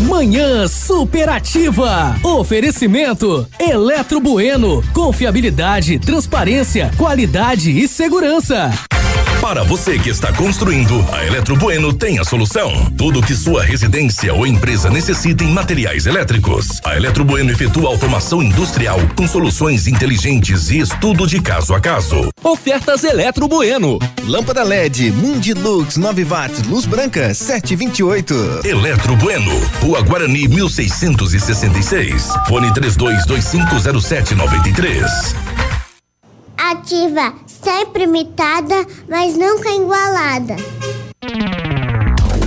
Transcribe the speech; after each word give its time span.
Manhã 0.00 0.66
superativa. 0.66 2.16
Oferecimento 2.22 3.46
Eletro 3.60 4.20
Bueno. 4.20 4.82
Confiabilidade, 4.92 6.00
transparência, 6.00 6.90
qualidade 6.98 7.70
e 7.70 7.86
segurança. 7.86 8.72
Para 9.44 9.62
você 9.62 9.98
que 9.98 10.08
está 10.08 10.32
construindo, 10.32 11.04
a 11.12 11.22
Eletro 11.22 11.54
Bueno 11.54 11.92
tem 11.92 12.18
a 12.18 12.24
solução. 12.24 12.72
Tudo 12.96 13.20
que 13.20 13.34
sua 13.34 13.62
residência 13.62 14.32
ou 14.32 14.46
empresa 14.46 14.88
necessita 14.88 15.44
em 15.44 15.52
materiais 15.52 16.06
elétricos. 16.06 16.80
A 16.82 16.96
Eletro 16.96 17.26
Bueno 17.26 17.52
efetua 17.52 17.90
automação 17.90 18.42
industrial 18.42 18.98
com 19.14 19.28
soluções 19.28 19.86
inteligentes 19.86 20.70
e 20.70 20.78
estudo 20.78 21.26
de 21.26 21.42
caso 21.42 21.74
a 21.74 21.80
caso. 21.80 22.30
Ofertas 22.42 23.04
Eletro 23.04 23.46
Bueno. 23.46 23.98
Lâmpada 24.26 24.64
LED 24.64 25.12
Mundilux 25.12 25.98
9 25.98 26.24
watts, 26.24 26.62
luz 26.62 26.86
branca 26.86 27.34
728. 27.34 28.62
Eletro 28.64 29.14
Bueno, 29.16 29.52
Rua 29.82 30.00
Guarani 30.00 30.48
1666. 30.48 32.32
Fone 32.48 32.72
32250793. 32.72 35.34
Ativa, 36.56 37.34
sempre 37.64 38.04
imitada, 38.04 38.86
mas 39.08 39.36
nunca 39.36 39.70
igualada. 39.70 40.56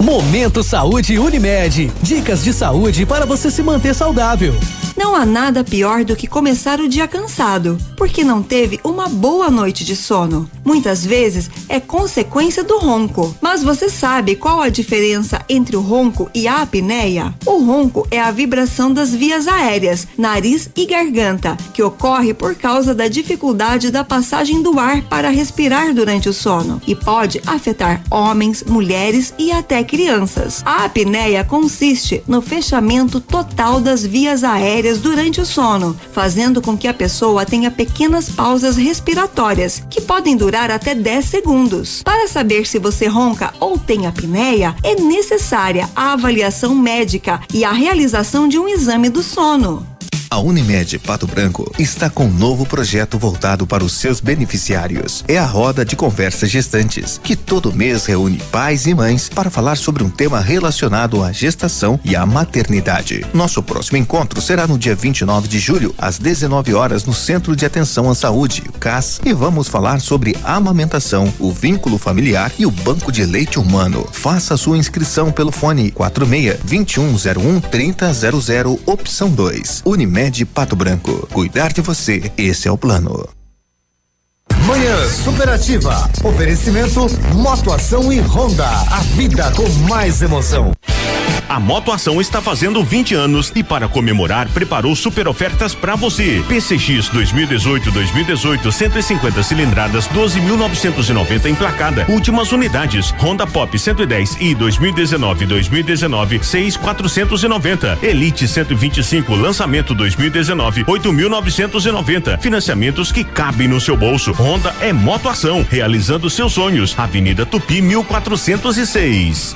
Momento 0.01 0.63
Saúde 0.63 1.17
Unimed. 1.17 1.91
Dicas 2.01 2.43
de 2.43 2.53
saúde 2.53 3.05
para 3.05 3.25
você 3.25 3.49
se 3.49 3.63
manter 3.63 3.95
saudável. 3.95 4.53
Não 4.97 5.15
há 5.15 5.27
nada 5.27 5.63
pior 5.63 6.03
do 6.03 6.15
que 6.15 6.25
começar 6.25 6.79
o 6.79 6.89
dia 6.89 7.07
cansado, 7.07 7.77
porque 7.95 8.23
não 8.23 8.41
teve 8.41 8.79
uma 8.83 9.07
boa 9.07 9.47
noite 9.47 9.85
de 9.85 9.95
sono. 9.95 10.49
Muitas 10.65 11.05
vezes 11.05 11.51
é 11.69 11.79
consequência 11.79 12.63
do 12.63 12.79
ronco. 12.79 13.33
Mas 13.39 13.61
você 13.61 13.89
sabe 13.89 14.35
qual 14.35 14.59
a 14.59 14.69
diferença 14.69 15.39
entre 15.47 15.77
o 15.77 15.81
ronco 15.81 16.31
e 16.33 16.47
a 16.47 16.63
apneia? 16.63 17.31
O 17.45 17.63
ronco 17.63 18.07
é 18.09 18.19
a 18.19 18.31
vibração 18.31 18.91
das 18.91 19.13
vias 19.13 19.47
aéreas, 19.47 20.07
nariz 20.17 20.67
e 20.75 20.87
garganta, 20.87 21.55
que 21.75 21.83
ocorre 21.83 22.33
por 22.33 22.55
causa 22.55 22.95
da 22.95 23.07
dificuldade 23.07 23.91
da 23.91 24.03
passagem 24.03 24.63
do 24.63 24.79
ar 24.79 25.03
para 25.03 25.29
respirar 25.29 25.93
durante 25.93 26.27
o 26.27 26.33
sono 26.33 26.81
e 26.87 26.95
pode 26.95 27.39
afetar 27.45 28.01
homens, 28.09 28.63
mulheres 28.63 29.31
e 29.37 29.51
até 29.51 29.83
crianças. 29.83 30.63
A 30.65 30.85
apneia 30.85 31.43
consiste 31.43 32.23
no 32.27 32.41
fechamento 32.41 33.21
total 33.21 33.79
das 33.79 34.03
vias 34.03 34.43
aéreas 34.43 34.86
durante 34.95 35.41
o 35.41 35.45
sono, 35.45 35.99
fazendo 36.13 36.61
com 36.61 36.77
que 36.77 36.87
a 36.87 36.93
pessoa 36.93 37.45
tenha 37.45 37.71
pequenas 37.71 38.29
pausas 38.29 38.77
respiratórias, 38.77 39.83
que 39.89 39.99
podem 39.99 40.37
durar 40.37 40.69
até 40.69 40.93
10 40.93 41.25
segundos. 41.25 42.03
Para 42.03 42.27
saber 42.27 42.67
se 42.67 42.79
você 42.79 43.07
ronca 43.07 43.53
ou 43.59 43.77
tem 43.77 44.05
apneia, 44.05 44.75
é 44.83 44.95
necessária 44.95 45.89
a 45.95 46.13
avaliação 46.13 46.75
médica 46.75 47.41
e 47.53 47.65
a 47.65 47.71
realização 47.71 48.47
de 48.47 48.59
um 48.59 48.67
exame 48.67 49.09
do 49.09 49.23
sono. 49.23 49.96
A 50.29 50.39
Unimed 50.39 50.99
Pato 50.99 51.25
Branco 51.25 51.71
está 51.79 52.09
com 52.09 52.25
um 52.25 52.33
novo 52.33 52.65
projeto 52.65 53.17
voltado 53.17 53.65
para 53.65 53.83
os 53.83 53.93
seus 53.93 54.19
beneficiários. 54.19 55.23
É 55.25 55.37
a 55.37 55.45
roda 55.45 55.85
de 55.85 55.95
conversa 55.95 56.45
gestantes, 56.45 57.19
que 57.23 57.33
todo 57.33 57.71
mês 57.71 58.05
reúne 58.05 58.37
pais 58.51 58.85
e 58.87 58.93
mães 58.93 59.29
para 59.29 59.49
falar 59.49 59.77
sobre 59.77 60.03
um 60.03 60.09
tema 60.09 60.41
relacionado 60.41 61.23
à 61.23 61.31
gestação 61.31 61.97
e 62.03 62.13
à 62.13 62.25
maternidade. 62.25 63.25
Nosso 63.33 63.63
próximo 63.63 63.97
encontro 63.97 64.41
será 64.41 64.67
no 64.67 64.77
dia 64.77 64.95
29 64.95 65.47
de 65.47 65.59
julho, 65.59 65.95
às 65.97 66.19
19 66.19 66.73
horas, 66.73 67.05
no 67.05 67.13
Centro 67.13 67.55
de 67.55 67.65
Atenção 67.65 68.09
à 68.09 68.15
Saúde, 68.15 68.63
CAS, 68.81 69.21
e 69.23 69.31
vamos 69.31 69.69
falar 69.69 70.01
sobre 70.01 70.35
amamentação, 70.43 71.33
o 71.39 71.53
vínculo 71.53 71.97
familiar 71.97 72.51
e 72.59 72.65
o 72.65 72.71
banco 72.71 73.13
de 73.13 73.25
leite 73.25 73.59
humano. 73.59 74.05
Faça 74.11 74.57
sua 74.57 74.77
inscrição 74.77 75.31
pelo 75.31 75.53
fone 75.53 75.89
46 75.89 76.59
2101 76.65 77.61
3000 77.61 78.79
opção 78.85 79.29
2. 79.29 79.83
Unimed 79.85 80.16
Unimed 80.17 80.45
Pato 80.45 80.75
Branco. 80.75 81.27
Cuidar 81.31 81.71
de 81.71 81.81
você, 81.81 82.31
esse 82.35 82.67
é 82.67 82.71
o 82.71 82.77
plano. 82.77 83.29
Manhã 84.65 85.07
Superativa. 85.09 86.09
Oferecimento 86.23 87.05
Motoação 87.35 88.11
e 88.11 88.19
Honda. 88.19 88.67
A 88.67 88.99
vida 89.15 89.51
com 89.51 89.69
mais 89.87 90.23
emoção. 90.23 90.73
A 91.49 91.59
Motoação 91.59 92.19
está 92.19 92.41
fazendo 92.41 92.83
20 92.83 93.15
anos 93.15 93.51
e 93.55 93.63
para 93.63 93.87
comemorar 93.87 94.49
preparou 94.49 94.95
super 94.95 95.27
ofertas 95.27 95.73
para 95.73 95.95
você. 95.95 96.43
PCX 96.47 97.09
2018-2018 97.09 98.71
150 98.71 99.43
cilindradas 99.43 100.07
12.990 100.09 101.45
emplacada. 101.49 102.05
Últimas 102.09 102.51
unidades. 102.51 103.11
Honda 103.19 103.47
Pop 103.47 103.77
110 103.77 104.37
e 104.41 104.55
2019-2019 104.55 106.39
6.490. 106.41 108.03
Elite 108.03 108.47
125 108.47 109.35
lançamento 109.35 109.95
2019 109.95 110.83
8.990. 110.83 112.39
Financiamentos 112.39 113.11
que 113.11 113.23
cabem 113.23 113.67
no 113.67 113.79
seu 113.79 113.95
bolso. 113.95 114.33
Honda 114.33 114.75
é 114.81 114.91
Motoação 114.91 115.65
realizando 115.69 116.29
seus 116.29 116.53
sonhos. 116.53 116.93
Avenida 116.97 117.45
Tupi 117.45 117.81
1406. 117.81 119.55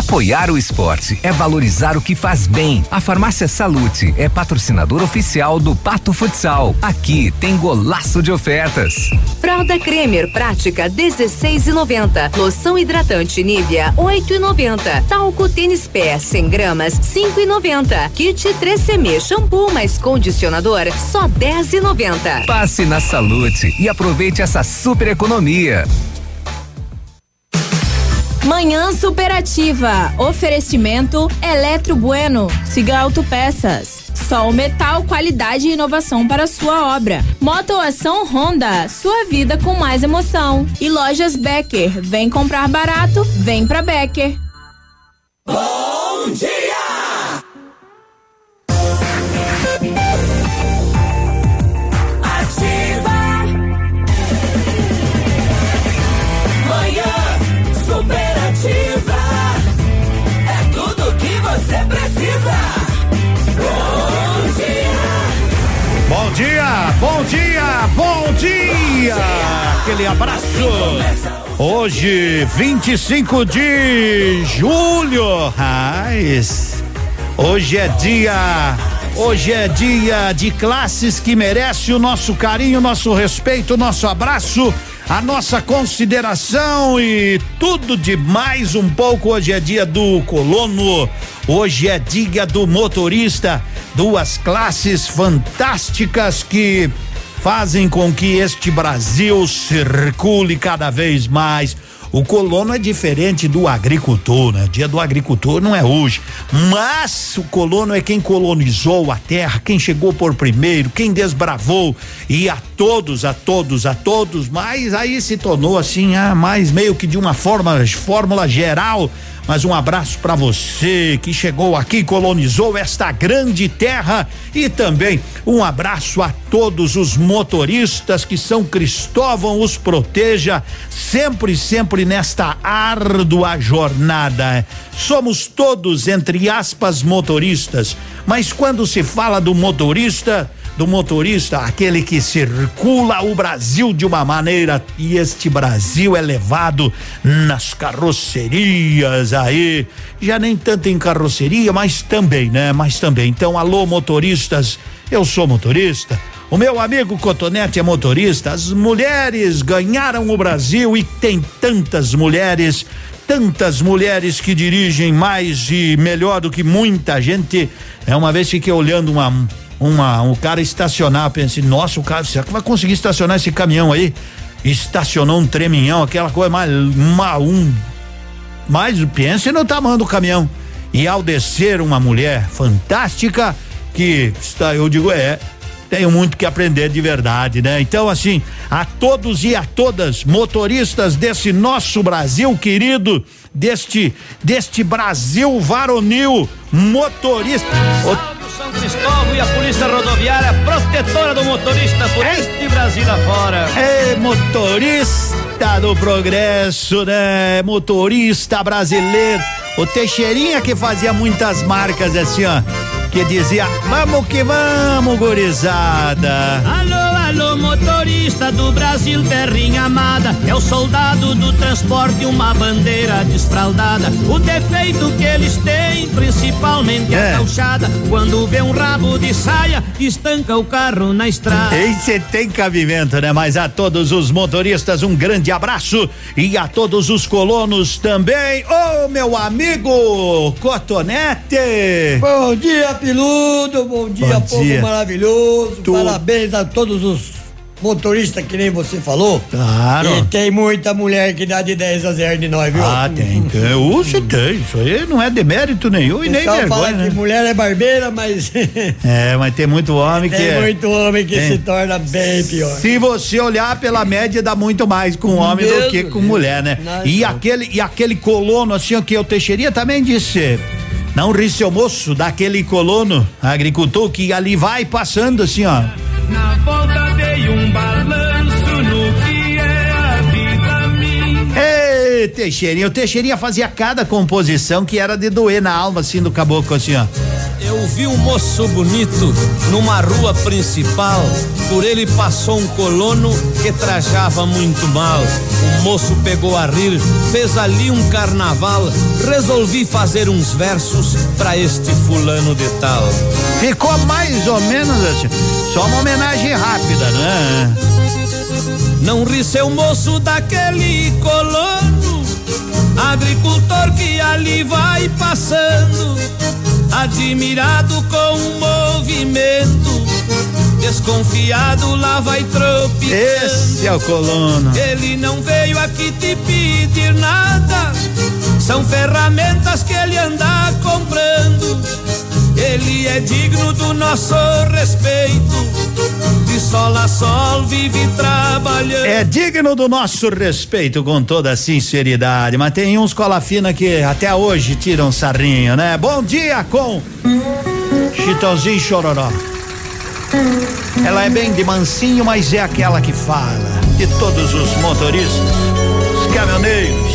Apoiar 0.00 0.50
o 0.50 0.56
esporte 0.56 1.20
é 1.22 1.30
valorizar 1.30 1.94
o 1.94 2.00
que 2.00 2.14
faz 2.14 2.46
bem. 2.46 2.82
A 2.90 3.02
Farmácia 3.02 3.46
Salute 3.46 4.14
é 4.16 4.30
patrocinador 4.30 5.02
oficial 5.02 5.60
do 5.60 5.76
Pato 5.76 6.14
Futsal. 6.14 6.74
Aqui 6.80 7.30
tem 7.38 7.54
golaço 7.58 8.22
de 8.22 8.32
ofertas. 8.32 9.10
Fralda 9.42 9.78
Cremer 9.78 10.32
Prática 10.32 10.88
16,90. 10.88 12.34
Loção 12.34 12.78
hidratante 12.78 13.44
Nivea 13.44 13.92
8,90. 13.94 15.04
Talco 15.06 15.50
Tênis 15.50 15.86
Pé 15.86 16.18
100 16.18 16.48
gramas 16.48 16.94
5,90. 16.94 18.10
Kit 18.12 18.48
3CM 18.54 19.20
shampoo 19.20 19.70
mais 19.70 19.98
condicionador 19.98 20.90
só 21.12 21.28
10,90. 21.28 22.46
Passe 22.46 22.86
na 22.86 23.00
Salute 23.00 23.76
e 23.78 23.86
aproveite 23.86 24.40
essa 24.40 24.62
super 24.62 25.08
economia. 25.08 25.84
Manhã 28.44 28.92
superativa. 28.92 30.12
Oferecimento 30.18 31.28
Eletro 31.42 31.94
Bueno. 31.94 32.48
Siga 32.64 32.98
Autopeças. 32.98 34.10
Sol 34.28 34.52
Metal, 34.52 35.04
qualidade 35.04 35.68
e 35.68 35.72
inovação 35.72 36.26
para 36.26 36.46
sua 36.46 36.96
obra. 36.96 37.24
Motoação 37.40 38.24
Honda, 38.24 38.88
sua 38.88 39.24
vida 39.24 39.58
com 39.58 39.74
mais 39.74 40.02
emoção. 40.02 40.66
E 40.80 40.88
lojas 40.88 41.36
Becker, 41.36 42.00
vem 42.00 42.30
comprar 42.30 42.68
barato, 42.68 43.24
vem 43.24 43.66
pra 43.66 43.82
Becker. 43.82 44.38
Bom 45.46 46.32
dia! 46.32 47.09
Dia. 66.40 66.94
Bom 66.98 67.22
dia, 67.24 67.88
bom 67.94 68.32
dia. 68.32 69.16
Aquele 69.80 70.06
abraço. 70.06 70.46
Hoje, 71.58 72.46
25 72.56 73.44
de 73.44 74.44
julho. 74.44 75.48
Raiz. 75.50 76.82
Hoje 77.36 77.76
é 77.76 77.88
dia 77.88 78.76
Hoje 79.16 79.52
é 79.52 79.68
dia 79.68 80.32
de 80.32 80.50
classes 80.50 81.18
que 81.18 81.34
merece 81.34 81.92
o 81.92 81.98
nosso 81.98 82.34
carinho, 82.34 82.80
nosso 82.80 83.12
respeito, 83.12 83.76
nosso 83.76 84.06
abraço, 84.06 84.72
a 85.08 85.20
nossa 85.20 85.60
consideração 85.60 86.98
e 86.98 87.40
tudo 87.58 87.96
de 87.96 88.16
mais 88.16 88.74
um 88.74 88.88
pouco. 88.88 89.30
Hoje 89.30 89.52
é 89.52 89.60
dia 89.60 89.84
do 89.84 90.22
colono, 90.22 91.08
hoje 91.46 91.88
é 91.88 91.98
dia 91.98 92.46
do 92.46 92.66
motorista, 92.66 93.62
duas 93.94 94.38
classes 94.38 95.06
fantásticas 95.06 96.42
que 96.42 96.90
fazem 97.42 97.88
com 97.88 98.12
que 98.12 98.36
este 98.36 98.70
Brasil 98.70 99.46
circule 99.46 100.56
cada 100.56 100.90
vez 100.90 101.26
mais 101.26 101.76
o 102.12 102.24
colono 102.24 102.74
é 102.74 102.78
diferente 102.78 103.46
do 103.46 103.68
agricultor, 103.68 104.52
né? 104.52 104.68
Dia 104.70 104.88
do 104.88 104.98
agricultor 104.98 105.60
não 105.60 105.76
é 105.76 105.84
hoje, 105.84 106.20
mas 106.68 107.36
o 107.38 107.44
colono 107.44 107.94
é 107.94 108.00
quem 108.00 108.20
colonizou 108.20 109.12
a 109.12 109.16
terra, 109.16 109.62
quem 109.64 109.78
chegou 109.78 110.12
por 110.12 110.34
primeiro, 110.34 110.90
quem 110.90 111.12
desbravou 111.12 111.94
e 112.28 112.48
a 112.48 112.58
todos, 112.76 113.24
a 113.24 113.32
todos, 113.32 113.86
a 113.86 113.94
todos, 113.94 114.48
mas 114.48 114.92
aí 114.92 115.22
se 115.22 115.36
tornou 115.36 115.78
assim, 115.78 116.16
ah, 116.16 116.34
mais 116.34 116.72
meio 116.72 116.96
que 116.96 117.06
de 117.06 117.16
uma 117.16 117.32
forma, 117.32 117.86
fórmula 117.86 118.48
geral. 118.48 119.08
Mas 119.50 119.64
um 119.64 119.74
abraço 119.74 120.16
para 120.20 120.36
você 120.36 121.18
que 121.20 121.34
chegou 121.34 121.74
aqui, 121.74 122.04
colonizou 122.04 122.78
esta 122.78 123.10
grande 123.10 123.68
terra 123.68 124.28
e 124.54 124.68
também 124.68 125.20
um 125.44 125.64
abraço 125.64 126.22
a 126.22 126.32
todos 126.48 126.94
os 126.94 127.16
motoristas 127.16 128.24
que 128.24 128.38
São 128.38 128.62
Cristóvão 128.62 129.60
os 129.60 129.76
proteja 129.76 130.62
sempre, 130.88 131.56
sempre 131.56 132.04
nesta 132.04 132.58
árdua 132.62 133.58
jornada. 133.58 134.64
Somos 134.96 135.48
todos, 135.48 136.06
entre 136.06 136.48
aspas, 136.48 137.02
motoristas, 137.02 137.96
mas 138.24 138.52
quando 138.52 138.86
se 138.86 139.02
fala 139.02 139.40
do 139.40 139.52
motorista, 139.52 140.48
do 140.76 140.86
motorista, 140.86 141.58
aquele 141.58 142.02
que 142.02 142.20
circula 142.20 143.22
o 143.22 143.34
Brasil 143.34 143.92
de 143.92 144.06
uma 144.06 144.24
maneira 144.24 144.82
e 144.96 145.16
este 145.16 145.50
Brasil 145.50 146.16
é 146.16 146.20
levado 146.20 146.92
nas 147.22 147.74
carrocerias 147.74 149.32
aí, 149.32 149.86
já 150.20 150.38
nem 150.38 150.56
tanto 150.56 150.88
em 150.88 150.98
carroceria, 150.98 151.72
mas 151.72 152.02
também, 152.02 152.50
né? 152.50 152.72
Mas 152.72 152.98
também. 152.98 153.28
Então, 153.28 153.58
alô 153.58 153.84
motoristas, 153.86 154.78
eu 155.10 155.24
sou 155.24 155.46
motorista. 155.46 156.18
O 156.50 156.56
meu 156.56 156.80
amigo 156.80 157.16
Cotonete 157.16 157.78
é 157.78 157.82
motorista. 157.82 158.50
As 158.50 158.72
mulheres 158.72 159.62
ganharam 159.62 160.28
o 160.28 160.36
Brasil 160.36 160.96
e 160.96 161.04
tem 161.04 161.40
tantas 161.60 162.12
mulheres, 162.12 162.84
tantas 163.24 163.80
mulheres 163.80 164.40
que 164.40 164.52
dirigem 164.52 165.12
mais 165.12 165.70
e 165.70 165.96
melhor 165.96 166.40
do 166.40 166.50
que 166.50 166.64
muita 166.64 167.22
gente. 167.22 167.68
É 168.04 168.16
uma 168.16 168.32
vez 168.32 168.50
fiquei 168.50 168.72
olhando 168.72 169.12
uma 169.12 169.32
uma, 169.80 170.20
um 170.20 170.34
cara 170.34 170.60
estacionar, 170.60 171.30
pensei, 171.30 171.62
nossa, 171.62 171.98
o 171.98 172.02
cara, 172.02 172.22
será 172.22 172.44
que 172.44 172.52
vai 172.52 172.60
conseguir 172.60 172.92
estacionar 172.92 173.38
esse 173.38 173.50
caminhão 173.50 173.90
aí? 173.90 174.12
Estacionou 174.62 175.40
um 175.40 175.46
treminhão, 175.46 176.02
aquela 176.02 176.28
coisa 176.28 176.50
mais, 176.50 176.70
uma, 176.70 177.38
um, 177.38 177.72
mas 178.68 179.02
pense 179.14 179.50
no 179.50 179.64
tamanho 179.64 179.96
do 179.96 180.04
caminhão. 180.04 180.48
E 180.92 181.08
ao 181.08 181.22
descer 181.22 181.80
uma 181.80 181.98
mulher 181.98 182.46
fantástica, 182.50 183.56
que 183.94 184.32
está, 184.38 184.74
eu 184.74 184.88
digo, 184.88 185.10
é, 185.10 185.38
tenho 185.88 186.10
muito 186.10 186.36
que 186.36 186.44
aprender 186.44 186.88
de 186.90 187.00
verdade, 187.00 187.62
né? 187.62 187.80
Então, 187.80 188.08
assim, 188.08 188.42
a 188.70 188.84
todos 188.84 189.44
e 189.44 189.56
a 189.56 189.64
todas, 189.64 190.24
motoristas 190.24 191.16
desse 191.16 191.52
nosso 191.52 192.02
Brasil 192.02 192.56
querido, 192.56 193.24
deste, 193.54 194.14
deste 194.42 194.84
Brasil 194.84 195.58
varonil, 195.58 196.48
motorista. 196.70 197.66
São 198.60 198.70
Cristóvão 198.72 199.34
e 199.34 199.40
a 199.40 199.46
Polícia 199.46 199.86
Rodoviária 199.86 200.52
protetora 200.64 201.34
do 201.34 201.42
motorista 201.44 202.06
por 202.10 202.26
este 202.26 202.68
Brasil 202.68 203.10
afora. 203.10 203.66
É 203.74 204.16
motorista 204.16 205.80
do 205.80 205.96
progresso, 205.96 207.06
né? 207.06 207.62
Motorista 207.62 208.62
brasileiro. 208.62 209.42
O 209.78 209.86
Teixeirinha 209.86 210.60
que 210.60 210.76
fazia 210.76 211.10
muitas 211.10 211.62
marcas 211.62 212.14
assim, 212.14 212.44
ó 212.44 212.60
que 213.10 213.24
dizia: 213.24 213.66
Vamos 213.88 214.26
que 214.26 214.42
vamos, 214.42 215.18
gurizada. 215.18 216.62
Alô, 216.64 217.19
alô, 217.30 217.56
motorista 217.56 218.50
do 218.50 218.72
Brasil, 218.72 219.22
terrinha 219.22 219.82
amada. 219.82 220.34
É 220.46 220.54
o 220.54 220.60
soldado 220.60 221.32
do 221.36 221.52
transporte, 221.52 222.24
uma 222.26 222.52
bandeira 222.54 223.24
desfraldada. 223.24 224.10
O 224.28 224.38
defeito 224.40 225.12
que 225.16 225.24
eles 225.24 225.56
têm, 225.58 226.08
principalmente 226.08 227.14
é. 227.14 227.34
a 227.34 227.36
calçada. 227.36 227.88
Quando 228.08 228.46
vê 228.48 228.60
um 228.60 228.72
rabo 228.72 229.16
de 229.16 229.32
saia, 229.32 229.82
estanca 230.00 230.56
o 230.56 230.64
carro 230.64 231.12
na 231.12 231.28
estrada. 231.28 231.76
Esse 231.76 232.18
tem 232.18 232.48
cabimento, 232.48 233.20
né? 233.20 233.32
Mas 233.32 233.56
a 233.56 233.68
todos 233.68 234.10
os 234.10 234.32
motoristas, 234.32 235.04
um 235.04 235.14
grande 235.14 235.52
abraço. 235.52 236.10
E 236.36 236.56
a 236.56 236.66
todos 236.66 237.10
os 237.10 237.26
colonos 237.26 237.96
também. 237.98 238.64
Ô, 238.64 239.04
oh, 239.04 239.08
meu 239.08 239.36
amigo 239.36 240.52
Cotonete. 240.60 242.18
Bom 242.20 242.56
dia, 242.56 242.92
Piludo, 242.94 243.84
bom 243.84 244.10
dia, 244.10 244.26
bom 244.26 244.40
povo 244.40 244.64
dia. 244.64 244.82
maravilhoso. 244.82 245.76
Tu... 245.84 245.92
Parabéns 245.92 246.54
a 246.54 246.64
todos 246.64 247.04
os 247.04 247.19
motoristas 247.82 248.44
que 248.44 248.56
nem 248.56 248.70
você 248.70 249.00
falou. 249.00 249.40
Claro. 249.50 250.08
E 250.18 250.22
tem 250.24 250.50
muita 250.50 250.92
mulher 250.94 251.34
que 251.34 251.46
dá 251.46 251.62
de 251.62 251.74
10 251.74 252.04
a 252.04 252.12
0 252.12 252.38
de 252.38 252.48
nós, 252.48 252.72
viu? 252.72 252.84
Ah, 252.84 253.10
tem. 253.14 253.42
tem. 253.42 253.60
Você 254.00 254.20
tem. 254.20 254.56
Isso 254.56 254.78
aí 254.78 255.06
não 255.06 255.20
é 255.20 255.30
demérito 255.30 255.90
nenhum 255.90 256.24
e 256.24 256.28
nem 256.28 256.42
vergonha. 256.44 256.68
fala 256.68 256.90
né? 256.92 257.08
que 257.08 257.14
mulher 257.14 257.44
é 257.44 257.54
barbeira, 257.54 258.10
mas. 258.10 258.50
é, 259.04 259.36
mas 259.36 259.54
tem 259.54 259.66
muito 259.66 259.94
homem 259.94 260.30
tem 260.30 260.38
que. 260.38 260.46
Tem 260.46 260.60
muito 260.60 260.90
homem 260.90 261.26
que 261.26 261.36
tem. 261.36 261.52
se 261.52 261.58
torna 261.58 261.98
bem 261.98 262.42
pior. 262.44 262.76
Se 262.78 262.98
você 262.98 263.40
olhar 263.40 263.78
pela 263.78 264.04
média, 264.04 264.42
dá 264.42 264.54
muito 264.54 264.86
mais 264.86 265.16
com 265.16 265.36
homem 265.36 265.66
Mesmo? 265.66 265.82
do 265.82 265.90
que 265.90 266.04
com 266.04 266.20
mulher, 266.20 266.62
né? 266.62 266.78
Nossa. 266.82 267.06
E 267.06 267.24
aquele, 267.24 267.68
e 267.72 267.80
aquele 267.80 268.16
colono, 268.16 268.74
assim, 268.74 268.96
o 268.96 269.02
que 269.02 269.16
o 269.16 269.24
Teixeirinha 269.24 269.70
também 269.70 270.02
disse 270.02 270.58
não 271.14 271.32
ri 271.32 271.50
seu 271.50 271.70
moço 271.70 272.14
daquele 272.14 272.62
colono 272.62 273.26
agricultor 273.42 274.10
que 274.10 274.32
ali 274.32 274.56
vai 274.56 274.84
passando 274.84 275.42
assim, 275.42 275.66
ó. 275.66 275.82
Na 276.28 276.54
volta 276.64 277.09
Teixeirinha, 282.28 282.86
o 282.86 282.90
Teixeirinha 282.90 283.36
fazia 283.36 283.68
cada 283.68 284.04
composição 284.04 284.84
que 284.84 284.98
era 284.98 285.16
de 285.16 285.30
doer 285.30 285.62
na 285.62 285.72
alma 285.72 286.00
assim 286.00 286.22
do 286.22 286.30
caboclo 286.30 286.76
assim, 286.76 286.94
ó. 286.96 287.29
Eu 287.62 287.86
vi 287.88 288.06
um 288.06 288.16
moço 288.16 288.66
bonito 288.68 289.34
numa 289.70 290.00
rua 290.00 290.32
principal. 290.32 291.22
Por 291.68 291.84
ele 291.84 292.06
passou 292.06 292.58
um 292.58 292.66
colono 292.68 293.30
que 293.62 293.70
trajava 293.72 294.46
muito 294.46 294.86
mal. 294.88 295.20
O 295.78 295.82
moço 295.82 296.16
pegou 296.24 296.56
a 296.56 296.66
rir, 296.66 296.98
fez 297.30 297.58
ali 297.58 297.90
um 297.90 298.08
carnaval. 298.08 298.82
Resolvi 299.28 299.84
fazer 299.84 300.28
uns 300.28 300.52
versos 300.54 301.16
pra 301.36 301.56
este 301.56 301.92
fulano 302.06 302.54
de 302.54 302.68
tal. 302.80 303.06
Ficou 303.60 303.96
mais 303.98 304.46
ou 304.46 304.60
menos 304.62 304.96
assim. 305.06 305.28
Só 305.72 305.84
uma 305.86 306.00
homenagem 306.00 306.52
rápida, 306.54 307.10
né? 307.10 307.76
Não 309.02 309.24
ri 309.24 309.42
seu 309.44 309.70
moço 309.70 310.18
daquele 310.20 311.10
colono, 311.22 312.22
agricultor 312.96 313.92
que 313.94 314.20
ali 314.20 314.62
vai 314.62 315.08
passando 315.10 316.20
admirado 316.92 318.02
com 318.04 318.34
o 318.34 318.60
movimento. 318.60 319.90
Desconfiado 320.80 321.94
lá 321.96 322.20
vai 322.20 322.42
tropeçando. 322.44 323.14
Esse 323.14 323.86
é 323.86 323.92
o 323.92 324.00
colono. 324.00 324.76
Ele 324.76 325.16
não 325.16 325.40
veio 325.42 325.78
aqui 325.78 326.12
te 326.12 326.36
pedir 326.36 327.14
nada. 327.14 327.92
São 328.58 328.84
ferramentas 328.84 329.82
que 329.82 329.92
ele 329.92 330.16
anda 330.16 330.72
comprando. 330.82 331.82
Ele 332.56 333.06
é 333.06 333.20
digno 333.20 333.72
do 333.72 333.94
nosso 333.94 334.34
respeito 334.70 335.70
de 336.46 336.60
sol 336.60 336.96
a 336.96 337.08
sol 337.08 337.64
vive 337.66 338.06
trabalhando. 338.16 339.06
É 339.06 339.24
digno 339.24 339.74
do 339.74 339.88
nosso 339.88 340.28
respeito 340.28 341.02
com 341.04 341.22
toda 341.22 341.54
sinceridade, 341.56 342.56
mas 342.56 342.72
tem 342.72 342.98
uns 342.98 343.12
cola 343.12 343.40
fina 343.40 343.72
que 343.72 344.02
até 344.02 344.34
hoje 344.34 344.74
tiram 344.74 345.10
sarrinho, 345.12 345.76
né? 345.76 345.96
Bom 345.96 346.22
dia 346.22 346.64
com 346.64 347.00
Chitãozinho 348.14 348.80
Chororó. 348.80 349.30
Ela 351.04 351.24
é 351.24 351.30
bem 351.30 351.52
de 351.52 351.64
mansinho, 351.64 352.24
mas 352.24 352.52
é 352.52 352.60
aquela 352.60 353.00
que 353.00 353.12
fala 353.12 353.80
de 353.96 354.06
todos 354.18 354.54
os 354.54 354.76
motoristas, 354.76 355.40
os 356.20 356.34
caminhoneiros. 356.34 357.12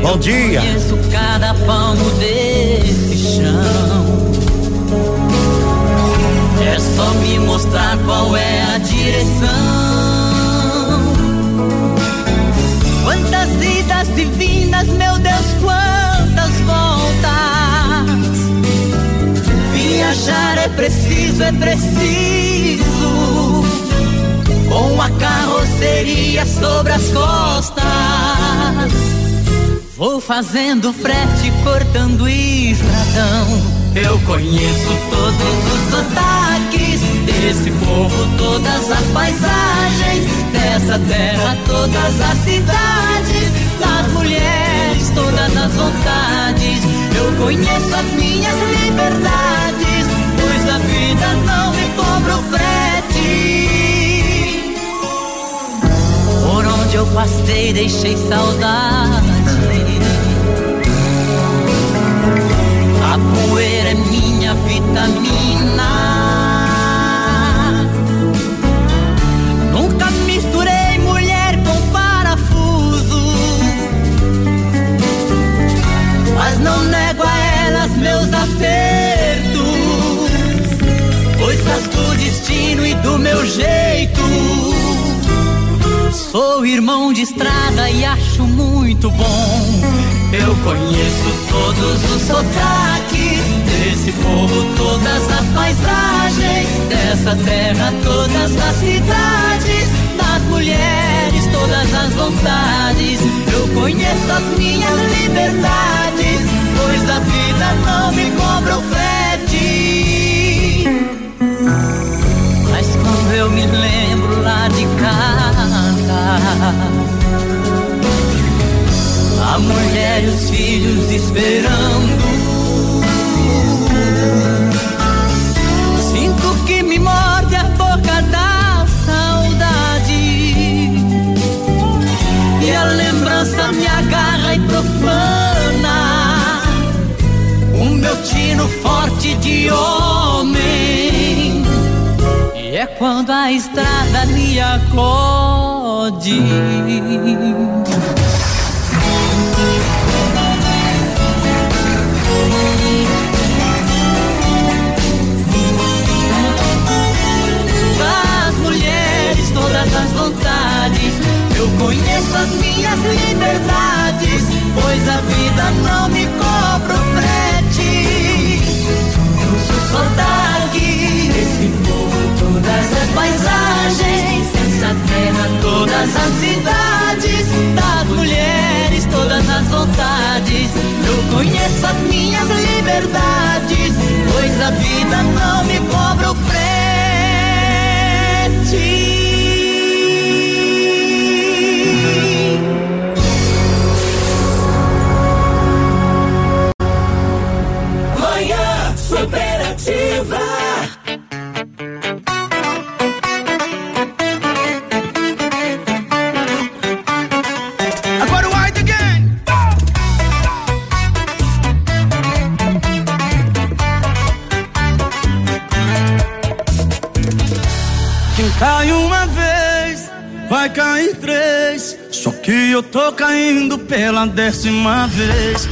Bom 0.00 0.18
dia. 0.18 0.60
Conheço 0.60 0.98
cada 1.10 1.54
palmo 1.54 2.10
desse 2.12 2.53
mostrar 7.64 7.96
qual 8.04 8.36
é 8.36 8.62
a 8.74 8.78
direção. 8.78 9.48
Quantas 13.02 13.50
idas 13.62 14.08
vindas, 14.36 14.88
meu 14.88 15.18
Deus, 15.18 15.46
quantas 15.60 16.50
voltas. 16.60 17.32
Viajar 19.72 20.58
é 20.58 20.68
preciso, 20.68 21.42
é 21.42 21.52
preciso. 21.52 22.84
Com 24.68 25.00
a 25.00 25.10
carroceria 25.10 26.44
sobre 26.46 26.92
as 26.92 27.08
costas. 27.08 27.84
Vou 29.96 30.20
fazendo 30.20 30.92
frete, 30.92 31.52
cortando 31.62 32.28
estradão 32.28 33.84
eu 33.96 34.18
conheço 34.26 34.88
todos 35.08 35.72
os 35.72 35.90
sotaques 35.90 37.03
desse 37.24 37.70
povo, 37.70 38.36
todas 38.36 38.90
as 38.90 39.04
paisagens 39.12 40.24
dessa 40.52 40.98
terra, 40.98 41.56
todas 41.66 42.20
as 42.20 42.38
cidades, 42.44 43.52
das 43.80 44.12
mulheres, 44.12 45.10
todas 45.14 45.56
as 45.56 45.72
vontades. 45.74 46.84
Eu 47.16 47.32
conheço 47.44 47.94
as 47.94 48.06
minhas 48.12 48.56
liberdades, 48.80 50.06
pois 50.40 50.68
a 50.74 50.78
vida 50.78 51.34
não 51.46 51.72
me 51.72 51.88
cobra 51.96 52.36
o 52.36 52.42
frete. 52.50 52.84
onde 56.94 56.96
eu 56.96 57.06
passei 57.06 57.72
deixei 57.72 58.16
saudade. 58.16 59.34
A 63.12 63.18
poeira 63.50 63.90
é 63.90 63.94
minha 63.94 64.54
vitamina. 64.54 66.13
Meus 78.04 78.28
apertos. 78.32 79.64
Coisas 81.38 81.88
do 81.88 82.16
destino 82.16 82.86
e 82.86 82.94
do 82.96 83.18
meu 83.18 83.46
jeito. 83.46 84.20
Sou 86.12 86.66
irmão 86.66 87.12
de 87.12 87.22
estrada 87.22 87.90
e 87.90 88.04
acho 88.04 88.42
muito 88.44 89.10
bom. 89.10 89.94
Eu 90.32 90.54
conheço 90.56 91.30
todos 91.48 92.10
os 92.14 92.22
sotaques 92.22 93.40
desse 93.70 94.12
povo, 94.12 94.74
todas 94.76 95.30
as 95.30 95.46
paisagens 95.54 96.68
dessa 96.88 97.36
terra, 97.36 97.92
todas 98.04 98.56
as 98.56 98.76
cidades, 98.76 99.88
das 100.16 100.42
mulheres, 100.50 101.46
todas 101.52 101.94
as 101.94 102.12
vontades. 102.14 103.20
Eu 103.52 103.68
conheço 103.80 104.32
as 104.32 104.58
minhas 104.58 105.00
liberdades, 105.20 106.13
pois 106.84 107.10
a 107.10 107.18
vida 107.18 107.74
não 107.86 108.12
me 108.12 108.30
cobra 108.32 108.76
frete. 108.90 109.58
Mas 112.70 112.86
quando 112.96 113.32
eu 113.32 113.50
me 113.50 113.66
lembro 113.66 114.42
lá 114.42 114.68
de 114.68 114.86
casa 115.02 116.24
a 119.54 119.58
mulher 119.58 120.24
e 120.24 120.26
os 120.26 120.50
filhos 120.50 121.10
esperando. 121.10 122.24
Sinto 126.12 126.64
que 126.66 126.82
me 126.82 126.98
morde 126.98 127.54
a 127.56 127.64
boca 127.64 128.22
da 128.30 128.86
saudade. 129.06 130.12
E 132.62 132.74
a 132.74 132.84
lembrança 132.84 133.72
me 133.72 133.86
agarra 133.86 134.54
e 134.54 134.60
profana. 134.60 135.63
O 137.84 137.90
meu 137.90 138.16
tino 138.22 138.66
forte 138.82 139.34
de 139.34 139.70
homem. 139.70 141.62
E 142.56 142.76
é 142.76 142.86
quando 142.86 143.30
a 143.30 143.52
estrada 143.52 144.24
me 144.28 144.58
acode. 144.58 146.40
das 157.98 158.54
mulheres, 158.62 159.50
todas 159.52 159.94
as 159.94 160.10
vontades. 160.12 161.14
Eu 161.54 161.68
conheço 161.78 162.34
as 162.34 162.48
minhas 162.54 162.98
liberdades, 162.98 164.42
pois 164.74 165.06
a 165.06 165.20
vida 165.20 165.70
não 165.82 166.08
me 166.08 166.26
cobra 166.38 166.63
sotaque 169.94 171.30
desse 171.32 171.68
povo, 171.86 172.18
todas 172.38 172.86
as 173.00 173.08
paisagens, 173.14 174.48
essa 174.66 174.90
terra, 175.06 175.48
todas 175.62 176.16
as 176.16 176.32
cidades, 176.40 177.46
das 177.76 178.08
mulheres, 178.08 179.06
todas 179.06 179.48
as 179.48 179.66
vontades. 179.68 180.70
Eu 181.06 181.36
conheço 181.36 181.86
as 181.86 181.96
minhas 182.08 182.48
liberdades, 182.48 183.94
pois 184.32 184.60
a 184.60 184.70
vida 184.72 185.22
não 185.22 185.64
me 185.64 185.78
cobra 185.90 186.32
o 186.32 186.34
frete. 186.34 186.63
Décima 224.26 225.06
vez. 225.06 225.68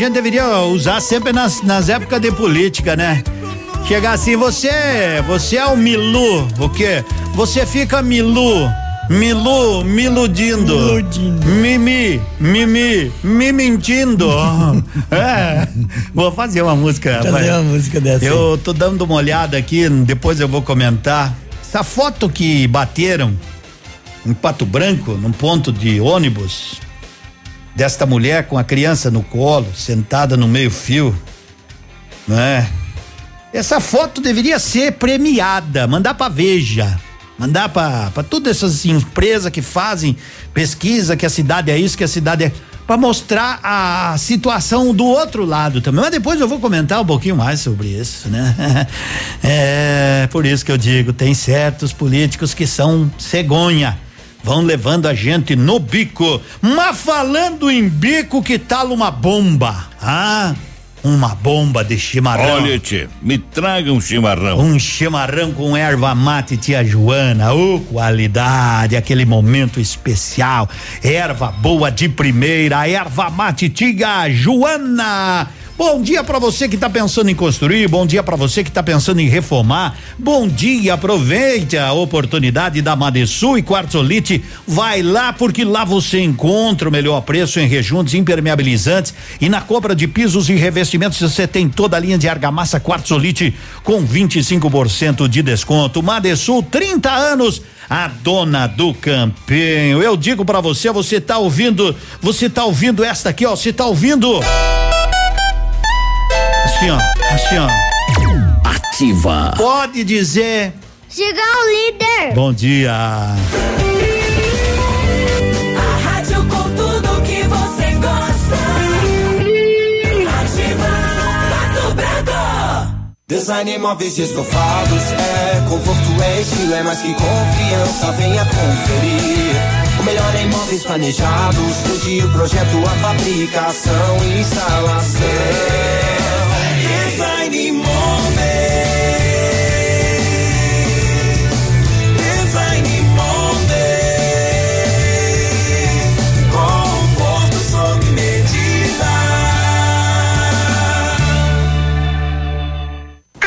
Gente 0.00 0.14
deveria 0.14 0.60
usar 0.60 0.98
sempre 1.00 1.30
nas, 1.30 1.62
nas 1.62 1.90
épocas 1.90 2.20
de 2.20 2.32
política, 2.32 2.96
né? 2.96 3.22
Chegar 3.86 4.12
assim, 4.12 4.34
você, 4.34 4.70
você 5.26 5.56
é 5.56 5.66
o 5.66 5.76
Milu, 5.76 6.48
o 6.58 6.68
quê? 6.70 7.04
Você 7.34 7.66
fica 7.66 8.00
Milu, 8.00 8.66
Milu, 9.10 9.84
me 9.84 10.04
iludindo. 10.04 10.74
Mimi, 11.44 12.20
mimi, 12.38 13.12
me 13.22 13.52
mentindo. 13.52 14.26
é, 15.10 15.68
vou 16.14 16.32
fazer 16.32 16.62
uma 16.62 16.74
música. 16.74 17.20
Fazer 17.22 17.50
uma 17.50 17.62
música 17.62 18.00
dessa. 18.00 18.24
Eu 18.24 18.58
tô 18.62 18.72
dando 18.72 19.02
uma 19.02 19.16
olhada 19.16 19.58
aqui, 19.58 19.86
depois 19.88 20.40
eu 20.40 20.48
vou 20.48 20.62
comentar. 20.62 21.34
Essa 21.60 21.84
foto 21.84 22.28
que 22.28 22.66
bateram 22.68 23.34
em 24.24 24.32
Pato 24.32 24.64
Branco, 24.64 25.12
num 25.12 25.32
ponto 25.32 25.70
de 25.72 26.00
ônibus, 26.00 26.79
desta 27.80 28.04
mulher 28.04 28.46
com 28.46 28.58
a 28.58 28.62
criança 28.62 29.10
no 29.10 29.22
colo, 29.22 29.66
sentada 29.74 30.36
no 30.36 30.46
meio-fio, 30.46 31.18
não 32.28 32.38
é? 32.38 32.68
Essa 33.54 33.80
foto 33.80 34.20
deveria 34.20 34.58
ser 34.58 34.92
premiada, 34.92 35.86
mandar 35.86 36.12
pra 36.12 36.28
Veja, 36.28 37.00
mandar 37.38 37.70
pra 37.70 38.22
todas 38.22 38.54
essas 38.58 38.84
empresas 38.84 39.50
que 39.50 39.62
fazem 39.62 40.14
pesquisa 40.52 41.16
que 41.16 41.24
a 41.24 41.30
cidade 41.30 41.70
é 41.70 41.78
isso, 41.78 41.96
que 41.96 42.04
a 42.04 42.08
cidade 42.08 42.44
é. 42.44 42.52
Pra 42.86 42.98
mostrar 42.98 43.60
a 43.62 44.14
situação 44.18 44.92
do 44.92 45.06
outro 45.06 45.46
lado 45.46 45.80
também. 45.80 46.02
Mas 46.02 46.10
depois 46.10 46.38
eu 46.38 46.48
vou 46.48 46.60
comentar 46.60 47.00
um 47.00 47.06
pouquinho 47.06 47.36
mais 47.36 47.60
sobre 47.60 47.88
isso, 47.88 48.28
né? 48.28 48.86
É, 49.42 50.28
por 50.30 50.44
isso 50.44 50.66
que 50.66 50.72
eu 50.72 50.76
digo, 50.76 51.14
tem 51.14 51.32
certos 51.32 51.94
políticos 51.94 52.52
que 52.52 52.66
são 52.66 53.10
cegonha. 53.18 53.96
Vão 54.42 54.62
levando 54.62 55.06
a 55.06 55.14
gente 55.14 55.54
no 55.54 55.78
bico. 55.78 56.40
Mas 56.60 57.00
falando 57.00 57.70
em 57.70 57.88
bico, 57.88 58.42
que 58.42 58.58
tal 58.58 58.92
uma 58.92 59.10
bomba? 59.10 59.88
Ah, 60.00 60.54
uma 61.02 61.34
bomba 61.34 61.82
de 61.84 61.98
chimarrão. 61.98 62.62
Olha, 62.62 62.78
tchê, 62.78 63.08
me 63.22 63.38
traga 63.38 63.92
um 63.92 64.00
chimarrão. 64.00 64.58
Um 64.58 64.78
chimarrão 64.78 65.52
com 65.52 65.76
erva 65.76 66.14
mate 66.14 66.56
tia 66.56 66.84
Joana, 66.84 67.52
ô 67.52 67.80
qualidade, 67.80 68.96
aquele 68.96 69.24
momento 69.24 69.80
especial. 69.80 70.68
Erva 71.02 71.50
boa 71.50 71.90
de 71.90 72.08
primeira, 72.08 72.88
erva 72.88 73.30
mate 73.30 73.68
tia 73.68 74.30
Joana. 74.30 75.48
Bom 75.80 76.02
dia 76.02 76.22
para 76.22 76.38
você 76.38 76.68
que 76.68 76.76
tá 76.76 76.90
pensando 76.90 77.30
em 77.30 77.34
construir, 77.34 77.88
bom 77.88 78.04
dia 78.04 78.22
para 78.22 78.36
você 78.36 78.62
que 78.62 78.70
tá 78.70 78.82
pensando 78.82 79.18
em 79.18 79.30
reformar. 79.30 79.96
Bom 80.18 80.46
dia, 80.46 80.92
aproveite 80.92 81.78
a 81.78 81.90
oportunidade 81.94 82.82
da 82.82 82.94
Madesul 82.94 83.56
e 83.56 83.62
Quartzolite. 83.62 84.44
Vai 84.66 85.00
lá 85.00 85.32
porque 85.32 85.64
lá 85.64 85.82
você 85.82 86.20
encontra 86.20 86.86
o 86.86 86.92
melhor 86.92 87.22
preço 87.22 87.58
em 87.58 87.66
rejuntos 87.66 88.12
impermeabilizantes 88.12 89.14
e 89.40 89.48
na 89.48 89.62
compra 89.62 89.94
de 89.94 90.06
pisos 90.06 90.50
e 90.50 90.54
revestimentos 90.54 91.18
você 91.18 91.46
tem 91.46 91.66
toda 91.66 91.96
a 91.96 92.00
linha 92.00 92.18
de 92.18 92.28
argamassa 92.28 92.78
Quartzolite 92.78 93.54
com 93.82 94.06
25% 94.06 95.26
de 95.28 95.42
desconto. 95.42 96.02
Madesul 96.02 96.62
30 96.62 97.10
anos, 97.10 97.62
a 97.88 98.06
dona 98.06 98.66
do 98.66 98.92
campinho. 98.92 100.02
Eu 100.02 100.14
digo 100.14 100.44
para 100.44 100.60
você, 100.60 100.90
você 100.90 101.18
tá 101.18 101.38
ouvindo, 101.38 101.96
você 102.20 102.50
tá 102.50 102.66
ouvindo 102.66 103.02
esta 103.02 103.30
aqui, 103.30 103.46
ó, 103.46 103.56
você 103.56 103.72
tá 103.72 103.86
ouvindo 103.86 104.40
Assim, 106.80 106.90
ó, 106.92 106.98
assim, 107.34 107.58
ó. 107.58 107.68
Ativa. 108.66 109.52
Pode 109.54 110.02
dizer. 110.02 110.72
Chegou 111.10 111.42
o 111.42 111.68
líder. 111.68 112.32
Bom 112.34 112.54
dia. 112.54 112.94
A 112.94 113.36
rádio 116.02 116.36
com 116.46 116.62
tudo 116.70 117.20
que 117.20 117.42
você 117.42 117.90
gosta. 117.96 118.56
Ativa 120.40 120.90
Pato 121.50 121.94
Branco. 121.94 123.12
Design 123.28 123.78
móveis 123.78 124.16
e 124.16 124.22
estofados 124.22 125.12
é 125.12 125.60
conforto, 125.68 126.22
é 126.22 126.40
estilo, 126.40 126.72
é 126.72 126.82
mais 126.82 127.00
que 127.00 127.12
confiança. 127.12 128.12
Venha 128.12 128.46
conferir. 128.46 130.00
O 130.00 130.02
melhor 130.02 130.34
em 130.34 130.48
móveis 130.48 130.82
planejados, 130.84 131.76
desde 131.86 132.24
o 132.24 132.32
projeto, 132.32 132.78
a 132.86 132.90
fabricação 133.02 134.16
e 134.24 134.40
instalação. 134.40 136.09
Design 137.20 137.72
móveis. 137.72 137.90
Design 142.16 142.88
móveis. 143.14 143.76
Conforto 146.50 147.58
sob 147.70 148.00
medida. 148.12 149.12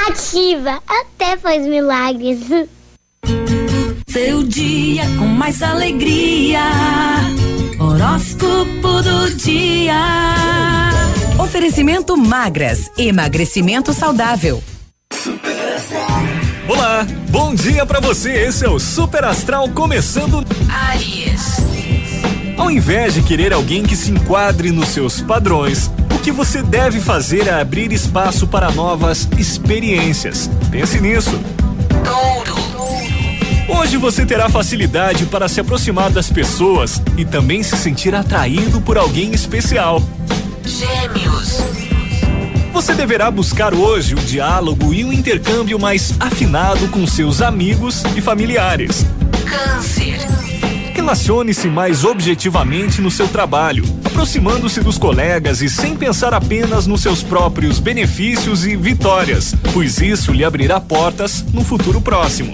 Ativa 0.07 0.79
até 0.87 1.35
faz 1.35 1.65
milagres. 1.65 2.41
Seu 4.07 4.43
dia 4.43 5.05
com 5.17 5.25
mais 5.25 5.63
alegria. 5.63 6.61
Horóscopo 7.79 9.01
do 9.01 9.31
dia. 9.35 10.43
Oferecimento 11.37 12.15
magras, 12.15 12.91
emagrecimento 12.95 13.91
saudável. 13.91 14.63
Olá, 16.67 17.05
bom 17.29 17.55
dia 17.55 17.85
pra 17.85 17.99
você. 17.99 18.31
Esse 18.31 18.65
é 18.65 18.69
o 18.69 18.79
Super 18.79 19.25
Astral 19.25 19.67
começando. 19.69 20.45
Aries. 20.69 21.57
Ao 22.55 22.69
invés 22.69 23.15
de 23.15 23.23
querer 23.23 23.51
alguém 23.51 23.83
que 23.83 23.95
se 23.95 24.11
enquadre 24.11 24.71
nos 24.71 24.89
seus 24.89 25.21
padrões, 25.21 25.89
o 26.15 26.19
que 26.19 26.31
você 26.31 26.61
deve 26.61 26.99
fazer 26.99 27.47
é 27.47 27.59
abrir 27.59 27.91
espaço 27.91 28.45
para 28.45 28.71
novas 28.71 29.27
experiências. 29.37 30.49
Pense 30.69 31.01
nisso. 31.01 31.39
Hoje 33.67 33.97
você 33.97 34.23
terá 34.23 34.49
facilidade 34.49 35.25
para 35.25 35.47
se 35.47 35.59
aproximar 35.59 36.11
das 36.11 36.29
pessoas 36.29 37.01
e 37.17 37.25
também 37.25 37.63
se 37.63 37.75
sentir 37.75 38.13
atraído 38.13 38.79
por 38.79 38.99
alguém 38.99 39.31
especial. 39.33 40.01
Gêmeos. 40.65 41.59
Você 42.71 42.93
deverá 42.93 43.29
buscar 43.29 43.73
hoje 43.73 44.15
o 44.15 44.19
diálogo 44.19 44.93
e 44.93 45.05
um 45.05 45.13
intercâmbio 45.13 45.77
mais 45.77 46.13
afinado 46.19 46.87
com 46.87 47.05
seus 47.05 47.41
amigos 47.41 48.03
e 48.15 48.21
familiares. 48.21 49.05
Câncer. 49.45 50.19
Relacione-se 50.93 51.67
mais 51.67 52.05
objetivamente 52.05 53.01
no 53.01 53.11
seu 53.11 53.27
trabalho, 53.27 53.83
aproximando-se 54.05 54.79
dos 54.79 54.97
colegas 54.97 55.61
e 55.61 55.69
sem 55.69 55.95
pensar 55.95 56.33
apenas 56.33 56.87
nos 56.87 57.01
seus 57.01 57.21
próprios 57.21 57.79
benefícios 57.79 58.65
e 58.65 58.75
vitórias, 58.75 59.53
pois 59.73 59.99
isso 59.99 60.31
lhe 60.31 60.45
abrirá 60.45 60.79
portas 60.79 61.43
no 61.53 61.63
futuro 61.63 61.99
próximo. 61.99 62.53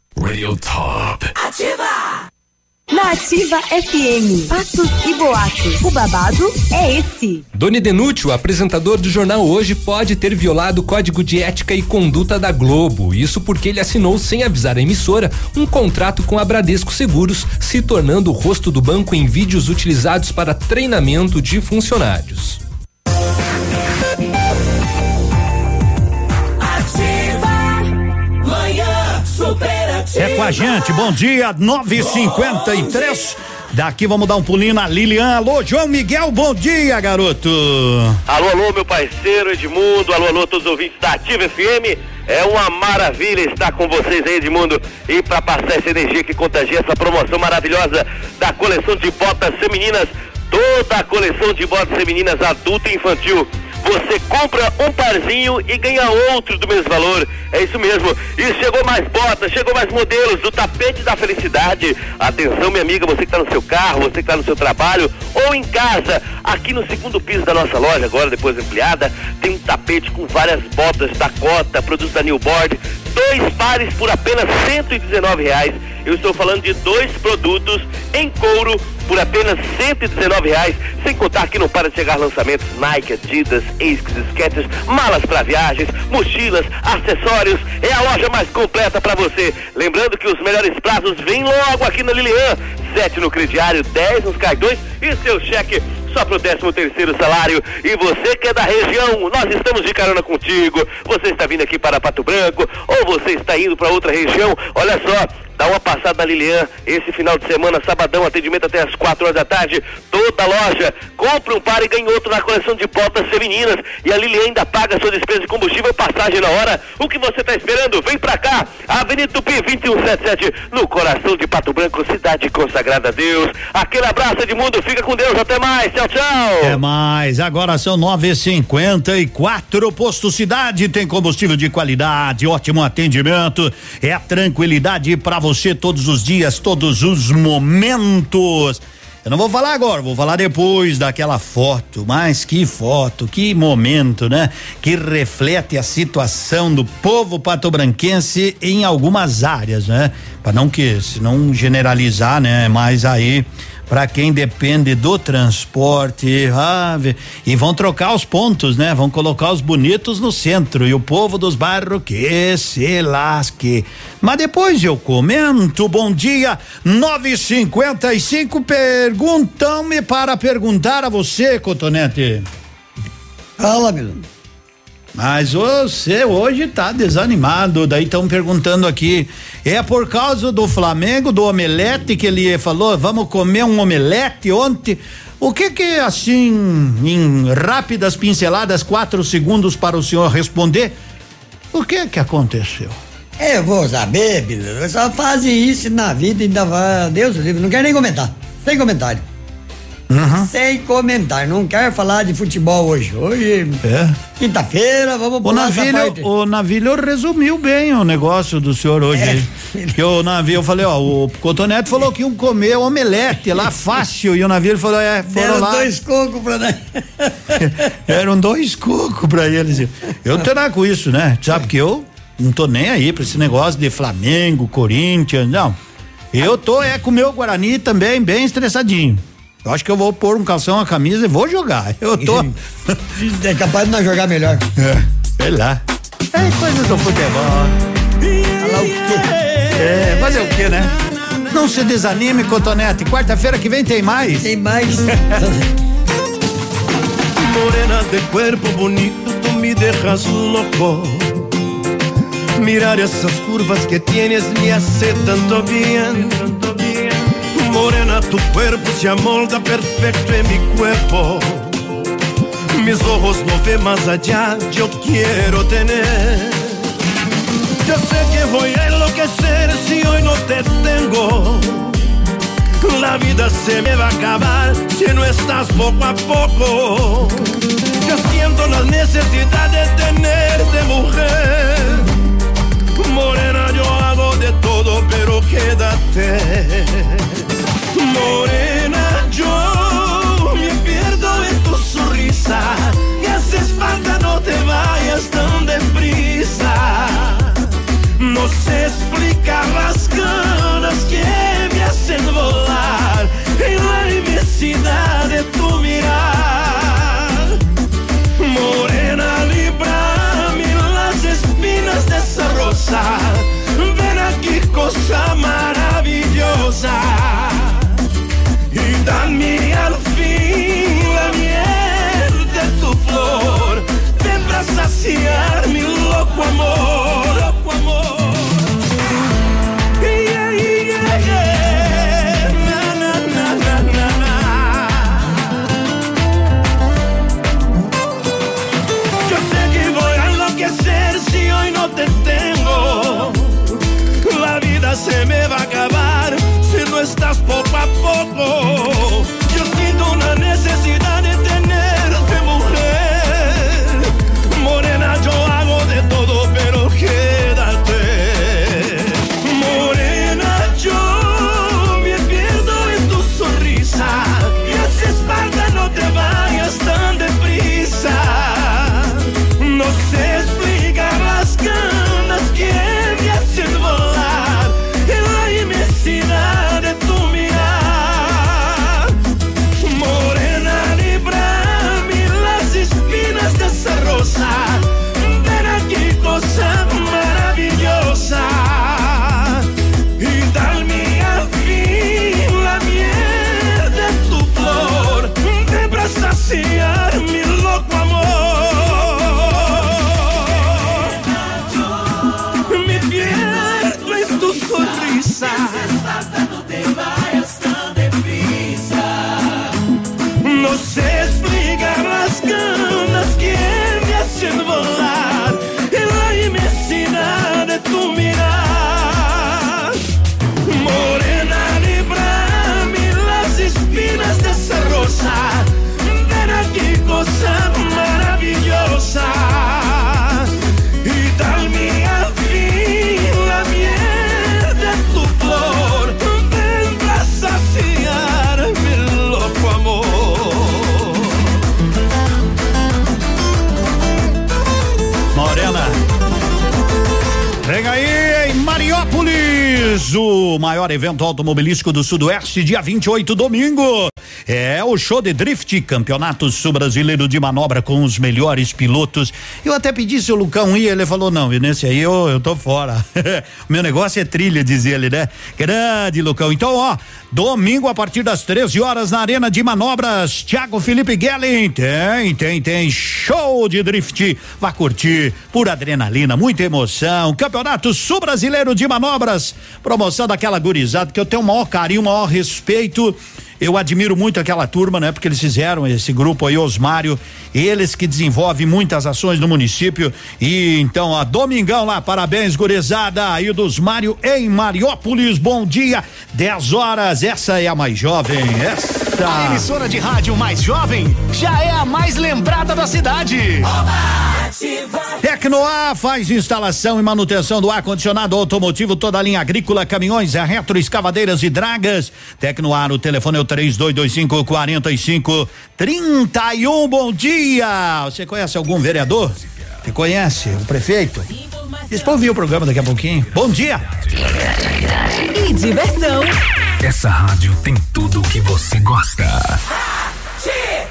Radio 0.17 0.55
Top. 0.57 1.25
Ativa! 1.35 2.29
Na 2.91 3.11
Ativa 3.13 3.61
FM, 3.61 4.47
fatos 4.47 4.89
e 5.07 5.15
boatos. 5.15 5.81
O 5.81 5.91
babado 5.91 6.51
é 6.71 6.99
esse. 6.99 7.45
Doni 7.53 7.79
Denútil, 7.79 8.31
apresentador 8.31 8.99
do 8.99 9.09
jornal 9.09 9.47
Hoje, 9.47 9.73
pode 9.73 10.17
ter 10.17 10.35
violado 10.35 10.81
o 10.81 10.83
código 10.83 11.23
de 11.23 11.41
ética 11.41 11.73
e 11.73 11.81
conduta 11.81 12.37
da 12.37 12.51
Globo. 12.51 13.13
Isso 13.13 13.39
porque 13.39 13.69
ele 13.69 13.79
assinou, 13.79 14.19
sem 14.19 14.43
avisar 14.43 14.77
a 14.77 14.81
emissora, 14.81 15.31
um 15.55 15.65
contrato 15.65 16.23
com 16.23 16.37
a 16.37 16.43
Bradesco 16.43 16.91
Seguros, 16.91 17.47
se 17.59 17.81
tornando 17.81 18.29
o 18.29 18.33
rosto 18.33 18.69
do 18.69 18.81
banco 18.81 19.15
em 19.15 19.25
vídeos 19.25 19.69
utilizados 19.69 20.31
para 20.33 20.53
treinamento 20.53 21.41
de 21.41 21.61
funcionários. 21.61 22.59
Ativa. 26.59 27.49
Manhã 28.45 29.25
superativa. 29.25 29.80
É 30.15 30.35
com 30.35 30.43
a 30.43 30.51
gente, 30.51 30.91
bom 30.91 31.11
dia, 31.11 31.53
9:53. 31.53 33.37
Daqui 33.71 34.05
vamos 34.05 34.27
dar 34.27 34.35
um 34.35 34.43
pulinho 34.43 34.73
na 34.73 34.85
Lilian. 34.87 35.37
Alô, 35.37 35.63
João 35.63 35.87
Miguel, 35.87 36.29
bom 36.31 36.53
dia, 36.53 36.99
garoto. 36.99 37.49
Alô, 38.27 38.49
alô, 38.49 38.73
meu 38.73 38.83
parceiro 38.83 39.51
Edmundo, 39.51 40.13
alô, 40.13 40.27
alô, 40.27 40.45
todos 40.45 40.65
os 40.65 40.71
ouvintes 40.71 40.99
da 40.99 41.13
Ativa 41.13 41.47
FM. 41.47 41.97
É 42.27 42.43
uma 42.43 42.69
maravilha 42.69 43.49
estar 43.49 43.71
com 43.71 43.87
vocês 43.87 44.21
aí, 44.27 44.35
Edmundo. 44.35 44.81
E 45.07 45.23
para 45.23 45.41
passar 45.41 45.77
essa 45.77 45.89
energia 45.89 46.23
que 46.23 46.33
contagia 46.33 46.79
essa 46.79 46.93
promoção 46.93 47.39
maravilhosa 47.39 48.05
da 48.37 48.51
coleção 48.51 48.97
de 48.97 49.09
botas 49.11 49.55
femininas, 49.59 50.09
toda 50.49 50.97
a 50.97 51.03
coleção 51.03 51.53
de 51.53 51.65
botas 51.65 51.97
femininas 51.97 52.41
adulto 52.41 52.89
e 52.89 52.95
infantil 52.95 53.47
você 53.83 54.19
compra 54.27 54.71
um 54.79 54.91
parzinho 54.91 55.59
e 55.61 55.77
ganha 55.77 56.09
outro 56.33 56.57
do 56.57 56.67
mesmo 56.67 56.89
valor. 56.89 57.27
É 57.51 57.63
isso 57.63 57.77
mesmo. 57.79 58.15
E 58.37 58.53
chegou 58.63 58.83
mais 58.85 59.07
botas, 59.07 59.51
chegou 59.51 59.73
mais 59.73 59.91
modelos 59.91 60.39
do 60.41 60.51
tapete 60.51 61.03
da 61.03 61.15
felicidade. 61.15 61.95
Atenção, 62.19 62.69
minha 62.69 62.81
amiga, 62.81 63.05
você 63.05 63.17
que 63.17 63.23
está 63.23 63.39
no 63.39 63.49
seu 63.49 63.61
carro, 63.61 64.01
você 64.01 64.11
que 64.11 64.19
está 64.19 64.37
no 64.37 64.43
seu 64.43 64.55
trabalho 64.55 65.11
ou 65.33 65.53
em 65.53 65.63
casa, 65.63 66.21
aqui 66.43 66.73
no 66.73 66.85
segundo 66.87 67.19
piso 67.19 67.43
da 67.43 67.53
nossa 67.53 67.77
loja, 67.77 68.05
agora 68.05 68.29
depois 68.29 68.57
ampliada, 68.57 69.11
tem 69.41 69.51
um 69.51 69.59
tapete 69.59 70.11
com 70.11 70.25
várias 70.27 70.61
botas 70.75 71.17
da 71.17 71.29
Cota, 71.29 71.81
produtos 71.81 72.13
da 72.13 72.23
Newboard, 72.23 72.79
dois 73.13 73.53
pares 73.53 73.93
por 73.95 74.09
apenas 74.09 74.45
119 74.65 75.43
reais. 75.43 75.73
Eu 76.05 76.15
estou 76.15 76.33
falando 76.33 76.61
de 76.61 76.73
dois 76.73 77.11
produtos 77.13 77.81
em 78.13 78.29
couro 78.29 78.79
por 79.11 79.19
apenas 79.19 79.59
119 79.75 80.51
reais, 80.51 80.73
sem 81.03 81.13
contar 81.13 81.45
que 81.49 81.59
não 81.59 81.67
para 81.67 81.89
de 81.89 81.95
chegar 81.97 82.17
lançamentos 82.17 82.65
Nike, 82.77 83.11
Adidas, 83.11 83.61
Asics, 83.75 84.13
Skechers, 84.29 84.65
malas 84.85 85.25
para 85.25 85.43
viagens, 85.43 85.89
mochilas, 86.09 86.65
acessórios. 86.81 87.59
É 87.81 87.91
a 87.91 88.03
loja 88.03 88.29
mais 88.29 88.47
completa 88.51 89.01
para 89.01 89.13
você. 89.15 89.53
Lembrando 89.75 90.17
que 90.17 90.27
os 90.29 90.39
melhores 90.39 90.79
prazos 90.79 91.19
vêm 91.19 91.43
logo 91.43 91.83
aqui 91.83 92.03
na 92.03 92.13
Lilian. 92.13 92.55
7 92.95 93.19
no 93.19 93.29
crediário, 93.29 93.83
10 93.83 94.23
nos 94.23 94.37
cartões 94.37 94.79
e 95.01 95.13
seu 95.17 95.41
cheque 95.41 95.83
só 96.13 96.23
pro 96.23 96.39
13 96.39 96.71
terceiro 96.71 97.13
salário. 97.17 97.61
E 97.83 97.97
você 97.97 98.37
que 98.37 98.47
é 98.47 98.53
da 98.53 98.63
região, 98.63 99.29
nós 99.29 99.53
estamos 99.53 99.81
de 99.81 99.93
carona 99.93 100.23
contigo. 100.23 100.87
Você 101.05 101.33
está 101.33 101.45
vindo 101.47 101.63
aqui 101.63 101.77
para 101.77 101.99
Pato 101.99 102.23
Branco 102.23 102.65
ou 102.87 103.05
você 103.07 103.31
está 103.31 103.57
indo 103.57 103.75
para 103.75 103.89
outra 103.89 104.11
região? 104.13 104.55
Olha 104.73 104.93
só, 104.93 105.27
dá 105.61 105.67
uma 105.67 105.79
passada 105.79 106.15
na 106.17 106.25
Lilian 106.25 106.67
esse 106.87 107.11
final 107.11 107.37
de 107.37 107.45
semana, 107.45 107.79
sabadão, 107.85 108.25
atendimento 108.25 108.65
até 108.65 108.81
as 108.81 108.95
4 108.95 109.25
horas 109.25 109.35
da 109.35 109.45
tarde. 109.45 109.83
Toda 110.09 110.47
loja, 110.47 110.91
compre 111.15 111.53
um 111.53 111.61
par 111.61 111.83
e 111.83 111.87
ganhe 111.87 112.07
outro 112.07 112.31
na 112.31 112.41
coleção 112.41 112.73
de 112.73 112.87
botas 112.87 113.27
femininas. 113.27 113.75
E 114.03 114.11
a 114.11 114.17
Lilian 114.17 114.45
ainda 114.45 114.65
paga 114.65 114.99
sua 114.99 115.11
despesa 115.11 115.41
de 115.41 115.47
combustível 115.47 115.91
e 115.91 115.93
passagem 115.93 116.41
na 116.41 116.49
hora. 116.49 116.81
O 116.97 117.07
que 117.07 117.19
você 117.19 117.41
está 117.41 117.55
esperando? 117.55 118.01
Vem 118.01 118.17
pra 118.17 118.39
cá, 118.39 118.65
Avenida 118.87 119.27
Tupi 119.27 119.61
2177, 119.61 120.51
no 120.71 120.87
coração 120.87 121.37
de 121.37 121.45
Pato 121.45 121.71
Branco, 121.73 122.03
cidade 122.11 122.49
consagrada 122.49 123.09
a 123.09 123.11
Deus. 123.11 123.51
Aquele 123.71 124.07
abraço, 124.07 124.41
Edmundo, 124.41 124.81
fica 124.81 125.03
com 125.03 125.15
Deus, 125.15 125.37
até 125.37 125.59
mais, 125.59 125.93
tchau, 125.93 126.07
tchau. 126.07 126.49
É 126.63 126.75
mais, 126.75 127.39
agora 127.39 127.77
são 127.77 127.95
nove 127.95 128.31
e 128.31 128.35
cinquenta 128.35 129.15
e 129.15 129.27
quatro, 129.27 129.91
Posto 129.91 130.31
Cidade 130.31 130.89
tem 130.89 131.05
combustível 131.05 131.55
de 131.55 131.69
qualidade, 131.69 132.47
ótimo 132.47 132.83
atendimento, 132.83 133.71
é 134.01 134.11
a 134.11 134.19
tranquilidade 134.19 135.15
para 135.17 135.37
você 135.37 135.50
todos 135.79 136.07
os 136.07 136.23
dias, 136.23 136.59
todos 136.59 137.03
os 137.03 137.31
momentos. 137.31 138.81
Eu 139.23 139.29
não 139.29 139.37
vou 139.37 139.47
falar 139.47 139.75
agora, 139.75 140.01
vou 140.01 140.15
falar 140.15 140.35
depois 140.35 140.97
daquela 140.97 141.37
foto, 141.37 142.03
mas 142.07 142.43
que 142.43 142.65
foto, 142.65 143.27
que 143.27 143.53
momento, 143.53 144.27
né? 144.27 144.49
Que 144.81 144.95
reflete 144.95 145.77
a 145.77 145.83
situação 145.83 146.73
do 146.73 146.83
povo 146.83 147.39
patobranquense 147.39 148.57
em 148.59 148.83
algumas 148.83 149.43
áreas, 149.43 149.87
né? 149.87 150.11
Para 150.41 150.53
não 150.53 150.67
que, 150.67 150.99
se 151.01 151.21
não 151.21 151.53
generalizar, 151.53 152.41
né? 152.41 152.67
Mas 152.67 153.05
aí 153.05 153.45
para 153.91 154.07
quem 154.07 154.31
depende 154.31 154.95
do 154.95 155.19
transporte, 155.19 156.49
ah, 156.53 156.97
e 157.45 157.57
vão 157.57 157.73
trocar 157.73 158.15
os 158.15 158.23
pontos, 158.23 158.77
né? 158.77 158.95
Vão 158.95 159.09
colocar 159.09 159.51
os 159.51 159.59
bonitos 159.59 160.17
no 160.17 160.31
centro 160.31 160.87
e 160.87 160.93
o 160.93 160.99
povo 161.01 161.37
dos 161.37 161.55
bairros 161.55 162.01
que 162.05 162.57
se 162.57 163.01
lasque. 163.01 163.83
Mas 164.21 164.37
depois 164.37 164.81
eu 164.81 164.95
comento. 164.95 165.89
Bom 165.89 166.09
dia, 166.09 166.57
955 166.85 168.61
perguntam-me 168.61 170.01
para 170.01 170.37
perguntar 170.37 171.03
a 171.03 171.09
você, 171.09 171.59
Cotonete. 171.59 172.41
Fala, 173.57 173.91
meu. 173.91 174.30
Mas 175.13 175.51
você 175.51 176.23
hoje 176.23 176.67
tá 176.67 176.91
desanimado, 176.91 177.85
daí 177.85 178.05
estão 178.05 178.27
perguntando 178.27 178.87
aqui, 178.87 179.27
é 179.65 179.83
por 179.83 180.07
causa 180.07 180.51
do 180.51 180.67
Flamengo, 180.67 181.33
do 181.33 181.43
omelete 181.43 182.15
que 182.15 182.27
ele 182.27 182.57
falou, 182.57 182.97
vamos 182.97 183.27
comer 183.27 183.65
um 183.65 183.79
omelete 183.79 184.51
ontem? 184.51 184.97
O 185.37 185.51
que 185.51 185.71
que 185.71 185.99
assim, 185.99 186.95
em 187.03 187.53
rápidas 187.53 188.15
pinceladas, 188.15 188.83
quatro 188.83 189.23
segundos 189.23 189.75
para 189.75 189.97
o 189.97 190.03
senhor 190.03 190.29
responder, 190.29 190.93
o 191.73 191.83
que 191.83 192.07
que 192.07 192.19
aconteceu? 192.19 192.89
Eu 193.37 193.63
vou 193.63 193.89
saber, 193.89 194.43
Bila, 194.43 194.87
só 194.87 195.09
fazem 195.09 195.69
isso 195.69 195.89
na 195.89 196.13
vida 196.13 196.43
e 196.43 196.47
ainda 196.47 196.63
vai, 196.63 197.09
Deus 197.09 197.35
livre, 197.35 197.61
não 197.61 197.69
quero 197.69 197.83
nem 197.83 197.93
comentar, 197.93 198.33
sem 198.63 198.77
comentário. 198.77 199.30
Uhum. 200.11 200.45
Sem 200.45 200.79
comentário, 200.79 201.49
não 201.49 201.65
quero 201.65 201.93
falar 201.93 202.23
de 202.23 202.33
futebol 202.33 202.85
hoje. 202.87 203.15
Hoje, 203.15 203.69
É. 203.83 204.09
quinta-feira, 204.37 205.17
vamos 205.17 205.39
O. 205.43 205.53
Navilho, 205.53 206.27
o 206.27 206.45
Navilho 206.45 206.95
resumiu 207.05 207.57
bem 207.57 207.93
o 207.93 208.03
negócio 208.03 208.59
do 208.59 208.73
senhor 208.73 209.01
hoje. 209.03 209.21
É. 209.73 209.85
Que 209.85 210.03
o 210.03 210.21
Navilho, 210.21 210.57
eu 210.57 210.63
falei, 210.63 210.85
ó, 210.85 210.99
o 210.99 211.29
Cotonete 211.39 211.89
falou 211.89 212.11
que 212.11 212.21
iam 212.23 212.33
comer 212.35 212.77
omelete 212.77 213.53
lá 213.53 213.71
fácil. 213.71 214.35
E 214.35 214.43
o 214.43 214.47
Navilho 214.47 214.77
falou, 214.77 214.99
é, 214.99 215.23
foram 215.23 215.47
Deram 215.47 215.59
lá. 215.59 215.71
dois 215.71 215.99
cocos 215.99 216.41
pra 216.41 216.57
nós. 216.57 216.75
Eram 218.07 218.39
dois 218.39 218.75
cocos 218.75 219.29
pra 219.29 219.47
eles. 219.47 219.87
Eu 220.25 220.37
não 220.37 220.71
com 220.71 220.85
isso, 220.85 221.09
né? 221.09 221.37
Sabe 221.41 221.67
que 221.67 221.77
eu 221.77 222.03
não 222.39 222.51
tô 222.51 222.67
nem 222.67 222.89
aí 222.89 223.13
pra 223.13 223.23
esse 223.23 223.37
negócio 223.37 223.79
de 223.79 223.89
Flamengo, 223.89 224.67
Corinthians, 224.67 225.47
não. 225.47 225.73
Eu 226.33 226.57
tô 226.57 226.81
é 226.81 226.97
com 226.97 227.09
o 227.09 227.13
meu 227.13 227.31
Guarani 227.31 227.77
também 227.77 228.21
bem 228.21 228.45
estressadinho. 228.45 229.17
Eu 229.63 229.71
acho 229.71 229.85
que 229.85 229.91
eu 229.91 229.97
vou 229.97 230.11
pôr 230.11 230.37
um 230.37 230.43
calção, 230.43 230.77
uma 230.77 230.85
camisa 230.85 231.25
e 231.25 231.27
vou 231.27 231.47
jogar. 231.47 231.95
Eu 232.01 232.17
tô. 232.17 232.39
é 233.47 233.53
capaz 233.53 233.85
de 233.85 233.91
nós 233.91 234.03
jogar 234.03 234.27
melhor. 234.27 234.57
É, 234.77 235.03
sei 235.41 235.51
lá. 235.51 235.79
É 236.33 236.51
coisa 236.59 236.83
do 236.83 236.97
futebol. 236.97 237.67
Falar 238.61 238.81
o 238.81 238.85
quê? 238.85 239.13
É, 239.79 240.17
fazer 240.19 240.41
o 240.41 240.47
quê, 240.47 240.67
né? 240.69 240.81
Não 241.53 241.67
se 241.67 241.83
desanime, 241.83 242.43
Cotonete. 242.45 243.05
Quarta-feira 243.05 243.59
que 243.59 243.69
vem 243.69 243.83
tem 243.83 244.01
mais. 244.01 244.41
Tem 244.41 244.55
mais. 244.55 244.99
Morena 247.53 248.03
de 248.09 248.19
cuerpo 248.31 248.67
bonito, 248.71 249.31
tú 249.41 249.51
me 249.53 249.75
dejas 249.75 250.25
loco. 250.25 251.03
Mirar 252.59 252.97
esas 252.99 253.33
curvas 253.41 253.85
que 253.85 253.99
tienes 253.99 254.43
me 254.59 254.71
hace 254.71 255.13
tanto 255.25 255.61
bien. 255.63 256.40
Morena, 257.71 258.19
tu 258.19 258.37
cuerpo 258.53 258.91
se 258.99 259.07
amolda 259.07 259.59
perfecto 259.59 260.33
en 260.33 260.47
mi 260.47 260.57
cuerpo. 260.77 261.39
Mis 262.83 263.01
ojos 263.03 263.37
no 263.45 263.53
ven 263.63 263.83
más 263.83 264.07
allá, 264.07 264.57
yo 264.71 264.89
quiero 265.01 265.65
tener. 265.65 266.51
Yo 267.87 267.95
sé 267.95 268.19
que 268.31 268.43
voy 268.51 268.73
a 268.73 268.87
enloquecer 268.87 269.71
si 269.87 270.05
hoy 270.05 270.21
no 270.21 270.33
te 270.49 270.63
tengo. 270.83 271.59
La 272.99 273.17
vida 273.17 273.49
se 273.49 273.81
me 273.81 273.95
va 273.95 274.05
a 274.05 274.09
acabar 274.09 274.73
si 274.97 275.05
no 275.13 275.23
estás 275.23 275.67
poco 275.69 276.03
a 276.03 276.13
poco. 276.13 277.27
Yo 278.07 278.15
siento 278.31 278.67
la 278.67 278.83
necesidad 278.83 279.69
de 279.69 279.85
tenerte 280.03 280.83
mujer. 280.83 282.01
Morena, 283.13 283.71
yo 283.75 283.83
hago 283.83 284.35
de 284.37 284.51
todo, 284.61 285.03
pero 285.09 285.41
quédate. 285.41 286.37
Morena, 288.13 289.27
yo 289.31 290.53
me 290.55 290.69
pierdo 290.85 291.43
en 291.43 291.63
tu 291.63 291.75
sonrisa. 291.75 292.61
Y 293.21 293.25
haces 293.27 293.71
falta, 293.77 294.17
no 294.19 294.39
te 294.41 294.55
vayas 294.63 295.29
tan 295.29 295.65
deprisa. 295.65 296.73
No 298.19 298.47
sé 298.47 298.85
explicar 298.87 299.67
las 299.69 300.07
ganas 300.09 300.95
que 301.09 301.23
me 301.73 301.83
hacen 301.83 302.23
volar 302.33 303.27
en 303.59 303.87
la 303.87 304.11
inmensidad 304.13 305.25
de 305.27 305.43
tu 305.43 305.77
mirar. 305.79 307.57
Morena, 308.39 309.45
librame 309.45 310.75
las 310.93 311.23
espinas 311.23 312.05
de 312.07 312.17
esa 312.17 312.47
rosa. 312.53 313.01
Ven 313.97 314.19
aquí, 314.19 314.59
cosa 314.71 315.35
maravillosa. 315.35 316.91
Dame 319.21 319.73
al 319.75 319.95
fin 320.15 320.97
la 321.17 321.27
miel 321.37 322.33
de 322.55 322.65
tu 322.81 322.91
flor. 323.05 323.75
Para 324.17 324.63
saciar 324.63 325.67
mi 325.67 325.81
loco 325.81 326.41
amor. 326.51 327.27
Loco 327.39 327.71
amor. 327.71 328.33
Yeah, 330.01 330.51
yeah, 330.61 331.17
yeah. 331.27 332.49
Na, 332.67 332.79
na, 333.01 333.13
na. 334.21 334.35
Yo 339.29 339.37
sé 339.51 339.61
que 339.73 339.83
voy 339.99 340.15
a 340.19 340.25
enloquecer 340.31 341.11
si 341.29 341.41
hoy 341.51 341.69
no 341.71 341.83
te 341.89 342.05
se 344.95 345.25
me 345.25 345.47
va 345.47 345.55
a 345.55 345.63
acabar 345.63 346.35
si 346.61 346.89
no 346.89 346.99
estás 346.99 347.37
poco 347.37 347.77
a 347.77 347.87
poco. 348.01 349.00
O 450.15 450.59
maior 450.59 450.91
evento 450.91 451.23
automobilístico 451.23 451.91
do 451.91 452.03
Sudoeste, 452.03 452.63
dia 452.63 452.81
28, 452.81 453.33
domingo. 453.35 454.10
É 454.47 454.83
o 454.83 454.97
show 454.97 455.21
de 455.21 455.33
drift, 455.33 455.79
campeonato 455.81 456.49
sul-brasileiro 456.49 457.27
de 457.27 457.39
manobra 457.39 457.81
com 457.81 458.03
os 458.03 458.17
melhores 458.17 458.73
pilotos. 458.73 459.31
Eu 459.63 459.73
até 459.73 459.91
pedi 459.91 460.21
se 460.21 460.31
o 460.31 460.35
Lucão 460.35 460.75
ia, 460.75 460.91
ele 460.91 461.05
falou: 461.05 461.29
não, 461.29 461.49
nesse 461.49 461.85
aí 461.85 461.99
eu, 461.99 462.27
eu 462.27 462.39
tô 462.39 462.55
fora. 462.55 463.03
Meu 463.69 463.83
negócio 463.83 464.21
é 464.21 464.25
trilha, 464.25 464.63
dizia 464.63 464.95
ele, 464.95 465.09
né? 465.09 465.27
Grande 465.57 466.21
Lucão. 466.21 466.51
Então, 466.51 466.75
ó, 466.75 466.97
domingo 467.31 467.87
a 467.87 467.93
partir 467.93 468.23
das 468.23 468.43
13 468.43 468.81
horas 468.81 469.11
na 469.11 469.19
Arena 469.19 469.49
de 469.49 469.63
Manobras, 469.63 470.43
Thiago 470.43 470.79
Felipe 470.79 471.15
Guelin. 471.15 471.69
Tem, 471.69 472.33
tem, 472.35 472.61
tem 472.61 472.89
show 472.89 473.69
de 473.69 473.83
drift. 473.83 474.37
Vá 474.59 474.71
curtir, 474.71 475.33
pura 475.51 475.73
adrenalina, 475.73 476.35
muita 476.35 476.63
emoção. 476.63 477.35
Campeonato 477.35 477.93
Sul-Brasileiro 477.93 478.73
de 478.73 478.87
Manobras. 478.87 479.55
Promoção 479.83 480.27
daquela 480.27 480.59
gurizada 480.59 481.11
que 481.11 481.19
eu 481.19 481.25
tenho 481.25 481.41
o 481.41 481.45
maior 481.45 481.65
carinho, 481.65 482.01
o 482.01 482.05
maior 482.05 482.25
respeito. 482.25 483.15
Eu 483.61 483.77
admiro 483.77 484.17
muito 484.17 484.39
aquela 484.39 484.65
turma, 484.65 484.99
né? 484.99 485.11
Porque 485.11 485.27
eles 485.27 485.39
fizeram 485.39 485.85
esse 485.85 486.11
grupo 486.11 486.47
aí, 486.47 486.57
Osmário, 486.57 487.19
eles 487.53 487.93
que 487.93 488.07
desenvolvem 488.07 488.65
muitas 488.65 489.05
ações 489.05 489.39
no 489.39 489.47
município. 489.47 490.11
E 490.41 490.79
então, 490.79 491.09
ó, 491.09 491.23
domingão 491.23 491.85
lá, 491.85 492.01
parabéns, 492.01 492.55
gurizada, 492.55 493.31
aí 493.31 493.53
dos 493.53 493.77
Mário 493.77 494.17
em 494.23 494.49
Mariópolis, 494.49 495.37
bom 495.37 495.63
dia, 495.63 496.03
10 496.33 496.73
horas, 496.73 497.21
essa 497.21 497.61
é 497.61 497.67
a 497.67 497.75
mais 497.75 497.99
jovem, 497.99 498.41
essa. 498.63 499.01
A 499.23 499.45
emissora 499.51 499.87
de 499.87 499.99
rádio 499.99 500.35
mais 500.35 500.63
jovem 500.63 501.15
já 501.31 501.61
é 501.61 501.69
a 501.69 501.85
mais 501.85 502.15
lembrada 502.15 502.73
da 502.73 502.87
cidade. 502.87 503.61
Tecnoar 505.21 505.95
faz 505.95 506.29
instalação 506.29 506.99
e 506.99 507.03
manutenção 507.03 507.59
do 507.59 507.71
ar-condicionado 507.71 508.35
automotivo, 508.35 508.95
toda 508.95 509.17
a 509.17 509.21
linha 509.21 509.39
agrícola, 509.39 509.85
caminhões, 509.85 510.33
retro, 510.33 510.77
escavadeiras 510.77 511.41
e 511.43 511.49
dragas. 511.49 512.11
Tecnoar, 512.39 512.91
o 512.91 512.99
telefone 512.99 513.37
é 513.37 513.41
o 513.41 513.45
3225 513.45 514.45
45 514.45 515.49
31. 515.75 516.87
Bom 516.87 517.11
dia! 517.11 518.05
Você 518.05 518.25
conhece 518.25 518.57
algum 518.57 518.79
vereador? 518.79 519.31
Você 519.83 519.91
conhece 519.91 520.49
o 520.49 520.65
prefeito? 520.65 521.23
Eles 521.89 522.07
ouvir 522.07 522.29
o 522.29 522.35
programa 522.35 522.65
daqui 522.65 522.79
a 522.79 522.83
pouquinho. 522.83 523.25
Bom 523.33 523.49
dia! 523.49 523.81
E 525.49 525.53
diversão. 525.53 526.23
Essa 526.83 527.09
rádio 527.09 527.55
tem 527.63 527.75
tudo 527.93 528.19
o 528.19 528.23
que 528.23 528.39
você 528.41 528.79
gosta. 528.79 529.23
Aqui, 529.23 530.90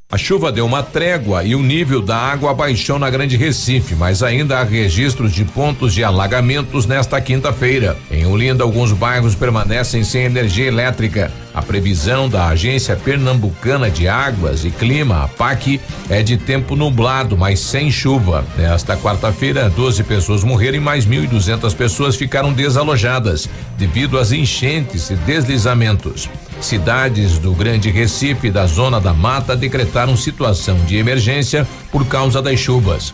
A 0.11 0.17
chuva 0.17 0.51
deu 0.51 0.65
uma 0.65 0.83
trégua 0.83 1.41
e 1.41 1.55
o 1.55 1.63
nível 1.63 2.01
da 2.01 2.17
água 2.17 2.53
baixou 2.53 2.99
na 2.99 3.09
Grande 3.09 3.37
Recife, 3.37 3.95
mas 3.95 4.21
ainda 4.21 4.59
há 4.59 4.63
registros 4.63 5.31
de 5.31 5.45
pontos 5.45 5.93
de 5.93 6.03
alagamentos 6.03 6.85
nesta 6.85 7.21
quinta-feira. 7.21 7.97
Em 8.11 8.25
Olinda, 8.25 8.61
alguns 8.61 8.91
bairros 8.91 9.35
permanecem 9.35 10.03
sem 10.03 10.25
energia 10.25 10.65
elétrica. 10.65 11.31
A 11.53 11.61
previsão 11.61 12.27
da 12.27 12.47
Agência 12.47 12.97
Pernambucana 12.97 13.89
de 13.89 14.09
Águas 14.09 14.65
e 14.65 14.69
Clima, 14.69 15.29
PAC, 15.37 15.79
é 16.09 16.21
de 16.21 16.35
tempo 16.35 16.75
nublado, 16.75 17.37
mas 17.37 17.61
sem 17.61 17.89
chuva. 17.89 18.43
Nesta 18.57 18.97
quarta-feira, 18.97 19.69
12 19.69 20.03
pessoas 20.03 20.43
morreram 20.43 20.75
e 20.75 20.81
mais 20.81 21.07
1.200 21.07 21.73
pessoas 21.73 22.17
ficaram 22.17 22.51
desalojadas 22.51 23.47
devido 23.77 24.19
às 24.19 24.33
enchentes 24.33 25.09
e 25.09 25.15
deslizamentos. 25.15 26.29
Cidades 26.61 27.39
do 27.39 27.53
Grande 27.53 27.89
Recife 27.89 28.47
e 28.47 28.51
da 28.51 28.65
Zona 28.65 29.01
da 29.01 29.13
Mata 29.13 29.55
decretaram 29.55 30.15
situação 30.15 30.77
de 30.85 30.97
emergência 30.97 31.67
por 31.91 32.05
causa 32.05 32.41
das 32.41 32.59
chuvas. 32.59 33.13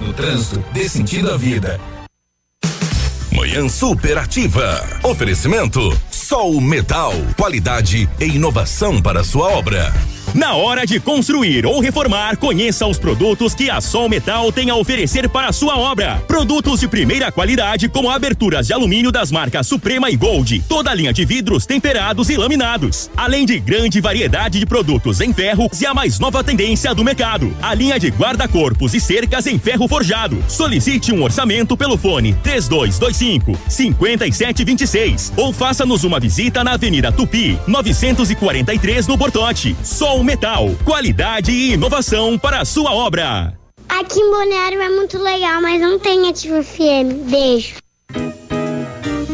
No 0.00 0.12
trânsito, 0.12 0.64
dê 0.72 0.88
sentido 0.88 1.30
à 1.30 1.36
vida. 1.36 1.78
Manhã 3.30 3.68
superativa. 3.68 4.82
Oferecimento 5.02 5.80
Sol 6.10 6.60
Metal. 6.60 7.12
Qualidade 7.36 8.08
e 8.18 8.24
inovação 8.24 9.00
para 9.00 9.22
sua 9.22 9.48
obra. 9.50 9.92
Na 10.34 10.54
hora 10.54 10.86
de 10.86 11.00
construir 11.00 11.64
ou 11.64 11.80
reformar, 11.80 12.36
conheça 12.36 12.86
os 12.86 12.98
produtos 12.98 13.54
que 13.54 13.70
a 13.70 13.80
Sol 13.80 14.10
Metal 14.10 14.52
tem 14.52 14.68
a 14.68 14.76
oferecer 14.76 15.26
para 15.28 15.48
a 15.48 15.52
sua 15.52 15.78
obra. 15.78 16.22
Produtos 16.28 16.80
de 16.80 16.86
primeira 16.86 17.32
qualidade, 17.32 17.88
como 17.88 18.10
aberturas 18.10 18.66
de 18.66 18.74
alumínio 18.74 19.10
das 19.10 19.32
marcas 19.32 19.66
Suprema 19.66 20.10
e 20.10 20.16
Gold, 20.16 20.62
toda 20.68 20.90
a 20.90 20.94
linha 20.94 21.14
de 21.14 21.24
vidros 21.24 21.64
temperados 21.64 22.28
e 22.28 22.36
laminados, 22.36 23.10
além 23.16 23.46
de 23.46 23.58
grande 23.58 24.00
variedade 24.00 24.58
de 24.58 24.66
produtos 24.66 25.20
em 25.22 25.32
ferro 25.32 25.68
e 25.80 25.86
a 25.86 25.94
mais 25.94 26.18
nova 26.18 26.44
tendência 26.44 26.94
do 26.94 27.02
mercado, 27.02 27.50
a 27.62 27.72
linha 27.72 27.98
de 27.98 28.08
guarda-corpos 28.08 28.92
e 28.92 29.00
cercas 29.00 29.46
em 29.46 29.58
ferro 29.58 29.88
forjado. 29.88 30.44
Solicite 30.46 31.10
um 31.10 31.22
orçamento 31.22 31.76
pelo 31.76 31.96
fone 31.96 32.34
3225 32.42 33.58
5726 33.66 35.32
ou 35.36 35.54
faça-nos 35.54 36.04
uma 36.04 36.20
visita 36.20 36.62
na 36.62 36.72
Avenida 36.72 37.10
Tupi, 37.10 37.58
943 37.66 39.06
no 39.06 39.16
Bortote. 39.16 39.74
Sol 39.82 40.17
Metal, 40.22 40.68
qualidade 40.84 41.50
e 41.50 41.72
inovação 41.72 42.38
para 42.38 42.60
a 42.60 42.64
sua 42.64 42.92
obra. 42.92 43.56
Aqui 43.88 44.20
em 44.20 44.30
Balneário 44.30 44.80
é 44.80 44.88
muito 44.90 45.18
legal, 45.18 45.62
mas 45.62 45.80
não 45.80 45.98
tem 45.98 46.28
ativo 46.28 46.62
FM. 46.62 47.30
Beijo. 47.30 47.74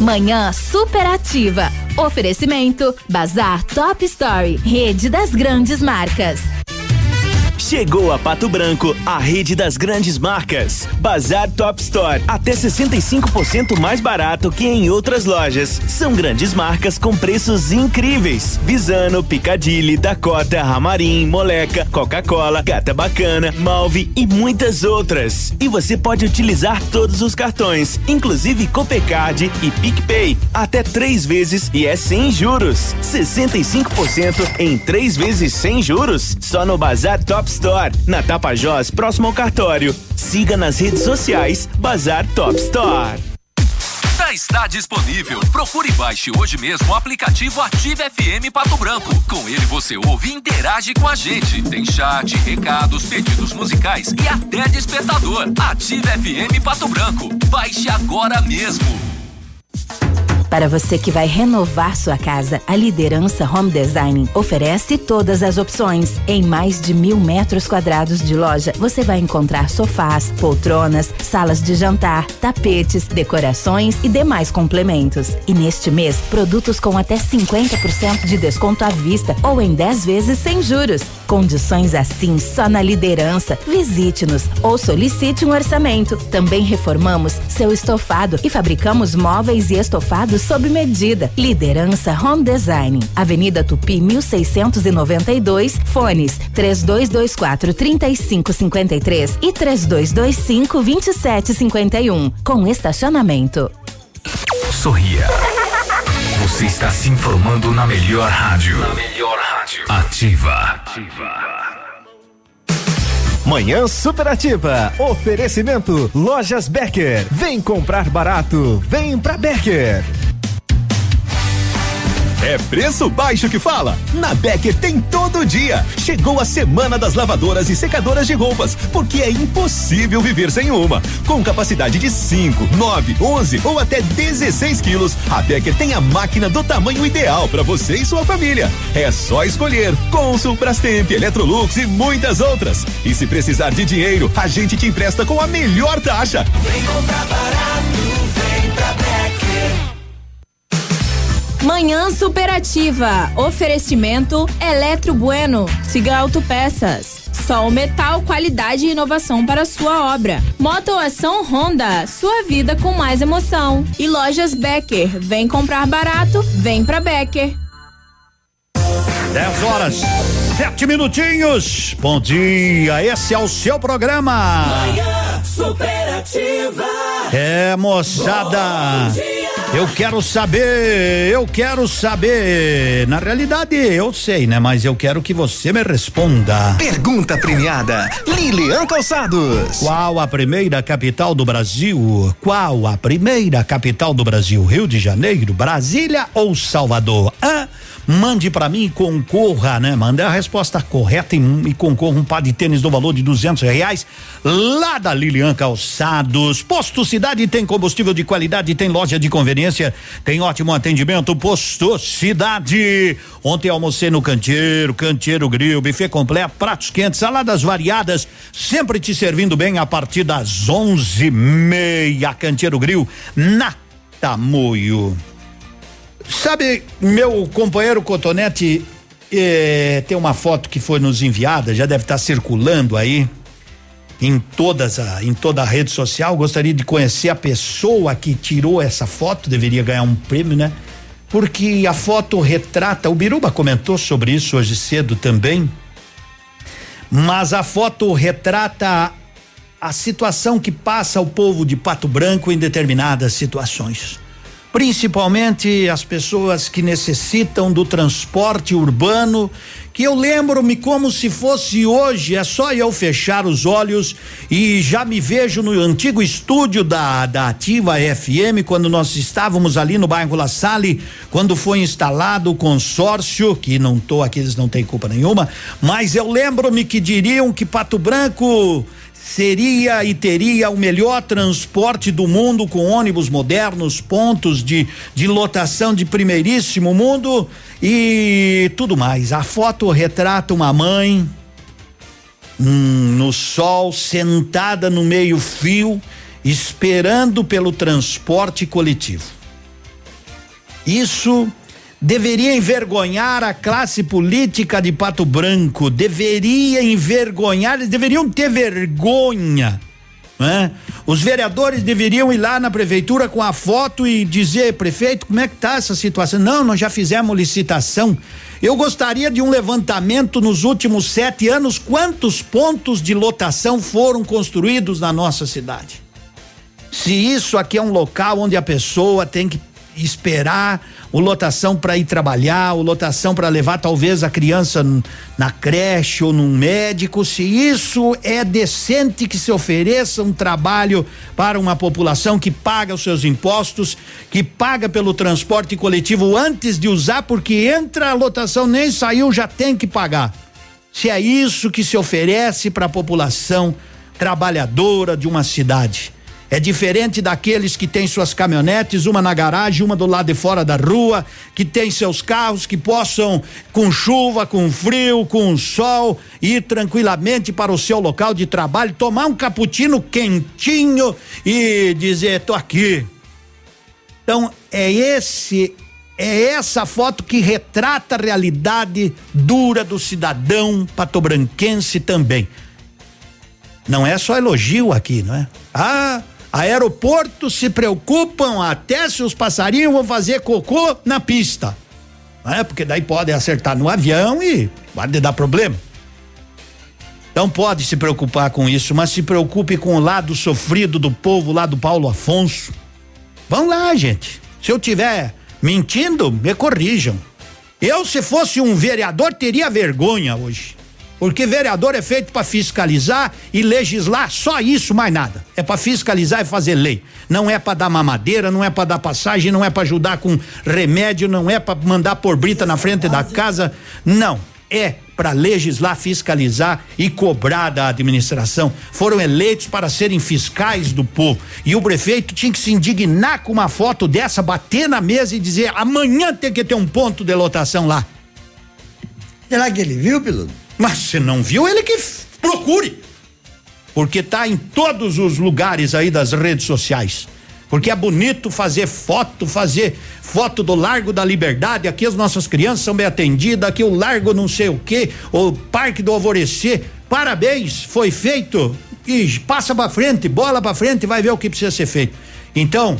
Manhã 0.00 0.50
superativa. 0.50 1.70
Oferecimento 1.98 2.94
Bazar 3.06 3.62
Top 3.64 4.02
Story, 4.06 4.56
rede 4.56 5.10
das 5.10 5.34
grandes 5.34 5.82
marcas. 5.82 6.59
Chegou 7.70 8.10
a 8.10 8.18
Pato 8.18 8.48
Branco, 8.48 8.96
a 9.06 9.16
rede 9.16 9.54
das 9.54 9.76
grandes 9.76 10.18
marcas. 10.18 10.88
Bazar 10.98 11.48
Top 11.52 11.80
Store, 11.80 12.20
até 12.26 12.50
65% 12.50 13.78
mais 13.78 14.00
barato 14.00 14.50
que 14.50 14.66
em 14.66 14.90
outras 14.90 15.24
lojas. 15.24 15.80
São 15.86 16.12
grandes 16.12 16.52
marcas 16.52 16.98
com 16.98 17.16
preços 17.16 17.70
incríveis. 17.70 18.58
Visano, 18.64 19.22
Picadilly, 19.22 19.96
Dakota, 19.96 20.60
Ramarim, 20.60 21.28
Moleca, 21.28 21.86
Coca-Cola, 21.92 22.60
Gata 22.60 22.92
Bacana, 22.92 23.54
Malve 23.56 24.10
e 24.16 24.26
muitas 24.26 24.82
outras. 24.82 25.54
E 25.60 25.68
você 25.68 25.96
pode 25.96 26.24
utilizar 26.24 26.82
todos 26.90 27.22
os 27.22 27.36
cartões, 27.36 28.00
inclusive 28.08 28.66
Copecard 28.66 29.48
e 29.62 29.70
PicPay, 29.70 30.36
até 30.52 30.82
três 30.82 31.24
vezes 31.24 31.70
e 31.72 31.86
é 31.86 31.94
sem 31.94 32.32
juros. 32.32 32.96
65% 33.00 34.58
em 34.58 34.76
três 34.76 35.16
vezes 35.16 35.54
sem 35.54 35.80
juros, 35.80 36.36
só 36.40 36.66
no 36.66 36.76
Bazar 36.76 37.22
Top 37.22 37.48
Store, 37.48 37.59
na 38.06 38.22
Tapajós, 38.22 38.90
próximo 38.90 39.26
ao 39.26 39.32
cartório. 39.32 39.94
Siga 40.16 40.56
nas 40.56 40.78
redes 40.80 41.02
sociais 41.02 41.68
Bazar 41.78 42.26
Top 42.34 42.56
Store. 42.56 43.18
Já 44.16 44.32
está 44.32 44.66
disponível. 44.66 45.40
Procure 45.50 45.88
e 45.88 45.92
baixe 45.92 46.30
hoje 46.38 46.56
mesmo 46.56 46.88
o 46.88 46.94
aplicativo 46.94 47.60
Ative 47.60 47.96
FM 48.10 48.52
Pato 48.52 48.76
Branco. 48.76 49.12
Com 49.28 49.48
ele 49.48 49.66
você 49.66 49.96
ouve 49.96 50.30
e 50.30 50.34
interage 50.34 50.94
com 50.94 51.08
a 51.08 51.14
gente. 51.14 51.62
Tem 51.62 51.84
chat, 51.84 52.36
recados, 52.36 53.06
pedidos 53.06 53.52
musicais 53.52 54.14
e 54.22 54.28
até 54.28 54.68
despertador. 54.68 55.52
Ative 55.58 56.02
FM 56.02 56.62
Pato 56.62 56.86
Branco. 56.86 57.28
Baixe 57.46 57.88
agora 57.88 58.40
mesmo. 58.40 59.09
Para 60.50 60.68
você 60.68 60.98
que 60.98 61.12
vai 61.12 61.28
renovar 61.28 61.96
sua 61.96 62.18
casa, 62.18 62.60
a 62.66 62.74
Liderança 62.74 63.48
Home 63.48 63.70
Design 63.70 64.28
oferece 64.34 64.98
todas 64.98 65.44
as 65.44 65.58
opções. 65.58 66.20
Em 66.26 66.42
mais 66.42 66.80
de 66.80 66.92
mil 66.92 67.16
metros 67.16 67.68
quadrados 67.68 68.18
de 68.20 68.34
loja, 68.34 68.72
você 68.76 69.02
vai 69.02 69.20
encontrar 69.20 69.70
sofás, 69.70 70.32
poltronas, 70.40 71.14
salas 71.22 71.62
de 71.62 71.76
jantar, 71.76 72.26
tapetes, 72.26 73.06
decorações 73.06 73.96
e 74.02 74.08
demais 74.08 74.50
complementos. 74.50 75.36
E 75.46 75.54
neste 75.54 75.88
mês, 75.88 76.16
produtos 76.28 76.80
com 76.80 76.98
até 76.98 77.14
50% 77.14 78.26
de 78.26 78.36
desconto 78.36 78.84
à 78.84 78.88
vista 78.88 79.36
ou 79.44 79.62
em 79.62 79.72
10 79.72 80.04
vezes 80.04 80.36
sem 80.40 80.60
juros. 80.60 81.02
Condições 81.28 81.94
assim 81.94 82.40
só 82.40 82.68
na 82.68 82.82
Liderança. 82.82 83.56
Visite-nos 83.68 84.46
ou 84.64 84.76
solicite 84.76 85.44
um 85.44 85.52
orçamento. 85.52 86.16
Também 86.16 86.62
reformamos 86.62 87.34
seu 87.48 87.72
estofado 87.72 88.40
e 88.42 88.50
fabricamos 88.50 89.14
móveis 89.14 89.70
e 89.70 89.74
estofados 89.74 90.39
sob 90.40 90.68
medida. 90.68 91.30
Liderança 91.36 92.12
Home 92.12 92.42
Design. 92.42 93.00
Avenida 93.14 93.62
Tupi 93.62 94.00
1692, 94.00 95.78
fones 95.84 96.38
3224 96.54 97.74
3553 97.74 99.38
e 99.42 99.52
3225 99.52 100.82
2751, 100.82 102.32
com 102.42 102.66
estacionamento. 102.66 103.70
Sorria. 104.72 105.26
Você 106.42 106.66
está 106.66 106.90
se 106.90 107.10
informando 107.10 107.70
na 107.72 107.86
melhor 107.86 108.30
rádio. 108.30 108.78
Na 108.78 108.94
melhor 108.94 109.38
rádio. 109.38 109.84
Ativa. 109.88 110.80
Manhã 113.44 113.86
Superativa. 113.88 114.92
Oferecimento 114.98 116.10
Lojas 116.14 116.68
Becker. 116.68 117.26
Vem 117.30 117.60
comprar 117.60 118.08
barato. 118.08 118.82
Vem 118.86 119.18
pra 119.18 119.36
Becker. 119.36 120.04
É 122.42 122.56
preço 122.56 123.10
baixo 123.10 123.50
que 123.50 123.58
fala? 123.58 123.98
Na 124.14 124.34
Becker 124.34 124.74
tem 124.74 124.98
todo 124.98 125.44
dia. 125.44 125.84
Chegou 125.98 126.40
a 126.40 126.44
semana 126.44 126.98
das 126.98 127.12
lavadoras 127.12 127.68
e 127.68 127.76
secadoras 127.76 128.26
de 128.26 128.32
roupas, 128.32 128.74
porque 128.90 129.20
é 129.20 129.30
impossível 129.30 130.22
viver 130.22 130.50
sem 130.50 130.70
uma. 130.70 131.02
Com 131.26 131.44
capacidade 131.44 131.98
de 131.98 132.08
5, 132.08 132.76
9, 132.76 133.16
11 133.20 133.60
ou 133.62 133.78
até 133.78 134.00
16 134.00 134.80
quilos, 134.80 135.16
a 135.30 135.42
Becker 135.42 135.74
tem 135.74 135.92
a 135.92 136.00
máquina 136.00 136.48
do 136.48 136.64
tamanho 136.64 137.04
ideal 137.04 137.46
para 137.46 137.62
você 137.62 137.96
e 137.96 138.06
sua 138.06 138.24
família. 138.24 138.70
É 138.94 139.10
só 139.10 139.44
escolher 139.44 139.94
Consul, 140.10 140.56
Brastemp, 140.56 141.10
Electrolux 141.10 141.76
e 141.76 141.86
muitas 141.86 142.40
outras. 142.40 142.86
E 143.04 143.14
se 143.14 143.26
precisar 143.26 143.70
de 143.70 143.84
dinheiro, 143.84 144.32
a 144.34 144.46
gente 144.46 144.78
te 144.78 144.86
empresta 144.86 145.26
com 145.26 145.40
a 145.40 145.46
melhor 145.46 146.00
taxa. 146.00 146.46
Vem 146.62 146.82
comprar 146.84 147.26
barato, 147.26 147.90
vem 148.34 148.70
pra. 148.70 148.99
Manhã 151.62 152.10
superativa. 152.10 153.30
Oferecimento 153.36 154.46
Eletro 154.60 155.12
Bueno. 155.12 155.66
Siga 155.84 156.16
Autopeças. 156.16 157.28
Sol 157.46 157.70
Metal, 157.70 158.22
qualidade 158.22 158.86
e 158.86 158.92
inovação 158.92 159.44
para 159.44 159.64
sua 159.66 160.14
obra. 160.14 160.42
Motoação 160.58 161.44
Honda, 161.44 162.06
sua 162.06 162.44
vida 162.44 162.76
com 162.76 162.92
mais 162.92 163.20
emoção. 163.20 163.84
E 163.98 164.06
lojas 164.06 164.54
Becker, 164.54 165.08
vem 165.20 165.46
comprar 165.46 165.86
barato, 165.86 166.42
vem 166.42 166.84
pra 166.84 167.00
Becker. 167.00 167.54
10 169.32 169.62
horas, 169.62 170.00
sete 170.56 170.86
minutinhos. 170.86 171.94
Bom 172.00 172.20
dia, 172.20 173.04
esse 173.04 173.34
é 173.34 173.38
o 173.38 173.46
seu 173.46 173.78
programa. 173.78 174.64
Manhã 174.66 175.42
superativa. 175.44 176.84
É, 177.32 177.76
moçada. 177.76 179.12
Eu 179.72 179.86
quero 179.86 180.20
saber, 180.20 181.30
eu 181.32 181.46
quero 181.46 181.86
saber. 181.86 183.06
Na 183.06 183.20
realidade, 183.20 183.76
eu 183.76 184.12
sei, 184.12 184.44
né? 184.44 184.58
Mas 184.58 184.84
eu 184.84 184.96
quero 184.96 185.22
que 185.22 185.32
você 185.32 185.72
me 185.72 185.80
responda. 185.84 186.74
Pergunta 186.76 187.38
premiada, 187.38 188.10
Lilian 188.26 188.84
Calçados. 188.84 189.78
Qual 189.78 190.18
a 190.18 190.26
primeira 190.26 190.82
capital 190.82 191.36
do 191.36 191.44
Brasil? 191.44 192.34
Qual 192.40 192.84
a 192.84 192.96
primeira 192.96 193.62
capital 193.62 194.12
do 194.12 194.24
Brasil? 194.24 194.64
Rio 194.64 194.88
de 194.88 194.98
Janeiro, 194.98 195.54
Brasília 195.54 196.26
ou 196.34 196.52
Salvador? 196.56 197.32
Hã? 197.40 197.68
Mande 198.06 198.50
para 198.50 198.68
mim 198.68 198.84
e 198.84 198.90
concorra, 198.90 199.78
né? 199.78 199.94
Mande 199.94 200.22
a 200.22 200.28
resposta 200.28 200.82
correta 200.82 201.36
e, 201.36 201.38
e 201.66 201.74
concorra 201.74 202.18
um 202.18 202.24
par 202.24 202.42
de 202.42 202.52
tênis 202.52 202.82
do 202.82 202.90
valor 202.90 203.12
de 203.12 203.22
duzentos 203.22 203.62
reais 203.62 204.06
lá 204.42 204.98
da 204.98 205.14
Lilian 205.14 205.54
Calçados. 205.54 206.62
Posto 206.62 207.04
Cidade 207.04 207.46
tem 207.46 207.64
combustível 207.64 208.12
de 208.12 208.24
qualidade, 208.24 208.74
tem 208.74 208.88
loja 208.88 209.18
de 209.18 209.28
conveniência, 209.28 209.94
tem 210.24 210.40
ótimo 210.40 210.72
atendimento. 210.72 211.36
Posto 211.36 211.98
Cidade. 211.98 213.16
Ontem 213.44 213.68
almocei 213.68 214.10
no 214.10 214.20
Canteiro, 214.20 214.92
Canteiro 214.92 215.48
Grill, 215.48 215.80
buffet 215.80 216.08
completo, 216.08 216.54
pratos 216.58 216.90
quentes, 216.90 217.20
saladas 217.20 217.62
variadas, 217.62 218.26
sempre 218.52 218.98
te 218.98 219.14
servindo 219.14 219.56
bem 219.56 219.78
a 219.78 219.86
partir 219.86 220.24
das 220.24 220.68
onze 220.68 221.26
e 221.26 221.30
meia. 221.30 222.34
Canteiro 222.34 222.78
Grill 222.78 223.06
na 223.36 223.74
Tamoio. 224.20 225.16
Sabe, 226.30 226.84
meu 227.00 227.50
companheiro 227.52 228.00
Cotonete, 228.00 228.84
eh, 229.32 230.04
tem 230.06 230.16
uma 230.16 230.32
foto 230.32 230.68
que 230.68 230.78
foi 230.78 231.00
nos 231.00 231.22
enviada, 231.22 231.74
já 231.74 231.86
deve 231.86 232.04
estar 232.04 232.18
circulando 232.18 232.96
aí 232.96 233.28
em 234.22 234.38
todas 234.38 235.00
a, 235.00 235.24
em 235.24 235.34
toda 235.34 235.60
a 235.60 235.64
rede 235.64 235.90
social. 235.90 236.36
Gostaria 236.36 236.72
de 236.72 236.84
conhecer 236.84 237.30
a 237.30 237.34
pessoa 237.34 238.14
que 238.14 238.32
tirou 238.32 238.80
essa 238.80 239.08
foto, 239.08 239.50
deveria 239.50 239.82
ganhar 239.82 240.02
um 240.02 240.14
prêmio, 240.14 240.56
né? 240.56 240.70
Porque 241.28 241.84
a 241.86 241.92
foto 241.92 242.40
retrata, 242.40 243.10
o 243.10 243.14
Biruba 243.14 243.50
comentou 243.50 243.98
sobre 243.98 244.30
isso 244.30 244.56
hoje 244.56 244.76
cedo 244.76 245.16
também. 245.16 245.68
Mas 247.10 247.52
a 247.52 247.64
foto 247.64 248.12
retrata 248.12 249.12
a 249.80 249.92
situação 249.92 250.60
que 250.60 250.70
passa 250.70 251.20
o 251.20 251.26
povo 251.26 251.66
de 251.66 251.74
Pato 251.74 252.06
Branco 252.06 252.52
em 252.52 252.56
determinadas 252.56 253.32
situações 253.32 254.20
principalmente 254.72 255.88
as 255.88 256.04
pessoas 256.04 256.68
que 256.68 256.80
necessitam 256.80 257.72
do 257.72 257.84
transporte 257.84 258.74
urbano, 258.74 259.50
que 259.92 260.04
eu 260.04 260.14
lembro-me 260.14 260.76
como 260.76 261.10
se 261.10 261.28
fosse 261.28 261.84
hoje, 261.84 262.36
é 262.36 262.44
só 262.44 262.72
eu 262.72 262.92
fechar 262.92 263.44
os 263.44 263.66
olhos 263.66 264.14
e 264.48 264.80
já 264.80 265.04
me 265.04 265.20
vejo 265.20 265.62
no 265.62 265.72
antigo 265.72 266.22
estúdio 266.22 266.84
da, 266.84 267.26
da 267.26 267.48
Ativa 267.48 267.96
FM, 267.96 268.64
quando 268.64 268.88
nós 268.88 269.16
estávamos 269.16 269.76
ali 269.76 269.98
no 269.98 270.06
bairro 270.06 270.36
La 270.36 270.46
Salle, 270.46 271.02
quando 271.30 271.56
foi 271.56 271.80
instalado 271.80 272.50
o 272.50 272.54
consórcio, 272.54 273.56
que 273.56 273.78
não 273.78 273.98
tô 273.98 274.22
aqui, 274.22 274.38
eles 274.38 274.54
não 274.54 274.68
têm 274.68 274.84
culpa 274.84 275.08
nenhuma, 275.08 275.48
mas 275.82 276.14
eu 276.14 276.30
lembro-me 276.30 276.84
que 276.84 277.00
diriam 277.00 277.52
que 277.52 277.66
Pato 277.66 277.98
Branco 277.98 278.86
seria 279.34 280.04
e 280.04 280.12
teria 280.12 280.70
o 280.70 280.76
melhor 280.76 281.22
transporte 281.22 282.10
do 282.10 282.26
mundo 282.26 282.66
com 282.66 282.90
ônibus 282.90 283.28
modernos, 283.28 284.00
pontos 284.00 284.62
de, 284.62 284.88
de 285.14 285.28
lotação 285.28 285.94
de 285.94 286.04
primeiríssimo 286.04 286.92
mundo 286.92 287.48
e 287.80 288.72
tudo 288.76 288.96
mais. 288.96 289.32
A 289.32 289.44
foto 289.44 289.88
retrata 289.90 290.52
uma 290.52 290.72
mãe 290.72 291.28
hum, 292.58 293.14
no 293.16 293.32
sol, 293.32 293.92
sentada 293.92 294.90
no 294.90 295.04
meio-fio, 295.04 296.02
esperando 296.44 297.44
pelo 297.44 297.70
transporte 297.70 298.66
coletivo. 298.66 299.24
Isso 300.84 301.46
deveria 302.00 302.56
envergonhar 302.56 303.44
a 303.44 303.52
classe 303.52 304.02
política 304.02 304.80
de 304.80 304.90
Pato 304.90 305.24
Branco, 305.24 305.90
deveria 305.90 306.82
envergonhar, 306.82 307.74
eles 307.74 307.88
deveriam 307.88 308.28
ter 308.30 308.48
vergonha. 308.48 309.78
Né? 310.38 310.70
Os 311.04 311.20
vereadores 311.20 311.82
deveriam 311.82 312.32
ir 312.32 312.38
lá 312.38 312.58
na 312.58 312.70
prefeitura 312.70 313.28
com 313.28 313.42
a 313.42 313.52
foto 313.52 314.06
e 314.06 314.24
dizer, 314.24 314.72
prefeito, 314.72 315.26
como 315.26 315.38
é 315.38 315.46
que 315.46 315.56
tá 315.56 315.76
essa 315.76 315.94
situação? 315.94 316.40
Não, 316.40 316.64
nós 316.64 316.80
já 316.80 316.88
fizemos 316.88 317.36
licitação. 317.36 318.16
Eu 318.62 318.74
gostaria 318.74 319.30
de 319.30 319.42
um 319.42 319.50
levantamento 319.50 320.40
nos 320.40 320.64
últimos 320.64 321.04
sete 321.10 321.48
anos, 321.48 321.78
quantos 321.78 322.40
pontos 322.40 323.02
de 323.02 323.12
lotação 323.12 323.82
foram 323.82 324.24
construídos 324.24 324.98
na 324.98 325.12
nossa 325.12 325.46
cidade? 325.46 326.00
Se 326.90 327.12
isso 327.12 327.58
aqui 327.58 327.76
é 327.76 327.82
um 327.82 327.92
local 327.92 328.38
onde 328.38 328.56
a 328.56 328.62
pessoa 328.62 329.26
tem 329.26 329.46
que 329.46 329.60
esperar 329.96 330.80
o 331.12 331.20
lotação 331.20 331.76
para 331.76 331.96
ir 331.96 332.04
trabalhar, 332.04 332.74
o 332.74 332.82
lotação 332.82 333.34
para 333.34 333.48
levar 333.48 333.78
talvez 333.78 334.22
a 334.22 334.30
criança 334.30 334.84
na 335.36 335.50
creche 335.50 336.22
ou 336.22 336.32
num 336.32 336.56
médico, 336.56 337.24
se 337.24 337.42
isso 337.42 338.16
é 338.22 338.44
decente 338.44 339.26
que 339.26 339.38
se 339.38 339.50
ofereça 339.50 340.22
um 340.22 340.32
trabalho 340.32 341.04
para 341.36 341.58
uma 341.58 341.74
população 341.74 342.38
que 342.38 342.50
paga 342.50 342.94
os 342.94 343.02
seus 343.02 343.24
impostos, 343.24 343.96
que 344.30 344.42
paga 344.42 344.88
pelo 344.88 345.12
transporte 345.12 345.76
coletivo 345.76 346.36
antes 346.36 346.78
de 346.78 346.88
usar, 346.88 347.22
porque 347.22 347.72
entra 347.76 348.10
a 348.10 348.14
lotação, 348.14 348.66
nem 348.66 348.90
saiu, 348.90 349.32
já 349.32 349.48
tem 349.48 349.76
que 349.76 349.86
pagar. 349.86 350.32
Se 350.92 351.08
é 351.08 351.20
isso 351.20 351.70
que 351.70 351.84
se 351.84 351.96
oferece 351.96 352.70
para 352.70 352.86
a 352.86 352.88
população 352.88 353.74
trabalhadora 354.18 355.16
de 355.16 355.26
uma 355.26 355.42
cidade. 355.42 356.12
É 356.50 356.58
diferente 356.58 357.22
daqueles 357.22 357.76
que 357.76 357.86
têm 357.86 358.08
suas 358.08 358.34
caminhonetes, 358.34 359.06
uma 359.06 359.22
na 359.22 359.32
garagem, 359.32 359.86
uma 359.86 359.94
do 359.94 360.04
lado 360.04 360.26
de 360.26 360.34
fora 360.34 360.64
da 360.64 360.74
rua, 360.74 361.24
que 361.54 361.64
tem 361.64 361.92
seus 361.92 362.20
carros 362.20 362.66
que 362.66 362.76
possam, 362.76 363.40
com 363.72 363.92
chuva, 363.92 364.44
com 364.44 364.68
frio, 364.70 365.24
com 365.24 365.56
sol, 365.56 366.18
ir 366.42 366.62
tranquilamente 366.62 367.52
para 367.52 367.70
o 367.70 367.78
seu 367.78 368.00
local 368.00 368.34
de 368.34 368.46
trabalho, 368.46 368.92
tomar 368.92 369.26
um 369.26 369.34
cappuccino 369.34 370.02
quentinho 370.02 371.14
e 371.46 371.94
dizer: 371.94 372.40
tô 372.40 372.52
aqui. 372.52 373.06
Então, 374.24 374.50
é 374.72 374.90
esse 374.90 375.72
é 376.18 376.52
essa 376.52 376.84
foto 376.84 377.24
que 377.24 377.40
retrata 377.40 378.16
a 378.16 378.18
realidade 378.18 379.14
dura 379.32 379.82
do 379.82 379.98
cidadão 379.98 380.86
patobranquense 380.94 381.98
também. 381.98 382.46
Não 383.88 384.06
é 384.06 384.18
só 384.18 384.36
elogio 384.36 384.92
aqui, 384.92 385.22
não 385.22 385.34
é? 385.34 385.48
Ah, 385.72 386.22
Aeroportos 386.52 387.54
se 387.54 387.70
preocupam 387.70 388.64
até 388.64 389.08
se 389.08 389.22
os 389.22 389.34
passarinhos 389.34 389.92
vão 389.92 390.04
fazer 390.04 390.40
cocô 390.40 390.96
na 391.04 391.20
pista. 391.20 391.76
Não 392.44 392.52
é? 392.52 392.64
Porque 392.64 392.84
daí 392.84 393.02
pode 393.02 393.30
acertar 393.30 393.76
no 393.76 393.88
avião 393.88 394.42
e 394.42 394.68
pode 394.94 395.20
dar 395.20 395.32
problema. 395.32 395.76
Então 397.30 397.48
pode 397.48 397.84
se 397.84 397.96
preocupar 397.96 398.50
com 398.50 398.68
isso, 398.68 398.94
mas 398.94 399.10
se 399.10 399.22
preocupe 399.22 399.76
com 399.76 399.94
o 399.94 400.00
lado 400.00 400.34
sofrido 400.34 400.98
do 400.98 401.10
povo 401.10 401.52
lá 401.52 401.66
do 401.66 401.76
Paulo 401.76 402.08
Afonso. 402.08 402.72
Vão 403.48 403.68
lá, 403.68 403.94
gente. 403.94 404.40
Se 404.60 404.72
eu 404.72 404.78
tiver 404.78 405.34
mentindo, 405.62 406.32
me 406.32 406.54
corrijam. 406.54 407.16
Eu, 407.80 408.04
se 408.04 408.20
fosse 408.20 408.60
um 408.60 408.74
vereador, 408.74 409.32
teria 409.32 409.70
vergonha 409.70 410.36
hoje. 410.36 410.76
Porque 411.20 411.46
vereador 411.46 411.94
é 411.94 412.00
feito 412.00 412.32
para 412.32 412.42
fiscalizar 412.42 413.30
e 413.52 413.60
legislar, 413.60 414.30
só 414.30 414.58
isso, 414.58 414.94
mais 414.94 415.12
nada. 415.12 415.44
É 415.54 415.62
para 415.62 415.76
fiscalizar 415.76 416.40
e 416.40 416.46
fazer 416.46 416.74
lei. 416.74 417.02
Não 417.28 417.50
é 417.50 417.58
para 417.58 417.74
dar 417.74 417.90
mamadeira, 417.90 418.50
não 418.50 418.64
é 418.64 418.70
para 418.70 418.86
dar 418.86 418.98
passagem, 418.98 419.52
não 419.52 419.62
é 419.62 419.68
para 419.68 419.82
ajudar 419.82 420.16
com 420.16 420.40
remédio, 420.64 421.28
não 421.28 421.50
é 421.50 421.60
para 421.60 421.78
mandar 421.78 422.16
por 422.16 422.36
brita 422.36 422.64
na 422.64 422.78
frente 422.78 423.06
da 423.06 423.22
casa. 423.22 423.70
Não, 424.02 424.40
é 424.70 424.94
para 425.14 425.32
legislar, 425.32 425.94
fiscalizar 425.94 426.82
e 426.96 427.10
cobrar 427.10 427.68
da 427.68 427.88
administração. 427.88 428.72
Foram 428.90 429.20
eleitos 429.20 429.66
para 429.66 429.90
serem 429.90 430.18
fiscais 430.18 430.90
do 430.90 431.04
povo. 431.04 431.38
E 431.66 431.76
o 431.76 431.82
prefeito 431.82 432.34
tinha 432.34 432.50
que 432.50 432.58
se 432.58 432.72
indignar 432.72 433.42
com 433.42 433.52
uma 433.52 433.68
foto 433.68 434.08
dessa, 434.08 434.40
bater 434.40 434.88
na 434.88 435.02
mesa 435.02 435.36
e 435.36 435.38
dizer: 435.38 435.70
amanhã 435.74 436.32
tem 436.34 436.50
que 436.50 436.64
ter 436.64 436.74
um 436.74 436.86
ponto 436.86 437.22
de 437.22 437.34
lotação 437.34 437.86
lá. 437.86 438.06
Será 439.50 439.70
que 439.70 439.82
ele 439.82 439.94
viu, 439.94 440.22
piloto? 440.22 440.69
Mas 440.80 440.96
se 440.96 441.20
não 441.20 441.42
viu, 441.42 441.68
ele 441.68 441.82
que 441.82 441.94
procure. 442.40 442.98
Porque 443.92 444.22
tá 444.22 444.48
em 444.48 444.56
todos 444.56 445.18
os 445.18 445.36
lugares 445.36 445.94
aí 445.94 446.10
das 446.10 446.32
redes 446.32 446.64
sociais. 446.64 447.28
Porque 447.68 447.90
é 447.90 447.94
bonito 447.94 448.50
fazer 448.50 448.86
foto, 448.86 449.46
fazer 449.46 449.94
foto 450.22 450.62
do 450.62 450.74
Largo 450.74 451.12
da 451.12 451.22
Liberdade. 451.22 451.86
Aqui 451.86 452.06
as 452.06 452.14
nossas 452.14 452.46
crianças 452.46 452.80
são 452.80 452.94
bem 452.94 453.04
atendidas. 453.04 453.68
Aqui 453.68 453.84
o 453.84 453.94
Largo 453.94 454.32
não 454.32 454.48
sei 454.48 454.70
o 454.70 454.78
que, 454.78 455.10
o 455.30 455.52
Parque 455.52 456.02
do 456.02 456.12
Alvorecer. 456.12 456.84
Parabéns, 457.10 457.84
foi 457.84 458.10
feito. 458.10 458.74
E 459.06 459.38
passa 459.40 459.74
para 459.74 459.90
frente, 459.90 460.30
bola 460.30 460.62
para 460.62 460.74
frente, 460.74 461.04
vai 461.04 461.20
ver 461.20 461.30
o 461.30 461.36
que 461.36 461.50
precisa 461.50 461.70
ser 461.70 461.84
feito. 461.84 462.16
Então, 462.56 462.98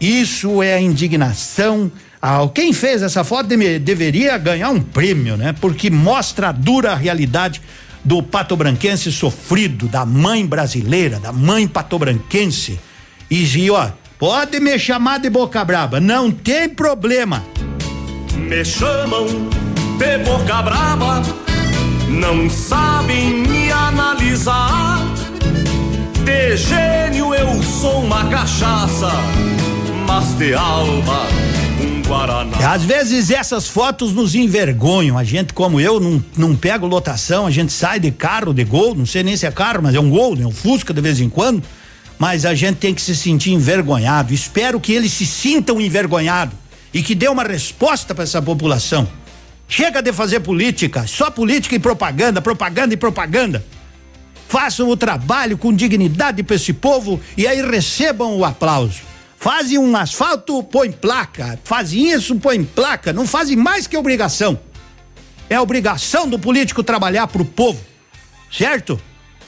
isso 0.00 0.60
é 0.60 0.74
a 0.74 0.80
indignação 0.80 1.92
ah, 2.24 2.48
quem 2.54 2.72
fez 2.72 3.02
essa 3.02 3.24
foto 3.24 3.48
deve, 3.48 3.80
deveria 3.80 4.38
ganhar 4.38 4.70
um 4.70 4.80
prêmio, 4.80 5.36
né? 5.36 5.52
Porque 5.60 5.90
mostra 5.90 6.50
a 6.50 6.52
dura 6.52 6.94
realidade 6.94 7.60
do 8.04 8.22
patobranquense 8.22 9.10
sofrido, 9.10 9.88
da 9.88 10.06
mãe 10.06 10.46
brasileira, 10.46 11.18
da 11.18 11.32
mãe 11.32 11.66
patobranquense. 11.66 12.78
E, 13.28 13.68
ó, 13.72 13.90
pode 14.20 14.60
me 14.60 14.78
chamar 14.78 15.18
de 15.18 15.28
boca 15.28 15.64
braba, 15.64 15.98
não 15.98 16.30
tem 16.30 16.68
problema. 16.68 17.42
Me 18.36 18.64
chamam 18.64 19.26
de 19.98 20.18
boca 20.18 20.62
braba, 20.62 21.22
não 22.08 22.48
sabem 22.48 23.40
me 23.48 23.72
analisar. 23.72 25.00
De 26.24 26.56
gênio 26.56 27.34
eu 27.34 27.60
sou 27.64 28.04
uma 28.04 28.24
cachaça, 28.26 29.10
mas 30.06 30.34
de 30.34 30.54
alma 30.54 31.26
Guaraná. 32.12 32.74
Às 32.74 32.84
vezes 32.84 33.30
essas 33.30 33.66
fotos 33.66 34.12
nos 34.12 34.34
envergonham. 34.34 35.16
A 35.16 35.24
gente, 35.24 35.54
como 35.54 35.80
eu, 35.80 35.98
não, 35.98 36.22
não 36.36 36.54
pego 36.54 36.86
lotação, 36.86 37.46
a 37.46 37.50
gente 37.50 37.72
sai 37.72 37.98
de 37.98 38.10
carro, 38.10 38.52
de 38.52 38.64
gol, 38.64 38.94
não 38.94 39.06
sei 39.06 39.22
nem 39.22 39.34
se 39.34 39.46
é 39.46 39.50
carro, 39.50 39.80
mas 39.82 39.94
é 39.94 40.00
um 40.00 40.10
gol, 40.10 40.36
né? 40.36 40.44
Um 40.44 40.52
Fusca 40.52 40.92
de 40.92 41.00
vez 41.00 41.20
em 41.20 41.30
quando. 41.30 41.62
Mas 42.18 42.44
a 42.44 42.54
gente 42.54 42.76
tem 42.76 42.92
que 42.92 43.00
se 43.00 43.16
sentir 43.16 43.52
envergonhado. 43.52 44.34
Espero 44.34 44.78
que 44.78 44.92
eles 44.92 45.10
se 45.10 45.24
sintam 45.24 45.80
envergonhados 45.80 46.54
e 46.92 47.02
que 47.02 47.14
dê 47.14 47.28
uma 47.28 47.42
resposta 47.42 48.14
para 48.14 48.24
essa 48.24 48.42
população. 48.42 49.08
Chega 49.66 50.02
de 50.02 50.12
fazer 50.12 50.40
política, 50.40 51.06
só 51.06 51.30
política 51.30 51.74
e 51.74 51.78
propaganda, 51.78 52.42
propaganda 52.42 52.92
e 52.92 52.96
propaganda. 52.96 53.64
Façam 54.46 54.86
o 54.90 54.96
trabalho 54.98 55.56
com 55.56 55.72
dignidade 55.72 56.42
para 56.42 56.56
esse 56.56 56.74
povo 56.74 57.18
e 57.38 57.46
aí 57.46 57.62
recebam 57.62 58.36
o 58.36 58.44
aplauso. 58.44 59.11
Fazem 59.42 59.76
um 59.76 59.96
asfalto, 59.96 60.62
põe 60.62 60.92
placa. 60.92 61.58
Fazem 61.64 62.12
isso, 62.12 62.36
põe 62.36 62.62
placa. 62.62 63.12
Não 63.12 63.26
fazem 63.26 63.56
mais 63.56 63.88
que 63.88 63.96
obrigação. 63.96 64.56
É 65.50 65.58
obrigação 65.58 66.28
do 66.28 66.38
político 66.38 66.80
trabalhar 66.84 67.26
pro 67.26 67.44
povo, 67.44 67.80
certo? 68.56 69.00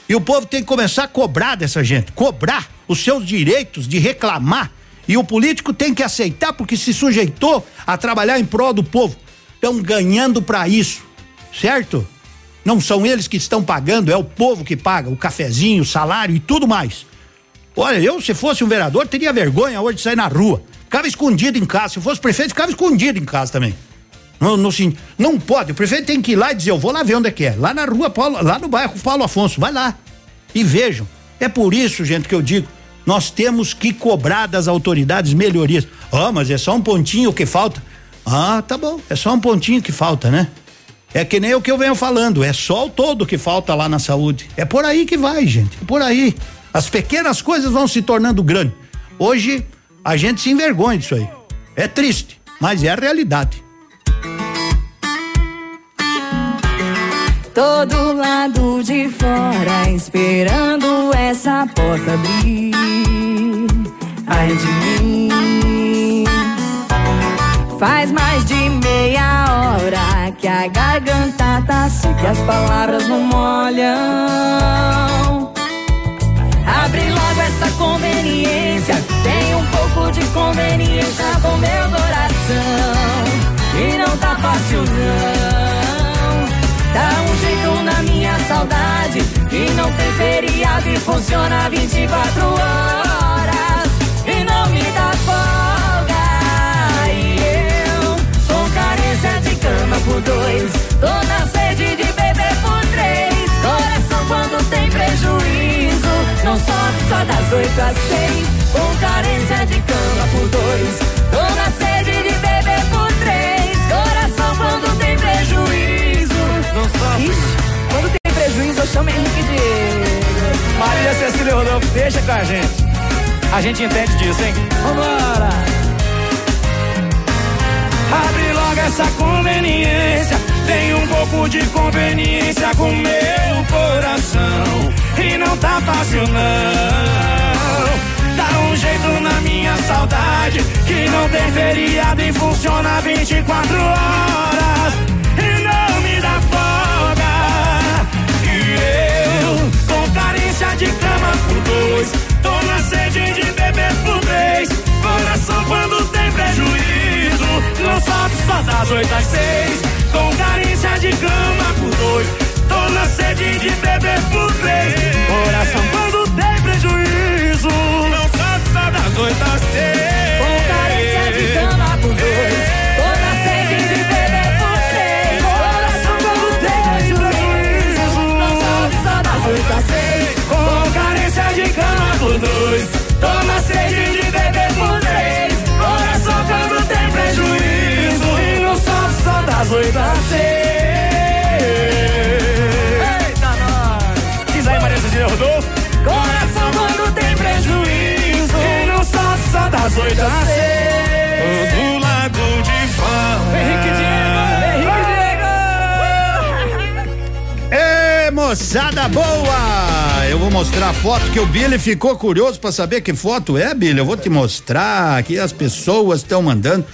E 0.09 0.13
o 0.13 0.19
povo 0.19 0.45
tem 0.45 0.59
que 0.59 0.67
começar 0.67 1.05
a 1.05 1.07
cobrar 1.07 1.55
dessa 1.55 1.81
gente, 1.81 2.11
cobrar 2.11 2.69
os 2.89 3.01
seus 3.01 3.25
direitos 3.25 3.87
de 3.87 3.97
reclamar. 3.97 4.69
E 5.07 5.15
o 5.15 5.23
político 5.23 5.71
tem 5.71 5.93
que 5.93 6.03
aceitar 6.03 6.51
porque 6.51 6.75
se 6.75 6.93
sujeitou 6.93 7.65
a 7.87 7.97
trabalhar 7.97 8.37
em 8.37 8.43
prol 8.43 8.73
do 8.73 8.83
povo. 8.83 9.15
Estão 9.53 9.81
ganhando 9.81 10.41
para 10.41 10.67
isso, 10.67 11.05
certo? 11.57 12.05
Não 12.65 12.81
são 12.81 13.05
eles 13.05 13.29
que 13.29 13.37
estão 13.37 13.63
pagando, 13.63 14.11
é 14.11 14.17
o 14.17 14.25
povo 14.25 14.65
que 14.65 14.75
paga 14.75 15.09
o 15.09 15.15
cafezinho, 15.15 15.83
o 15.83 15.85
salário 15.85 16.35
e 16.35 16.39
tudo 16.41 16.67
mais. 16.67 17.05
Olha, 17.75 17.99
eu 17.99 18.21
se 18.21 18.33
fosse 18.33 18.63
um 18.63 18.67
vereador 18.67 19.07
teria 19.07 19.33
vergonha 19.33 19.81
hoje 19.81 19.97
de 19.97 20.01
sair 20.01 20.15
na 20.15 20.27
rua. 20.27 20.63
Ficava 20.85 21.07
escondido 21.07 21.57
em 21.57 21.65
casa. 21.65 21.95
Se 21.95 22.01
fosse 22.01 22.21
prefeito, 22.21 22.49
ficava 22.49 22.69
escondido 22.69 23.19
em 23.19 23.25
casa 23.25 23.51
também. 23.51 23.75
Não, 24.39 24.55
não, 24.55 24.69
não 25.17 25.39
pode. 25.39 25.71
O 25.71 25.75
prefeito 25.75 26.05
tem 26.05 26.21
que 26.21 26.33
ir 26.33 26.35
lá 26.35 26.51
e 26.51 26.55
dizer: 26.55 26.71
Eu 26.71 26.77
vou 26.77 26.91
lá 26.91 27.03
ver 27.03 27.15
onde 27.15 27.27
é 27.27 27.31
que 27.31 27.45
é. 27.45 27.55
Lá 27.57 27.73
na 27.73 27.85
rua, 27.85 28.09
Paulo, 28.09 28.41
lá 28.41 28.59
no 28.59 28.67
bairro 28.67 28.93
Paulo 28.99 29.23
Afonso. 29.23 29.59
Vai 29.59 29.71
lá. 29.71 29.95
E 30.53 30.63
vejam. 30.63 31.07
É 31.39 31.49
por 31.49 31.73
isso, 31.73 32.05
gente, 32.05 32.27
que 32.27 32.35
eu 32.35 32.41
digo: 32.41 32.67
nós 33.05 33.29
temos 33.29 33.73
que 33.73 33.93
cobrar 33.93 34.47
das 34.47 34.67
autoridades 34.67 35.33
melhorias. 35.33 35.87
Ah, 36.11 36.31
mas 36.31 36.49
é 36.49 36.57
só 36.57 36.75
um 36.75 36.81
pontinho 36.81 37.33
que 37.33 37.45
falta. 37.45 37.81
Ah, 38.25 38.63
tá 38.65 38.77
bom. 38.77 38.99
É 39.09 39.15
só 39.15 39.33
um 39.33 39.39
pontinho 39.39 39.81
que 39.81 39.91
falta, 39.91 40.31
né? 40.31 40.47
É 41.13 41.23
que 41.23 41.39
nem 41.39 41.53
o 41.53 41.61
que 41.61 41.71
eu 41.71 41.77
venho 41.77 41.95
falando. 41.95 42.43
É 42.43 42.51
só 42.51 42.87
o 42.87 42.89
todo 42.89 43.25
que 43.25 43.37
falta 43.37 43.73
lá 43.73 43.87
na 43.87 43.99
saúde. 43.99 44.49
É 44.57 44.65
por 44.65 44.83
aí 44.83 45.05
que 45.05 45.17
vai, 45.17 45.45
gente. 45.45 45.77
É 45.81 45.85
por 45.85 46.01
aí. 46.01 46.35
As 46.75 46.89
pequenas 46.89 47.41
coisas 47.41 47.71
vão 47.71 47.87
se 47.87 48.01
tornando 48.01 48.43
grandes. 48.43 48.75
Hoje, 49.17 49.65
a 50.03 50.17
gente 50.17 50.41
se 50.41 50.49
envergonha 50.49 50.97
disso 50.97 51.15
aí. 51.15 51.25
É 51.73 51.87
triste, 51.87 52.41
mas 52.59 52.83
é 52.83 52.89
a 52.89 52.95
realidade. 52.95 53.63
Todo 57.53 58.11
lado 58.11 58.83
de 58.83 59.07
fora 59.07 59.89
esperando 59.89 61.13
essa 61.15 61.65
porta 61.73 62.13
abrir. 62.13 62.73
Ai 64.27 64.49
de 64.53 64.67
mim. 64.91 66.25
Faz 67.79 68.11
mais 68.11 68.43
de 68.43 68.69
meia 68.69 69.45
hora 69.49 70.29
que 70.37 70.45
a 70.45 70.67
garganta 70.67 71.63
tá 71.65 71.89
seca 71.89 72.21
e 72.21 72.27
as 72.27 72.39
palavras 72.39 73.07
não 73.07 73.21
molham. 73.21 74.35
Conveniência. 77.95 78.95
Tem 79.23 79.55
um 79.55 79.65
pouco 79.67 80.11
de 80.11 80.19
conveniência 80.33 81.23
com 81.41 81.55
meu 81.55 81.89
coração. 81.89 83.23
E 83.73 83.97
não 83.97 84.17
tá 84.17 84.35
fácil 84.35 84.79
não. 84.79 86.45
Dá 86.93 87.09
um 87.21 87.37
jeito 87.39 87.83
na 87.85 88.01
minha 88.01 88.37
saudade. 88.49 89.19
E 89.49 89.71
não 89.77 89.89
tem 89.93 90.11
feriado 90.17 90.89
e 90.89 90.97
funciona 90.97 91.69
24 91.69 92.45
horas. 92.45 93.89
E 94.25 94.43
não 94.43 94.69
me 94.71 94.83
dá 94.91 95.11
folga. 95.23 96.25
E 97.13 97.37
eu, 97.95 98.17
com 98.45 98.69
carência 98.71 99.39
de 99.39 99.55
cama 99.55 99.95
por 100.03 100.19
dois. 100.19 100.73
Tô 100.99 101.27
na 101.29 101.47
sede 101.47 101.95
de 101.95 102.11
beber 102.11 102.57
por 102.61 102.81
três. 102.91 103.49
Coração 103.61 104.27
quando 104.27 104.69
tem 104.69 104.89
prejuízo. 104.89 105.84
Sofre 106.57 107.09
só 107.09 107.23
das 107.25 107.51
oito 107.53 107.81
às 107.81 107.97
seis. 108.07 108.47
Com 108.71 108.95
carência 108.99 109.65
de 109.65 109.81
cama 109.81 110.27
por 110.31 110.47
dois. 110.49 110.99
Tô 111.31 111.41
na 111.55 111.71
sede 111.71 112.11
de 112.23 112.33
beber 112.35 112.83
por 112.91 113.11
três. 113.23 113.77
Coração 113.89 114.55
quando 114.57 114.97
tem 114.99 115.17
prejuízo. 115.17 116.33
Não 116.73 116.83
sofre. 116.83 117.25
Ixi, 117.25 117.57
quando 117.91 118.09
tem 118.09 118.33
prejuízo, 118.33 118.79
eu 118.79 118.87
chamo 118.87 119.09
Henrique 119.09 119.43
Diego. 119.43 120.15
Maria 120.79 121.13
Cecília 121.15 121.55
Rodolfo, 121.55 121.87
deixa 121.87 122.21
com 122.21 122.31
a 122.31 122.43
gente. 122.43 122.85
A 123.53 123.61
gente 123.61 123.83
entende 123.83 124.17
disso, 124.17 124.41
hein? 124.43 124.53
Vambora! 124.83 125.49
Abre 128.27 128.53
logo 128.53 128.79
essa 128.79 129.05
conveniência. 129.17 130.54
Tem 130.65 130.93
um 130.95 131.07
pouco 131.07 131.47
de 131.47 131.63
conveniência 131.67 132.73
com 132.75 132.91
meu 132.91 133.63
coração. 133.69 134.91
E 135.17 135.37
não 135.37 135.55
tá 135.57 135.79
fácil, 135.81 136.27
não. 136.27 137.85
Dá 138.35 138.49
um 138.59 138.75
jeito 138.75 139.21
na 139.21 139.39
minha 139.41 139.77
saudade. 139.77 140.59
Que 140.87 141.07
não 141.09 141.29
tem 141.29 141.51
feriado 141.51 142.21
e 142.21 142.33
funciona 142.33 142.99
24 143.01 143.75
horas. 143.75 144.93
E 145.37 145.59
não 145.63 146.01
me 146.01 146.19
dá 146.19 146.41
folga. 146.51 147.35
E 148.43 148.55
eu, 149.43 149.71
com 149.87 150.09
carência 150.13 150.75
de 150.77 150.87
cama 150.87 151.31
por 151.47 151.61
dois. 151.61 152.11
Tô 152.41 152.51
na 152.65 152.79
sede 152.79 153.33
de 153.33 153.45
beber 153.51 153.93
por 154.03 154.19
três. 154.21 154.69
Coração 155.01 155.63
quando 155.65 156.03
tem 156.11 156.31
prejuízo. 156.31 157.04
Sofre 157.55 158.45
só 158.45 158.61
das 158.61 158.91
oito 158.91 159.13
às 159.13 159.25
seis. 159.25 159.81
Com 160.11 160.35
carência 160.37 160.99
de 160.99 161.09
cama 161.17 161.73
por 161.79 161.95
dois. 161.95 162.27
Tô 162.67 162.89
na 162.93 163.05
sede 163.05 163.59
de 163.59 163.69
beber 163.69 164.19
por 164.31 164.53
três. 164.55 164.93
Coração 165.27 165.81
quando 165.91 166.29
tem 166.35 166.61
prejuízo. 166.61 167.69
Sofre 167.69 168.73
só 168.73 168.89
das 168.91 169.17
oito 169.17 169.43
às 169.43 169.61
seis. 169.71 170.14
Só 189.75 189.81
das 189.81 189.83
oito 189.83 189.99
às 189.99 190.17
seis. 190.29 190.39
Eita, 193.27 193.47
nós! 193.47 194.53
Diz 194.53 194.67
aí, 194.67 194.79
Maria 194.79 194.97
Cecília 194.97 195.27
Rodolfo. 195.27 195.69
Coração 196.03 196.71
quando 196.71 197.13
tem 197.13 197.35
prejuízo. 197.35 198.57
E 198.57 198.85
não 198.85 199.03
sofre 199.03 199.51
só 199.51 199.69
das 199.69 199.97
oito 199.97 200.21
às 200.21 200.47
seis. 200.47 201.73
Do 201.73 201.99
lado 201.99 202.39
de 202.63 202.87
fora. 202.93 203.41
Henrique 203.59 203.91
Diego! 203.97 204.95
Ê, 207.75 208.31
moçada 208.31 209.07
boa! 209.09 210.25
Eu 210.29 210.39
vou 210.39 210.49
mostrar 210.49 210.89
a 210.89 210.93
foto 210.93 211.29
que 211.31 211.39
o 211.39 211.45
Billy 211.45 211.77
ficou 211.77 212.17
curioso 212.17 212.59
para 212.59 212.71
saber 212.71 213.01
que 213.01 213.13
foto 213.13 213.57
é, 213.57 213.73
Billy. 213.73 213.99
Eu 213.99 214.05
vou 214.05 214.15
te 214.17 214.29
mostrar 214.29 215.17
aqui 215.17 215.37
as 215.37 215.51
pessoas 215.51 216.21
estão 216.21 216.41
mandando. 216.41 216.85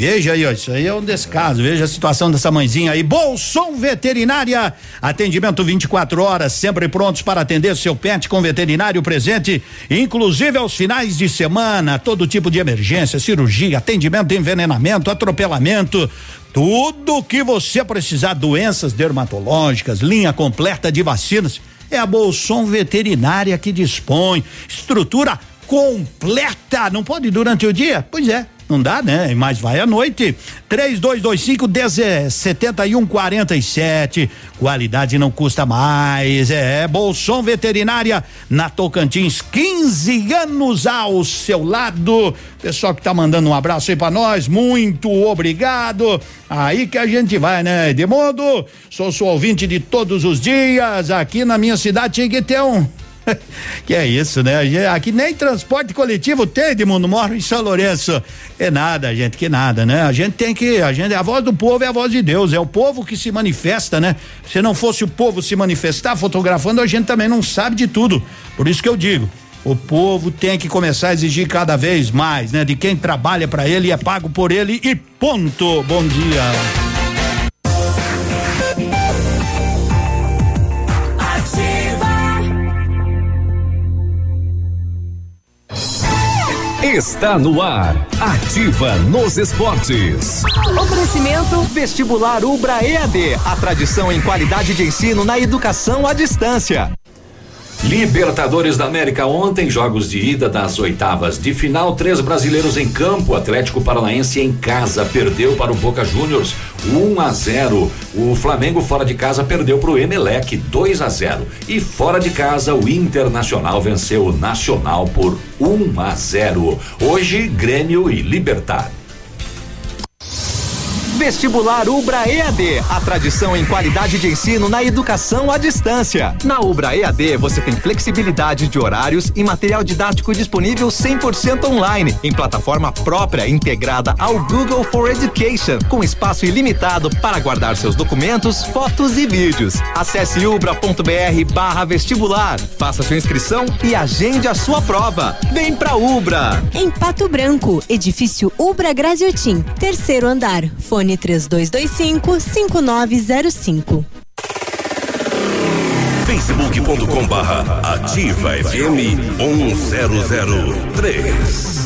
Veja 0.00 0.32
aí, 0.32 0.46
ó, 0.46 0.50
isso 0.50 0.72
aí 0.72 0.86
é 0.86 0.94
um 0.94 1.04
descaso. 1.04 1.62
Veja 1.62 1.84
a 1.84 1.86
situação 1.86 2.30
dessa 2.30 2.50
mãezinha 2.50 2.92
aí. 2.92 3.02
Bolson 3.02 3.74
Veterinária. 3.76 4.72
Atendimento 5.02 5.62
24 5.62 6.22
horas, 6.22 6.54
sempre 6.54 6.88
prontos 6.88 7.20
para 7.20 7.42
atender 7.42 7.76
seu 7.76 7.94
pet 7.94 8.26
com 8.26 8.40
veterinário 8.40 9.02
presente, 9.02 9.62
inclusive 9.90 10.56
aos 10.56 10.74
finais 10.74 11.18
de 11.18 11.28
semana. 11.28 11.98
Todo 11.98 12.26
tipo 12.26 12.50
de 12.50 12.58
emergência, 12.58 13.20
cirurgia, 13.20 13.76
atendimento 13.76 14.28
de 14.28 14.38
envenenamento, 14.38 15.10
atropelamento. 15.10 16.10
Tudo 16.50 17.22
que 17.22 17.42
você 17.42 17.84
precisar, 17.84 18.32
doenças 18.32 18.94
dermatológicas, 18.94 19.98
linha 19.98 20.32
completa 20.32 20.90
de 20.90 21.02
vacinas, 21.02 21.60
é 21.90 21.98
a 21.98 22.06
Bolson 22.06 22.64
Veterinária 22.64 23.58
que 23.58 23.70
dispõe. 23.70 24.42
Estrutura 24.66 25.38
completa. 25.66 26.88
Não 26.88 27.04
pode 27.04 27.30
durante 27.30 27.66
o 27.66 27.72
dia? 27.72 28.02
Pois 28.10 28.26
é. 28.30 28.46
Não 28.70 28.80
dá, 28.80 29.02
né? 29.02 29.34
Mas 29.34 29.58
vai 29.58 29.80
à 29.80 29.86
noite. 29.86 30.36
3225 30.68 31.68
7147. 32.30 34.30
Qualidade 34.60 35.18
não 35.18 35.28
custa 35.28 35.66
mais. 35.66 36.52
É 36.52 36.86
Bolson 36.86 37.42
Veterinária 37.42 38.22
na 38.48 38.70
Tocantins. 38.70 39.42
15 39.42 40.32
anos 40.34 40.86
ao 40.86 41.24
seu 41.24 41.64
lado. 41.64 42.32
Pessoal 42.62 42.94
que 42.94 43.02
tá 43.02 43.12
mandando 43.12 43.48
um 43.48 43.54
abraço 43.54 43.90
aí 43.90 43.96
pra 43.96 44.08
nós. 44.08 44.46
Muito 44.46 45.10
obrigado. 45.10 46.20
Aí 46.48 46.86
que 46.86 46.96
a 46.96 47.08
gente 47.08 47.36
vai, 47.38 47.64
né? 47.64 47.90
Edmundo, 47.90 48.64
sou 48.88 49.10
seu 49.10 49.26
ouvinte 49.26 49.66
de 49.66 49.80
todos 49.80 50.24
os 50.24 50.40
dias. 50.40 51.10
Aqui 51.10 51.44
na 51.44 51.58
minha 51.58 51.76
cidade 51.76 52.14
tinha 52.14 52.28
que 52.28 52.40
ter 52.40 52.62
um. 52.62 52.86
que 53.86 53.94
é 53.94 54.06
isso, 54.06 54.42
né? 54.42 54.86
Aqui 54.88 55.12
nem 55.12 55.34
transporte 55.34 55.94
coletivo 55.94 56.46
tem, 56.46 56.70
Edmundo, 56.70 57.08
moro 57.08 57.34
em 57.34 57.40
São 57.40 57.62
Lourenço. 57.62 58.22
É 58.58 58.70
nada, 58.70 59.14
gente, 59.14 59.36
que 59.36 59.48
nada, 59.48 59.84
né? 59.86 60.02
A 60.02 60.12
gente 60.12 60.34
tem 60.34 60.54
que, 60.54 60.80
a 60.82 60.92
gente, 60.92 61.14
a 61.14 61.22
voz 61.22 61.44
do 61.44 61.52
povo 61.52 61.82
é 61.84 61.88
a 61.88 61.92
voz 61.92 62.12
de 62.12 62.22
Deus, 62.22 62.52
é 62.52 62.60
o 62.60 62.66
povo 62.66 63.04
que 63.04 63.16
se 63.16 63.32
manifesta, 63.32 64.00
né? 64.00 64.16
Se 64.50 64.60
não 64.60 64.74
fosse 64.74 65.04
o 65.04 65.08
povo 65.08 65.42
se 65.42 65.56
manifestar 65.56 66.16
fotografando, 66.16 66.80
a 66.80 66.86
gente 66.86 67.06
também 67.06 67.28
não 67.28 67.42
sabe 67.42 67.76
de 67.76 67.86
tudo. 67.86 68.22
Por 68.56 68.68
isso 68.68 68.82
que 68.82 68.88
eu 68.88 68.96
digo, 68.96 69.28
o 69.64 69.76
povo 69.76 70.30
tem 70.30 70.58
que 70.58 70.68
começar 70.68 71.08
a 71.08 71.12
exigir 71.12 71.46
cada 71.46 71.76
vez 71.76 72.10
mais, 72.10 72.52
né? 72.52 72.64
De 72.64 72.74
quem 72.74 72.96
trabalha 72.96 73.46
para 73.46 73.68
ele 73.68 73.90
é 73.90 73.96
pago 73.96 74.30
por 74.30 74.52
ele 74.52 74.80
e 74.82 74.94
ponto. 74.94 75.82
Bom 75.84 76.06
dia. 76.06 76.89
Está 86.92 87.38
no 87.38 87.62
ar. 87.62 87.94
Ativa 88.20 88.96
nos 88.96 89.38
esportes. 89.38 90.42
Oferecimento 90.76 91.62
Vestibular 91.72 92.44
Ubra 92.44 92.84
EAD. 92.84 93.34
A 93.46 93.54
tradição 93.54 94.10
em 94.10 94.20
qualidade 94.20 94.74
de 94.74 94.82
ensino 94.82 95.24
na 95.24 95.38
educação 95.38 96.04
à 96.04 96.12
distância. 96.12 96.90
Libertadores 97.82 98.76
da 98.76 98.84
América 98.84 99.26
ontem, 99.26 99.70
jogos 99.70 100.10
de 100.10 100.18
ida 100.18 100.50
das 100.50 100.78
oitavas 100.78 101.38
de 101.38 101.54
final, 101.54 101.96
três 101.96 102.20
brasileiros 102.20 102.76
em 102.76 102.86
campo, 102.86 103.34
Atlético 103.34 103.80
Paranaense 103.80 104.38
em 104.38 104.52
casa 104.52 105.02
perdeu 105.06 105.56
para 105.56 105.72
o 105.72 105.74
Boca 105.74 106.04
Juniors 106.04 106.54
1 106.86 107.18
a 107.18 107.32
0. 107.32 107.90
O 108.14 108.34
Flamengo 108.36 108.82
fora 108.82 109.02
de 109.02 109.14
casa 109.14 109.42
perdeu 109.42 109.78
para 109.78 109.90
o 109.92 109.98
Emelec 109.98 110.58
2 110.58 111.00
a 111.00 111.08
0 111.08 111.46
e 111.66 111.80
fora 111.80 112.20
de 112.20 112.28
casa 112.28 112.74
o 112.74 112.86
Internacional 112.86 113.80
venceu 113.80 114.26
o 114.26 114.32
Nacional 114.32 115.06
por 115.06 115.38
1 115.58 116.00
a 116.00 116.14
0. 116.14 116.78
Hoje 117.00 117.48
Grêmio 117.48 118.10
e 118.10 118.20
Libertar. 118.20 118.99
Vestibular 121.20 121.86
Ubra 121.86 122.26
EAD, 122.26 122.78
a 122.88 122.98
tradição 122.98 123.54
em 123.54 123.62
qualidade 123.66 124.18
de 124.18 124.26
ensino 124.26 124.70
na 124.70 124.82
educação 124.82 125.50
à 125.50 125.58
distância. 125.58 126.34
Na 126.42 126.60
Ubra 126.60 126.96
EAD 126.96 127.36
você 127.36 127.60
tem 127.60 127.76
flexibilidade 127.76 128.68
de 128.68 128.78
horários 128.78 129.30
e 129.36 129.44
material 129.44 129.84
didático 129.84 130.32
disponível 130.32 130.88
100% 130.88 131.64
online, 131.64 132.16
em 132.24 132.32
plataforma 132.32 132.90
própria 132.90 133.46
integrada 133.46 134.14
ao 134.18 134.42
Google 134.46 134.82
for 134.82 135.10
Education, 135.10 135.78
com 135.90 136.02
espaço 136.02 136.46
ilimitado 136.46 137.10
para 137.20 137.38
guardar 137.38 137.76
seus 137.76 137.94
documentos, 137.94 138.64
fotos 138.64 139.18
e 139.18 139.26
vídeos. 139.26 139.74
Acesse 139.94 140.46
ubra.br/barra 140.46 141.84
vestibular, 141.84 142.58
faça 142.78 143.02
sua 143.02 143.18
inscrição 143.18 143.66
e 143.84 143.94
agende 143.94 144.48
a 144.48 144.54
sua 144.54 144.80
prova. 144.80 145.36
Vem 145.52 145.76
pra 145.76 145.96
Ubra! 145.96 146.62
Em 146.72 146.90
Pato 146.90 147.28
Branco, 147.28 147.84
edifício 147.90 148.50
Ubra 148.56 148.94
Graziotin, 148.94 149.60
terceiro 149.78 150.26
andar. 150.26 150.64
Fone 150.78 151.09
3225 151.16 152.40
5905. 152.40 154.04
facebook.com 156.26 157.26
barra 157.26 157.80
ativa 157.94 158.56
FM 158.56 159.16
1003. 159.36 161.80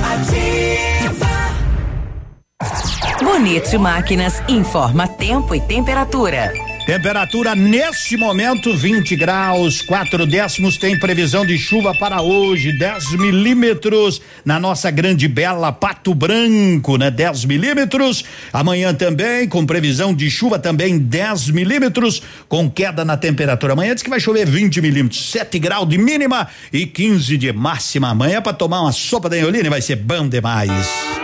Bonito 3.23 3.81
Máquinas 3.81 4.43
informa 4.49 5.09
tempo 5.09 5.55
e 5.55 5.61
temperatura. 5.61 6.53
Temperatura 6.87 7.55
neste 7.55 8.15
momento 8.15 8.77
20 8.77 9.17
graus, 9.17 9.81
4 9.81 10.27
décimos. 10.27 10.77
Tem 10.77 10.99
previsão 10.99 11.47
de 11.47 11.57
chuva 11.57 11.95
para 11.95 12.21
hoje, 12.21 12.77
10 12.79 13.13
milímetros 13.13 14.21
na 14.45 14.61
nossa 14.61 14.91
grande 14.91 15.27
bela 15.27 15.73
Pato 15.73 16.15
Branco, 16.15 16.99
né? 16.99 17.11
10 17.11 17.47
milímetros. 17.47 18.23
Amanhã 18.53 18.93
também, 18.93 19.49
com 19.49 19.65
previsão 19.65 20.13
de 20.13 20.29
chuva 20.29 20.59
também 20.59 20.99
10 20.99 21.49
milímetros, 21.51 22.21
com 22.51 22.71
queda 22.71 23.03
na 23.03 23.17
temperatura. 23.17 23.73
Amanhã 23.73 23.95
diz 23.95 24.03
que 24.03 24.11
vai 24.11 24.21
chover 24.21 24.47
20 24.47 24.83
milímetros, 24.83 25.31
7 25.31 25.59
graus 25.59 25.89
de 25.89 25.97
mínima 25.97 26.49
e 26.71 26.85
15 26.85 27.39
de 27.39 27.51
máxima. 27.51 28.11
Amanhã 28.11 28.43
para 28.43 28.53
tomar 28.53 28.83
uma 28.83 28.93
sopa 28.93 29.31
da 29.31 29.39
Eolina 29.39 29.71
vai 29.71 29.81
ser 29.81 29.97
bom 29.97 30.29
demais. 30.29 31.24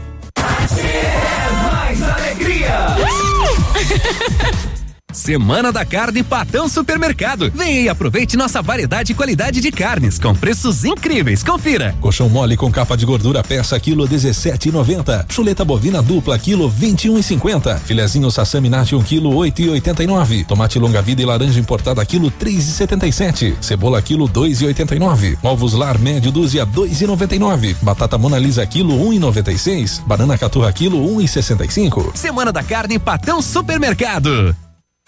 Mais 1.71 2.01
alegria. 2.03 2.71
Semana 5.13 5.71
da 5.71 5.85
Carne 5.85 6.23
Patão 6.23 6.69
Supermercado. 6.69 7.51
Vem 7.53 7.83
e 7.83 7.89
aproveite 7.89 8.37
nossa 8.37 8.61
variedade 8.61 9.11
e 9.11 9.15
qualidade 9.15 9.59
de 9.59 9.71
carnes 9.71 10.17
com 10.17 10.33
preços 10.33 10.85
incríveis. 10.85 11.43
Confira. 11.43 11.95
Colchão 11.99 12.29
mole 12.29 12.55
com 12.55 12.71
capa 12.71 12.95
de 12.95 13.05
gordura 13.05 13.43
peça 13.43 13.79
quilo 13.79 14.07
17,90. 14.07 15.25
Chuleta 15.29 15.65
bovina 15.65 16.01
dupla 16.01 16.39
quilo 16.39 16.71
21,50. 16.71 17.79
Filezinho 17.79 18.31
sassami 18.31 18.69
nati 18.69 18.95
1 18.95 19.03
quilo 19.03 19.31
8,89. 19.31 20.45
Tomate 20.45 20.79
longa 20.79 21.01
vida 21.01 21.21
e 21.21 21.25
laranja 21.25 21.59
importada 21.59 22.05
quilo 22.05 22.31
3,77. 22.31 23.55
Cebola 23.59 24.01
quilo 24.01 24.27
2,89. 24.29 25.37
Ovos 25.43 25.73
lar 25.73 25.97
médio 25.97 26.31
dúzia 26.31 26.65
2,99. 26.65 27.75
Batata 27.81 28.17
Mona 28.17 28.39
Lisa 28.39 28.65
quilo 28.65 28.93
1,96. 29.11 30.01
Banana 30.05 30.37
caturra 30.37 30.71
quilo 30.71 30.97
1,65. 31.17 32.15
Semana 32.15 32.51
da 32.51 32.63
Carne 32.63 32.97
Patão 32.97 33.41
Supermercado. 33.41 34.55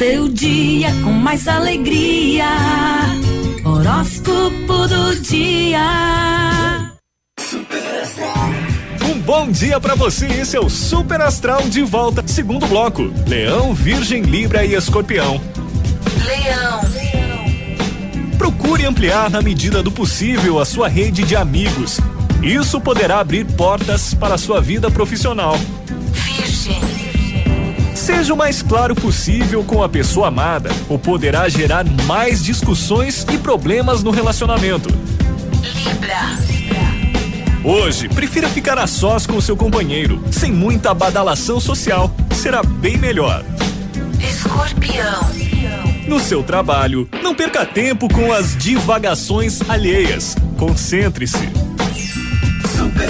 Seu 0.00 0.30
dia 0.30 0.88
com 1.04 1.12
mais 1.12 1.46
alegria. 1.46 2.46
Horóscopo 3.62 4.88
do 4.88 5.20
dia. 5.20 6.90
Um 9.04 9.20
bom 9.20 9.50
dia 9.50 9.78
pra 9.78 9.94
você, 9.94 10.26
esse 10.26 10.56
é 10.56 10.58
o 10.58 10.70
Super 10.70 11.20
Astral 11.20 11.68
de 11.68 11.82
volta, 11.82 12.26
segundo 12.26 12.66
bloco. 12.66 13.12
Leão, 13.28 13.74
Virgem, 13.74 14.22
Libra 14.22 14.64
e 14.64 14.74
Escorpião. 14.74 15.38
Leão. 16.24 16.80
Procure 18.38 18.86
ampliar 18.86 19.28
na 19.28 19.42
medida 19.42 19.82
do 19.82 19.92
possível 19.92 20.58
a 20.58 20.64
sua 20.64 20.88
rede 20.88 21.24
de 21.24 21.36
amigos. 21.36 22.00
Isso 22.42 22.80
poderá 22.80 23.20
abrir 23.20 23.44
portas 23.44 24.14
para 24.14 24.36
a 24.36 24.38
sua 24.38 24.62
vida 24.62 24.90
profissional. 24.90 25.58
Seja 28.10 28.34
o 28.34 28.36
mais 28.36 28.60
claro 28.60 28.92
possível 28.92 29.62
com 29.62 29.84
a 29.84 29.88
pessoa 29.88 30.28
amada, 30.28 30.68
ou 30.88 30.98
poderá 30.98 31.48
gerar 31.48 31.84
mais 32.06 32.42
discussões 32.42 33.24
e 33.32 33.38
problemas 33.38 34.02
no 34.02 34.10
relacionamento. 34.10 34.88
Libra. 35.62 36.36
Hoje, 37.62 38.08
prefira 38.08 38.48
ficar 38.48 38.78
a 38.78 38.86
sós 38.88 39.28
com 39.28 39.36
o 39.36 39.42
seu 39.42 39.56
companheiro, 39.56 40.20
sem 40.32 40.50
muita 40.50 40.92
badalação 40.92 41.60
social. 41.60 42.12
Será 42.34 42.64
bem 42.64 42.98
melhor. 42.98 43.44
Escorpião. 44.18 45.30
No 46.08 46.18
seu 46.18 46.42
trabalho, 46.42 47.08
não 47.22 47.32
perca 47.32 47.64
tempo 47.64 48.12
com 48.12 48.32
as 48.32 48.56
divagações 48.56 49.60
alheias. 49.70 50.34
Concentre-se. 50.58 51.48
Super 52.76 53.08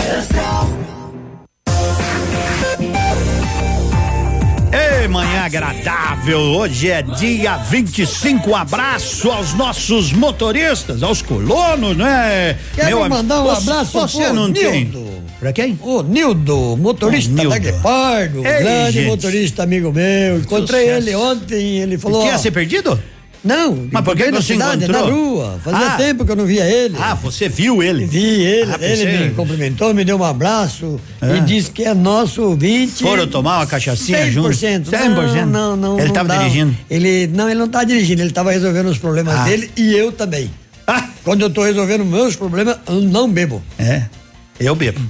agradável. 5.50 6.38
Hoje 6.38 6.90
é 6.90 7.02
dia 7.02 7.56
25. 7.56 8.50
Um 8.50 8.56
abraço 8.56 9.28
aos 9.30 9.52
nossos 9.54 10.12
motoristas, 10.12 11.02
aos 11.02 11.20
colonos, 11.22 11.96
né? 11.96 12.56
Quero 12.74 13.02
am- 13.02 13.08
mandar 13.08 13.40
um 13.42 13.44
Você- 13.46 13.70
abraço 13.70 13.92
Você 14.00 14.32
não 14.32 14.52
tem. 14.52 14.84
Nildo. 14.84 15.10
Pra 15.40 15.52
quem? 15.52 15.76
O 15.82 16.02
Nildo, 16.02 16.76
motorista 16.76 17.32
Ô, 17.32 17.34
Nildo. 17.34 17.50
da 17.50 17.58
Guepardo, 17.58 18.46
Ei, 18.46 18.58
grande 18.62 18.92
gente. 18.92 19.06
motorista 19.08 19.62
amigo 19.62 19.90
meu. 19.92 20.38
Encontrei 20.38 20.82
Sucesso. 20.84 21.08
ele 21.08 21.16
ontem, 21.16 21.78
ele 21.78 21.98
falou. 21.98 22.20
Tinha 22.22 22.34
ó, 22.34 22.38
ser 22.38 22.50
perdido? 22.50 23.02
Não, 23.42 23.88
Mas 23.90 24.04
por 24.04 24.14
que 24.14 24.30
não 24.30 24.42
cidade, 24.42 24.84
encontrou? 24.84 25.06
Na 25.06 25.12
rua. 25.12 25.60
Fazia 25.64 25.86
Ah. 25.86 25.96
tempo 25.96 26.24
que 26.26 26.30
eu 26.32 26.36
não 26.36 26.44
via 26.44 26.64
ele. 26.64 26.94
Ah, 27.00 27.14
você 27.14 27.48
viu 27.48 27.82
ele? 27.82 28.04
Vi 28.04 28.18
ele, 28.42 28.70
Ah, 28.72 28.76
ele 28.80 29.24
me 29.28 29.30
cumprimentou, 29.34 29.94
me 29.94 30.04
deu 30.04 30.18
um 30.18 30.24
abraço 30.24 31.00
Ah. 31.22 31.36
e 31.36 31.40
disse 31.40 31.70
que 31.70 31.84
é 31.84 31.94
nosso 31.94 32.42
ouvinte. 32.42 33.02
Foram 33.02 33.26
tomar 33.26 33.58
uma 33.60 33.66
cachaçinha 33.66 34.30
junto? 34.30 34.52
100%. 34.54 34.90
100%? 34.90 35.46
Não, 35.46 35.74
não, 35.74 35.76
não. 35.76 35.98
Ele 35.98 36.08
não 36.08 36.14
tava 36.14 36.28
dá. 36.28 36.38
dirigindo? 36.38 36.76
Ele, 36.90 37.26
não, 37.28 37.48
ele 37.48 37.58
não 37.58 37.68
tá 37.68 37.82
dirigindo, 37.82 38.20
ele 38.20 38.30
tava 38.30 38.52
resolvendo 38.52 38.88
os 38.88 38.98
problemas 38.98 39.34
Ah. 39.34 39.44
dele 39.44 39.70
e 39.76 39.94
eu 39.96 40.12
também. 40.12 40.50
Quando 41.24 41.42
eu 41.42 41.50
tô 41.50 41.62
resolvendo 41.64 42.04
meus 42.04 42.34
problemas, 42.36 42.76
eu 42.88 43.00
não 43.00 43.30
bebo. 43.30 43.62
É. 43.78 44.02
Eu 44.58 44.74
bebo. 44.74 45.00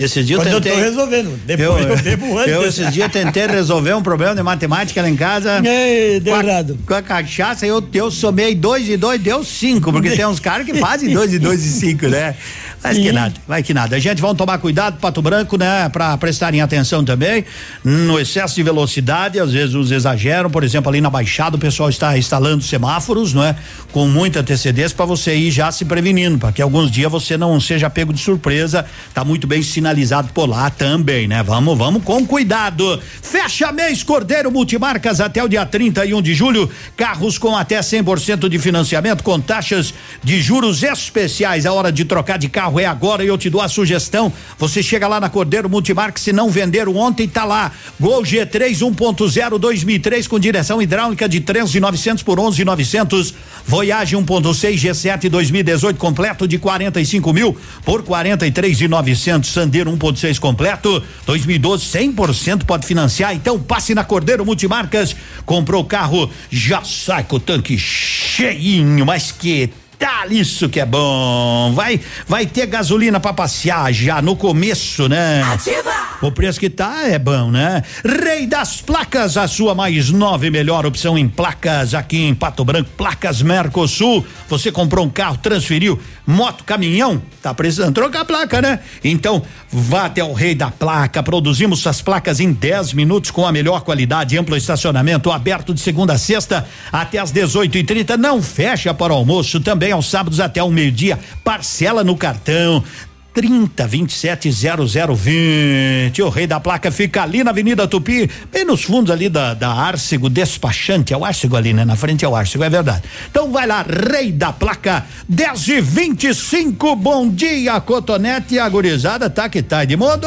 Esses 0.00 0.26
dias 0.26 0.38
eu 0.38 0.54
tentei. 0.54 0.72
eu 0.72 0.76
tô 0.76 0.82
resolvendo. 0.82 1.40
Depois 1.44 1.84
eu, 1.86 1.96
bebo 1.98 2.38
antes. 2.38 2.52
Eu 2.52 2.66
esses 2.66 2.92
dias 2.92 3.12
tentei 3.12 3.46
resolver 3.46 3.92
um 3.94 4.02
problema 4.02 4.34
de 4.34 4.42
matemática 4.42 5.02
lá 5.02 5.08
em 5.10 5.16
casa. 5.16 5.60
Ei, 5.64 6.18
deu 6.20 6.34
com 6.34 6.40
a, 6.40 6.44
errado. 6.44 6.78
Com 6.86 6.94
a 6.94 7.02
cachaça, 7.02 7.66
eu, 7.66 7.86
eu 7.92 8.10
somei 8.10 8.54
dois 8.54 8.88
e 8.88 8.96
dois, 8.96 9.20
deu 9.20 9.44
cinco, 9.44 9.92
porque 9.92 10.10
tem 10.10 10.26
uns 10.26 10.40
caras 10.40 10.64
que 10.64 10.74
fazem 10.74 11.12
dois 11.14 11.34
e 11.34 11.38
dois 11.38 11.62
e 11.62 11.68
cinco, 11.68 12.08
né? 12.08 12.34
Mas 12.82 12.96
que 12.96 13.08
Sim. 13.08 13.12
nada, 13.12 13.34
vai 13.46 13.62
que 13.62 13.74
nada. 13.74 13.94
A 13.94 13.98
gente 13.98 14.22
vamos 14.22 14.38
tomar 14.38 14.56
cuidado, 14.56 14.98
Pato 14.98 15.20
Branco, 15.20 15.58
né? 15.58 15.90
Pra 15.90 16.16
prestarem 16.16 16.62
atenção 16.62 17.04
também 17.04 17.44
no 17.84 18.18
excesso 18.18 18.54
de 18.54 18.62
velocidade, 18.62 19.38
às 19.38 19.52
vezes 19.52 19.74
os 19.74 19.90
exageram, 19.90 20.48
por 20.48 20.64
exemplo, 20.64 20.88
ali 20.88 21.00
na 21.00 21.10
Baixada 21.10 21.56
o 21.56 21.58
pessoal 21.58 21.90
está 21.90 22.16
instalando 22.16 22.64
semáforos, 22.64 23.34
não 23.34 23.44
é? 23.44 23.54
Com 23.92 24.08
muita 24.08 24.40
antecedência 24.40 24.96
para 24.96 25.04
você 25.04 25.34
ir 25.34 25.50
já 25.50 25.70
se 25.70 25.84
prevenindo, 25.84 26.38
para 26.38 26.52
que 26.52 26.62
alguns 26.62 26.90
dias 26.90 27.12
você 27.12 27.36
não 27.36 27.60
seja 27.60 27.90
pego 27.90 28.14
de 28.14 28.20
surpresa. 28.20 28.86
Tá 29.12 29.24
muito 29.24 29.46
bem 29.46 29.62
sinalizado 29.62 29.89
por 30.32 30.48
lá 30.48 30.70
também, 30.70 31.26
né? 31.26 31.42
Vamos, 31.42 31.76
vamos 31.76 32.02
com 32.04 32.26
cuidado. 32.26 33.00
Fecha 33.22 33.72
mês 33.72 34.02
Cordeiro 34.02 34.50
Multimarcas 34.50 35.20
até 35.20 35.42
o 35.42 35.48
dia 35.48 35.64
31 35.64 36.20
de 36.20 36.34
julho. 36.34 36.68
Carros 36.96 37.38
com 37.38 37.56
até 37.56 37.80
100% 37.80 38.48
de 38.48 38.58
financiamento 38.58 39.24
com 39.24 39.40
taxas 39.40 39.94
de 40.22 40.40
juros 40.40 40.82
especiais. 40.82 41.66
A 41.66 41.72
hora 41.72 41.90
de 41.90 42.04
trocar 42.04 42.38
de 42.38 42.48
carro 42.48 42.78
é 42.78 42.84
agora 42.84 43.24
e 43.24 43.28
eu 43.28 43.38
te 43.38 43.48
dou 43.48 43.60
a 43.60 43.68
sugestão. 43.68 44.32
Você 44.58 44.82
chega 44.82 45.08
lá 45.08 45.18
na 45.18 45.28
Cordeiro 45.28 45.68
Multimarcas, 45.68 46.22
se 46.22 46.32
não 46.32 46.50
venderam 46.50 46.96
ontem, 46.96 47.26
tá 47.26 47.44
lá. 47.44 47.72
Gol 47.98 48.22
G3 48.22 48.78
1.0 48.78 49.58
2003 49.58 50.26
com 50.26 50.38
direção 50.38 50.82
hidráulica 50.82 51.28
de 51.28 51.40
13.900 51.40 52.24
por 52.24 52.38
11.900. 52.38 53.34
Voyage 53.66 54.16
1.6 54.16 54.74
G7 54.74 55.28
2018 55.28 55.96
completo 55.96 56.46
de 56.46 56.58
45 56.58 57.32
mil 57.32 57.56
por 57.84 58.02
43.900. 58.02 59.44
Sandero 59.44 59.79
1.6 59.86 60.38
completo 60.38 61.02
2012 61.26 61.84
100% 61.84 62.64
pode 62.64 62.86
financiar. 62.86 63.34
Então 63.34 63.58
passe 63.58 63.94
na 63.94 64.04
Cordeiro 64.04 64.44
Multimarcas. 64.44 65.14
Comprou 65.46 65.82
o 65.82 65.86
carro, 65.86 66.30
já 66.50 66.82
sai 66.82 67.24
com 67.24 67.36
o 67.36 67.40
tanque 67.40 67.78
cheinho, 67.78 69.06
mas 69.06 69.30
que 69.30 69.70
tal 70.00 70.32
isso 70.32 70.68
que 70.68 70.80
é 70.80 70.86
bom? 70.86 71.72
Vai, 71.74 72.00
vai 72.26 72.46
ter 72.46 72.66
gasolina 72.66 73.20
para 73.20 73.34
passear 73.34 73.92
já 73.92 74.22
no 74.22 74.34
começo, 74.34 75.08
né? 75.08 75.42
O 76.22 76.32
preço 76.32 76.58
que 76.58 76.70
tá 76.70 77.06
é 77.06 77.18
bom, 77.18 77.50
né? 77.50 77.82
Rei 78.04 78.46
das 78.46 78.80
Placas, 78.80 79.36
a 79.36 79.46
sua 79.46 79.74
mais 79.74 80.10
nova 80.10 80.46
e 80.46 80.50
melhor 80.50 80.86
opção 80.86 81.16
em 81.16 81.28
placas 81.28 81.94
aqui 81.94 82.18
em 82.18 82.34
Pato 82.34 82.64
Branco, 82.64 82.90
Placas 82.96 83.42
Mercosul. 83.42 84.24
Você 84.48 84.72
comprou 84.72 85.04
um 85.04 85.10
carro, 85.10 85.38
transferiu, 85.38 85.98
moto, 86.26 86.64
caminhão, 86.64 87.22
tá 87.42 87.52
precisando 87.54 87.94
trocar 87.94 88.20
a 88.20 88.24
placa, 88.24 88.62
né? 88.62 88.80
Então, 89.02 89.42
vá 89.70 90.06
até 90.06 90.22
o 90.22 90.32
Rei 90.32 90.54
da 90.54 90.70
Placa. 90.70 91.22
Produzimos 91.22 91.86
as 91.86 92.02
placas 92.02 92.40
em 92.40 92.52
10 92.52 92.92
minutos 92.92 93.30
com 93.30 93.46
a 93.46 93.52
melhor 93.52 93.80
qualidade, 93.80 94.36
amplo 94.38 94.56
estacionamento, 94.56 95.30
aberto 95.30 95.72
de 95.72 95.80
segunda 95.80 96.14
a 96.14 96.18
sexta 96.18 96.66
até 96.92 97.18
às 97.18 97.32
18h30. 97.32 98.16
Não 98.16 98.42
fecha 98.42 98.92
para 98.92 99.12
o 99.12 99.16
almoço, 99.16 99.60
também 99.60 99.89
aos 99.92 100.08
sábados 100.08 100.40
até 100.40 100.62
o 100.62 100.70
meio-dia. 100.70 101.18
Parcela 101.44 102.02
no 102.04 102.16
cartão. 102.16 102.82
30 103.32 103.86
27 103.86 104.50
0020. 104.50 106.22
O 106.22 106.28
rei 106.28 106.46
da 106.46 106.58
placa 106.58 106.90
fica 106.90 107.22
ali 107.22 107.44
na 107.44 107.50
Avenida 107.50 107.86
Tupi, 107.86 108.28
bem 108.52 108.64
nos 108.64 108.82
fundos 108.82 109.10
ali 109.10 109.28
da, 109.28 109.54
da 109.54 109.70
Arcego 109.70 110.28
Despachante. 110.28 111.12
É 111.12 111.16
o 111.16 111.24
Arcego 111.24 111.56
ali, 111.56 111.72
né? 111.72 111.84
Na 111.84 111.96
frente 111.96 112.24
é 112.24 112.28
o 112.28 112.34
Arcego, 112.34 112.64
é 112.64 112.70
verdade. 112.70 113.02
Então 113.30 113.50
vai 113.52 113.66
lá, 113.66 113.82
rei 113.82 114.32
da 114.32 114.52
placa, 114.52 115.06
10 115.28 115.68
e 115.68 115.80
25 115.80 116.96
Bom 116.96 117.28
dia, 117.28 117.80
Cotonete. 117.80 118.54
E 118.54 118.58
a 118.58 118.68
gurizada 118.68 119.30
tá 119.30 119.48
que 119.48 119.62
tá. 119.62 119.84
Edmundo, 119.84 120.26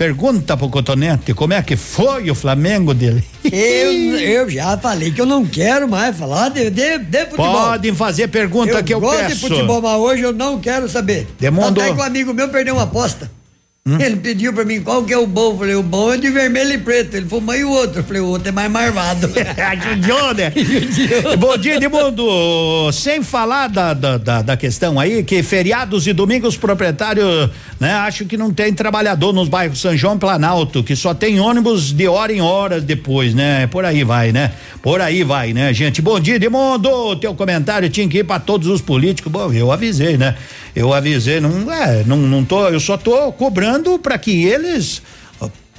pergunta 0.00 0.56
pro 0.56 0.70
Cotonete 0.70 1.34
como 1.34 1.52
é 1.52 1.60
que 1.60 1.76
foi 1.76 2.30
o 2.30 2.34
Flamengo 2.34 2.94
dele. 2.94 3.22
Eu, 3.44 3.92
eu 4.18 4.48
já 4.48 4.78
falei 4.78 5.10
que 5.10 5.20
eu 5.20 5.26
não 5.26 5.44
quero 5.44 5.86
mais 5.86 6.16
falar 6.16 6.48
de, 6.48 6.70
de, 6.70 6.96
de 7.00 7.24
futebol. 7.26 7.52
Podem 7.52 7.94
fazer 7.94 8.28
pergunta 8.28 8.78
eu 8.78 8.82
que 8.82 8.94
eu 8.94 8.98
gosto 8.98 9.18
peço. 9.18 9.34
de 9.34 9.40
futebol, 9.40 9.82
mas 9.82 9.98
hoje 9.98 10.22
eu 10.22 10.32
não 10.32 10.58
quero 10.58 10.88
saber. 10.88 11.28
Demandou. 11.38 11.84
Até 11.84 11.92
que 11.92 12.00
um 12.00 12.02
amigo 12.02 12.32
meu 12.32 12.48
perdeu 12.48 12.76
uma 12.76 12.84
aposta. 12.84 13.30
Hum? 13.90 14.00
Ele 14.00 14.16
pediu 14.16 14.52
pra 14.52 14.64
mim 14.64 14.80
qual 14.80 15.02
que 15.04 15.12
é 15.12 15.18
o 15.18 15.26
bom. 15.26 15.50
Eu 15.50 15.58
falei, 15.58 15.74
o 15.74 15.82
bom 15.82 16.14
é 16.14 16.16
de 16.16 16.30
vermelho 16.30 16.72
e 16.72 16.78
preto. 16.78 17.16
Ele 17.16 17.26
falou, 17.26 17.44
mas 17.44 17.60
e 17.60 17.64
o 17.64 17.70
outro? 17.70 17.98
Eu 18.00 18.04
falei, 18.04 18.22
o 18.22 18.26
outro 18.26 18.48
é 18.48 18.52
mais 18.52 18.70
marvado. 18.70 19.28
Judiou, 19.82 20.32
né? 20.34 20.52
Bom 21.36 21.56
dia, 21.56 21.74
Edmundo. 21.74 22.92
Sem 22.92 23.20
falar 23.20 23.68
da, 23.68 23.92
da, 23.92 24.16
da, 24.16 24.42
da 24.42 24.56
questão 24.56 25.00
aí, 25.00 25.24
que 25.24 25.42
feriados 25.42 26.06
e 26.06 26.12
domingos 26.12 26.56
proprietário, 26.56 27.24
né? 27.80 27.94
Acho 27.94 28.24
que 28.26 28.36
não 28.36 28.52
tem 28.52 28.72
trabalhador 28.72 29.32
nos 29.32 29.48
bairros 29.48 29.80
São 29.80 29.96
João 29.96 30.14
e 30.14 30.18
Planalto, 30.18 30.84
que 30.84 30.94
só 30.94 31.12
tem 31.12 31.40
ônibus 31.40 31.92
de 31.92 32.06
hora 32.06 32.32
em 32.32 32.40
hora 32.40 32.80
depois, 32.80 33.34
né? 33.34 33.66
Por 33.66 33.84
aí 33.84 34.04
vai, 34.04 34.30
né? 34.30 34.52
Por 34.80 35.00
aí 35.00 35.24
vai, 35.24 35.52
né, 35.52 35.72
gente? 35.74 36.00
Bom 36.00 36.20
dia, 36.20 36.36
Edmundo. 36.36 37.16
Teu 37.16 37.34
comentário 37.34 37.90
tinha 37.90 38.08
que 38.08 38.18
ir 38.18 38.24
pra 38.24 38.38
todos 38.38 38.68
os 38.68 38.80
políticos. 38.80 39.32
Bom, 39.32 39.52
eu 39.52 39.72
avisei, 39.72 40.16
né? 40.16 40.36
Eu 40.74 40.92
avisei, 40.92 41.40
não 41.40 41.72
é, 41.72 42.04
não, 42.04 42.16
não 42.16 42.44
tô, 42.44 42.68
eu 42.68 42.80
só 42.80 42.96
tô 42.96 43.32
cobrando 43.32 43.98
para 43.98 44.16
que 44.18 44.44
eles 44.44 45.02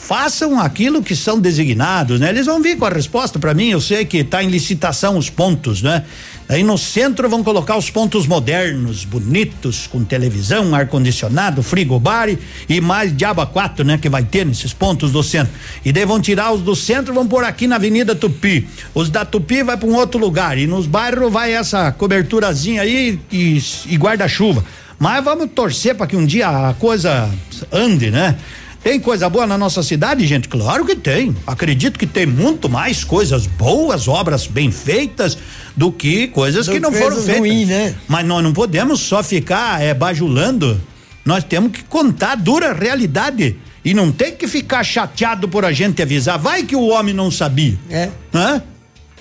façam 0.01 0.59
aquilo 0.59 1.03
que 1.03 1.15
são 1.15 1.39
designados, 1.39 2.19
né? 2.19 2.29
Eles 2.29 2.47
vão 2.47 2.59
vir 2.59 2.75
com 2.75 2.85
a 2.85 2.89
resposta 2.89 3.37
para 3.37 3.53
mim, 3.53 3.69
eu 3.69 3.79
sei 3.79 4.03
que 4.03 4.23
tá 4.23 4.43
em 4.43 4.49
licitação 4.49 5.15
os 5.15 5.29
pontos, 5.29 5.83
né? 5.83 6.03
Aí 6.51 6.63
no 6.63 6.77
centro 6.77 7.29
vão 7.29 7.41
colocar 7.41 7.77
os 7.77 7.89
pontos 7.89 8.27
modernos, 8.27 9.05
bonitos, 9.05 9.87
com 9.87 10.03
televisão, 10.03 10.75
ar 10.75 10.85
condicionado, 10.85 11.63
frigobar 11.63 12.27
e, 12.27 12.37
e 12.67 12.81
mais 12.81 13.15
diaba 13.15 13.45
quatro, 13.45 13.85
né? 13.85 13.97
Que 13.97 14.09
vai 14.09 14.21
ter 14.21 14.45
nesses 14.45 14.73
pontos 14.73 15.13
do 15.13 15.23
centro. 15.23 15.53
E 15.85 15.93
daí 15.93 16.03
vão 16.03 16.19
tirar 16.19 16.51
os 16.51 16.59
do 16.59 16.75
centro, 16.75 17.13
vão 17.13 17.25
pôr 17.25 17.45
aqui 17.45 17.67
na 17.67 17.77
Avenida 17.77 18.13
Tupi. 18.13 18.67
Os 18.93 19.09
da 19.09 19.23
Tupi 19.23 19.63
vai 19.63 19.77
para 19.77 19.87
um 19.87 19.95
outro 19.95 20.19
lugar 20.19 20.57
e 20.57 20.67
nos 20.67 20.85
bairros 20.85 21.31
vai 21.31 21.53
essa 21.53 21.89
coberturazinha 21.93 22.81
aí 22.81 23.17
e, 23.31 23.63
e 23.85 23.95
guarda-chuva. 23.95 24.61
Mas 24.99 25.23
vamos 25.23 25.49
torcer 25.55 25.95
para 25.95 26.05
que 26.05 26.17
um 26.17 26.25
dia 26.25 26.49
a 26.49 26.73
coisa 26.73 27.31
ande, 27.71 28.11
né? 28.11 28.35
Tem 28.83 28.99
coisa 28.99 29.29
boa 29.29 29.45
na 29.45 29.57
nossa 29.57 29.83
cidade, 29.83 30.25
gente? 30.25 30.49
Claro 30.49 30.83
que 30.85 30.95
tem. 30.95 31.35
Acredito 31.45 31.99
que 31.99 32.07
tem 32.07 32.25
muito 32.25 32.67
mais 32.67 33.03
coisas 33.03 33.45
boas, 33.45 34.07
obras 34.07 34.47
bem 34.47 34.71
feitas, 34.71 35.37
do 35.75 35.91
que 35.91 36.27
coisas 36.27 36.65
Do 36.65 36.71
que 36.71 36.79
não 36.79 36.91
foram 36.91 37.17
feitas. 37.17 37.37
ruins, 37.37 37.67
né? 37.67 37.95
Mas 38.07 38.25
nós 38.25 38.43
não 38.43 38.51
podemos 38.51 38.99
só 38.99 39.21
ficar 39.21 39.81
é, 39.81 39.93
bajulando. 39.93 40.81
Nós 41.23 41.43
temos 41.43 41.71
que 41.71 41.83
contar 41.83 42.31
a 42.31 42.35
dura 42.35 42.73
realidade. 42.73 43.55
E 43.85 43.93
não 43.93 44.11
tem 44.11 44.35
que 44.35 44.47
ficar 44.47 44.83
chateado 44.83 45.47
por 45.47 45.63
a 45.63 45.71
gente 45.71 46.01
avisar. 46.01 46.39
Vai 46.39 46.63
que 46.63 46.75
o 46.75 46.87
homem 46.87 47.13
não 47.13 47.29
sabia. 47.29 47.77
É. 47.89 48.09
Hã? 48.33 48.61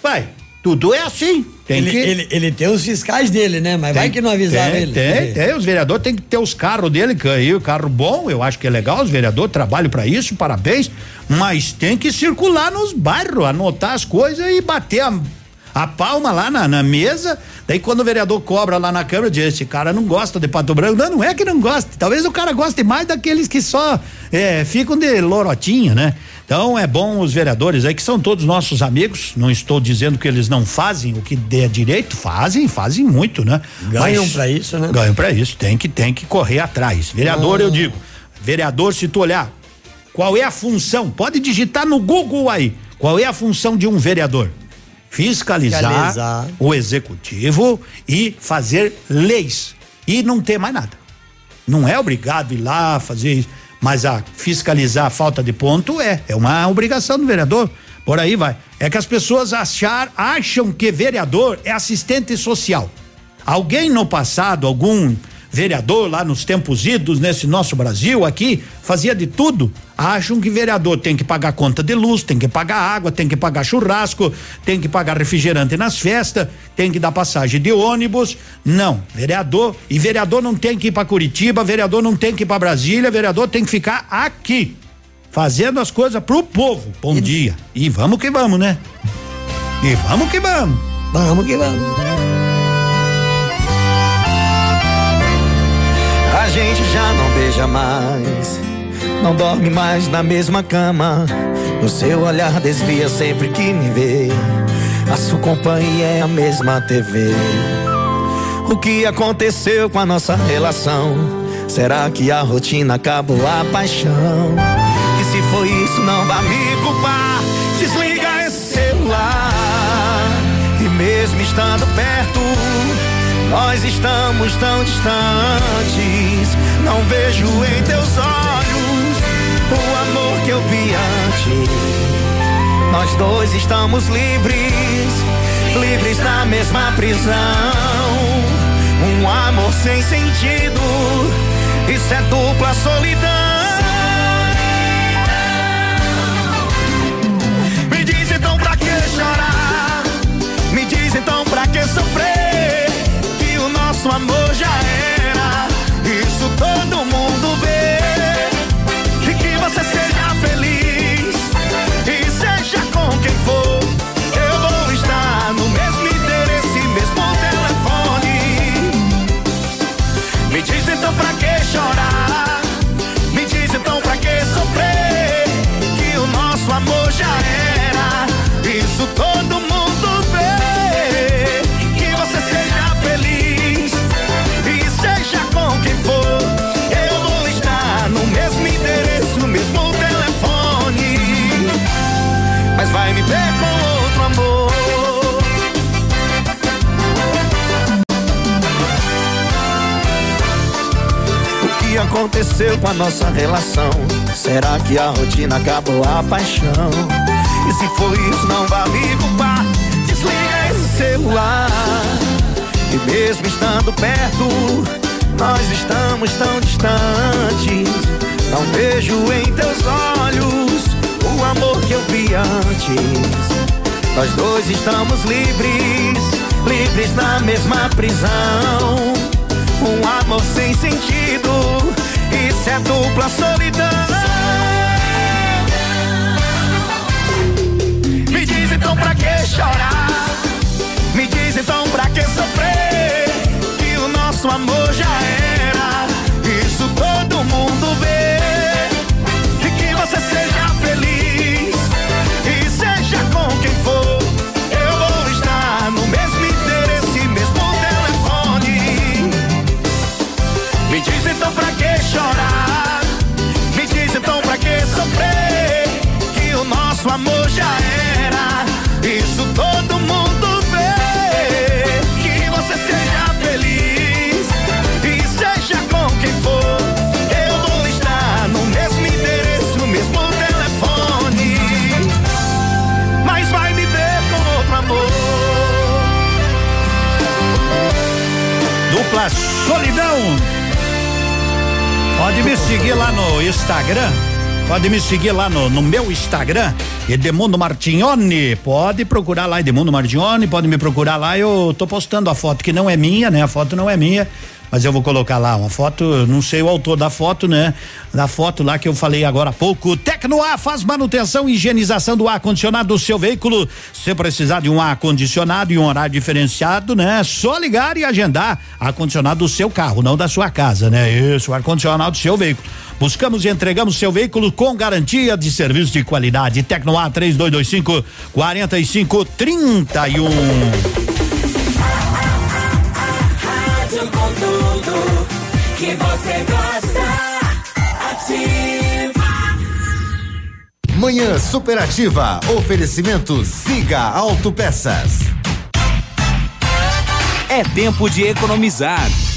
Vai. 0.03 0.29
Tudo 0.63 0.95
é 0.95 1.03
assim. 1.03 1.45
Tem 1.71 1.79
ele, 1.79 1.91
que. 1.93 1.97
ele, 1.97 2.29
ele 2.33 2.51
tem 2.51 2.67
os 2.69 2.85
fiscais 2.85 3.31
dele, 3.31 3.61
né? 3.61 3.77
Mas 3.77 3.95
vai 3.95 4.05
Tem- 4.05 4.13
que 4.13 4.21
não 4.21 4.31
avisaram 4.31 4.73
tem, 4.73 4.83
ele. 4.83 4.93
Tem, 4.93 5.33
tem. 5.33 5.55
Os 5.55 5.65
vereadores 5.65 6.03
têm 6.03 6.17
que 6.17 6.23
ter 6.23 6.37
os 6.37 6.53
carros 6.53 6.91
dele, 6.91 7.15
que 7.15 7.29
aí 7.29 7.55
o 7.55 7.61
carro 7.61 7.89
bom, 7.89 8.29
eu 8.29 8.43
acho 8.43 8.59
que 8.59 8.67
é 8.67 8.71
legal, 8.71 9.03
os 9.03 9.09
vereadores 9.09 9.53
trabalham 9.53 9.89
para 9.89 10.05
isso, 10.05 10.35
parabéns. 10.35 10.91
Mas 11.29 11.71
tem 11.73 11.97
que 11.97 12.11
circular 12.13 12.73
nos 12.73 12.93
bairros, 12.93 13.45
anotar 13.45 13.93
as 13.93 14.05
coisas 14.05 14.45
e 14.45 14.61
bater 14.61 15.01
a, 15.01 15.17
a 15.75 15.87
palma 15.87 16.33
lá 16.33 16.51
na, 16.51 16.67
na 16.67 16.83
mesa. 16.83 17.39
Daí 17.67 17.79
quando 17.79 18.01
o 18.01 18.05
vereador 18.05 18.41
cobra 18.41 18.79
lá 18.79 18.91
na 18.91 19.05
Câmara, 19.05 19.31
diz: 19.31 19.55
esse 19.55 19.65
cara 19.65 19.93
não 19.93 20.05
gosta 20.05 20.41
de 20.41 20.49
Pato 20.49 20.75
Branco. 20.75 20.97
Não, 20.97 21.11
não 21.11 21.25
é 21.25 21.35
que 21.35 21.45
não 21.45 21.61
gosta. 21.61 21.91
Talvez 21.99 22.25
o 22.25 22.31
cara 22.31 22.53
goste 22.53 22.83
mais 22.83 23.07
daqueles 23.07 23.47
que 23.49 23.63
só 23.63 23.99
é, 24.33 24.65
ficam 24.65 24.97
de 24.97 25.21
lorotinha, 25.21 25.95
né? 25.95 26.15
Então 26.45 26.77
é 26.77 26.85
bom 26.87 27.21
os 27.21 27.33
vereadores 27.33 27.85
aí, 27.85 27.95
que 27.95 28.03
são 28.03 28.19
todos 28.19 28.45
nossos 28.45 28.83
amigos. 28.83 29.33
Não 29.37 29.49
estou 29.51 29.79
dizendo 29.81 30.19
que 30.19 30.27
eles 30.27 30.49
não 30.49 30.67
fazem 30.67 31.13
o 31.15 31.23
que 31.23 31.37
der 31.37 31.69
direito, 31.69 32.17
fazem, 32.17 32.67
fazem 32.67 33.05
muito, 33.05 33.45
né? 33.45 33.61
Ganham 33.83 34.29
pra 34.29 34.49
isso, 34.49 34.77
né? 34.77 34.89
Ganham 34.93 35.15
pra 35.15 35.31
isso, 35.31 35.57
tem 35.57 35.79
que, 35.79 35.89
tem 35.89 36.13
que 36.13 36.27
correr 36.27 36.59
atrás. 36.59 37.11
Vereador, 37.15 37.61
Ah. 37.61 37.65
eu 37.65 37.71
digo, 37.71 37.95
vereador, 38.43 38.93
se 38.93 39.07
tu 39.07 39.21
olhar, 39.21 39.49
qual 40.13 40.37
é 40.37 40.43
a 40.43 40.51
função? 40.51 41.09
Pode 41.09 41.39
digitar 41.39 41.87
no 41.87 42.01
Google 42.01 42.51
aí. 42.51 42.75
Qual 42.99 43.17
é 43.17 43.25
a 43.25 43.33
função 43.33 43.77
de 43.77 43.87
um 43.87 43.97
vereador? 43.97 44.51
Fiscalizar, 45.11 45.83
Fiscalizar. 45.83 46.49
o 46.59 46.73
executivo 46.73 47.81
e 48.09 48.35
fazer 48.41 48.97
leis. 49.09 49.75
E 50.07 50.23
não 50.23 50.41
ter 50.41 50.57
mais 50.57 50.73
nada. 50.73 50.91
Não 51.67 51.87
é 51.87 51.99
obrigado 51.99 52.53
ir 52.53 52.59
lá 52.59 52.99
fazer 53.01 53.35
isso. 53.35 53.49
Mas 53.81 54.05
a 54.05 54.23
fiscalizar 54.37 55.07
a 55.07 55.11
falta 55.11 55.43
de 55.43 55.53
ponto 55.53 56.01
é. 56.01 56.23
É 56.29 56.37
uma 56.37 56.67
obrigação 56.69 57.19
do 57.19 57.27
vereador. 57.27 57.69
Por 58.05 58.21
aí 58.21 58.37
vai. 58.37 58.57
É 58.79 58.89
que 58.89 58.97
as 58.97 59.07
pessoas 59.07 59.53
achar, 59.53 60.13
acham 60.17 60.73
que 60.73 60.93
vereador 60.93 61.59
é 61.65 61.73
assistente 61.73 62.37
social. 62.37 62.91
Alguém 63.45 63.91
no 63.91 64.07
passado, 64.07 64.67
algum 64.67 65.15
vereador 65.51 66.09
lá 66.09 66.25
nos 66.25 66.45
tempos 66.45 66.87
idos 66.87 67.19
nesse 67.19 67.47
nosso 67.47 67.75
Brasil 67.75 68.25
aqui, 68.25 68.63
fazia 68.83 69.15
de 69.15 69.27
tudo. 69.27 69.73
Acham 69.99 70.41
que 70.41 70.49
vereador 70.49 70.99
tem 70.99 71.17
que 71.17 71.25
pagar 71.25 71.53
conta 71.53 71.83
de 71.83 71.95
luz, 71.95 72.23
tem 72.23 72.39
que 72.39 72.49
pagar 72.49 72.77
água, 72.77 73.13
tem 73.13 73.29
que 73.29 73.37
pagar 73.37 73.65
churrasco, 73.65 74.33
tem 74.65 74.81
que 74.81 74.89
pagar 74.89 75.19
refrigerante 75.19 75.77
nas 75.77 75.99
festas, 75.99 76.49
tem 76.75 76.91
que 76.91 76.99
dar 76.99 77.13
passagem 77.13 77.61
de 77.61 77.73
ônibus. 77.73 78.37
Não, 78.65 79.03
vereador, 79.15 79.77
e 79.91 79.99
vereador 79.99 80.41
não 80.41 80.55
tem 80.55 80.79
que 80.79 80.89
ir 80.89 80.93
para 80.93 81.05
Curitiba, 81.05 81.63
vereador 81.63 82.03
não 82.03 82.17
tem 82.17 82.35
que 82.35 82.45
ir 82.45 82.47
para 82.47 82.59
Brasília, 82.59 83.11
vereador 83.11 83.49
tem 83.49 83.65
que 83.65 83.71
ficar 83.71 84.07
aqui, 84.11 84.77
fazendo 85.31 85.81
as 85.81 85.91
coisas 85.91 86.23
pro 86.23 86.43
povo. 86.43 86.91
Bom 87.03 87.17
e... 87.17 87.21
dia. 87.21 87.57
E 87.75 87.89
vamos 87.91 88.19
que 88.19 88.31
vamos, 88.31 88.59
né? 88.59 88.79
E 89.83 89.95
vamos 90.09 90.31
que 90.31 90.41
vamos. 90.41 90.79
Vamos 91.13 91.45
que 91.45 91.57
vamos. 91.57 92.30
Gente 96.51 96.85
já 96.93 97.13
não 97.13 97.31
beija 97.35 97.67
mais, 97.67 98.61
não 99.23 99.35
dorme 99.35 99.71
mais 99.71 100.09
na 100.09 100.23
mesma 100.23 100.63
cama. 100.63 101.27
O 101.83 101.89
seu 101.89 102.23
olhar 102.23 102.61
desvia 102.61 103.09
sempre 103.09 103.49
que 103.49 103.73
me 103.73 103.91
vê. 103.91 104.29
A 105.13 105.17
sua 105.17 105.39
companhia 105.39 106.07
é 106.07 106.21
a 106.21 106.29
mesma 106.29 106.81
TV. 106.83 107.31
O 108.71 108.77
que 108.77 109.07
aconteceu 109.07 109.89
com 109.89 109.99
a 109.99 110.07
nossa 110.07 110.37
relação? 110.37 111.17
Será 111.69 112.11
que 112.11 112.31
a 112.31 112.43
rotina 112.43 112.95
acabou 112.95 113.41
a 113.47 113.65
paixão? 113.73 114.55
E 115.21 115.25
se 115.25 115.43
foi 115.51 115.69
isso, 115.69 116.01
não 116.03 116.27
vá 116.27 116.43
me 116.43 116.77
culpar. 116.83 117.41
Desliga 117.79 118.47
esse 118.47 118.75
celular 118.75 119.51
mesmo 121.01 121.41
estando 121.41 121.87
perto, 121.95 122.41
nós 123.51 123.85
estamos 123.85 124.57
tão 124.57 124.85
distantes. 124.85 126.57
Não 126.85 127.03
vejo 127.05 127.47
em 127.47 127.83
teus 127.83 128.17
olhos 128.17 129.19
o 129.71 129.97
amor 130.03 130.41
que 130.45 130.51
eu 130.51 130.63
vi 130.69 130.95
antes. 130.95 131.71
Nós 132.93 133.15
dois 133.17 133.53
estamos 133.55 134.07
livres, 134.09 135.13
livres 135.79 136.19
na 136.19 136.45
mesma 136.47 136.93
prisão. 136.93 137.35
Um 139.03 139.29
amor 139.29 139.73
sem 139.73 140.03
sentido, 140.03 140.81
isso 141.89 142.15
é 142.15 142.23
dupla 142.23 142.75
solidão. 142.75 143.50
Nosso 154.03 154.17
amor 154.17 154.55
já 154.55 154.73
era, 155.29 155.69
isso 156.07 156.49
todo 156.57 157.05
mundo 157.05 157.57
vê. 157.61 157.99
E 159.31 159.35
que 159.35 159.59
você 159.59 159.85
seja 159.85 160.35
feliz 160.41 161.37
e 162.07 162.31
seja 162.31 162.79
com 162.93 163.11
quem 163.19 163.35
for. 163.45 163.79
Eu 164.37 164.59
vou 164.59 164.93
estar 164.95 165.53
no 165.53 165.69
mesmo 165.69 166.07
endereço 166.07 166.89
mesmo 166.95 167.23
telefone. 167.51 168.39
Me 170.51 170.63
diz 170.63 170.89
então 170.89 171.13
pra 171.13 171.35
que 171.35 171.65
chorar? 171.67 172.61
Me 173.35 173.45
diz 173.45 173.75
então 173.75 174.01
pra 174.01 174.17
que 174.17 174.41
sofrer? 174.47 175.45
Que 175.99 176.17
o 176.17 176.27
nosso 176.29 176.73
amor 176.73 177.13
já 177.13 177.37
era, 177.85 178.27
isso 178.67 179.07
todo 179.15 179.30
aconteceu 202.21 202.77
com 202.79 202.89
a 202.89 202.93
nossa 202.93 203.31
relação? 203.31 203.91
Será 204.35 204.79
que 204.81 204.99
a 204.99 205.09
rotina 205.09 205.57
acabou 205.57 206.03
a 206.05 206.23
paixão? 206.23 206.91
E 207.67 207.73
se 207.73 207.89
foi 207.97 208.13
isso, 208.29 208.47
não 208.47 208.67
vá 208.67 208.87
me 208.89 209.17
culpar. 209.17 209.65
Desliga 210.07 210.71
esse 210.71 210.99
celular. 210.99 211.71
E 212.93 213.11
mesmo 213.11 213.47
estando 213.47 213.91
perto, 213.95 214.49
nós 215.39 215.61
estamos 215.73 216.31
tão 216.35 216.61
distantes. 216.61 217.89
Não 218.51 218.63
vejo 218.75 219.15
em 219.33 219.53
teus 219.55 219.79
olhos 219.87 220.85
o 221.25 221.45
amor 221.45 221.81
que 221.81 221.95
eu 221.95 222.03
vi 222.11 222.35
antes. 222.35 224.15
Nós 224.15 224.31
dois 224.33 224.69
estamos 224.69 225.25
livres, 225.25 226.19
livres 226.67 227.15
na 227.15 227.41
mesma 227.41 227.89
prisão. 227.97 229.15
Um 229.81 230.07
amor 230.21 230.43
sem 230.43 230.75
sentido, 230.75 231.80
é 232.71 232.79
dupla 232.81 233.29
solidão. 233.29 233.89
Me 238.31 238.47
diz 238.47 238.73
então 238.73 238.97
pra 238.97 239.15
que 239.15 239.47
chorar? 239.47 240.07
Me 241.15 241.27
diz 241.27 241.57
então 241.57 241.89
pra 241.91 242.07
que 242.11 242.23
sofrer? 242.23 243.29
Que 243.79 243.99
o 243.99 244.09
nosso 244.09 244.49
amor 244.49 244.93
já 244.93 245.15
era, 245.69 246.07
isso 246.65 246.89
todo 246.95 247.45
mundo 247.45 247.97
vê. 248.01 248.39
E 249.67 249.71
que 249.73 249.95
você 249.95 250.21
seja 250.21 250.50
então 261.41 261.53
pra 261.55 261.73
que 261.73 262.03
chorar? 262.03 263.01
Me 263.75 263.87
diz 263.87 264.15
então 264.15 264.43
pra 264.43 264.59
que 264.59 264.81
sofrer? 264.95 265.89
Que 266.35 266.55
o 266.55 266.65
nosso 266.65 267.09
amor 267.09 267.49
já 267.49 267.79
era, 268.27 268.67
isso 269.09 269.47
todo 269.55 269.99
mundo 270.01 270.61
vê. 270.71 272.01
Que 272.23 272.51
você 272.51 272.75
seja 272.75 273.35
feliz 273.41 274.49
e 275.03 275.23
seja 275.29 275.79
com 275.91 276.07
quem 276.21 276.33
for. 276.43 276.79
Eu 277.49 277.59
vou 277.69 277.87
estar 277.87 278.47
no 278.49 278.67
mesmo 278.67 279.07
endereço, 279.07 279.87
mesmo 279.87 280.21
telefone. 280.33 281.57
Mas 283.25 283.49
vai 283.49 283.73
me 283.73 283.87
ver 283.87 284.21
com 284.31 284.57
outro 284.59 284.77
amor. 284.77 285.11
Dupla 288.93 289.31
Solidão. 289.31 290.60
Pode 292.21 292.43
me 292.43 292.55
seguir 292.55 292.93
lá 292.93 293.11
no 293.13 293.41
Instagram. 293.41 294.13
Pode 294.69 294.91
me 294.91 295.01
seguir 295.01 295.33
lá 295.33 295.49
no, 295.49 295.71
no 295.71 295.81
meu 295.81 296.13
Instagram, 296.13 296.75
Edemundo 297.13 297.59
Martignoni. 297.59 298.57
Pode 298.57 299.05
procurar 299.05 299.47
lá, 299.47 299.61
Edemundo 299.61 299.91
Martignoni. 299.91 300.47
Pode 300.47 300.69
me 300.69 300.79
procurar 300.79 301.17
lá. 301.17 301.37
Eu 301.37 301.75
tô 301.77 301.87
postando 301.87 302.31
a 302.31 302.35
foto 302.35 302.63
que 302.63 302.73
não 302.73 302.89
é 302.89 302.97
minha, 302.97 303.31
né? 303.31 303.43
A 303.43 303.49
foto 303.49 303.75
não 303.75 303.91
é 303.91 303.97
minha 303.97 304.29
mas 304.71 304.85
eu 304.85 304.93
vou 304.93 305.03
colocar 305.03 305.39
lá 305.39 305.57
uma 305.57 305.69
foto, 305.69 306.27
não 306.29 306.41
sei 306.41 306.63
o 306.63 306.69
autor 306.69 306.97
da 306.97 307.11
foto, 307.11 307.49
né? 307.49 307.75
Da 308.15 308.29
foto 308.29 308.63
lá 308.63 308.79
que 308.79 308.87
eu 308.87 308.95
falei 308.95 309.25
agora 309.25 309.51
há 309.51 309.53
pouco. 309.53 309.97
Tecnoar 309.97 310.57
faz 310.59 310.85
manutenção 310.85 311.49
e 311.49 311.55
higienização 311.55 312.17
do 312.17 312.29
ar 312.29 312.39
condicionado 312.39 312.89
do 312.89 312.99
seu 312.99 313.19
veículo. 313.19 313.69
Se 313.93 314.15
precisar 314.15 314.61
de 314.61 314.71
um 314.71 314.81
ar 314.81 314.97
condicionado 314.97 315.73
e 315.73 315.79
um 315.79 315.85
horário 315.85 316.13
diferenciado, 316.13 316.95
né? 316.95 317.23
Só 317.25 317.59
ligar 317.59 317.97
e 317.97 318.05
agendar 318.05 318.61
ar 318.79 318.93
condicionado 318.93 319.41
do 319.41 319.49
seu 319.49 319.69
carro, 319.69 320.03
não 320.03 320.17
da 320.17 320.29
sua 320.29 320.51
casa, 320.51 320.89
né? 320.89 321.11
Isso, 321.11 321.53
ar 321.53 321.63
condicionado 321.63 322.13
do 322.13 322.19
seu 322.19 322.37
veículo. 322.37 322.69
Buscamos 323.01 323.45
e 323.47 323.49
entregamos 323.49 323.97
seu 323.97 324.13
veículo 324.13 324.53
com 324.53 324.77
garantia 324.77 325.35
de 325.35 325.51
serviço 325.51 325.91
de 325.93 326.05
qualidade. 326.05 326.63
Tecnoar 326.63 327.11
3225 327.11 328.05
4531. 328.31 330.29
que 335.79 335.95
você 335.95 336.45
gosta. 336.45 337.01
Ativa. 338.11 339.25
Manhã 340.97 341.39
superativa. 341.39 342.39
Oferecimento 342.55 343.43
Siga 343.47 343.99
Autopeças. 343.99 345.21
É 347.49 347.63
tempo 347.75 348.11
de 348.11 348.25
economizar. 348.25 349.09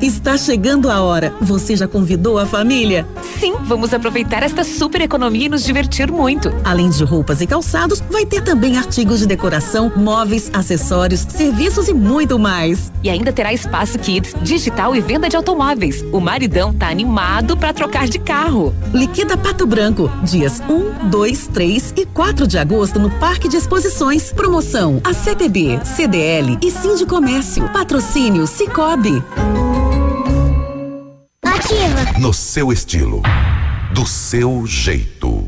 Está 0.00 0.38
chegando 0.38 0.90
a 0.90 1.02
hora. 1.02 1.34
Você 1.42 1.76
já 1.76 1.86
convidou 1.86 2.38
a 2.38 2.46
família? 2.46 3.06
Sim, 3.38 3.54
vamos 3.64 3.92
aproveitar 3.92 4.42
esta 4.42 4.64
super 4.64 5.02
economia 5.02 5.44
e 5.44 5.48
nos 5.50 5.62
divertir 5.62 6.10
muito. 6.10 6.50
Além 6.64 6.88
de 6.88 7.04
roupas 7.04 7.42
e 7.42 7.46
calçados, 7.46 8.02
vai 8.10 8.24
ter 8.24 8.40
também 8.40 8.78
artigos 8.78 9.18
de 9.18 9.26
decoração, 9.26 9.92
móveis, 9.94 10.50
acessórios, 10.54 11.20
serviços 11.20 11.86
e 11.88 11.92
muito 11.92 12.38
mais. 12.38 12.90
E 13.02 13.10
ainda 13.10 13.30
terá 13.30 13.52
espaço 13.52 13.98
kids, 13.98 14.34
digital 14.40 14.96
e 14.96 15.02
venda 15.02 15.28
de 15.28 15.36
automóveis. 15.36 16.02
O 16.12 16.18
maridão 16.18 16.72
tá 16.72 16.88
animado 16.88 17.54
para 17.54 17.74
trocar 17.74 18.08
de 18.08 18.18
carro. 18.18 18.74
Liquida 18.94 19.36
Pato 19.36 19.66
Branco, 19.66 20.10
dias 20.22 20.62
1, 20.66 21.10
2, 21.10 21.46
3 21.48 21.94
e 21.98 22.06
4 22.06 22.46
de 22.46 22.56
agosto 22.56 22.98
no 22.98 23.10
Parque 23.10 23.50
de 23.50 23.58
Exposições. 23.58 24.32
Promoção: 24.32 24.98
a 25.04 25.12
CTB, 25.12 25.80
CDL 25.84 26.58
e 26.62 26.70
Sim 26.70 26.94
de 26.96 27.04
Comércio. 27.04 27.68
Patrocínio 27.68 28.46
Cicobi. 28.46 29.22
Ativa. 31.60 32.18
No 32.18 32.32
seu 32.32 32.72
estilo. 32.72 33.20
Do 33.92 34.06
seu 34.06 34.66
jeito. 34.66 35.46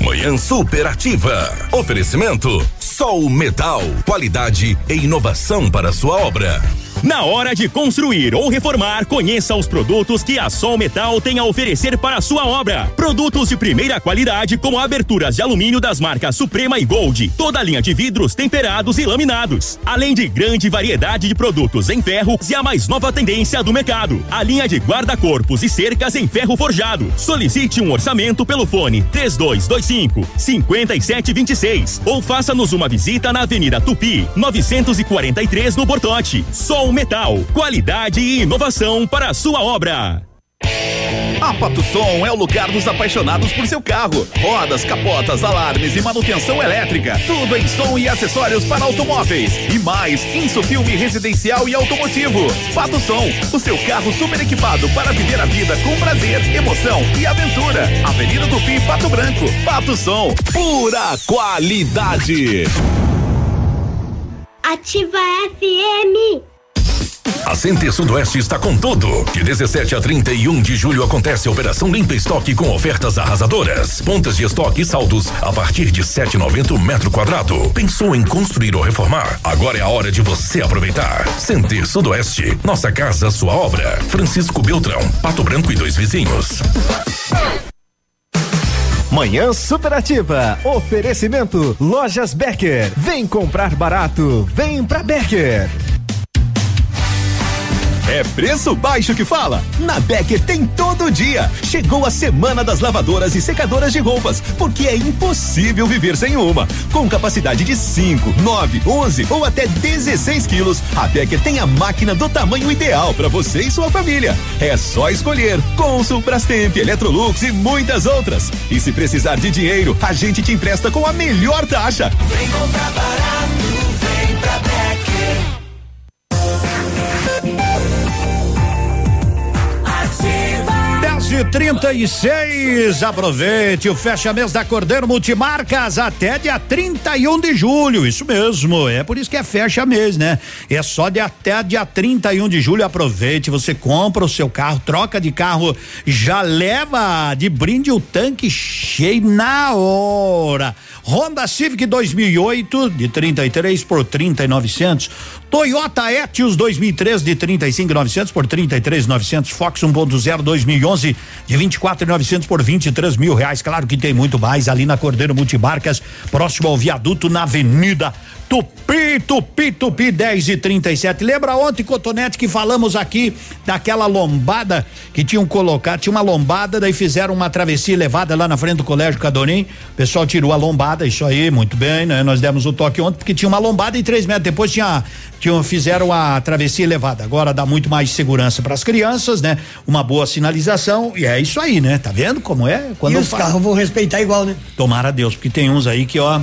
Manhã 0.00 0.36
Superativa. 0.36 1.56
Oferecimento 1.70 2.48
Sol 2.80 3.30
Metal. 3.30 3.82
Qualidade 4.04 4.76
e 4.88 4.94
inovação 4.94 5.70
para 5.70 5.92
sua 5.92 6.16
obra. 6.16 6.60
Na 7.02 7.24
hora 7.24 7.52
de 7.52 7.68
construir 7.68 8.32
ou 8.32 8.48
reformar, 8.48 9.06
conheça 9.06 9.56
os 9.56 9.66
produtos 9.66 10.22
que 10.22 10.38
a 10.38 10.48
Sol 10.48 10.78
Metal 10.78 11.20
tem 11.20 11.36
a 11.36 11.44
oferecer 11.44 11.98
para 11.98 12.18
a 12.18 12.20
sua 12.20 12.46
obra. 12.46 12.92
Produtos 12.94 13.48
de 13.48 13.56
primeira 13.56 14.00
qualidade, 14.00 14.56
como 14.56 14.78
aberturas 14.78 15.34
de 15.34 15.42
alumínio 15.42 15.80
das 15.80 15.98
marcas 15.98 16.36
Suprema 16.36 16.78
e 16.78 16.84
Gold, 16.84 17.32
toda 17.36 17.58
a 17.58 17.62
linha 17.62 17.82
de 17.82 17.92
vidros 17.92 18.36
temperados 18.36 18.98
e 18.98 19.04
laminados, 19.04 19.80
além 19.84 20.14
de 20.14 20.28
grande 20.28 20.68
variedade 20.68 21.26
de 21.26 21.34
produtos 21.34 21.90
em 21.90 22.00
ferro 22.00 22.38
e 22.48 22.54
a 22.54 22.62
mais 22.62 22.86
nova 22.86 23.12
tendência 23.12 23.64
do 23.64 23.72
mercado, 23.72 24.24
a 24.30 24.40
linha 24.44 24.68
de 24.68 24.76
guarda-corpos 24.76 25.64
e 25.64 25.68
cercas 25.68 26.14
em 26.14 26.28
ferro 26.28 26.56
forjado. 26.56 27.12
Solicite 27.16 27.82
um 27.82 27.90
orçamento 27.90 28.46
pelo 28.46 28.64
fone 28.64 29.02
3225 29.10 30.24
5726 30.38 32.02
ou 32.04 32.22
faça-nos 32.22 32.72
uma 32.72 32.88
visita 32.88 33.32
na 33.32 33.40
Avenida 33.40 33.80
Tupi, 33.80 34.24
943 34.36 35.74
no 35.74 35.84
Bortote. 35.84 36.44
Sol 36.52 36.91
Metal, 36.92 37.38
qualidade 37.52 38.20
e 38.20 38.42
inovação 38.42 39.06
para 39.06 39.30
a 39.30 39.34
sua 39.34 39.62
obra. 39.62 40.22
A 41.42 41.52
Pato 41.54 41.82
Som 41.82 42.24
é 42.24 42.30
o 42.30 42.36
lugar 42.36 42.70
dos 42.70 42.86
apaixonados 42.86 43.52
por 43.52 43.66
seu 43.66 43.82
carro. 43.82 44.28
Rodas, 44.40 44.84
capotas, 44.84 45.42
alarmes 45.42 45.96
e 45.96 46.00
manutenção 46.00 46.62
elétrica. 46.62 47.20
Tudo 47.26 47.56
em 47.56 47.66
som 47.66 47.98
e 47.98 48.08
acessórios 48.08 48.64
para 48.64 48.84
automóveis. 48.84 49.52
E 49.74 49.78
mais, 49.80 50.24
insufilme 50.36 50.94
residencial 50.94 51.68
e 51.68 51.74
automotivo. 51.74 52.46
Pato 52.72 53.00
Som, 53.00 53.24
o 53.52 53.58
seu 53.58 53.76
carro 53.86 54.12
super 54.12 54.40
equipado 54.40 54.88
para 54.90 55.10
viver 55.10 55.40
a 55.40 55.44
vida 55.46 55.76
com 55.78 55.98
prazer, 55.98 56.54
emoção 56.54 57.00
e 57.18 57.26
aventura. 57.26 57.88
Avenida 58.06 58.46
Tupi, 58.46 58.80
Pato 58.86 59.08
Branco. 59.08 59.46
Pato 59.64 59.96
Som, 59.96 60.32
pura 60.52 61.18
qualidade. 61.26 62.64
Ativa 64.62 65.18
FM. 65.58 66.51
A 67.44 67.54
Center 67.54 67.92
Sudoeste 67.92 68.38
está 68.38 68.58
com 68.58 68.76
tudo. 68.76 69.24
De 69.32 69.44
17 69.44 69.94
a 69.94 70.00
31 70.00 70.62
de 70.62 70.74
julho 70.74 71.04
acontece 71.04 71.48
a 71.48 71.50
Operação 71.50 71.90
Limpa 71.90 72.14
Estoque 72.14 72.54
com 72.54 72.74
ofertas 72.74 73.18
arrasadoras. 73.18 74.00
Pontas 74.00 74.36
de 74.36 74.44
estoque 74.44 74.82
e 74.82 74.84
saldos 74.84 75.32
a 75.40 75.52
partir 75.52 75.90
de 75.90 76.02
7,90 76.02 76.78
metro 76.80 77.10
quadrado. 77.10 77.70
Pensou 77.70 78.14
em 78.14 78.22
construir 78.22 78.74
ou 78.74 78.82
reformar? 78.82 79.38
Agora 79.44 79.78
é 79.78 79.80
a 79.82 79.88
hora 79.88 80.10
de 80.10 80.22
você 80.22 80.62
aproveitar. 80.62 81.28
Center 81.38 81.86
Sudoeste, 81.86 82.58
nossa 82.64 82.90
casa, 82.90 83.30
sua 83.30 83.52
obra. 83.52 83.98
Francisco 84.08 84.62
Beltrão, 84.62 85.00
Pato 85.20 85.44
Branco 85.44 85.70
e 85.70 85.74
dois 85.74 85.96
vizinhos. 85.96 86.62
Manhã 89.10 89.52
Superativa. 89.52 90.58
Oferecimento 90.64 91.76
Lojas 91.78 92.32
Becker. 92.32 92.90
Vem 92.96 93.26
comprar 93.26 93.74
barato. 93.74 94.48
Vem 94.54 94.82
pra 94.82 95.02
Becker. 95.02 95.68
É 98.08 98.24
preço 98.34 98.74
baixo 98.74 99.14
que 99.14 99.24
fala? 99.24 99.62
Na 99.78 100.00
Becker 100.00 100.40
tem 100.40 100.66
todo 100.66 101.10
dia. 101.10 101.50
Chegou 101.62 102.04
a 102.04 102.10
semana 102.10 102.64
das 102.64 102.80
lavadoras 102.80 103.34
e 103.34 103.40
secadoras 103.40 103.92
de 103.92 104.00
roupas, 104.00 104.40
porque 104.58 104.86
é 104.88 104.96
impossível 104.96 105.86
viver 105.86 106.16
sem 106.16 106.36
uma. 106.36 106.66
Com 106.92 107.08
capacidade 107.08 107.64
de 107.64 107.76
5, 107.76 108.42
9, 108.42 108.82
11 108.86 109.26
ou 109.30 109.44
até 109.44 109.66
16 109.66 110.46
quilos, 110.46 110.82
a 110.96 111.06
Becker 111.06 111.40
tem 111.40 111.60
a 111.60 111.66
máquina 111.66 112.14
do 112.14 112.28
tamanho 112.28 112.70
ideal 112.70 113.14
para 113.14 113.28
você 113.28 113.60
e 113.60 113.70
sua 113.70 113.90
família. 113.90 114.36
É 114.60 114.76
só 114.76 115.08
escolher 115.08 115.60
Consul, 115.76 116.20
Brastemp, 116.20 116.76
Electrolux 116.76 117.42
e 117.42 117.52
muitas 117.52 118.04
outras. 118.06 118.50
E 118.70 118.80
se 118.80 118.92
precisar 118.92 119.36
de 119.36 119.50
dinheiro, 119.50 119.96
a 120.02 120.12
gente 120.12 120.42
te 120.42 120.52
empresta 120.52 120.90
com 120.90 121.06
a 121.06 121.12
melhor 121.12 121.66
taxa. 121.66 122.10
Vem 122.28 122.48
comprar 122.50 122.90
barato, 122.90 124.26
vem 124.26 124.36
pra 124.38 124.58
Becker. 124.58 124.81
10 131.32 131.50
36 131.50 133.02
Aproveite 133.02 133.88
o 133.88 133.94
fecha 133.94 134.34
mês 134.34 134.52
da 134.52 134.66
Cordeiro 134.66 135.08
Multimarcas 135.08 135.96
até 135.96 136.38
dia 136.38 136.58
31 136.58 137.40
de 137.40 137.54
julho. 137.54 138.06
Isso 138.06 138.26
mesmo. 138.26 138.86
É 138.86 139.02
por 139.02 139.16
isso 139.16 139.30
que 139.30 139.36
é 139.38 139.42
fecha 139.42 139.86
mês, 139.86 140.18
né? 140.18 140.38
É 140.68 140.82
só 140.82 141.08
de 141.08 141.20
até 141.20 141.62
dia 141.62 141.86
31 141.86 142.48
de 142.50 142.60
julho. 142.60 142.84
Aproveite. 142.84 143.50
Você 143.50 143.74
compra 143.74 144.24
o 144.24 144.28
seu 144.28 144.50
carro, 144.50 144.82
troca 144.84 145.18
de 145.18 145.32
carro, 145.32 145.74
já 146.06 146.42
leva 146.42 147.34
de 147.34 147.48
brinde 147.48 147.90
o 147.90 147.98
tanque 147.98 148.50
cheio 148.50 149.26
na 149.26 149.72
hora. 149.74 150.76
Honda 151.02 151.46
Civic 151.46 151.86
2008 151.86 152.90
de 152.90 153.08
33 153.08 153.84
por 153.84 154.04
3900. 154.04 155.10
Toyota 155.52 156.10
Etios 156.10 156.56
2003 156.56 157.22
de 157.22 157.36
35.900 157.36 158.32
por 158.32 158.46
33.900. 158.46 159.50
Fox 159.50 159.82
1.0 159.82 160.40
2011 160.40 161.14
de 161.46 161.58
24.900 161.58 162.46
por 162.46 162.62
23 162.62 163.18
mil 163.18 163.34
reais. 163.34 163.60
Claro 163.60 163.86
que 163.86 163.98
tem 163.98 164.14
muito 164.14 164.38
mais 164.38 164.66
ali 164.66 164.86
na 164.86 164.96
Cordeiro 164.96 165.34
Multimarcas, 165.34 166.02
próximo 166.30 166.68
ao 166.68 166.76
viaduto 166.78 167.28
na 167.28 167.42
Avenida 167.42 168.14
Tupi, 168.52 169.18
Tupi, 169.26 169.72
Tupi 169.72 170.12
10 170.12 170.48
e 170.50 170.56
37. 170.58 171.24
Lembra 171.24 171.56
ontem, 171.56 171.82
Cotonete, 171.82 172.36
que 172.36 172.46
falamos 172.46 172.94
aqui 172.94 173.34
daquela 173.64 174.04
lombada 174.04 174.84
que 175.14 175.24
tinham 175.24 175.46
colocado? 175.46 176.00
Tinha 176.00 176.10
uma 176.10 176.20
lombada, 176.20 176.78
daí 176.78 176.92
fizeram 176.92 177.32
uma 177.32 177.48
travessia 177.48 177.94
elevada 177.94 178.36
lá 178.36 178.46
na 178.46 178.58
frente 178.58 178.76
do 178.76 178.84
Colégio 178.84 179.18
Cadorim. 179.18 179.62
O 179.62 179.96
pessoal 179.96 180.26
tirou 180.26 180.52
a 180.52 180.56
lombada, 180.56 181.06
isso 181.06 181.24
aí, 181.24 181.50
muito 181.50 181.78
bem, 181.78 182.04
né? 182.04 182.22
Nós 182.22 182.42
demos 182.42 182.66
o 182.66 182.74
toque 182.74 183.00
ontem 183.00 183.16
porque 183.16 183.32
tinha 183.32 183.48
uma 183.48 183.58
lombada 183.58 183.96
e 183.96 184.02
três 184.02 184.26
metros. 184.26 184.44
Depois 184.44 184.70
tinha, 184.70 185.02
tinha 185.40 185.62
fizeram 185.62 186.12
a 186.12 186.38
travessia 186.38 186.84
elevada. 186.84 187.24
Agora 187.24 187.54
dá 187.54 187.64
muito 187.64 187.88
mais 187.88 188.10
segurança 188.10 188.60
para 188.60 188.74
as 188.74 188.84
crianças, 188.84 189.40
né? 189.40 189.56
Uma 189.86 190.02
boa 190.02 190.26
sinalização 190.26 191.14
e 191.16 191.24
é 191.24 191.40
isso 191.40 191.58
aí, 191.58 191.80
né? 191.80 191.96
Tá 191.96 192.12
vendo 192.12 192.38
como 192.38 192.68
é? 192.68 192.90
Quando 192.98 193.14
e 193.14 193.16
os 193.16 193.30
carros 193.30 193.62
vão 193.62 193.72
respeitar 193.72 194.20
igual, 194.20 194.44
né? 194.44 194.54
Tomara 194.76 195.08
a 195.08 195.10
Deus, 195.10 195.34
porque 195.34 195.48
tem 195.48 195.70
uns 195.70 195.86
aí 195.86 196.04
que, 196.04 196.20
ó. 196.20 196.42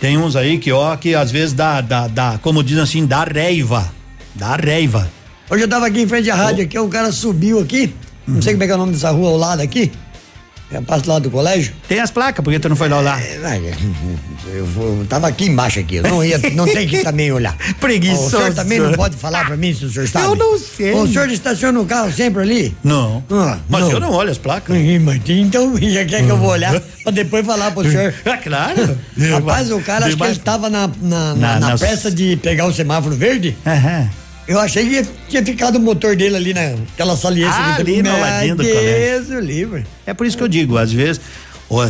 Tem 0.00 0.16
uns 0.16 0.34
aí 0.34 0.58
que, 0.58 0.72
ó, 0.72 0.96
que 0.96 1.14
às 1.14 1.30
vezes 1.30 1.52
dá, 1.52 1.80
dá, 1.80 2.08
dá, 2.08 2.38
como 2.42 2.62
dizem 2.62 2.82
assim, 2.82 3.06
dá 3.06 3.22
reiva. 3.24 3.92
Dá 4.34 4.56
reiva. 4.56 5.10
Hoje 5.50 5.64
eu 5.64 5.68
tava 5.68 5.86
aqui 5.86 6.00
em 6.00 6.06
frente 6.08 6.30
à 6.30 6.34
rádio, 6.36 6.64
aqui, 6.64 6.78
o 6.78 6.88
cara 6.88 7.12
subiu 7.12 7.60
aqui, 7.60 7.92
não 8.26 8.36
Uhum. 8.36 8.42
sei 8.42 8.52
como 8.54 8.62
é 8.62 8.66
que 8.66 8.72
é 8.72 8.74
o 8.76 8.78
nome 8.78 8.92
dessa 8.92 9.10
rua 9.10 9.28
ao 9.30 9.36
lado 9.36 9.60
aqui. 9.60 9.90
É 10.72 10.80
passo 10.80 11.08
lá 11.08 11.18
do 11.18 11.30
colégio. 11.30 11.72
Tem 11.88 11.98
as 11.98 12.10
placas, 12.12 12.44
por 12.44 12.52
que 12.52 12.58
tu 12.60 12.68
não 12.68 12.76
foi 12.76 12.88
lá 12.88 12.98
olhar? 13.00 13.20
É, 13.20 13.72
eu, 14.54 14.64
vou- 14.66 14.98
eu 15.00 15.06
tava 15.06 15.26
aqui 15.26 15.46
embaixo 15.46 15.80
aqui, 15.80 15.96
eu 15.96 16.02
não 16.04 16.24
ia, 16.24 16.38
não 16.54 16.64
tem 16.64 16.86
que 16.86 17.02
também 17.02 17.32
olhar. 17.32 17.56
Preguiçoso. 17.80 18.26
O 18.26 18.30
senhor 18.30 18.54
também 18.54 18.78
não 18.78 18.92
pode 18.92 19.16
falar 19.16 19.46
pra 19.46 19.56
mim 19.56 19.74
se 19.74 19.84
o 19.84 19.90
senhor 19.90 20.06
sabe. 20.08 20.26
Eu 20.26 20.36
não 20.36 20.58
sei. 20.58 20.92
O 20.94 21.06
senhor 21.08 21.28
estaciona 21.30 21.80
o 21.80 21.86
carro 21.86 22.12
sempre 22.12 22.42
ali? 22.42 22.76
Não. 22.84 23.22
Ah, 23.30 23.58
Mas 23.68 23.88
eu 23.90 24.00
não 24.00 24.12
olho 24.12 24.30
as 24.30 24.38
placas. 24.38 24.76
Mas 25.02 25.20
então, 25.28 25.76
já 25.82 26.04
quer 26.04 26.24
que 26.24 26.30
eu 26.30 26.36
vou 26.36 26.50
olhar 26.50 26.80
pra 27.02 27.10
depois 27.12 27.44
falar 27.44 27.70
pro 27.72 27.82
senhor? 27.90 28.14
É 28.24 28.36
claro. 28.36 28.98
Rapaz, 29.32 29.70
o 29.72 29.80
cara 29.80 30.06
acho 30.06 30.16
que 30.16 30.22
ele 30.22 30.38
tava 30.38 30.70
na, 30.70 30.88
na, 31.02 31.34
na, 31.34 31.34
Na- 31.34 31.60
na 31.60 31.78
pressa 31.78 32.10
de 32.10 32.36
pegar 32.36 32.66
o 32.66 32.72
semáforo 32.72 33.14
verde. 33.16 33.56
Aham. 33.66 34.08
Eu 34.48 34.58
achei 34.58 34.88
que 34.88 35.08
tinha 35.28 35.44
ficado 35.44 35.76
o 35.76 35.80
motor 35.80 36.16
dele 36.16 36.36
ali 36.36 36.54
naquela 36.54 37.16
saliência. 37.16 37.54
Ah, 37.54 37.76
ali 37.76 38.02
no 38.02 38.18
ladinho 38.18 38.56
do 38.56 38.64
colégio. 38.64 39.40
livre. 39.40 39.86
É 40.04 40.12
por 40.12 40.26
isso 40.26 40.36
que 40.36 40.42
eu 40.42 40.48
digo, 40.48 40.76
às 40.76 40.92
vezes, 40.92 41.20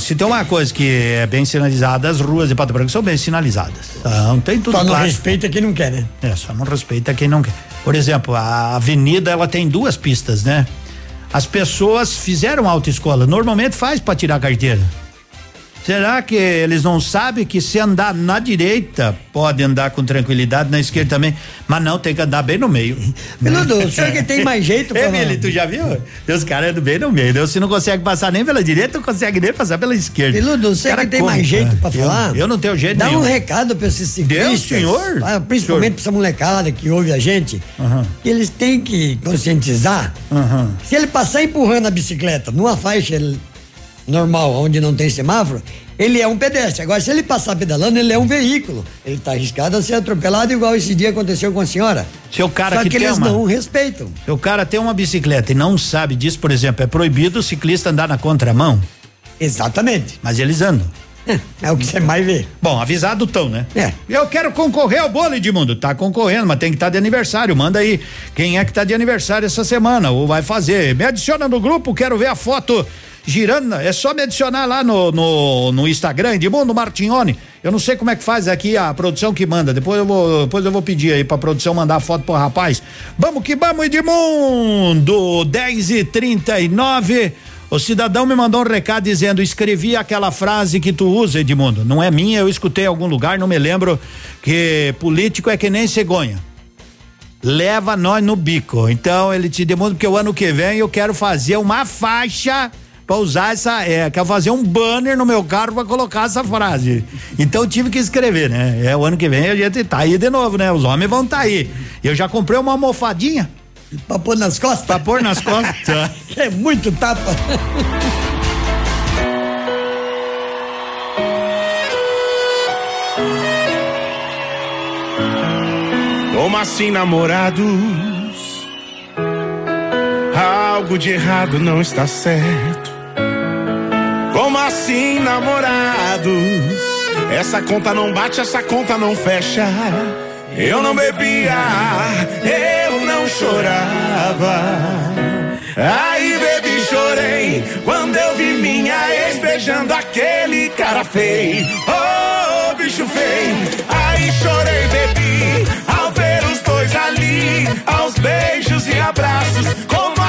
se 0.01 0.15
tem 0.15 0.27
uma 0.27 0.45
coisa 0.45 0.73
que 0.73 0.87
é 0.87 1.27
bem 1.27 1.45
sinalizada, 1.45 2.09
as 2.09 2.21
ruas 2.21 2.51
de 2.51 2.55
Pato 2.55 2.73
Branco 2.73 2.91
são 2.91 3.03
bem 3.03 3.17
sinalizadas. 3.17 3.97
Então 4.01 4.41
tem 4.41 4.61
tudo 4.61 4.77
Só 4.77 4.85
não 4.85 4.95
respeita 4.95 5.49
quem 5.49 5.63
não 5.63 5.73
quer, 5.73 5.91
né? 5.91 6.05
É, 6.21 6.37
só 6.37 6.53
não 6.53 6.67
respeita 6.67 7.15
quem 7.15 7.29
não 7.29 7.41
quer. 7.41 7.55
Por 7.83 7.95
exemplo, 7.95 8.35
a 8.35 8.77
avenida 8.77 9.31
ela 9.31 9.49
tem 9.49 9.67
duas 9.69 9.97
pistas, 9.97 10.45
né? 10.45 10.67
As 11.33 11.47
pessoas 11.47 12.17
fizeram 12.17 12.69
autoescola, 12.69 13.27
normalmente 13.27 13.75
faz 13.75 14.01
para 14.01 14.15
tirar 14.15 14.37
a 14.37 14.41
carteira. 14.41 14.81
Será 15.85 16.21
que 16.23 16.35
eles 16.35 16.83
não 16.85 17.01
sabem 17.01 17.45
que 17.45 17.61
se 17.61 17.79
andar 17.79 18.15
na 18.15 18.39
direita 18.39 19.17
pode 19.33 19.63
andar 19.63 19.91
com 19.91 20.05
tranquilidade, 20.05 20.71
na 20.71 20.79
esquerda 20.79 21.11
também, 21.17 21.35
mas 21.67 21.83
não 21.83 21.99
tem 21.99 22.15
que 22.15 22.21
andar 22.21 22.43
bem 22.43 22.59
no 22.59 22.69
meio. 22.69 22.97
Peludo, 23.43 23.79
o 23.79 23.91
senhor 23.91 24.13
que 24.13 24.23
tem 24.23 24.45
mais 24.45 24.65
jeito 24.65 24.97
É, 24.97 25.03
pra- 25.09 25.11
Mili, 25.11 25.39
tu 25.39 25.51
já 25.51 25.65
viu? 25.67 25.85
Os 26.29 26.45
caras 26.45 26.71
andam 26.71 26.83
bem 26.83 26.99
no 26.99 27.11
meio. 27.11 27.33
né? 27.33 27.47
Se 27.47 27.59
não 27.59 27.69
consegue 27.69 28.05
passar 28.05 28.31
nem 28.31 28.45
pela 28.45 28.63
direita, 28.63 28.99
não 28.99 29.05
consegue 29.05 29.41
nem 29.41 29.53
passar 29.53 29.79
pela 29.79 29.95
esquerda. 29.95 30.39
Peludo, 30.39 30.75
você 30.77 30.91
Cara, 30.91 31.05
que 31.05 31.11
tem 31.13 31.21
como, 31.21 31.33
mais 31.33 31.47
jeito 31.47 31.75
pra 31.77 31.89
Eu- 31.89 31.93
falar. 31.93 32.37
Eu, 32.37 32.47
não 32.47 32.59
tenho 32.59 32.77
jeito 32.77 32.99
Dá 32.99 33.07
nenhum. 33.07 33.21
um 33.21 33.23
recado 33.25 33.75
pra 33.75 33.89
esses 33.89 34.09
ciclistas. 34.11 34.49
Deus, 34.49 34.61
senhor. 34.61 35.23
ah, 35.25 35.41
Principalmente 35.41 35.95
pra 35.95 36.03
essa 36.03 36.13
molecada 36.13 36.71
que 36.71 36.91
ouve 36.91 37.11
a 37.13 37.19
gente. 37.19 37.61
que 38.23 38.29
Eles 38.29 38.49
têm 38.51 38.81
que 38.81 39.17
conscientizar. 39.25 40.13
Se 40.85 40.95
ele 40.95 41.07
passar 41.07 41.43
empurrando 41.43 41.87
a 41.87 41.91
bicicleta 41.91 42.51
numa 42.53 42.77
faixa 42.77 43.17
normal, 44.11 44.53
onde 44.53 44.81
não 44.81 44.95
tem 44.95 45.09
semáforo, 45.09 45.63
ele 45.99 46.21
é 46.21 46.27
um 46.27 46.37
pedestre. 46.37 46.83
Agora, 46.83 47.01
se 47.01 47.11
ele 47.11 47.23
passar 47.23 47.55
pedalando, 47.57 47.99
ele 47.99 48.13
é 48.13 48.19
um 48.19 48.27
veículo. 48.27 48.85
Ele 49.05 49.19
tá 49.19 49.33
arriscado 49.33 49.77
a 49.77 49.83
ser 49.83 49.95
atropelado, 49.95 50.53
igual 50.53 50.75
esse 50.75 50.95
dia 50.95 51.11
aconteceu 51.11 51.53
com 51.53 51.61
a 51.61 51.67
senhora. 51.67 52.07
Se 52.31 52.43
o 52.43 52.49
cara 52.49 52.77
Só 52.77 52.83
que 52.83 52.89
que, 52.91 52.97
eles 52.97 53.17
uma- 53.19 53.29
não 53.29 53.45
respeitam. 53.45 54.09
Se 54.25 54.31
o 54.31 54.39
cara 54.39 54.67
tem 54.67 54.81
uma 54.81 54.93
bicicleta 54.95 55.53
e 55.53 55.55
não 55.55 55.77
sabe 55.79 56.17
disso, 56.17 56.39
por 56.39 56.51
exemplo, 56.51 56.83
é 56.83 56.87
proibido 56.87 57.39
o 57.39 57.43
ciclista 57.43 57.91
andar 57.91 58.09
na 58.09 58.19
contramão? 58.19 58.81
Exatamente. 59.39 60.19
Mas 60.23 60.39
eles 60.39 60.61
andam. 60.61 60.87
É 61.63 61.71
o 61.71 61.77
que 61.77 61.87
você 61.87 62.01
mais 62.01 62.25
vê. 62.27 62.45
Bom, 62.61 62.81
avisado 62.81 63.25
tão, 63.27 63.49
né? 63.49 63.65
É. 63.77 63.93
Eu 64.09 64.27
quero 64.27 64.51
concorrer 64.51 65.01
ao 65.01 65.09
bolo, 65.09 65.35
Edmundo. 65.37 65.77
Tá 65.77 65.95
concorrendo, 65.95 66.47
mas 66.47 66.59
tem 66.59 66.71
que 66.71 66.77
estar 66.77 66.89
de 66.89 66.99
aniversário. 66.99 67.55
Manda 67.55 67.79
aí 67.79 68.01
quem 68.35 68.59
é 68.59 68.65
que 68.65 68.73
tá 68.73 68.83
de 68.83 68.93
aniversário 68.95 69.47
essa 69.47 69.63
semana 69.63 70.11
ou 70.11 70.27
vai 70.27 70.43
fazer. 70.43 70.93
Me 70.97 71.05
adiciona 71.05 71.47
no 71.47 71.61
grupo, 71.61 71.95
quero 71.95 72.19
ver 72.19 72.27
a 72.27 72.35
foto 72.35 72.85
girando. 73.27 73.75
É 73.75 73.93
só 73.93 74.15
me 74.15 74.23
adicionar 74.23 74.67
lá 74.67 74.83
no, 74.83 75.13
no, 75.13 75.73
no 75.73 75.89
Instagram, 75.89 76.35
Edmundo 76.35 76.75
Martignoni. 76.75 77.37
Eu 77.63 77.71
não 77.71 77.79
sei 77.79 77.97
como 77.97 78.11
é 78.11 78.17
que 78.17 78.23
faz 78.23 78.49
aqui 78.49 78.77
a 78.77 78.93
produção 78.95 79.35
que 79.35 79.47
manda. 79.47 79.73
Depois 79.75 79.99
eu 79.99 80.07
vou, 80.07 80.47
depois 80.47 80.65
eu 80.65 80.73
vou 80.73 80.83
pedir 80.83 81.13
aí 81.13 81.25
pra 81.25 81.39
produção 81.39 81.75
mandar 81.75 81.97
a 81.97 82.01
foto 82.01 82.25
pro 82.25 82.35
rapaz. 82.35 82.83
Vamos 83.19 83.43
que 83.43 83.55
vamos, 83.55 83.87
Edmundo! 83.87 85.45
10 85.45 85.91
e 85.91 86.05
39 86.05 87.33
o 87.71 87.79
cidadão 87.79 88.27
me 88.27 88.35
mandou 88.35 88.63
um 88.63 88.69
recado 88.69 89.05
dizendo: 89.05 89.41
escrevi 89.41 89.95
aquela 89.95 90.33
frase 90.33 90.81
que 90.81 90.93
tu 90.93 91.07
usa, 91.07 91.39
Edmundo. 91.39 91.85
Não 91.85 92.03
é 92.03 92.11
minha, 92.11 92.41
eu 92.41 92.49
escutei 92.49 92.85
em 92.85 92.89
algum 92.89 93.07
lugar, 93.07 93.39
não 93.39 93.47
me 93.47 93.59
lembro. 93.59 93.99
Que 94.43 94.93
político 94.99 95.49
é 95.49 95.57
que 95.57 95.71
nem 95.71 95.87
cegonha. 95.87 96.39
Leva 97.43 97.97
nós 97.97 98.23
no 98.25 98.35
bico. 98.35 98.89
Então 98.89 99.33
ele 99.33 99.49
te 99.49 99.65
demanda 99.65 99.95
porque 99.95 100.07
o 100.07 100.17
ano 100.17 100.35
que 100.35 100.53
vem 100.53 100.79
eu 100.79 100.89
quero 100.89 101.15
fazer 101.15 101.57
uma 101.59 101.87
faixa 101.87 102.73
pra 103.11 103.17
usar 103.17 103.53
essa. 103.55 103.83
É, 103.83 104.09
quero 104.09 104.25
fazer 104.25 104.53
um 104.53 104.63
banner 104.63 105.19
no 105.19 105.27
meu 105.27 105.43
carro 105.43 105.75
pra 105.75 105.85
colocar 105.85 106.27
essa 106.27 106.45
frase. 106.45 107.05
Então 107.37 107.63
eu 107.63 107.69
tive 107.69 107.91
que 107.91 107.99
escrever, 107.99 108.49
né? 108.49 108.83
É 108.85 108.97
o 108.97 109.05
ano 109.05 109.17
que 109.17 109.29
vem 109.29 109.51
a 109.51 109.57
gente 109.57 109.83
tá 109.83 109.99
aí 109.99 110.17
de 110.17 110.31
novo, 110.31 110.57
né? 110.57 110.71
Os 110.71 110.85
homens 110.85 111.11
vão 111.11 111.27
tá 111.27 111.41
aí. 111.41 111.69
Eu 112.05 112.15
já 112.15 112.29
comprei 112.29 112.57
uma 112.57 112.71
almofadinha. 112.71 113.51
Pra 114.07 114.17
pôr 114.17 114.37
nas 114.37 114.61
costas? 114.61 114.87
Pra 114.87 115.01
pôr 115.01 115.21
nas 115.23 115.41
costas. 115.41 116.09
é 116.37 116.51
muito 116.55 116.93
tapa. 116.93 117.35
Como 126.33 126.57
assim, 126.57 126.93
namorados? 126.93 127.65
Algo 130.37 130.97
de 130.97 131.11
errado 131.11 131.59
não 131.59 131.81
está 131.81 132.07
certo. 132.07 132.80
Como 134.33 134.59
assim, 134.59 135.19
namorados? 135.21 136.81
Essa 137.33 137.63
conta 137.63 137.93
não 137.95 138.13
bate, 138.13 138.41
essa 138.41 138.63
conta 138.63 138.97
não 138.97 139.15
fecha. 139.15 139.67
Eu 140.57 140.83
não 140.83 140.95
bebia, 140.95 141.57
eu 142.45 143.01
não 143.07 143.29
chorava. 143.29 144.61
Aí 145.77 146.39
bebi, 146.39 146.81
chorei 146.83 147.65
quando 147.85 148.17
eu 148.17 148.37
vi 148.37 148.53
minha 148.55 149.09
ex 149.15 149.39
beijando 149.39 149.95
aquele 149.95 150.69
cara 150.71 151.05
feio. 151.05 151.67
Oh, 151.89 152.75
bicho 152.75 153.07
feio. 153.07 153.57
Aí 153.89 154.31
chorei, 154.33 154.89
bebi, 154.89 155.67
ao 155.87 156.11
ver 156.13 156.45
os 156.53 156.61
dois 156.61 156.95
ali, 156.97 157.69
aos 157.87 158.15
beijos 158.19 158.87
e 158.89 158.99
abraços. 158.99 159.67
Como 159.87 160.20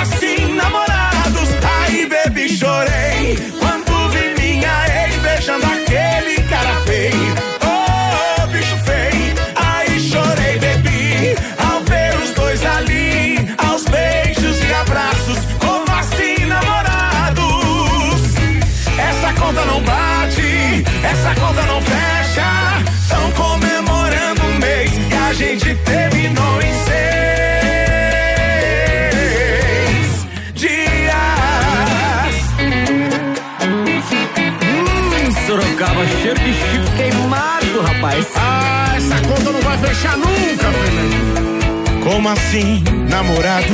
queimado, 37.11 37.81
rapaz. 37.81 38.27
Ah, 38.35 38.93
essa 38.95 39.15
conta 39.27 39.51
não 39.51 39.61
vai 39.61 39.77
fechar 39.77 40.17
nunca, 40.17 40.71
Fernando. 40.71 42.03
Como 42.03 42.29
assim, 42.29 42.83
namorados? 43.09 43.69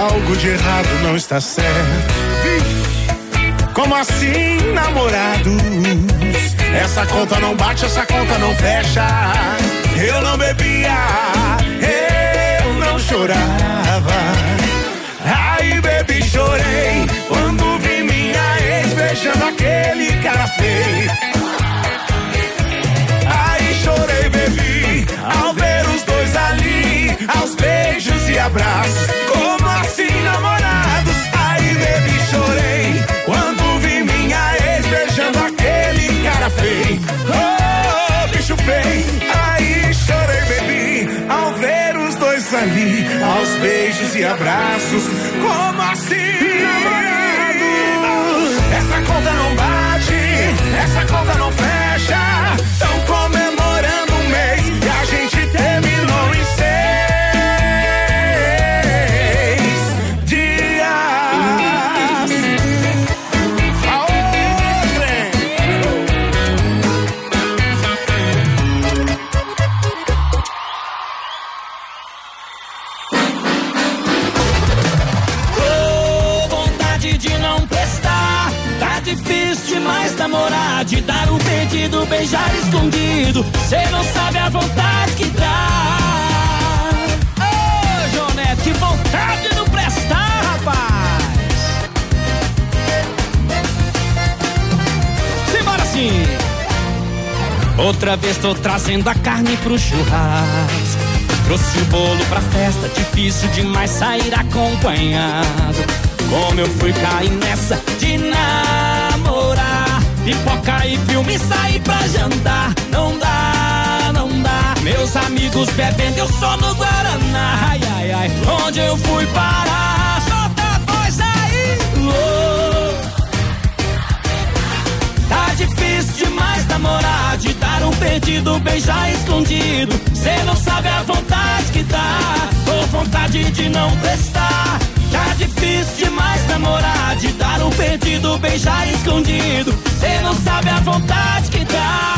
Algo 0.00 0.36
de 0.36 0.48
errado 0.48 0.88
não 1.02 1.16
está 1.16 1.40
certo. 1.40 2.14
Como 3.72 3.94
assim, 3.94 4.72
namorados? 4.72 5.62
Essa 6.80 7.06
conta 7.06 7.40
não 7.40 7.56
bate, 7.56 7.84
essa 7.84 8.06
conta 8.06 8.38
não 8.38 8.54
fecha. 8.54 9.06
Eu 9.96 10.22
não 10.22 10.36
bebia, 10.36 10.96
eu 12.64 12.74
não 12.74 12.98
chorava. 12.98 14.14
Aí 15.24 15.80
bebi, 15.80 16.22
chorei 16.22 17.06
beijando 19.14 19.44
aquele 19.44 20.22
cara 20.24 20.46
feio. 20.48 21.10
Aí 23.30 23.74
chorei, 23.84 24.28
bebi, 24.28 25.06
ao 25.22 25.54
ver 25.54 25.86
os 25.86 26.02
dois 26.02 26.36
ali, 26.36 27.16
aos 27.28 27.54
beijos 27.54 28.28
e 28.28 28.38
abraços. 28.38 29.06
Como 29.32 29.70
assim, 29.70 30.10
namorados? 30.24 31.16
Aí 31.32 31.74
bebi, 31.74 32.18
chorei, 32.28 33.04
quando 33.24 33.78
vi 33.82 34.02
minha 34.02 34.56
ex 34.56 34.86
beijando 34.86 35.38
aquele 35.38 36.22
cara 36.24 36.50
feio. 36.50 37.00
Oh, 37.30 38.26
bicho 38.36 38.56
feio. 38.56 39.04
Aí 39.32 39.94
chorei, 39.94 40.44
bebi, 40.48 41.26
ao 41.28 41.52
ver 41.54 41.96
os 41.96 42.16
dois 42.16 42.52
ali, 42.52 43.06
aos 43.22 43.48
beijos 43.60 44.16
e 44.16 44.24
abraços. 44.24 45.04
Como 45.40 45.82
assim, 45.82 46.62
namorados? 46.62 47.03
Conta 49.14 49.32
não 49.32 49.54
bate, 49.54 50.12
essa 50.76 51.06
conta 51.06 51.34
não 51.38 51.52
fecha. 51.52 51.63
Namorar, 80.34 80.84
de 80.84 81.00
dar 81.00 81.30
um 81.30 81.38
pedido, 81.38 82.04
beijar 82.06 82.52
escondido. 82.56 83.46
Cê 83.68 83.86
não 83.90 84.02
sabe 84.04 84.38
a 84.38 84.48
vontade 84.48 85.12
que 85.16 85.24
dá. 85.26 86.90
Ô, 87.38 88.16
Jonete, 88.16 88.62
que 88.62 88.72
vontade 88.72 89.48
de 89.48 89.54
não 89.54 89.64
prestar, 89.66 90.42
rapaz. 90.42 91.54
Simbora 95.52 95.84
sim. 95.86 96.24
Outra 97.78 98.16
vez 98.16 98.36
tô 98.38 98.54
trazendo 98.54 99.08
a 99.08 99.14
carne 99.14 99.56
pro 99.58 99.78
churrasco. 99.78 101.04
Trouxe 101.46 101.78
o 101.78 101.84
bolo 101.86 102.24
pra 102.26 102.40
festa, 102.40 102.88
difícil 102.88 103.48
demais 103.50 103.90
sair 103.90 104.34
acompanhado. 104.34 105.44
Como 106.30 106.58
eu 106.58 106.66
fui 106.78 106.92
cair 106.92 107.30
nessa 107.30 107.80
de 107.98 108.16
namorar. 108.16 108.83
Pipoca 110.24 110.86
e 110.86 110.96
filme 111.06 111.38
sair 111.38 111.80
pra 111.80 112.08
jantar. 112.08 112.74
Não 112.90 113.18
dá, 113.18 114.10
não 114.14 114.28
dá. 114.40 114.74
Meus 114.82 115.14
amigos 115.16 115.68
bebendo, 115.70 116.18
eu 116.18 116.28
só 116.28 116.56
no 116.56 116.74
Guaraná. 116.74 117.68
Ai, 117.68 117.80
ai, 117.94 118.12
ai. 118.12 118.30
Onde 118.64 118.80
eu 118.80 118.96
fui 118.96 119.26
parar? 119.26 120.22
Solta 120.22 120.62
a 120.62 120.78
voz 120.92 121.20
aí. 121.20 121.78
Tá 125.28 125.54
difícil 125.56 126.26
demais 126.26 126.66
namorar, 126.68 127.36
de 127.36 127.52
dar 127.54 127.82
um 127.82 127.90
perdido, 127.92 128.58
beijar 128.60 129.12
escondido. 129.12 130.00
Cê 130.14 130.42
não 130.46 130.56
sabe 130.56 130.88
a 130.88 131.02
vontade 131.02 131.70
que 131.70 131.82
dá, 131.82 132.48
ou 132.72 132.86
vontade 132.86 133.44
de 133.50 133.68
não 133.68 133.90
prestar. 133.98 134.63
Difícil 135.54 136.06
demais 136.06 136.46
namorar, 136.48 137.16
de 137.16 137.28
dar 137.32 137.62
um 137.62 137.70
perdido, 137.70 138.38
beijar 138.38 138.88
escondido. 138.88 139.72
Cê 140.00 140.20
não 140.22 140.34
sabe 140.34 140.68
a 140.68 140.80
vontade 140.80 141.50
que 141.50 141.64
dá. 141.64 142.14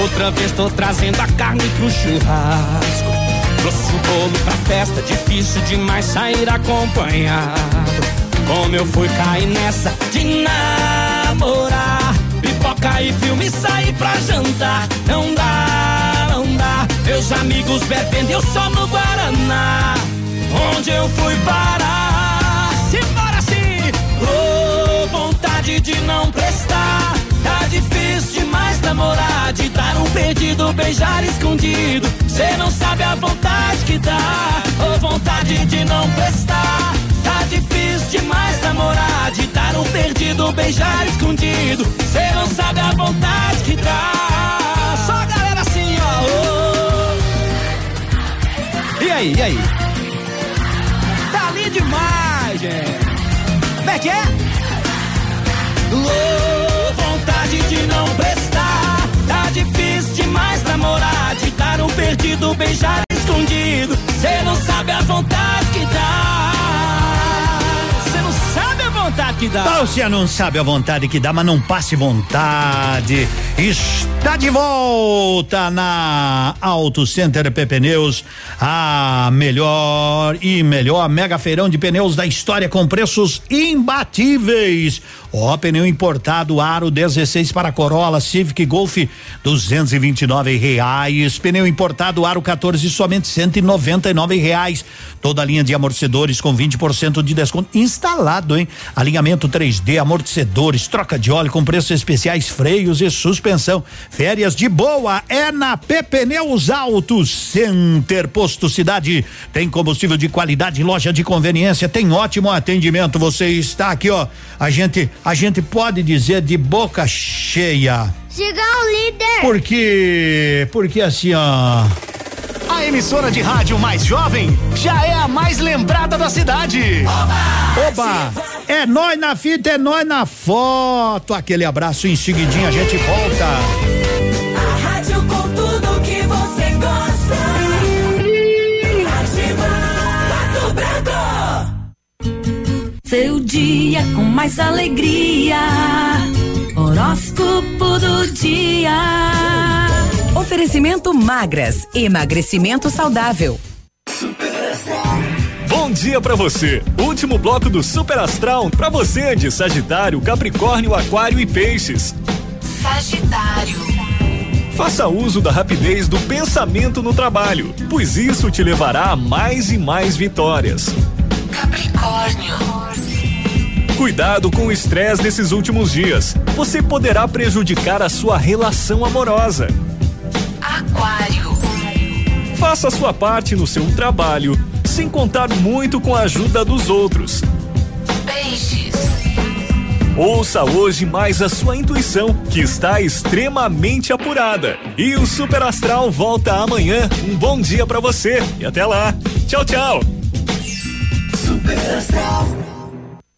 Outra 0.00 0.30
vez 0.30 0.52
tô 0.52 0.70
trazendo 0.70 1.20
a 1.20 1.26
carne 1.26 1.68
pro 1.76 1.90
churrasco. 1.90 3.10
Trouxe 3.58 3.92
o 3.92 3.98
bolo 3.98 4.38
pra 4.44 4.52
festa, 4.52 5.02
difícil 5.02 5.60
demais 5.62 6.04
sair 6.04 6.48
acompanhado. 6.48 7.60
Como 8.46 8.76
eu 8.76 8.86
fui 8.86 9.08
cair 9.08 9.46
nessa 9.46 9.92
de 10.12 10.24
namorar. 11.36 12.14
Pipoca 12.40 13.02
e 13.02 13.12
filme 13.12 13.50
sair 13.50 13.92
pra 13.94 14.14
jantar. 14.20 14.88
Não 15.06 15.34
dá, 15.34 16.28
não 16.30 16.56
dá. 16.56 16.86
Meus 17.04 17.30
amigos 17.32 17.82
bebendo, 17.84 18.32
eu 18.32 18.42
só 18.42 18.68
no 18.70 18.86
Guaraná. 18.88 19.94
Onde 20.76 20.90
eu 20.90 21.08
fui 21.10 21.36
parar? 21.44 22.70
Simbora 22.90 23.40
sim! 23.42 23.92
Oh, 24.22 25.06
vontade 25.08 25.80
de 25.80 26.00
não 26.02 26.30
prestar. 26.30 27.14
Tá 27.42 27.66
difícil 27.68 28.40
demais 28.44 28.80
namorar, 28.80 29.52
de 29.52 29.68
dar 29.68 29.96
um 29.96 30.04
perdido, 30.10 30.72
beijar 30.72 31.22
escondido. 31.24 32.08
Cê 32.28 32.56
não 32.56 32.70
sabe 32.70 33.02
a 33.02 33.14
vontade 33.14 33.84
que 33.84 33.98
dá, 33.98 34.62
ou 34.84 34.98
vontade 34.98 35.64
de 35.66 35.84
não 35.84 36.08
prestar. 36.10 37.05
Difícil 37.56 38.20
demais 38.20 38.60
namorar, 38.62 39.30
de 39.32 39.46
dar 39.46 39.74
um 39.76 39.84
perdido, 39.84 40.52
beijar 40.52 41.06
escondido. 41.06 41.86
Cê 42.12 42.30
não 42.34 42.46
sabe 42.46 42.80
a 42.80 42.90
vontade 42.90 43.62
que 43.64 43.76
dá. 43.76 44.12
Só 45.06 45.12
a 45.12 45.24
galera 45.24 45.62
assim, 45.62 45.96
ó. 45.98 46.20
oh. 49.00 49.04
E 49.04 49.10
aí, 49.10 49.34
e 49.34 49.42
aí? 49.42 49.58
Tá 51.32 51.48
ali 51.48 51.70
demais, 51.70 52.60
gente. 52.60 53.06
Como 53.78 53.90
é 53.90 53.98
que 53.98 54.08
é? 54.10 54.22
Oh, 55.92 56.92
vontade 56.92 57.58
de 57.68 57.86
não 57.86 58.04
prestar. 58.16 58.98
Tá 59.26 59.50
difícil 59.50 60.24
demais 60.24 60.62
namorar, 60.64 61.34
de 61.36 61.50
dar 61.52 61.80
um 61.80 61.88
perdido, 61.88 62.54
beijar 62.54 63.02
escondido. 63.10 63.96
Cê 64.20 64.42
não 64.44 64.56
sabe 64.56 64.92
a 64.92 65.00
vontade 65.00 65.65
que 69.38 69.48
dá. 69.48 69.80
Você 69.80 70.08
não 70.08 70.26
sabe 70.26 70.58
a 70.58 70.62
vontade 70.62 71.08
que 71.08 71.20
dá, 71.20 71.32
mas 71.32 71.44
não 71.44 71.60
passe 71.60 71.94
vontade. 71.94 73.28
Está 73.58 74.36
de 74.36 74.48
volta 74.50 75.70
na 75.70 76.54
Auto 76.60 77.06
Center 77.06 77.44
PP 77.50 77.66
Pneus, 77.66 78.24
a 78.60 79.28
melhor 79.32 80.38
e 80.40 80.62
melhor 80.62 81.08
mega 81.08 81.38
feirão 81.38 81.68
de 81.68 81.76
pneus 81.78 82.16
da 82.16 82.24
história 82.26 82.68
com 82.68 82.86
preços 82.86 83.42
imbatíveis. 83.50 85.02
Ó, 85.32 85.54
pneu 85.58 85.86
importado 85.86 86.60
Aro 86.60 86.90
16 86.90 87.52
para 87.52 87.70
Corolla, 87.70 88.20
Civic 88.20 88.64
Golf 88.64 88.96
229 89.44 90.56
reais. 90.56 91.38
Pneu 91.38 91.66
importado 91.66 92.24
Aro 92.24 92.40
14 92.40 92.88
somente 92.88 93.28
199 93.28 94.36
reais. 94.38 94.84
Toda 95.20 95.42
a 95.42 95.44
linha 95.44 95.62
de 95.62 95.74
amortecedores 95.74 96.40
com 96.40 96.56
20% 96.56 97.22
de 97.22 97.34
desconto 97.34 97.68
instalado, 97.76 98.56
hein? 98.56 98.66
Alinhamento 98.94 99.25
3D, 99.34 100.00
amortecedores, 100.00 100.86
troca 100.86 101.18
de 101.18 101.32
óleo 101.32 101.50
com 101.50 101.64
preços 101.64 101.90
especiais, 101.90 102.48
freios 102.48 103.00
e 103.00 103.10
suspensão. 103.10 103.82
Férias 104.10 104.54
de 104.54 104.68
boa 104.68 105.22
é 105.28 105.50
na 105.50 105.76
Pneus 105.76 106.70
Auto 106.70 107.26
Center 107.26 108.28
Posto 108.28 108.68
Cidade. 108.68 109.24
Tem 109.52 109.68
combustível 109.68 110.16
de 110.16 110.28
qualidade, 110.28 110.84
loja 110.84 111.12
de 111.12 111.24
conveniência, 111.24 111.88
tem 111.88 112.12
ótimo 112.12 112.50
atendimento. 112.50 113.18
Você 113.18 113.46
está 113.48 113.90
aqui, 113.90 114.10
ó. 114.10 114.28
A 114.60 114.70
gente, 114.70 115.10
a 115.24 115.34
gente 115.34 115.60
pode 115.60 116.02
dizer 116.02 116.42
de 116.42 116.56
boca 116.56 117.06
cheia. 117.08 118.14
Siga 118.28 118.60
o 118.60 118.90
líder. 118.90 119.40
Porque, 119.40 120.68
porque 120.70 121.00
assim, 121.00 121.32
ó. 121.34 121.86
A 122.68 122.84
emissora 122.84 123.30
de 123.30 123.40
rádio 123.40 123.78
mais 123.78 124.04
jovem 124.04 124.56
já 124.74 125.06
é 125.06 125.14
a 125.14 125.26
mais 125.26 125.58
lembrada 125.58 126.18
da 126.18 126.28
cidade. 126.28 127.04
Oba! 127.88 128.55
É 128.68 128.84
nós 128.84 129.18
na 129.18 129.36
fita, 129.36 129.70
é 129.70 129.78
nós 129.78 130.04
na 130.04 130.26
foto. 130.26 131.32
Aquele 131.32 131.64
abraço 131.64 132.08
em 132.08 132.16
seguidinho, 132.16 132.66
a 132.66 132.70
gente 132.70 132.96
volta. 132.96 133.46
A 134.56 134.76
rádio 134.88 135.24
com 135.26 135.42
tudo 135.54 136.00
que 136.02 136.22
você 136.22 136.70
gosta. 136.74 137.36
Ativa 139.20 139.68
Pato 140.30 140.74
Branco. 140.74 141.20
Seu 143.04 143.38
dia 143.40 144.02
com 144.16 144.24
mais 144.24 144.58
alegria. 144.58 145.60
Horóscopo 146.76 147.98
do 148.00 148.32
dia. 148.32 148.98
Oferecimento 150.34 151.14
magras, 151.14 151.86
emagrecimento 151.94 152.90
saudável. 152.90 153.58
Bom 155.68 155.90
dia 155.90 156.20
pra 156.20 156.34
você. 156.34 156.82
Último 156.98 157.38
bloco 157.38 157.68
do 157.68 157.82
Super 157.82 158.18
Astral 158.18 158.70
pra 158.70 158.88
você 158.88 159.34
de 159.34 159.50
Sagitário, 159.50 160.20
Capricórnio, 160.20 160.94
Aquário 160.94 161.40
e 161.40 161.46
Peixes. 161.46 162.14
Sagitário. 162.82 163.76
Faça 164.76 165.08
uso 165.08 165.40
da 165.40 165.50
rapidez 165.50 166.06
do 166.06 166.18
pensamento 166.20 167.02
no 167.02 167.14
trabalho, 167.14 167.74
pois 167.88 168.16
isso 168.16 168.50
te 168.50 168.62
levará 168.62 169.10
a 169.10 169.16
mais 169.16 169.72
e 169.72 169.78
mais 169.78 170.16
vitórias. 170.16 170.94
Capricórnio. 171.50 172.54
Cuidado 173.96 174.50
com 174.50 174.66
o 174.66 174.72
estresse 174.72 175.22
desses 175.22 175.52
últimos 175.52 175.90
dias. 175.92 176.36
Você 176.54 176.82
poderá 176.82 177.26
prejudicar 177.26 178.02
a 178.02 178.10
sua 178.10 178.36
relação 178.36 179.04
amorosa. 179.04 179.68
Aquário. 180.60 181.56
Faça 182.56 182.88
a 182.88 182.90
sua 182.90 183.14
parte 183.14 183.56
no 183.56 183.66
seu 183.66 183.90
trabalho, 183.94 184.58
sem 184.96 185.10
contar 185.10 185.50
muito 185.56 186.00
com 186.00 186.14
a 186.14 186.20
ajuda 186.20 186.64
dos 186.64 186.88
outros. 186.88 187.42
Peixes. 188.24 188.94
Ouça 190.16 190.64
hoje 190.64 191.04
mais 191.04 191.42
a 191.42 191.50
sua 191.50 191.76
intuição, 191.76 192.32
que 192.48 192.60
está 192.60 192.98
extremamente 193.02 194.10
apurada. 194.10 194.78
E 194.96 195.14
o 195.14 195.26
Super 195.26 195.62
Astral 195.64 196.10
volta 196.10 196.54
amanhã. 196.54 197.10
Um 197.28 197.36
bom 197.36 197.60
dia 197.60 197.86
pra 197.86 198.00
você 198.00 198.42
e 198.58 198.64
até 198.64 198.86
lá. 198.86 199.14
Tchau, 199.46 199.66
tchau. 199.66 200.00
Super 201.44 201.78
Astral. 201.98 202.75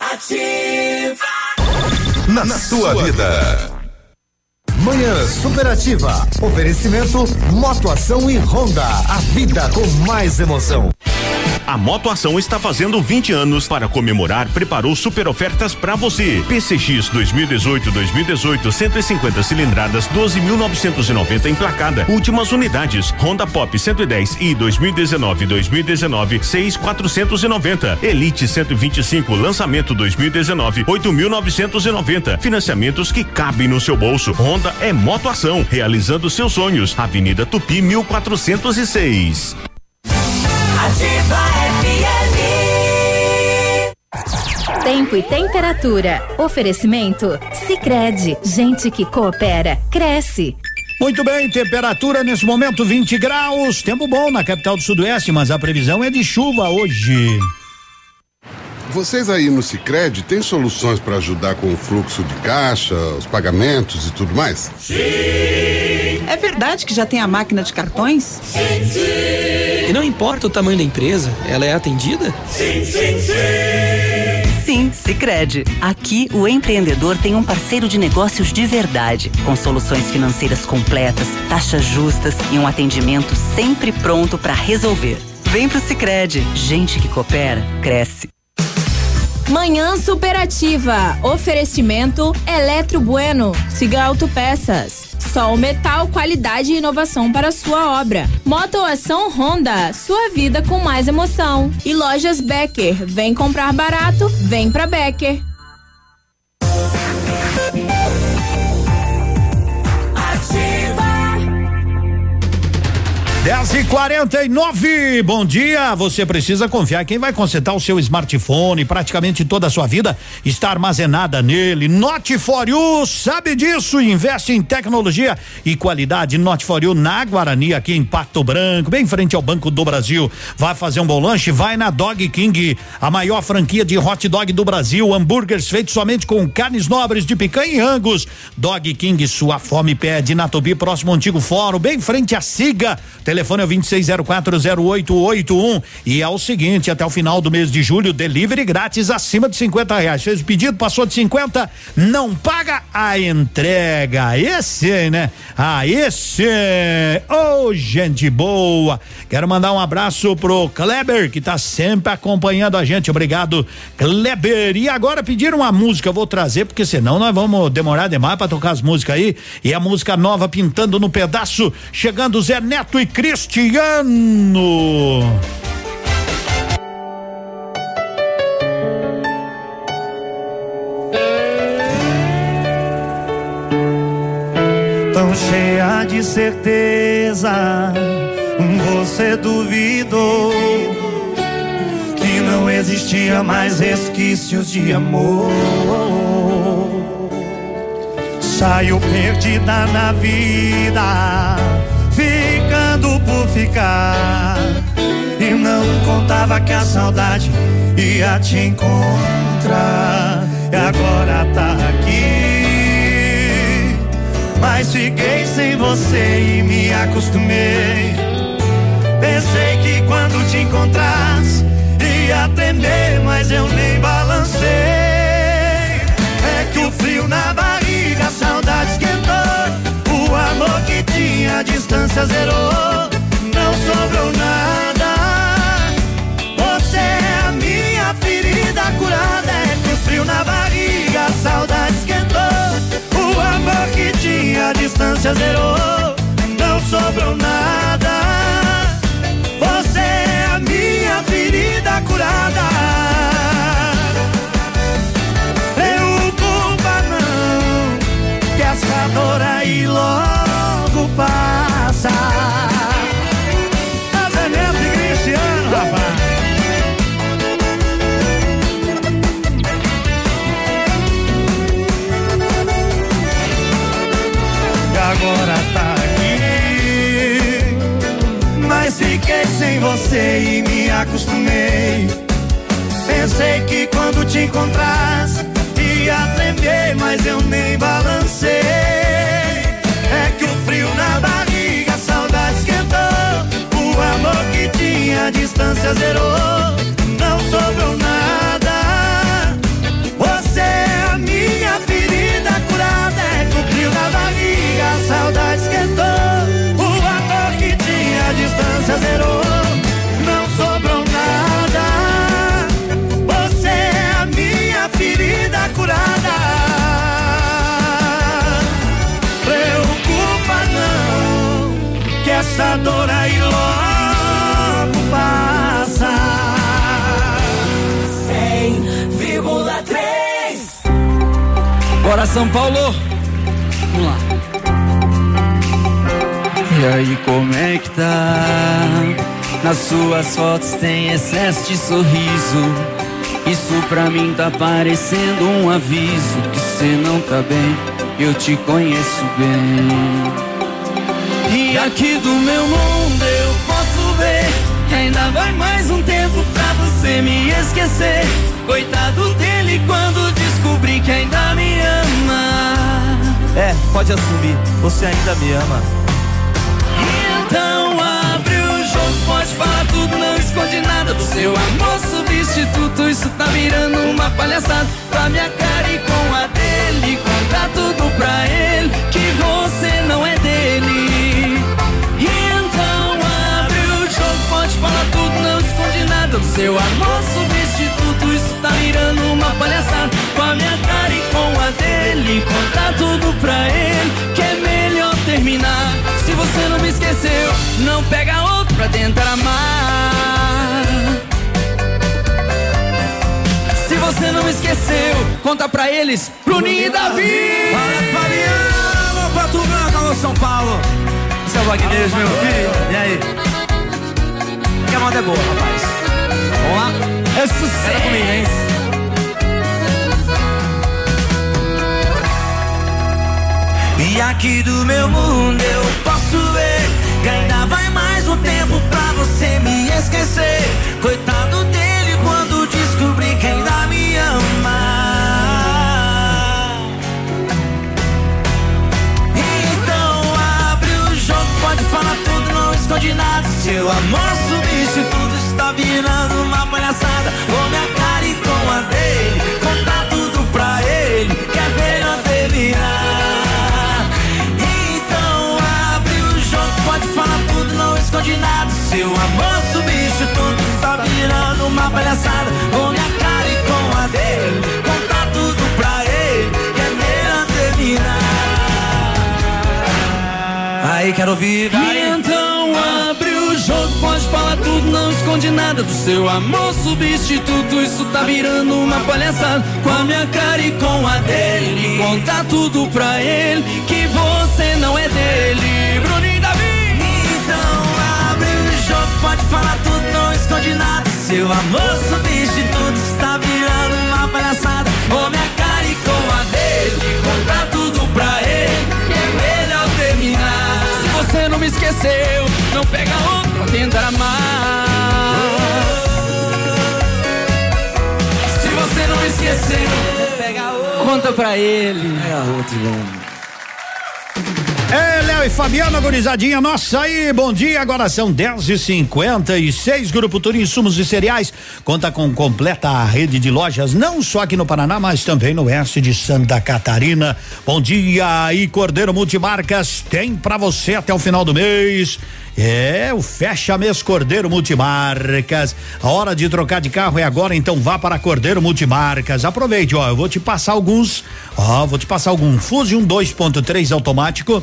Ativa. 0.00 1.24
Na, 2.28 2.44
na 2.44 2.56
sua 2.56 3.02
vida. 3.02 3.78
Manhã 4.78 5.26
Superativa. 5.26 6.24
Oferecimento 6.40 7.24
Motoação 7.52 8.30
e 8.30 8.38
Honda. 8.38 8.86
A 8.86 9.18
vida 9.34 9.68
com 9.70 9.84
mais 10.06 10.38
emoção. 10.38 10.88
A 11.68 11.76
Motoação 11.76 12.38
está 12.38 12.58
fazendo 12.58 12.98
20 13.02 13.30
anos. 13.30 13.68
Para 13.68 13.86
comemorar, 13.86 14.48
preparou 14.48 14.96
super 14.96 15.28
ofertas 15.28 15.74
para 15.74 15.94
você. 15.96 16.42
PCX 16.48 17.10
2018-2018, 17.10 18.72
150 18.72 19.42
cilindradas, 19.42 20.08
12.990 20.08 21.44
emplacada. 21.44 22.06
Últimas 22.08 22.52
unidades. 22.52 23.10
Honda 23.20 23.46
Pop 23.46 23.78
110 23.78 24.38
e 24.40 24.54
2019-2019, 24.54 26.40
6.490. 26.40 28.02
Elite 28.02 28.48
125, 28.48 29.34
lançamento 29.34 29.94
2019, 29.94 30.84
8.990. 30.84 32.40
Financiamentos 32.40 33.12
que 33.12 33.22
cabem 33.22 33.68
no 33.68 33.78
seu 33.78 33.94
bolso. 33.94 34.32
Honda 34.32 34.74
é 34.80 34.90
Motoação, 34.90 35.66
realizando 35.68 36.30
seus 36.30 36.54
sonhos. 36.54 36.98
Avenida 36.98 37.44
Tupi 37.44 37.82
1406. 37.82 39.67
Ativa 40.88 41.36
FM. 41.82 42.36
Tempo 44.82 45.16
e 45.16 45.22
temperatura. 45.22 46.26
Oferecimento? 46.38 47.38
Sicredi 47.66 48.38
Gente 48.42 48.90
que 48.90 49.04
coopera, 49.04 49.78
cresce. 49.90 50.56
Muito 50.98 51.22
bem, 51.22 51.50
temperatura 51.50 52.24
nesse 52.24 52.46
momento 52.46 52.86
20 52.86 53.18
graus. 53.18 53.82
Tempo 53.82 54.08
bom 54.08 54.30
na 54.30 54.42
capital 54.42 54.78
do 54.78 54.82
Sudoeste, 54.82 55.30
mas 55.30 55.50
a 55.50 55.58
previsão 55.58 56.02
é 56.02 56.08
de 56.08 56.24
chuva 56.24 56.70
hoje. 56.70 57.38
Vocês 58.88 59.28
aí 59.28 59.50
no 59.50 59.62
Sicredi 59.62 60.22
têm 60.22 60.40
soluções 60.40 60.98
para 60.98 61.16
ajudar 61.16 61.54
com 61.56 61.70
o 61.70 61.76
fluxo 61.76 62.22
de 62.22 62.34
caixa, 62.36 62.94
os 62.94 63.26
pagamentos 63.26 64.08
e 64.08 64.12
tudo 64.12 64.34
mais? 64.34 64.70
Sim. 64.78 64.94
É 66.26 66.36
verdade 66.40 66.86
que 66.86 66.94
já 66.94 67.04
tem 67.04 67.20
a 67.20 67.28
máquina 67.28 67.62
de 67.62 67.74
cartões? 67.74 68.22
Sim, 68.24 68.86
sim. 68.90 69.77
E 69.88 69.92
não 69.92 70.04
importa 70.04 70.46
o 70.46 70.50
tamanho 70.50 70.76
da 70.76 70.84
empresa, 70.84 71.32
ela 71.48 71.64
é 71.64 71.72
atendida? 71.72 72.30
Sim, 72.46 72.84
sim, 72.84 73.18
sim. 73.18 74.62
Sim, 74.62 74.92
Sicredi. 74.92 75.64
Aqui 75.80 76.28
o 76.34 76.46
empreendedor 76.46 77.16
tem 77.16 77.34
um 77.34 77.42
parceiro 77.42 77.88
de 77.88 77.96
negócios 77.96 78.52
de 78.52 78.66
verdade, 78.66 79.32
com 79.46 79.56
soluções 79.56 80.10
financeiras 80.10 80.66
completas, 80.66 81.26
taxas 81.48 81.86
justas 81.86 82.34
e 82.52 82.58
um 82.58 82.66
atendimento 82.66 83.34
sempre 83.56 83.90
pronto 83.90 84.36
para 84.36 84.52
resolver. 84.52 85.16
Vem 85.44 85.70
pro 85.70 85.80
Sicredi. 85.80 86.46
Gente 86.54 86.98
que 86.98 87.08
coopera 87.08 87.64
cresce. 87.80 88.28
Manhã 89.48 89.96
Superativa. 89.96 91.18
Oferecimento 91.22 92.34
Eletro 92.46 93.00
Bueno. 93.00 93.52
Siga 93.70 94.04
Autopeças. 94.04 95.07
Sol 95.18 95.56
Metal, 95.56 96.08
qualidade 96.08 96.72
e 96.72 96.78
inovação 96.78 97.32
para 97.32 97.52
sua 97.52 98.00
obra. 98.00 98.28
Motoação 98.44 99.30
Honda, 99.30 99.92
sua 99.92 100.30
vida 100.30 100.62
com 100.62 100.78
mais 100.78 101.08
emoção. 101.08 101.70
E 101.84 101.92
lojas 101.92 102.40
Becker, 102.40 102.94
vem 103.06 103.34
comprar 103.34 103.72
barato, 103.72 104.28
vem 104.28 104.70
pra 104.70 104.86
Becker. 104.86 105.42
10 113.44 113.74
e 113.74 113.84
49 113.84 115.22
bom 115.22 115.44
dia. 115.44 115.94
Você 115.94 116.26
precisa 116.26 116.68
confiar. 116.68 117.04
Quem 117.04 117.18
vai 117.18 117.32
consertar 117.32 117.72
o 117.72 117.80
seu 117.80 117.98
smartphone, 118.00 118.84
praticamente 118.84 119.44
toda 119.44 119.68
a 119.68 119.70
sua 119.70 119.86
vida 119.86 120.18
está 120.44 120.70
armazenada 120.70 121.40
nele. 121.40 121.86
Note 121.86 122.36
for 122.36 122.68
you, 122.68 123.06
sabe 123.06 123.54
disso? 123.54 124.00
Investe 124.00 124.52
em 124.52 124.60
tecnologia 124.60 125.38
e 125.64 125.76
qualidade. 125.76 126.36
Note 126.36 126.64
for 126.64 126.82
you 126.82 126.94
na 126.94 127.24
Guarani, 127.24 127.74
aqui 127.74 127.94
em 127.94 128.04
Pato 128.04 128.42
Branco, 128.42 128.90
bem 128.90 129.04
em 129.04 129.06
frente 129.06 129.36
ao 129.36 129.40
Banco 129.40 129.70
do 129.70 129.84
Brasil. 129.84 130.30
Vai 130.56 130.74
fazer 130.74 130.98
um 131.00 131.06
bom 131.06 131.20
lanche? 131.20 131.52
Vai 131.52 131.76
na 131.76 131.90
Dog 131.90 132.28
King, 132.30 132.76
a 133.00 133.08
maior 133.08 133.40
franquia 133.40 133.84
de 133.84 133.96
hot 133.96 134.28
dog 134.28 134.52
do 134.52 134.64
Brasil. 134.64 135.14
Hambúrgueres 135.14 135.68
feitos 135.68 135.94
somente 135.94 136.26
com 136.26 136.48
carnes 136.48 136.88
nobres 136.88 137.24
de 137.24 137.36
picanha 137.36 137.72
e 137.72 137.80
angus. 137.80 138.26
Dog 138.56 138.92
King, 138.94 139.26
sua 139.28 139.60
fome 139.60 139.94
pede 139.94 140.34
na 140.34 140.48
Tubi, 140.48 140.74
próximo 140.74 141.12
ao 141.12 141.16
antigo 141.16 141.40
fórum, 141.40 141.78
bem 141.78 141.98
em 141.98 142.00
frente 142.00 142.34
à 142.34 142.40
Siga. 142.40 142.98
Telefone 143.28 143.62
é 143.62 143.66
26040881 143.66 145.82
e 146.06 146.22
é 146.22 146.28
o 146.28 146.38
seguinte, 146.38 146.90
até 146.90 147.04
o 147.04 147.10
final 147.10 147.42
do 147.42 147.50
mês 147.50 147.70
de 147.70 147.82
julho, 147.82 148.10
delivery 148.10 148.64
grátis 148.64 149.10
acima 149.10 149.50
de 149.50 149.56
50 149.56 149.98
reais. 149.98 150.22
Fez 150.22 150.40
o 150.40 150.44
pedido, 150.46 150.78
passou 150.78 151.04
de 151.04 151.12
50, 151.12 151.70
não 151.94 152.34
paga 152.34 152.84
a 152.90 153.18
entrega. 153.18 154.38
Esse, 154.38 155.10
né? 155.10 155.30
Ah, 155.54 155.86
esse. 155.86 156.42
Ô, 157.28 157.66
oh, 157.66 157.74
gente 157.74 158.30
boa. 158.30 158.98
Quero 159.28 159.46
mandar 159.46 159.74
um 159.74 159.78
abraço 159.78 160.34
pro 160.34 160.70
Kleber, 160.70 161.30
que 161.30 161.42
tá 161.42 161.58
sempre 161.58 162.10
acompanhando 162.10 162.78
a 162.78 162.84
gente. 162.86 163.10
Obrigado, 163.10 163.66
Kleber. 163.98 164.74
E 164.74 164.88
agora 164.88 165.22
pediram 165.22 165.58
uma 165.58 165.70
música, 165.70 166.08
eu 166.08 166.14
vou 166.14 166.26
trazer, 166.26 166.64
porque 166.64 166.86
senão 166.86 167.18
nós 167.18 167.34
vamos 167.34 167.70
demorar 167.70 168.08
demais 168.08 168.38
para 168.38 168.48
tocar 168.48 168.70
as 168.70 168.80
músicas 168.80 169.16
aí. 169.16 169.36
E 169.62 169.74
a 169.74 169.80
música 169.80 170.16
nova 170.16 170.48
pintando 170.48 170.98
no 170.98 171.10
pedaço, 171.10 171.70
chegando 171.92 172.40
Zé 172.40 172.58
Neto 172.58 172.98
e 172.98 173.04
Cristiano. 173.18 173.80
Tão 185.12 185.34
cheia 185.34 186.04
de 186.04 186.22
certeza, 186.22 187.92
você 188.86 189.36
duvidou 189.36 190.52
que 192.14 192.40
não 192.42 192.70
existia 192.70 193.42
mais 193.42 193.80
resquícios 193.80 194.70
de 194.70 194.92
amor. 194.92 195.50
Saiu 198.40 199.00
perdida 199.00 199.86
na 199.88 200.12
vida 200.12 201.48
ficando 202.98 203.20
por 203.20 203.48
ficar. 203.48 204.56
E 205.38 205.50
não 205.54 205.82
contava 206.04 206.60
que 206.60 206.72
a 206.72 206.80
saudade 206.80 207.50
ia 207.96 208.38
te 208.40 208.58
encontrar. 208.58 210.44
E 210.70 210.76
agora 210.76 211.46
tá 211.54 211.76
aqui. 211.88 212.58
Mas 214.60 214.92
fiquei 214.92 215.46
sem 215.46 215.76
você 215.76 216.58
e 216.58 216.62
me 216.62 216.92
acostumei. 216.92 218.16
Pensei 219.20 219.78
que 219.82 220.02
quando 220.06 220.44
te 220.50 220.58
encontrasse 220.58 221.64
ia 222.00 222.48
tremer, 222.54 223.20
mas 223.24 223.50
eu 223.50 223.68
nem 223.68 223.98
balancei. 224.00 225.07
A 231.58 231.62
distância 231.62 232.24
zerou, 232.24 233.10
não 233.52 233.74
sobrou 233.74 234.32
nada. 234.38 235.16
Você 236.56 236.98
é 236.98 237.48
a 237.48 237.50
minha 237.50 238.14
ferida 238.20 238.82
curada, 238.96 239.50
é 239.50 239.76
que 239.82 239.92
o 239.92 239.96
frio 239.96 240.24
na 240.24 240.44
barriga, 240.44 241.26
a 241.26 241.32
saudade 241.32 241.96
esquentou. 241.96 242.38
O 243.12 243.40
amor 243.40 243.88
que 243.92 244.12
tinha 244.18 244.68
a 244.68 244.72
distância 244.72 245.34
zerou, 245.34 246.14
não 246.60 246.80
sobrou 246.80 247.34
nada. 247.34 248.20
Você 249.58 249.98
é 249.98 250.46
a 250.54 250.60
minha 250.60 251.22
ferida 251.24 252.00
curada. 252.02 252.68
Essa 258.60 259.08
dor 259.14 259.40
aí 259.40 259.86
logo 259.86 260.47
passa. 261.18 262.08
Tá 264.12 264.20
Casamento 264.30 264.78
de 264.78 264.88
Cristiano, 264.90 265.70
rapaz. 265.70 266.18
E 274.94 274.96
agora 274.98 275.56
tá 275.74 275.94
aqui. 275.94 276.38
Mas 278.68 278.98
fiquei 278.98 279.44
sem 279.58 279.80
você 279.80 280.24
e 280.40 280.62
me 280.62 280.90
acostumei. 280.90 282.08
Pensei 283.06 283.60
que 283.66 283.88
quando 283.88 284.24
te 284.24 284.44
encontrasse 284.44 285.44
ia 285.76 286.26
tremer, 286.36 286.94
mas 286.96 287.26
eu 287.26 287.40
nem 287.42 287.76
balancei 287.76 289.27
na 290.98 291.20
barriga, 291.20 291.94
a 291.94 291.98
saudade 291.98 292.58
esquentou. 292.58 292.98
O 293.80 294.00
amor 294.14 294.44
que 294.52 294.68
tinha, 294.76 295.26
a 295.26 295.30
distância 295.30 295.94
zerou. 295.94 296.76
Não 297.22 297.38
sobrou 297.52 297.96
nada. 297.96 298.76
Você 300.18 300.60
é 300.60 301.08
a 301.12 301.18
minha 301.18 301.74
ferida 301.86 302.52
curada. 302.68 303.22
É 303.40 303.46
frio 303.70 303.90
na 303.90 304.10
barriga, 304.10 304.84
a 304.94 304.98
saudade 305.08 305.62
esquentou. 305.62 306.84
O 306.84 306.90
amor 307.16 307.50
que 307.58 307.70
tinha, 307.84 308.28
a 308.28 308.32
distância 308.32 308.98
zerou. 308.98 309.47
Dor 322.82 323.10
aí 323.10 323.38
logo 323.40 324.98
passa. 325.10 326.08
100,3 328.28 330.92
Bora 332.02 332.26
São 332.26 332.48
Paulo! 332.48 332.94
Vamos 333.92 334.06
lá. 334.06 334.16
E 336.80 336.86
aí, 336.86 337.18
como 337.24 337.52
é 337.54 337.78
que 337.78 337.90
tá? 337.90 338.44
Nas 339.64 339.78
suas 339.78 340.36
fotos 340.36 340.70
tem 340.74 341.10
excesso 341.10 341.66
de 341.68 341.76
sorriso. 341.76 342.72
Isso 343.46 343.82
pra 343.88 344.08
mim 344.10 344.34
tá 344.36 344.48
parecendo 344.50 345.44
um 345.44 345.70
aviso 345.70 346.40
que 346.52 346.60
cê 346.60 346.96
não 347.02 347.20
tá 347.22 347.42
bem. 347.42 347.76
Eu 348.20 348.32
te 348.34 348.56
conheço 348.56 349.24
bem. 349.36 350.47
E 351.50 351.78
aqui 351.78 352.18
do 352.18 352.28
meu 352.28 352.66
mundo 352.66 353.24
eu 353.24 353.54
posso 353.66 354.14
ver 354.18 354.44
que 354.86 354.94
ainda 354.94 355.30
vai 355.30 355.50
mais 355.52 355.90
um 355.90 356.02
tempo 356.02 356.44
pra 356.52 356.72
você 356.74 357.22
me 357.22 357.48
esquecer. 357.48 358.22
Coitado 358.66 359.32
dele 359.34 359.80
quando 359.86 360.30
descobrir 360.32 361.00
que 361.00 361.10
ainda 361.10 361.54
me 361.54 361.80
ama. 361.80 363.18
É, 363.56 363.74
pode 363.94 364.12
assumir, 364.12 364.56
você 364.82 365.06
ainda 365.06 365.34
me 365.36 365.52
ama. 365.52 365.82
Então 367.46 367.98
abre 367.98 368.54
o 368.54 368.86
jogo, 368.86 369.26
pode 369.26 369.54
falar 369.54 369.86
tudo, 369.86 370.18
não 370.18 370.36
esconde 370.36 370.80
nada 370.82 371.14
do 371.14 371.22
seu 371.22 371.54
amor 371.56 371.98
substituto. 372.10 373.08
Isso 373.08 373.28
tá 373.38 373.46
virando 373.46 373.98
uma 374.10 374.28
palhaçada 374.30 374.86
pra 375.10 375.30
minha 375.30 375.48
cara 375.48 375.92
e 375.92 375.98
com 375.98 376.34
a 376.34 376.46
dele. 376.46 377.18
Conta 377.18 377.70
tudo 377.74 378.16
pra 378.16 378.46
ele 378.46 379.07
nada 386.28 386.44
seu 386.44 386.78
amor 386.78 387.22
substituto. 387.22 388.32
Isso 388.32 388.54
tá 388.60 388.68
virando 388.68 389.22
uma 389.32 389.50
palhaçada 389.54 390.10
com 390.36 390.42
a 390.42 390.54
minha 390.54 390.78
cara 390.78 391.14
e 391.14 391.22
com 391.32 391.60
a 391.60 391.70
dele. 391.70 392.42
Conta 392.42 392.92
tudo 392.98 393.32
pra 393.40 393.68
ele 393.68 394.12
que 394.34 394.42
é 394.42 394.54
melhor 394.54 395.14
terminar. 395.24 395.92
Se 396.24 396.32
você 396.32 396.68
não 396.68 396.78
me 396.78 396.88
esqueceu, 396.88 397.52
não 397.80 398.02
pega 398.04 398.42
outro 398.42 398.74
pra 398.76 398.88
tentar 398.88 399.32
amar. 399.32 400.82
Se 403.88 403.96
você 403.96 404.30
não 404.30 404.44
me 404.44 404.50
esqueceu, 404.50 405.14
conta 405.42 405.68
pra 405.68 405.90
eles, 405.90 406.30
Bruninho 406.44 406.86
e 406.86 406.90
Davi. 406.90 407.72
Fala, 407.72 408.22
Fabiano, 408.22 409.34
Pato 409.34 409.58
Branco, 409.66 410.14
São 410.14 410.34
Paulo. 410.34 410.78
Seu 411.50 411.62
Wagner, 411.64 411.90
meu 411.90 412.28
filho. 412.28 412.70
E 412.90 412.96
aí? 412.96 413.20
Que 414.88 414.94
a 414.94 415.00
moda 415.00 415.18
é 415.18 415.22
boa, 415.22 415.36
rapaz. 415.36 415.77
Lá? 416.78 416.92
É 417.36 417.46
sucesso. 417.48 417.90
Era 417.90 418.00
comigo, 418.02 418.30
hein? 418.30 418.44
E 423.98 424.20
aqui 424.20 424.62
do 424.62 424.84
meu 424.84 425.08
mundo 425.08 425.60
eu 425.60 425.82
esconde 475.28 475.50
nada 475.50 475.82
do 475.82 475.92
seu 475.92 476.26
amor 476.26 476.72
substituto. 476.72 477.82
Isso 477.82 478.02
tá 478.06 478.22
virando 478.22 478.74
uma 478.74 478.98
palhaçada 479.00 479.62
com 479.82 479.90
a 479.90 480.02
minha 480.02 480.26
cara 480.28 480.60
e 480.62 480.70
com 480.72 481.06
a 481.06 481.18
dele. 481.18 481.98
Conta 481.98 482.44
tudo 482.48 482.88
pra 482.88 483.20
ele 483.20 483.62
que 483.86 484.06
você 484.06 484.76
não 484.76 484.98
é 484.98 485.06
dele. 485.06 486.00
Bruninho 486.00 486.40
Davi. 486.40 486.96
Então 487.42 488.30
abre 488.30 488.48
o 488.48 488.88
jogo, 488.88 489.20
pode 489.20 489.42
falar 489.44 489.78
tudo, 489.84 490.12
não 490.12 490.32
esconde 490.32 490.74
nada. 490.74 491.10
Seu 491.10 491.44
amor 491.44 491.96
substituto 492.08 492.96
está 492.96 493.36
virando 493.36 493.96
uma 494.08 494.28
palhaçada 494.28 494.90
com 495.10 495.28
minha 495.28 495.48
cara 495.58 495.84
e 495.84 495.94
com 495.94 496.32
a 496.32 496.42
dele. 496.44 497.20
Conta 497.22 497.66
tudo 497.66 497.77
você 501.30 501.48
não 501.48 501.58
me 501.58 501.66
esqueceu, 501.66 502.44
não 502.72 502.82
pega 502.84 503.12
outro 503.34 503.50
pra 503.52 503.66
tentar 503.66 504.08
amar. 504.08 504.86
Se 508.60 508.68
você 508.68 509.06
não 509.06 509.16
me 509.18 509.26
esqueceu, 509.26 509.88
pega 510.38 510.70
outro. 510.70 511.04
Conta 511.04 511.32
pra 511.32 511.56
ele. 511.58 512.18
É 512.30 512.36
outro, 512.56 512.76
É, 514.90 515.17
Léo 515.28 515.44
e 515.44 515.50
Fabiana, 515.50 516.00
gurizadinha, 516.00 516.58
nossa 516.58 517.00
aí, 517.00 517.30
bom 517.34 517.52
dia, 517.52 517.82
agora 517.82 518.08
são 518.08 518.32
10 518.32 518.66
e 518.70 518.78
56 518.78 520.10
Grupo 520.10 520.40
Turim 520.40 520.62
Insumos 520.62 520.96
e 520.96 521.04
Cereais, 521.04 521.52
conta 521.84 522.10
com 522.10 522.32
completa 522.32 523.04
rede 523.04 523.38
de 523.38 523.50
lojas, 523.50 523.92
não 523.92 524.22
só 524.22 524.40
aqui 524.40 524.56
no 524.56 524.64
Paraná, 524.64 524.98
mas 524.98 525.24
também 525.24 525.52
no 525.52 525.64
oeste 525.64 526.00
de 526.00 526.14
Santa 526.14 526.58
Catarina. 526.62 527.36
Bom 527.66 527.78
dia 527.78 528.46
aí, 528.46 528.66
Cordeiro 528.68 529.12
Multimarcas, 529.12 530.02
tem 530.08 530.34
pra 530.34 530.56
você 530.56 530.94
até 530.94 531.12
o 531.12 531.18
final 531.18 531.44
do 531.44 531.52
mês. 531.52 532.18
É, 532.60 533.14
o 533.14 533.22
fecha 533.22 533.78
mês 533.78 534.02
Cordeiro 534.02 534.50
Multimarcas. 534.50 535.76
A 536.02 536.08
hora 536.08 536.34
de 536.34 536.48
trocar 536.48 536.80
de 536.80 536.90
carro 536.90 537.16
é 537.16 537.22
agora, 537.22 537.54
então 537.54 537.76
vá 537.76 537.96
para 538.00 538.18
Cordeiro 538.18 538.60
Multimarcas. 538.60 539.44
Aproveite, 539.44 539.94
ó, 539.94 540.08
eu 540.08 540.16
vou 540.16 540.28
te 540.28 540.40
passar 540.40 540.72
alguns, 540.72 541.22
ó, 541.56 541.86
vou 541.86 542.00
te 542.00 542.04
passar 542.06 542.30
algum 542.30 542.58
Fusion 542.58 543.06
2.3 543.06 543.92
automático 543.92 544.60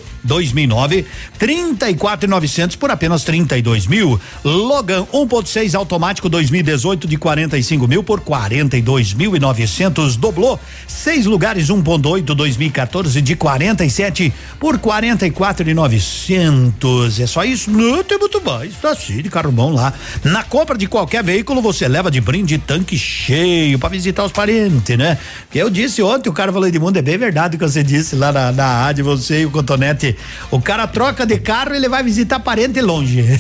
2009, 0.56 1.06
34.900 1.38 2.78
por 2.78 2.90
apenas 2.90 3.26
32 3.26 3.88
mil. 3.88 4.18
Logan 4.44 5.06
1.6 5.12 5.76
automático 5.76 6.30
2018 6.30 7.08
de 7.08 7.18
45 7.18 7.88
mil 7.88 8.04
por 8.04 8.22
42.900. 8.22 10.18
Dobrou 10.18 10.60
seis 10.88 11.26
lugares 11.26 11.68
1.8 11.68 12.24
2014 12.24 13.22
de 13.22 13.36
47 13.36 14.34
por 14.60 14.80
44.900. 14.80 17.22
É 17.22 17.28
só 17.28 17.44
isso? 17.44 17.70
Não, 17.70 18.02
tem 18.04 18.18
muito 18.18 18.42
mais. 18.42 18.74
Tá 18.76 18.92
assim, 18.92 19.22
de 19.22 19.30
carro 19.30 19.52
bom 19.52 19.74
lá. 19.74 19.94
Na 20.24 20.42
compra 20.44 20.78
de 20.78 20.88
qualquer 20.88 21.22
veículo, 21.24 21.62
você 21.62 21.86
leva 21.88 22.10
de 22.10 22.22
brinde 22.22 22.58
tanque 22.58 22.98
cheio 22.98 23.78
para 23.78 23.90
visitar 23.90 24.24
os 24.24 24.32
parentes, 24.32 24.98
né? 24.98 25.18
Eu 25.54 25.70
disse 25.70 26.02
ontem, 26.02 26.30
o 26.30 26.34
cara 26.34 26.54
falou 26.54 26.68
Edmundo, 26.68 26.98
é 26.98 27.02
bem 27.02 27.18
verdade 27.18 27.56
o 27.56 27.60
que 27.60 27.66
você 27.66 27.84
disse 27.84 28.16
lá 28.16 28.32
na, 28.32 28.52
na 28.52 28.84
rádio, 28.84 29.04
você 29.04 29.42
e 29.42 29.46
o 29.46 29.52
Cotonete. 29.52 30.16
O 30.52 30.62
cara 30.62 30.88
troca 30.88 31.26
de 31.26 31.38
carro 31.40 31.74
e 31.74 31.78
ele 31.78 31.90
vai 31.90 32.04
visitar 32.04 32.40
parente 32.40 32.80
longe. 32.82 33.24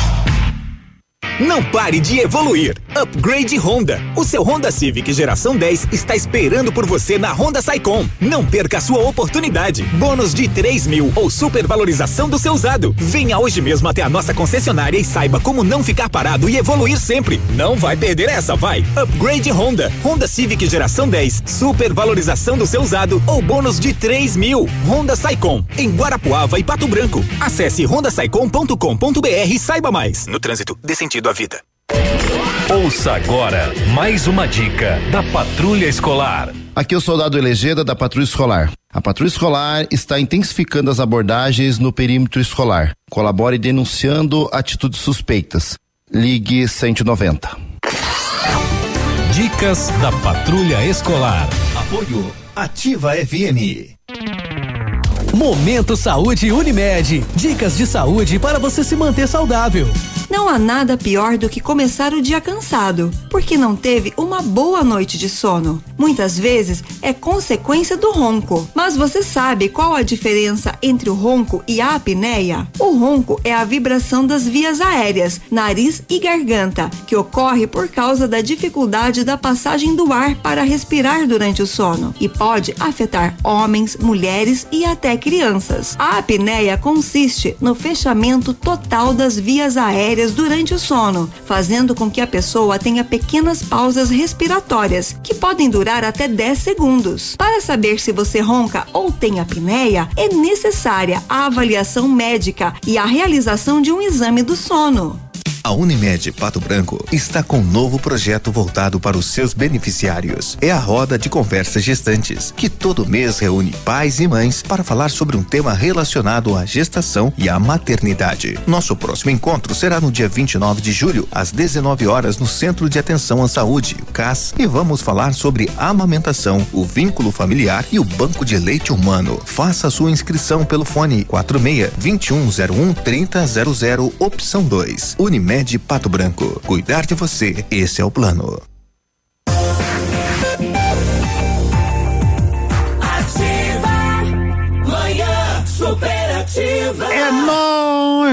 Não 1.41 1.63
pare 1.63 1.99
de 1.99 2.19
evoluir. 2.19 2.77
Upgrade 2.95 3.57
Honda. 3.57 3.99
O 4.15 4.23
seu 4.23 4.43
Honda 4.43 4.69
Civic 4.71 5.11
geração 5.11 5.55
10 5.57 5.87
está 5.91 6.15
esperando 6.15 6.71
por 6.71 6.85
você 6.85 7.17
na 7.17 7.31
Honda 7.33 7.63
Saicom. 7.63 8.07
Não 8.19 8.45
perca 8.45 8.77
a 8.77 8.81
sua 8.81 8.99
oportunidade. 8.99 9.81
Bônus 9.83 10.35
de 10.35 10.47
3 10.47 10.85
mil 10.85 11.11
ou 11.15 11.31
supervalorização 11.31 12.29
do 12.29 12.37
seu 12.37 12.53
usado. 12.53 12.93
Venha 12.95 13.39
hoje 13.39 13.59
mesmo 13.59 13.87
até 13.87 14.03
a 14.03 14.09
nossa 14.09 14.35
concessionária 14.35 14.99
e 14.99 15.03
saiba 15.03 15.39
como 15.39 15.63
não 15.63 15.83
ficar 15.83 16.09
parado 16.09 16.47
e 16.47 16.57
evoluir 16.57 16.99
sempre. 16.99 17.41
Não 17.55 17.75
vai 17.75 17.97
perder 17.97 18.29
essa, 18.29 18.55
vai. 18.55 18.85
Upgrade 18.95 19.49
Honda. 19.49 19.91
Honda 20.03 20.27
Civic 20.27 20.67
geração 20.67 21.09
10. 21.09 21.43
Supervalorização 21.47 22.55
do 22.55 22.67
seu 22.67 22.81
usado 22.83 23.21
ou 23.25 23.41
bônus 23.41 23.79
de 23.79 23.93
3 23.93 24.37
mil. 24.37 24.69
Honda 24.87 25.15
Saicom. 25.15 25.65
Em 25.75 25.89
Guarapuava 25.89 26.59
e 26.59 26.63
Pato 26.63 26.87
Branco. 26.87 27.25
Acesse 27.39 27.83
hondasaicom.com.br 27.87 29.27
e 29.49 29.57
saiba 29.57 29.91
mais. 29.91 30.27
No 30.27 30.39
trânsito, 30.39 30.77
dê 30.83 30.93
sentido 31.11 31.29
à 31.29 31.33
vida. 31.33 31.61
Ouça 32.73 33.11
agora 33.11 33.73
mais 33.93 34.27
uma 34.27 34.47
dica 34.47 34.97
da 35.11 35.21
Patrulha 35.21 35.85
Escolar. 35.85 36.53
Aqui 36.73 36.95
é 36.95 36.97
o 36.97 37.01
soldado 37.01 37.37
Elegeda 37.37 37.83
da 37.83 37.93
Patrulha 37.93 38.23
Escolar. 38.23 38.71
A 38.89 39.01
Patrulha 39.01 39.27
Escolar 39.27 39.85
está 39.91 40.17
intensificando 40.21 40.89
as 40.89 41.01
abordagens 41.01 41.77
no 41.79 41.91
perímetro 41.91 42.39
escolar. 42.39 42.95
Colabore 43.09 43.57
denunciando 43.57 44.49
atitudes 44.53 45.01
suspeitas. 45.01 45.77
Ligue 46.09 46.65
190. 46.65 47.57
Dicas 49.33 49.89
da 50.01 50.13
Patrulha 50.23 50.85
Escolar. 50.85 51.49
Apoio 51.75 52.33
Ativa 52.55 53.13
FM. 53.15 53.97
Momento 55.41 55.97
Saúde 55.97 56.51
Unimed. 56.51 57.25
Dicas 57.33 57.75
de 57.75 57.87
saúde 57.87 58.37
para 58.37 58.59
você 58.59 58.83
se 58.83 58.95
manter 58.95 59.27
saudável. 59.27 59.87
Não 60.29 60.47
há 60.47 60.57
nada 60.57 60.95
pior 60.95 61.37
do 61.37 61.49
que 61.49 61.59
começar 61.59 62.13
o 62.13 62.21
dia 62.21 62.39
cansado, 62.39 63.11
porque 63.29 63.57
não 63.57 63.75
teve 63.75 64.13
uma 64.15 64.41
boa 64.41 64.83
noite 64.83 65.17
de 65.17 65.27
sono. 65.27 65.83
Muitas 65.97 66.37
vezes 66.39 66.83
é 67.01 67.11
consequência 67.11 67.97
do 67.97 68.11
ronco. 68.11 68.67
Mas 68.73 68.95
você 68.95 69.23
sabe 69.23 69.67
qual 69.67 69.93
a 69.93 70.03
diferença 70.03 70.73
entre 70.81 71.09
o 71.09 71.15
ronco 71.15 71.63
e 71.67 71.81
a 71.81 71.95
apneia? 71.95 72.67
O 72.79 72.95
ronco 72.97 73.41
é 73.43 73.53
a 73.53 73.65
vibração 73.65 74.25
das 74.25 74.47
vias 74.47 74.79
aéreas, 74.79 75.41
nariz 75.51 76.03
e 76.07 76.19
garganta, 76.19 76.89
que 77.05 77.15
ocorre 77.15 77.65
por 77.67 77.89
causa 77.89 78.27
da 78.27 78.41
dificuldade 78.41 79.23
da 79.23 79.37
passagem 79.37 79.95
do 79.95 80.13
ar 80.13 80.35
para 80.35 80.63
respirar 80.63 81.27
durante 81.27 81.61
o 81.61 81.67
sono 81.67 82.13
e 82.19 82.29
pode 82.29 82.73
afetar 82.79 83.35
homens, 83.43 83.97
mulheres 83.97 84.65
e 84.71 84.85
até 84.85 85.17
crianças. 85.17 85.30
A 85.97 86.17
apneia 86.17 86.77
consiste 86.77 87.55
no 87.61 87.73
fechamento 87.73 88.53
total 88.53 89.13
das 89.13 89.39
vias 89.39 89.77
aéreas 89.77 90.33
durante 90.33 90.73
o 90.73 90.79
sono, 90.79 91.31
fazendo 91.45 91.95
com 91.95 92.11
que 92.11 92.19
a 92.19 92.27
pessoa 92.27 92.77
tenha 92.77 93.01
pequenas 93.01 93.63
pausas 93.63 94.09
respiratórias, 94.09 95.15
que 95.23 95.33
podem 95.33 95.69
durar 95.69 96.03
até 96.03 96.27
10 96.27 96.57
segundos. 96.57 97.35
Para 97.37 97.61
saber 97.61 97.97
se 97.97 98.11
você 98.11 98.41
ronca 98.41 98.85
ou 98.91 99.09
tem 99.09 99.39
apneia, 99.39 100.09
é 100.17 100.27
necessária 100.27 101.23
a 101.29 101.45
avaliação 101.45 102.09
médica 102.09 102.73
e 102.85 102.97
a 102.97 103.05
realização 103.05 103.81
de 103.81 103.89
um 103.89 104.01
exame 104.01 104.43
do 104.43 104.57
sono. 104.57 105.30
A 105.63 105.71
Unimed 105.71 106.31
Pato 106.31 106.59
Branco 106.59 107.05
está 107.11 107.43
com 107.43 107.59
um 107.59 107.63
novo 107.63 107.99
projeto 107.99 108.51
voltado 108.51 108.99
para 108.99 109.15
os 109.15 109.27
seus 109.27 109.53
beneficiários. 109.53 110.57
É 110.59 110.71
a 110.71 110.79
roda 110.79 111.19
de 111.19 111.29
conversas 111.29 111.83
gestantes, 111.83 112.51
que 112.57 112.67
todo 112.67 113.05
mês 113.05 113.37
reúne 113.37 113.71
pais 113.85 114.19
e 114.19 114.27
mães 114.27 114.63
para 114.63 114.83
falar 114.83 115.09
sobre 115.09 115.37
um 115.37 115.43
tema 115.43 115.71
relacionado 115.71 116.57
à 116.57 116.65
gestação 116.65 117.31
e 117.37 117.47
à 117.47 117.59
maternidade. 117.59 118.57
Nosso 118.65 118.95
próximo 118.95 119.29
encontro 119.29 119.75
será 119.75 120.01
no 120.01 120.11
dia 120.11 120.27
29 120.27 120.81
de 120.81 120.91
julho, 120.91 121.27
às 121.31 121.51
19 121.51 122.07
horas, 122.07 122.39
no 122.39 122.47
Centro 122.47 122.89
de 122.89 122.97
Atenção 122.97 123.43
à 123.43 123.47
Saúde, 123.47 123.97
CAS, 124.11 124.55
e 124.57 124.65
vamos 124.65 125.01
falar 125.01 125.33
sobre 125.33 125.69
amamentação, 125.77 126.65
o 126.73 126.83
vínculo 126.83 127.31
familiar 127.31 127.85
e 127.91 127.99
o 127.99 128.03
banco 128.03 128.43
de 128.43 128.57
leite 128.57 128.91
humano. 128.91 129.39
Faça 129.45 129.91
sua 129.91 130.09
inscrição 130.09 130.65
pelo 130.65 130.85
fone 130.85 131.23
46 131.23 131.91
2101 131.97 132.93
3000 132.93 134.13
opção 134.19 134.63
2. 134.63 135.17
Unimed 135.19 135.50
Unimed 135.51 135.79
Pato 135.79 136.07
Branco. 136.07 136.61
Cuidar 136.65 137.05
de 137.05 137.13
você, 137.13 137.65
esse 137.69 138.01
é 138.01 138.05
o 138.05 138.09
plano. 138.09 138.61
Ativa, 143.01 143.89
manhã 144.87 145.65
superativa. 145.65 147.13
É 147.13 147.31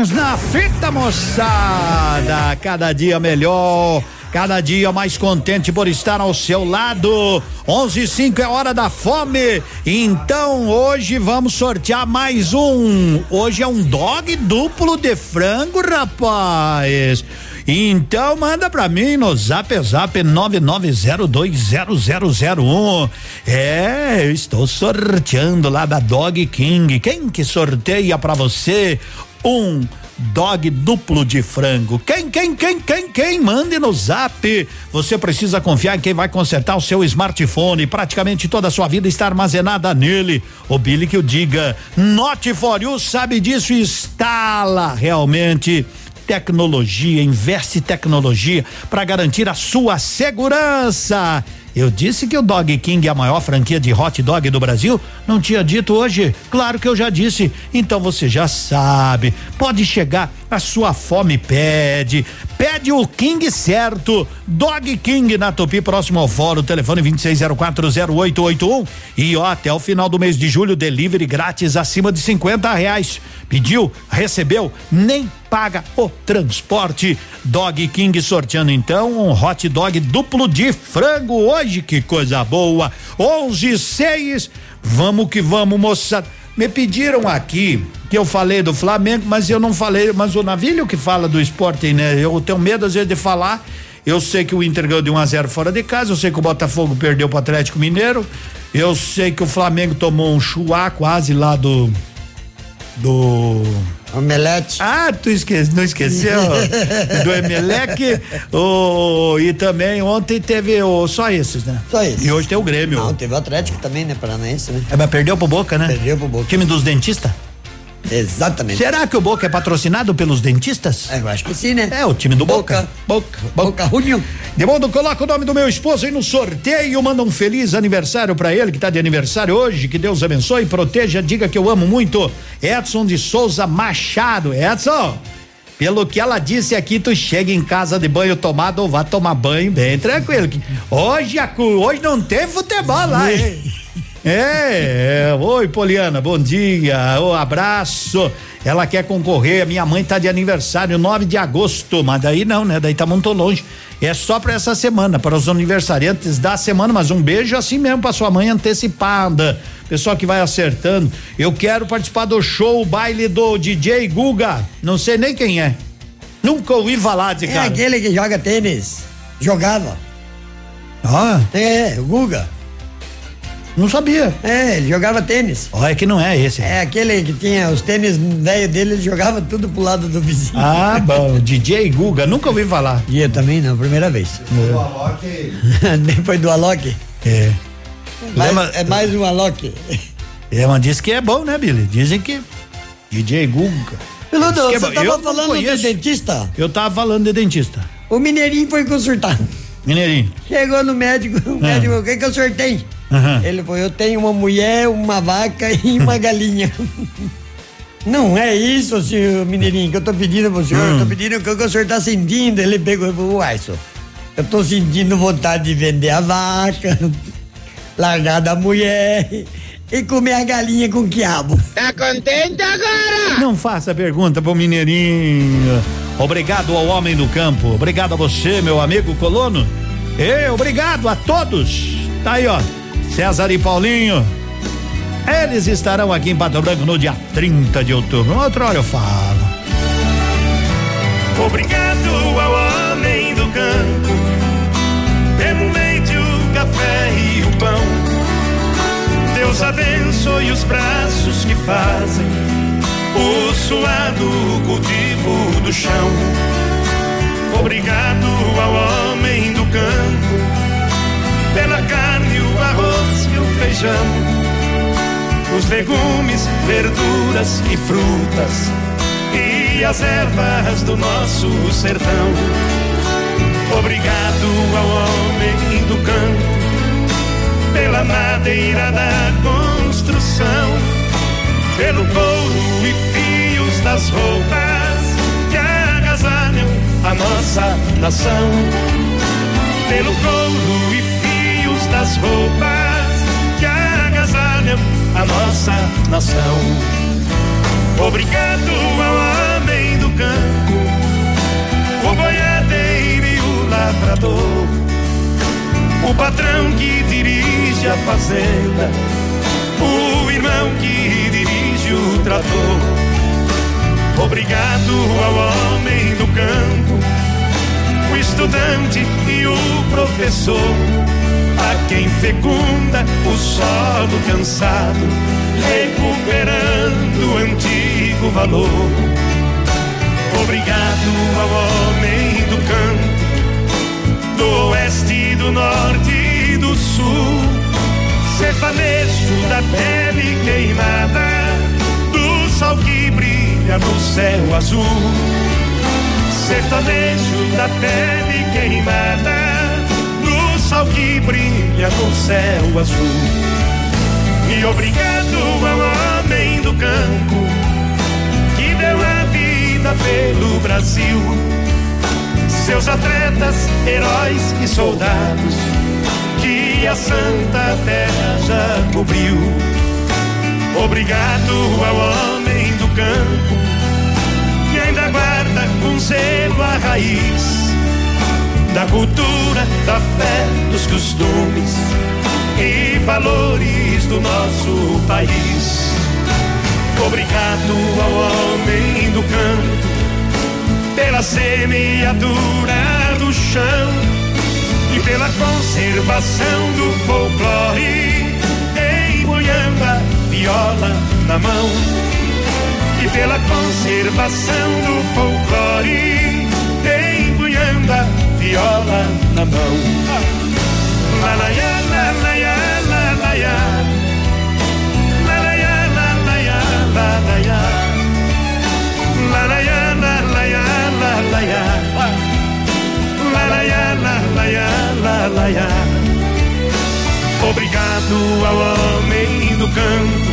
na 0.07 0.37
fita, 0.37 0.93
moçada. 0.93 2.55
Cada 2.63 2.93
dia 2.93 3.19
melhor. 3.19 4.01
Cada 4.33 4.61
dia 4.61 4.93
mais 4.93 5.17
contente 5.17 5.73
por 5.73 5.89
estar 5.89 6.21
ao 6.21 6.33
seu 6.33 6.65
lado. 6.65 7.43
11 7.67 8.03
e 8.03 8.07
5 8.07 8.41
é 8.41 8.47
hora 8.47 8.73
da 8.73 8.89
fome. 8.89 9.61
Então 9.85 10.69
hoje 10.69 11.19
vamos 11.19 11.55
sortear 11.55 12.07
mais 12.07 12.55
um. 12.55 13.21
Hoje 13.29 13.65
é 13.65 13.67
um 13.67 13.83
dog 13.83 14.37
duplo 14.37 14.97
de 14.97 15.17
frango, 15.17 15.81
rapaz. 15.81 17.25
Então 17.71 18.35
manda 18.37 18.71
pra 18.71 18.89
mim 18.89 19.19
no 19.19 19.37
zap 19.37 19.79
zap 19.83 20.19
99020001. 20.23 23.11
É, 23.47 24.25
eu 24.25 24.31
estou 24.31 24.67
sorteando 24.67 25.69
lá 25.69 25.85
da 25.85 26.01
Dog 26.01 26.47
King. 26.47 26.99
Quem 26.99 27.29
que 27.29 27.45
sorteia 27.45 28.17
pra 28.17 28.33
você 28.33 28.99
um 29.45 29.87
dog 30.19 30.69
duplo 30.71 31.25
de 31.25 31.43
frango. 31.43 31.99
Quem, 31.99 32.29
quem, 32.29 32.55
quem, 32.55 32.81
quem, 32.81 33.11
quem? 33.11 33.41
Mande 33.41 33.79
no 33.79 33.93
zap. 33.93 34.69
Você 34.93 35.17
precisa 35.17 35.61
confiar 35.61 35.97
em 35.97 36.01
quem 36.01 36.13
vai 36.13 36.29
consertar 36.29 36.77
o 36.77 36.81
seu 36.81 37.05
smartphone. 37.05 37.87
Praticamente 37.87 38.49
toda 38.49 38.69
a 38.69 38.71
sua 38.71 38.89
vida 38.89 39.07
está 39.07 39.27
armazenada 39.27 39.95
nele. 39.95 40.43
O 40.69 40.79
Billy 40.79 41.07
que 41.07 41.17
o 41.17 41.23
diga. 41.23 41.77
Not 41.97 42.53
for 42.55 42.83
you 42.83 42.99
sabe 42.99 43.41
disso 43.41 43.73
e 43.73 43.81
instala 43.81 44.95
realmente 44.95 45.87
tecnologia, 46.27 47.23
investe 47.23 47.81
tecnologia 47.81 48.63
para 48.91 49.03
garantir 49.03 49.49
a 49.49 49.55
sua 49.55 49.99
segurança. 49.99 51.43
Eu 51.75 51.91
disse 51.91 52.27
que 52.27 52.37
o 52.37 52.43
Dog 52.43 52.77
King 52.79 53.07
é 53.07 53.11
a 53.11 53.15
maior 53.15 53.41
franquia 53.41 53.79
de 53.79 53.93
hot 53.93 54.23
dog 54.23 54.51
do 54.51 54.59
Brasil? 54.59 55.01
Não 55.27 55.41
tinha 55.41 55.63
dito 55.63 55.95
hoje? 55.95 56.35
Claro 56.51 56.79
que 56.79 56.89
eu 56.89 56.97
já 56.97 57.11
disse. 57.11 57.53
Então 57.73 58.01
você 58.01 58.29
já 58.29 58.49
sabe. 58.49 59.33
Pode 59.57 59.85
chegar, 59.85 60.33
a 60.51 60.59
sua 60.59 60.93
fome 60.93 61.37
pede. 61.37 62.25
Pede 62.57 62.91
o 62.91 63.07
King 63.07 63.51
certo. 63.51 64.27
Dog 64.47 64.97
King 64.99 65.37
na 65.37 65.53
Tupi, 65.53 65.81
próximo 65.81 66.19
ao 66.19 66.29
fórum. 66.29 66.63
Telefone 66.63 67.03
26040881. 67.03 68.87
E 69.17 69.37
ó, 69.37 69.45
até 69.47 69.73
o 69.73 69.79
final 69.79 70.09
do 70.09 70.19
mês 70.19 70.39
de 70.39 70.49
julho, 70.49 70.75
delivery 70.75 71.27
grátis 71.27 71.77
acima 71.77 72.11
de 72.11 72.21
50 72.21 72.73
reais. 72.75 73.21
Pediu, 73.49 73.93
recebeu, 74.11 74.73
nem 74.91 75.31
paga 75.51 75.85
o 75.97 76.09
transporte. 76.09 77.19
Dog 77.45 77.87
King 77.89 78.21
sorteando 78.21 78.71
então 78.71 79.29
um 79.29 79.33
hot 79.33 79.69
dog 79.69 80.01
duplo 80.01 80.49
de 80.49 80.73
frango 80.73 81.35
hoje, 81.35 81.83
que 81.83 82.01
coisa 82.01 82.45
boa. 82.45 82.91
11 83.19 83.79
6. 83.79 84.51
Vamos 84.83 85.29
que 85.29 85.43
vamos, 85.43 85.79
moçada. 85.79 86.27
Me 86.59 86.69
pediram 86.69 87.29
aqui 87.29 87.87
que 88.11 88.19
eu 88.19 88.25
falei 88.25 88.65
do 88.65 88.75
Flamengo, 88.75 89.23
mas 89.29 89.49
eu 89.49 89.61
não 89.61 89.73
falei, 89.73 90.13
mas 90.13 90.35
o 90.35 90.43
Navilho 90.43 90.89
que 90.89 90.97
fala 90.97 91.29
do 91.29 91.41
esporte, 91.41 91.93
né? 91.93 92.19
Eu 92.19 92.41
tenho 92.41 92.59
medo 92.59 92.85
às 92.85 92.95
vezes 92.95 93.09
de 93.09 93.15
falar. 93.15 93.65
Eu 94.05 94.21
sei 94.21 94.45
que 94.45 94.57
o 94.57 94.61
Inter 94.61 94.89
ganhou 94.89 95.01
de 95.01 95.09
1 95.09 95.19
a 95.19 95.25
0 95.25 95.49
fora 95.49 95.71
de 95.71 95.85
casa, 95.85 96.11
eu 96.11 96.17
sei 96.17 96.33
que 96.33 96.39
o 96.41 96.43
Botafogo 96.43 96.97
perdeu 96.97 97.29
pro 97.29 97.39
Atlético 97.39 97.79
Mineiro, 97.79 98.27
eu 98.75 98.97
sei 98.97 99.31
que 99.31 99.41
o 99.41 99.47
Flamengo 99.47 99.95
tomou 99.95 100.35
um 100.35 100.41
chuá 100.41 100.91
quase 100.91 101.33
lá 101.33 101.55
do 101.55 101.93
do 102.97 103.63
Omelete. 104.13 104.79
Ah, 104.81 105.13
tu 105.13 105.31
esquece, 105.31 105.75
não 105.75 105.85
esqueceu? 105.85 106.41
do 107.25 107.33
Emelec. 107.33 108.21
O, 108.53 109.39
e 109.39 109.53
também 109.53 110.03
ontem 110.03 110.41
teve 110.41 110.83
o, 110.83 111.07
só 111.07 111.31
esses, 111.31 111.65
né? 111.65 111.81
Só 111.91 112.03
esses. 112.03 112.25
E 112.25 112.33
hoje 112.33 112.49
tem 112.49 112.57
o 112.57 112.63
Grêmio. 112.63 112.99
Não, 112.99 113.15
teve 113.15 113.35
o 113.35 113.37
Atlético 113.37 113.79
também, 113.79 114.05
né? 114.05 114.17
Paranaense, 114.19 114.73
né? 114.73 114.83
É, 114.91 114.97
mas 114.97 115.11
perdeu 115.11 115.37
pro 115.37 115.47
Boca, 115.47 115.77
né? 115.77 115.87
Perdeu 115.87 116.17
pro 116.17 116.29
Boca. 116.29 116.47
Time 116.49 116.65
dos 116.65 116.83
dentistas? 116.83 117.31
Exatamente. 118.11 118.79
Será 118.79 119.07
que 119.07 119.17
o 119.17 119.21
Boca 119.21 119.47
é 119.47 119.49
patrocinado 119.49 120.15
pelos 120.15 120.41
dentistas? 120.41 121.11
É, 121.11 121.21
eu 121.21 121.29
acho 121.29 121.45
que 121.45 121.55
sim, 121.55 121.75
né? 121.75 121.89
É, 121.93 122.05
o 122.07 122.15
time 122.15 122.35
do 122.35 122.47
Boca. 122.47 122.89
Boca, 123.07 123.39
Boca. 123.55 123.87
Boca 123.87 123.97
União. 123.97 124.23
Demundo, 124.57 124.89
coloca 124.89 125.23
o 125.23 125.27
nome 125.27 125.45
do 125.45 125.55
meu 125.55 125.69
esposo 125.69 126.07
aí 126.07 126.13
no 126.13 126.23
sorteio, 126.23 127.03
manda 127.03 127.23
um 127.23 127.31
feliz 127.31 127.75
aniversário 127.75 128.35
pra 128.35 128.55
ele, 128.55 128.73
que 128.73 128.79
tá 128.79 128.91
de 128.91 128.99
aniversário 128.99 129.55
hoje, 129.55 129.89
que 129.89 129.99
Deus 129.99 130.23
abençoe, 130.23 130.67
proteja, 130.67 131.23
diga 131.23 131.49
que 131.49 131.59
eu 131.59 131.69
amo 131.69 131.87
muito. 131.87 132.31
Edson 132.63 133.05
de 133.05 133.19
Souza 133.19 133.67
Machado. 133.67 134.55
Edson, 134.55 135.19
pelo 135.79 136.07
que 136.07 136.19
ela 136.19 136.39
disse 136.39 136.75
aqui, 136.75 136.99
tu 136.99 137.15
chega 137.15 137.53
em 137.53 137.63
casa 137.63 137.99
de 137.99 138.09
banho 138.09 138.35
tomado 138.35 138.81
ou 138.81 138.89
vá 138.89 139.05
tomar 139.05 139.35
banho 139.35 139.71
bem 139.71 139.99
tranquilo. 139.99 140.49
Hoje, 140.91 141.39
a 141.39 141.49
hoje 141.57 142.01
não 142.03 142.21
tem 142.21 142.49
futebol 142.49 143.07
lá, 143.07 143.33
hein? 143.33 143.63
É, 144.31 145.31
é, 145.31 145.35
oi 145.35 145.69
Poliana, 145.69 146.21
bom 146.21 146.39
dia, 146.39 146.99
o 147.19 147.33
abraço. 147.33 148.31
Ela 148.63 148.87
quer 148.87 149.05
concorrer, 149.05 149.67
minha 149.67 149.87
mãe 149.87 150.05
tá 150.05 150.19
de 150.19 150.29
aniversário 150.29 150.99
9 150.99 151.25
de 151.25 151.39
agosto, 151.39 152.05
mas 152.05 152.21
daí 152.21 152.45
não, 152.45 152.63
né? 152.63 152.79
Daí 152.79 152.95
tá 152.95 153.07
muito 153.07 153.33
longe. 153.33 153.65
É 154.03 154.13
só 154.13 154.39
para 154.39 154.53
essa 154.53 154.75
semana, 154.75 155.19
para 155.19 155.35
os 155.35 155.49
aniversariantes 155.49 156.39
da 156.39 156.59
semana, 156.59 156.93
mas 156.93 157.11
um 157.11 157.23
beijo 157.23 157.57
assim 157.57 157.79
mesmo 157.79 158.03
para 158.03 158.13
sua 158.13 158.31
mãe 158.31 158.51
antecipada. 158.51 159.59
Pessoal 159.89 160.15
que 160.15 160.27
vai 160.27 160.43
acertando. 160.43 161.11
Eu 161.39 161.51
quero 161.51 161.87
participar 161.87 162.27
do 162.27 162.43
show, 162.43 162.83
o 162.83 162.85
baile 162.85 163.29
do 163.29 163.57
DJ 163.57 164.09
Guga. 164.09 164.63
Não 164.83 164.99
sei 164.99 165.17
nem 165.17 165.35
quem 165.35 165.59
é. 165.63 165.75
Nunca 166.43 166.75
ouvi 166.75 166.99
falar 166.99 167.35
de 167.35 167.47
É 167.47 167.49
cara. 167.49 167.67
aquele 167.69 167.99
que 167.99 168.15
joga 168.15 168.39
tênis. 168.39 169.05
Jogava. 169.41 169.97
Ah, 171.03 171.41
É, 171.55 171.97
o 171.99 172.05
Guga. 172.05 172.58
Não 173.79 173.89
sabia. 173.89 174.35
É, 174.43 174.77
ele 174.77 174.89
jogava 174.89 175.23
tênis. 175.23 175.69
Ó, 175.73 175.87
é 175.87 175.95
que 175.95 176.05
não 176.05 176.21
é 176.21 176.39
esse. 176.39 176.61
É 176.61 176.81
aquele 176.81 177.23
que 177.23 177.33
tinha 177.33 177.71
os 177.71 177.81
tênis 177.81 178.17
velho 178.19 178.69
dele, 178.69 178.95
ele 178.95 179.03
jogava 179.03 179.41
tudo 179.41 179.69
pro 179.69 179.83
lado 179.83 180.09
do 180.09 180.21
vizinho. 180.21 180.59
Ah, 180.59 180.99
bom, 181.01 181.39
DJ 181.41 181.89
Guga, 181.91 182.27
nunca 182.27 182.49
ouvi 182.49 182.65
falar. 182.65 183.03
E 183.09 183.21
eu 183.21 183.31
também 183.31 183.61
não, 183.63 183.77
primeira 183.77 184.11
vez. 184.11 184.41
Depois 186.05 186.41
do 186.41 186.51
Alok. 186.51 186.95
É. 187.27 187.51
Mais- 188.37 188.49
Lembra- 188.51 188.71
é 188.75 188.85
mais 188.85 189.15
um 189.15 189.25
Alok. 189.25 189.73
É, 190.51 190.67
mas 190.67 190.81
diz 190.81 190.99
que 190.99 191.13
é 191.13 191.21
bom, 191.21 191.45
né, 191.45 191.59
Billy? 191.59 191.83
Dizem 191.93 192.19
que 192.19 192.41
DJ 193.11 193.47
Guga. 193.49 193.69
É 194.33 194.39
você 194.39 194.79
bom. 194.79 194.91
tava 194.93 195.05
Eu 195.07 195.21
falando 195.23 195.59
de 195.61 195.77
dentista? 195.77 196.51
Eu 196.57 196.69
tava 196.71 196.95
falando 196.95 197.25
de 197.25 197.33
dentista. 197.35 197.85
O 198.09 198.19
Mineirinho 198.19 198.67
foi 198.71 198.87
consultar. 198.87 199.39
Mineirinho. 199.85 200.33
Chegou 200.49 200.83
no 200.83 200.95
médico, 200.95 201.39
o 201.51 201.61
médico, 201.61 201.97
o 201.97 202.03
que 202.03 202.17
que 202.17 202.25
o 202.25 202.33
senhor 202.33 202.51
Aham. 203.11 203.41
Ele 203.45 203.63
falou, 203.63 203.79
eu 203.79 203.91
tenho 203.91 204.21
uma 204.21 204.33
mulher, 204.33 204.89
uma 204.89 205.21
vaca 205.21 205.71
e 205.85 205.99
uma 205.99 206.19
galinha. 206.19 206.73
Não 208.07 208.39
é 208.39 208.55
isso, 208.55 209.03
senhor 209.03 209.45
Mineirinho, 209.45 209.91
que 209.91 209.97
eu 209.97 210.01
tô 210.01 210.15
pedindo 210.15 210.51
pro 210.51 210.65
senhor. 210.65 210.93
Eu 210.93 210.99
tô 211.01 211.07
pedindo 211.07 211.37
o 211.37 211.41
que 211.41 211.55
que 211.55 211.63
o 211.63 211.69
senhor 211.69 211.87
tá 211.87 212.01
sentindo. 212.01 212.61
Ele 212.61 212.79
pegou 212.79 213.11
e 213.11 213.13
falou, 213.13 213.37
uai, 213.37 213.59
senhor, 213.59 213.79
eu 214.37 214.45
tô 214.45 214.63
sentindo 214.63 215.17
vontade 215.17 215.65
de 215.65 215.75
vender 215.75 216.11
a 216.11 216.21
vaca, 216.21 216.99
largar 217.99 218.41
da 218.41 218.55
mulher 218.55 219.45
e 219.91 220.03
comer 220.05 220.35
a 220.35 220.45
galinha 220.45 220.89
com 220.89 221.09
quiabo. 221.09 221.59
Tá 221.75 221.93
contente 221.93 222.63
agora? 222.63 223.41
Não 223.41 223.57
faça 223.57 223.95
pergunta 223.95 224.41
pro 224.41 224.55
Mineirinho. 224.55 225.83
Obrigado 226.19 226.77
ao 226.77 226.87
homem 226.87 227.17
do 227.17 227.27
campo. 227.29 227.75
Obrigado 227.75 228.15
a 228.15 228.17
você, 228.17 228.63
meu 228.63 228.81
amigo 228.81 229.15
colono. 229.17 229.67
E 230.19 230.49
obrigado 230.51 231.09
a 231.09 231.17
todos. 231.17 231.97
Tá 232.25 232.35
aí, 232.35 232.47
ó. 232.47 232.61
César 233.15 233.51
e 233.51 233.59
Paulinho. 233.59 234.25
Eles 235.27 235.67
estarão 235.67 236.13
aqui 236.13 236.31
em 236.31 236.37
Pato 236.37 236.61
Branco 236.63 236.85
no 236.85 236.99
dia 236.99 237.15
30 237.35 237.85
de 237.85 237.93
outubro. 237.93 238.39
Outra 238.39 238.67
hora 238.67 238.79
eu 238.79 238.83
falo. 238.83 239.39
Obrigado 241.45 242.09
ao 242.41 242.93
homem 242.93 243.35
do 243.35 243.47
campo 243.53 244.19
pelo 245.37 245.73
leite, 245.73 246.13
o 246.17 246.55
café 246.55 247.13
e 247.13 247.43
o 247.43 247.57
pão. 247.59 247.81
Deus 249.35 249.63
abençoe 249.63 250.51
os 250.51 250.65
braços 250.65 251.45
que 251.45 251.55
fazem 251.55 252.27
o 253.15 253.55
suado 253.55 254.63
cultivo 254.67 255.61
do 255.63 255.73
chão. 255.73 256.11
Obrigado 257.61 258.27
ao 258.61 259.13
homem 259.13 259.53
do 259.53 259.65
campo 259.67 260.59
pela 261.55 261.77
arroz 261.77 262.08
o 263.41 263.45
feijão. 263.61 264.07
Os 265.57 265.69
legumes, 265.69 266.47
verduras 266.67 267.63
e 267.71 267.77
frutas 267.77 268.71
e 269.79 269.85
as 269.85 270.01
ervas 270.03 270.83
do 270.83 270.97
nosso 270.97 271.49
sertão. 271.73 272.33
Obrigado 273.79 274.49
ao 274.77 274.87
homem 274.87 275.85
do 275.87 275.97
campo 276.05 276.59
pela 277.73 278.05
madeira 278.05 278.91
da 278.91 279.33
construção, 279.43 280.69
pelo 281.77 282.05
couro 282.07 282.87
e 282.87 282.93
fios 283.13 283.81
das 283.81 284.09
roupas 284.11 284.99
que 285.51 285.57
agasalham 285.57 286.69
a 287.05 287.15
nossa 287.15 287.77
nação. 288.01 288.51
Pelo 289.89 290.15
couro 290.17 290.95
e 290.95 291.03
fios 291.23 291.87
das 291.87 292.17
roupas 292.17 292.78
que 293.59 293.67
agasalham 293.67 294.79
a 295.15 295.25
nossa 295.25 295.73
nação. 296.09 296.59
Obrigado 298.07 298.71
ao 299.03 299.61
homem 299.61 299.99
do 299.99 300.11
campo, 300.11 300.77
o 302.09 302.15
boiadeiro 302.15 303.27
e 303.27 303.41
o 303.41 303.69
lavrador, 303.69 304.69
o 306.09 306.15
patrão 306.15 306.71
que 306.73 307.03
dirige 307.09 307.89
a 307.89 307.97
fazenda, 308.07 308.89
o 309.81 310.31
irmão 310.31 310.71
que 310.81 311.31
dirige 311.31 311.93
o 311.93 312.19
trator. 312.23 312.79
Obrigado 314.25 314.93
ao 315.25 315.35
homem 315.35 316.15
do 316.15 316.27
campo, 316.29 316.95
o 318.13 318.17
estudante 318.17 319.01
e 319.29 319.47
o 319.47 319.57
professor, 319.91 320.75
quem 321.89 322.09
fecunda 322.09 323.05
o 323.27 323.37
solo 323.37 324.21
cansado, 324.27 325.07
recuperando 325.69 327.33
o 327.33 327.37
antigo 327.39 328.31
valor. 328.31 328.69
Obrigado 330.43 331.11
ao 331.41 331.49
homem 331.49 332.43
do 332.49 332.59
campo, 332.69 333.09
do 334.37 334.69
oeste, 334.69 335.35
do 335.37 335.51
norte 335.51 336.11
e 336.11 336.57
do 336.59 336.75
sul, 336.77 337.41
sertanejo 338.39 339.49
da 339.49 339.63
pele 339.77 340.39
queimada, 340.45 341.27
do 342.13 342.51
sol 342.51 342.77
que 342.79 343.11
brilha 343.11 343.79
no 343.79 344.01
céu 344.01 344.57
azul 344.57 345.39
sertanejo 346.49 347.57
da 347.59 347.69
pele 347.69 348.45
queimada, 348.55 349.48
sol 350.79 350.87
que 350.87 351.21
brilha 351.21 351.89
no 351.89 352.15
céu 352.15 352.79
azul. 352.79 353.07
E 354.49 354.65
obrigado 354.65 355.37
ao 355.67 356.21
homem 356.21 356.61
do 356.63 356.73
campo 356.75 357.37
que 358.57 358.75
deu 358.75 358.99
a 359.01 359.25
vida 359.27 359.95
pelo 360.05 360.61
Brasil. 360.61 361.21
Seus 362.49 362.87
atletas, 362.87 363.69
heróis 363.87 364.55
e 364.63 364.69
soldados 364.69 365.55
que 366.41 366.87
a 366.87 366.95
Santa 366.95 367.77
Terra 367.85 368.39
já 368.47 368.93
cobriu. 368.93 369.37
Obrigado 370.85 371.53
ao 371.85 372.37
homem 372.37 372.73
do 372.77 372.89
campo 372.95 373.59
que 374.71 374.79
ainda 374.79 375.11
guarda 375.11 375.69
com 375.83 375.99
zelo 375.99 376.63
a 376.63 376.79
raiz 376.79 377.58
da 378.79 378.87
cultura, 378.87 379.67
da 379.87 379.99
fé, 379.99 380.47
dos 380.71 380.87
costumes 380.87 381.75
e 382.61 383.01
valores 383.01 384.07
do 384.07 384.21
nosso 384.21 385.01
país. 385.09 385.91
Obrigado 387.05 387.73
ao 388.01 388.13
homem 388.23 389.11
do 389.11 389.23
campo 389.25 390.95
pela 390.95 391.21
semeadura 391.23 392.37
do 393.19 393.33
chão 393.33 393.91
e 394.95 395.01
pela 395.01 395.29
conservação 395.29 396.73
do 396.77 396.93
folclore, 397.05 398.29
a 399.83 400.01
viola 400.31 400.97
na 401.27 401.39
mão 401.39 401.71
e 403.03 403.09
pela 403.09 403.39
conservação 403.41 404.71
do 404.87 405.03
folclore, 405.15 406.38
viola 408.49 409.03
na 409.35 409.45
mão. 409.45 409.75
Nanaiá, 411.21 411.73
nanaiá, 411.93 412.57
nanaiá. 412.91 413.57
Nanaiá, 415.27 415.75
nanaiá, 415.97 416.61
nanaiá. 416.97 417.61
Nanaiá, 419.33 419.81
nanaiá, 420.03 420.65
nanaiá. 421.01 421.65
Nanaiá, 423.35 423.83
nanaiá, 424.05 424.69
nanaiá. 425.05 425.69
Obrigado 427.51 428.17
ao 428.49 428.57
homem 428.57 429.57
do 429.57 429.69
canto 429.69 430.29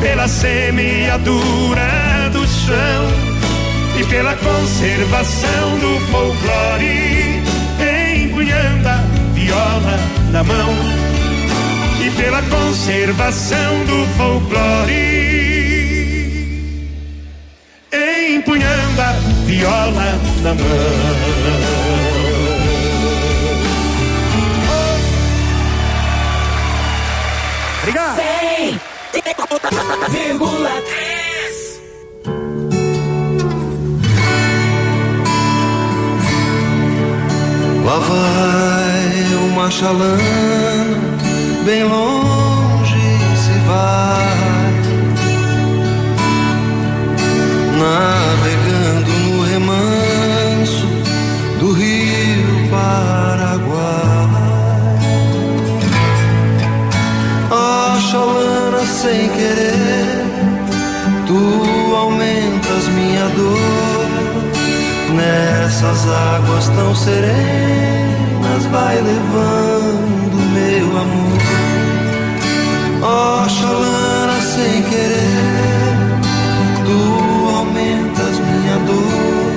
pela 0.00 0.28
semeadura 0.28 2.30
do 2.32 2.46
chão 2.46 3.27
e 3.98 4.04
pela 4.04 4.34
conservação 4.36 5.78
do 5.80 5.98
folclore, 6.06 7.42
empunhando 8.16 8.88
a 8.88 9.02
viola 9.34 9.98
na 10.30 10.44
mão 10.44 10.72
e 12.00 12.10
pela 12.12 12.40
conservação 12.42 13.84
do 13.86 14.06
folclore, 14.16 14.94
empunhando 18.36 19.00
a 19.00 19.12
viola 19.44 20.18
na 20.42 20.54
mão. 20.54 20.68
Obrigado. 27.82 28.20
100,3 29.12 31.07
Lá 37.98 38.04
vai 38.04 39.34
uma 39.50 39.70
chalana, 39.70 40.20
bem 41.64 41.82
longe 41.82 43.00
se 43.34 43.52
vai, 43.66 44.72
navegando 47.80 49.10
no 49.26 49.44
remanso 49.46 50.86
do 51.58 51.72
rio 51.72 52.68
Paraguai. 52.70 53.78
A 57.50 57.98
chalana 58.00 58.86
sem 58.86 59.28
querer, 59.30 60.24
Nessas 65.18 66.06
águas 66.08 66.68
tão 66.68 66.94
serenas 66.94 68.64
vai 68.70 68.94
levando 69.02 70.36
meu 70.54 70.96
amor. 70.96 71.42
Ó 73.02 73.48
Xalana 73.48 74.40
sem 74.40 74.82
querer, 74.82 75.96
tu 76.86 77.00
aumentas 77.56 78.38
minha 78.38 78.78
dor. 78.86 79.48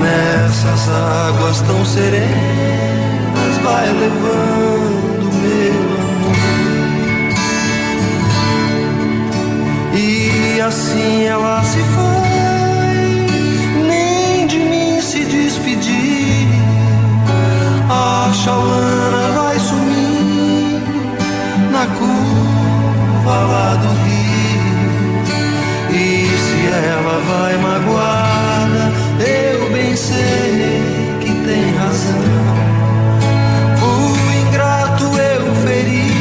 Nessas 0.00 0.88
águas 1.28 1.60
tão 1.62 1.84
serenas 1.84 3.56
vai 3.64 3.86
levando 3.86 5.26
meu 5.42 5.82
amor. 6.04 6.36
E 9.92 10.60
assim 10.60 11.24
ela 11.24 11.64
se 11.64 11.80
foi 11.80 12.25
A 18.46 18.48
Xalana 18.48 19.32
vai 19.34 19.58
sumir 19.58 20.80
na 21.72 21.84
curva 21.98 23.34
lá 23.50 23.74
do 23.74 23.88
rio. 24.04 24.70
E 25.90 26.28
se 26.44 26.58
ela 26.68 27.18
vai 27.28 27.56
magoada, 27.56 28.92
eu 29.18 29.68
bem 29.72 29.96
sei 29.96 30.80
que 31.22 31.32
tem 31.44 31.74
razão. 31.76 32.22
Fui 33.80 34.36
ingrato, 34.46 35.06
eu 35.06 35.54
feri 35.66 36.12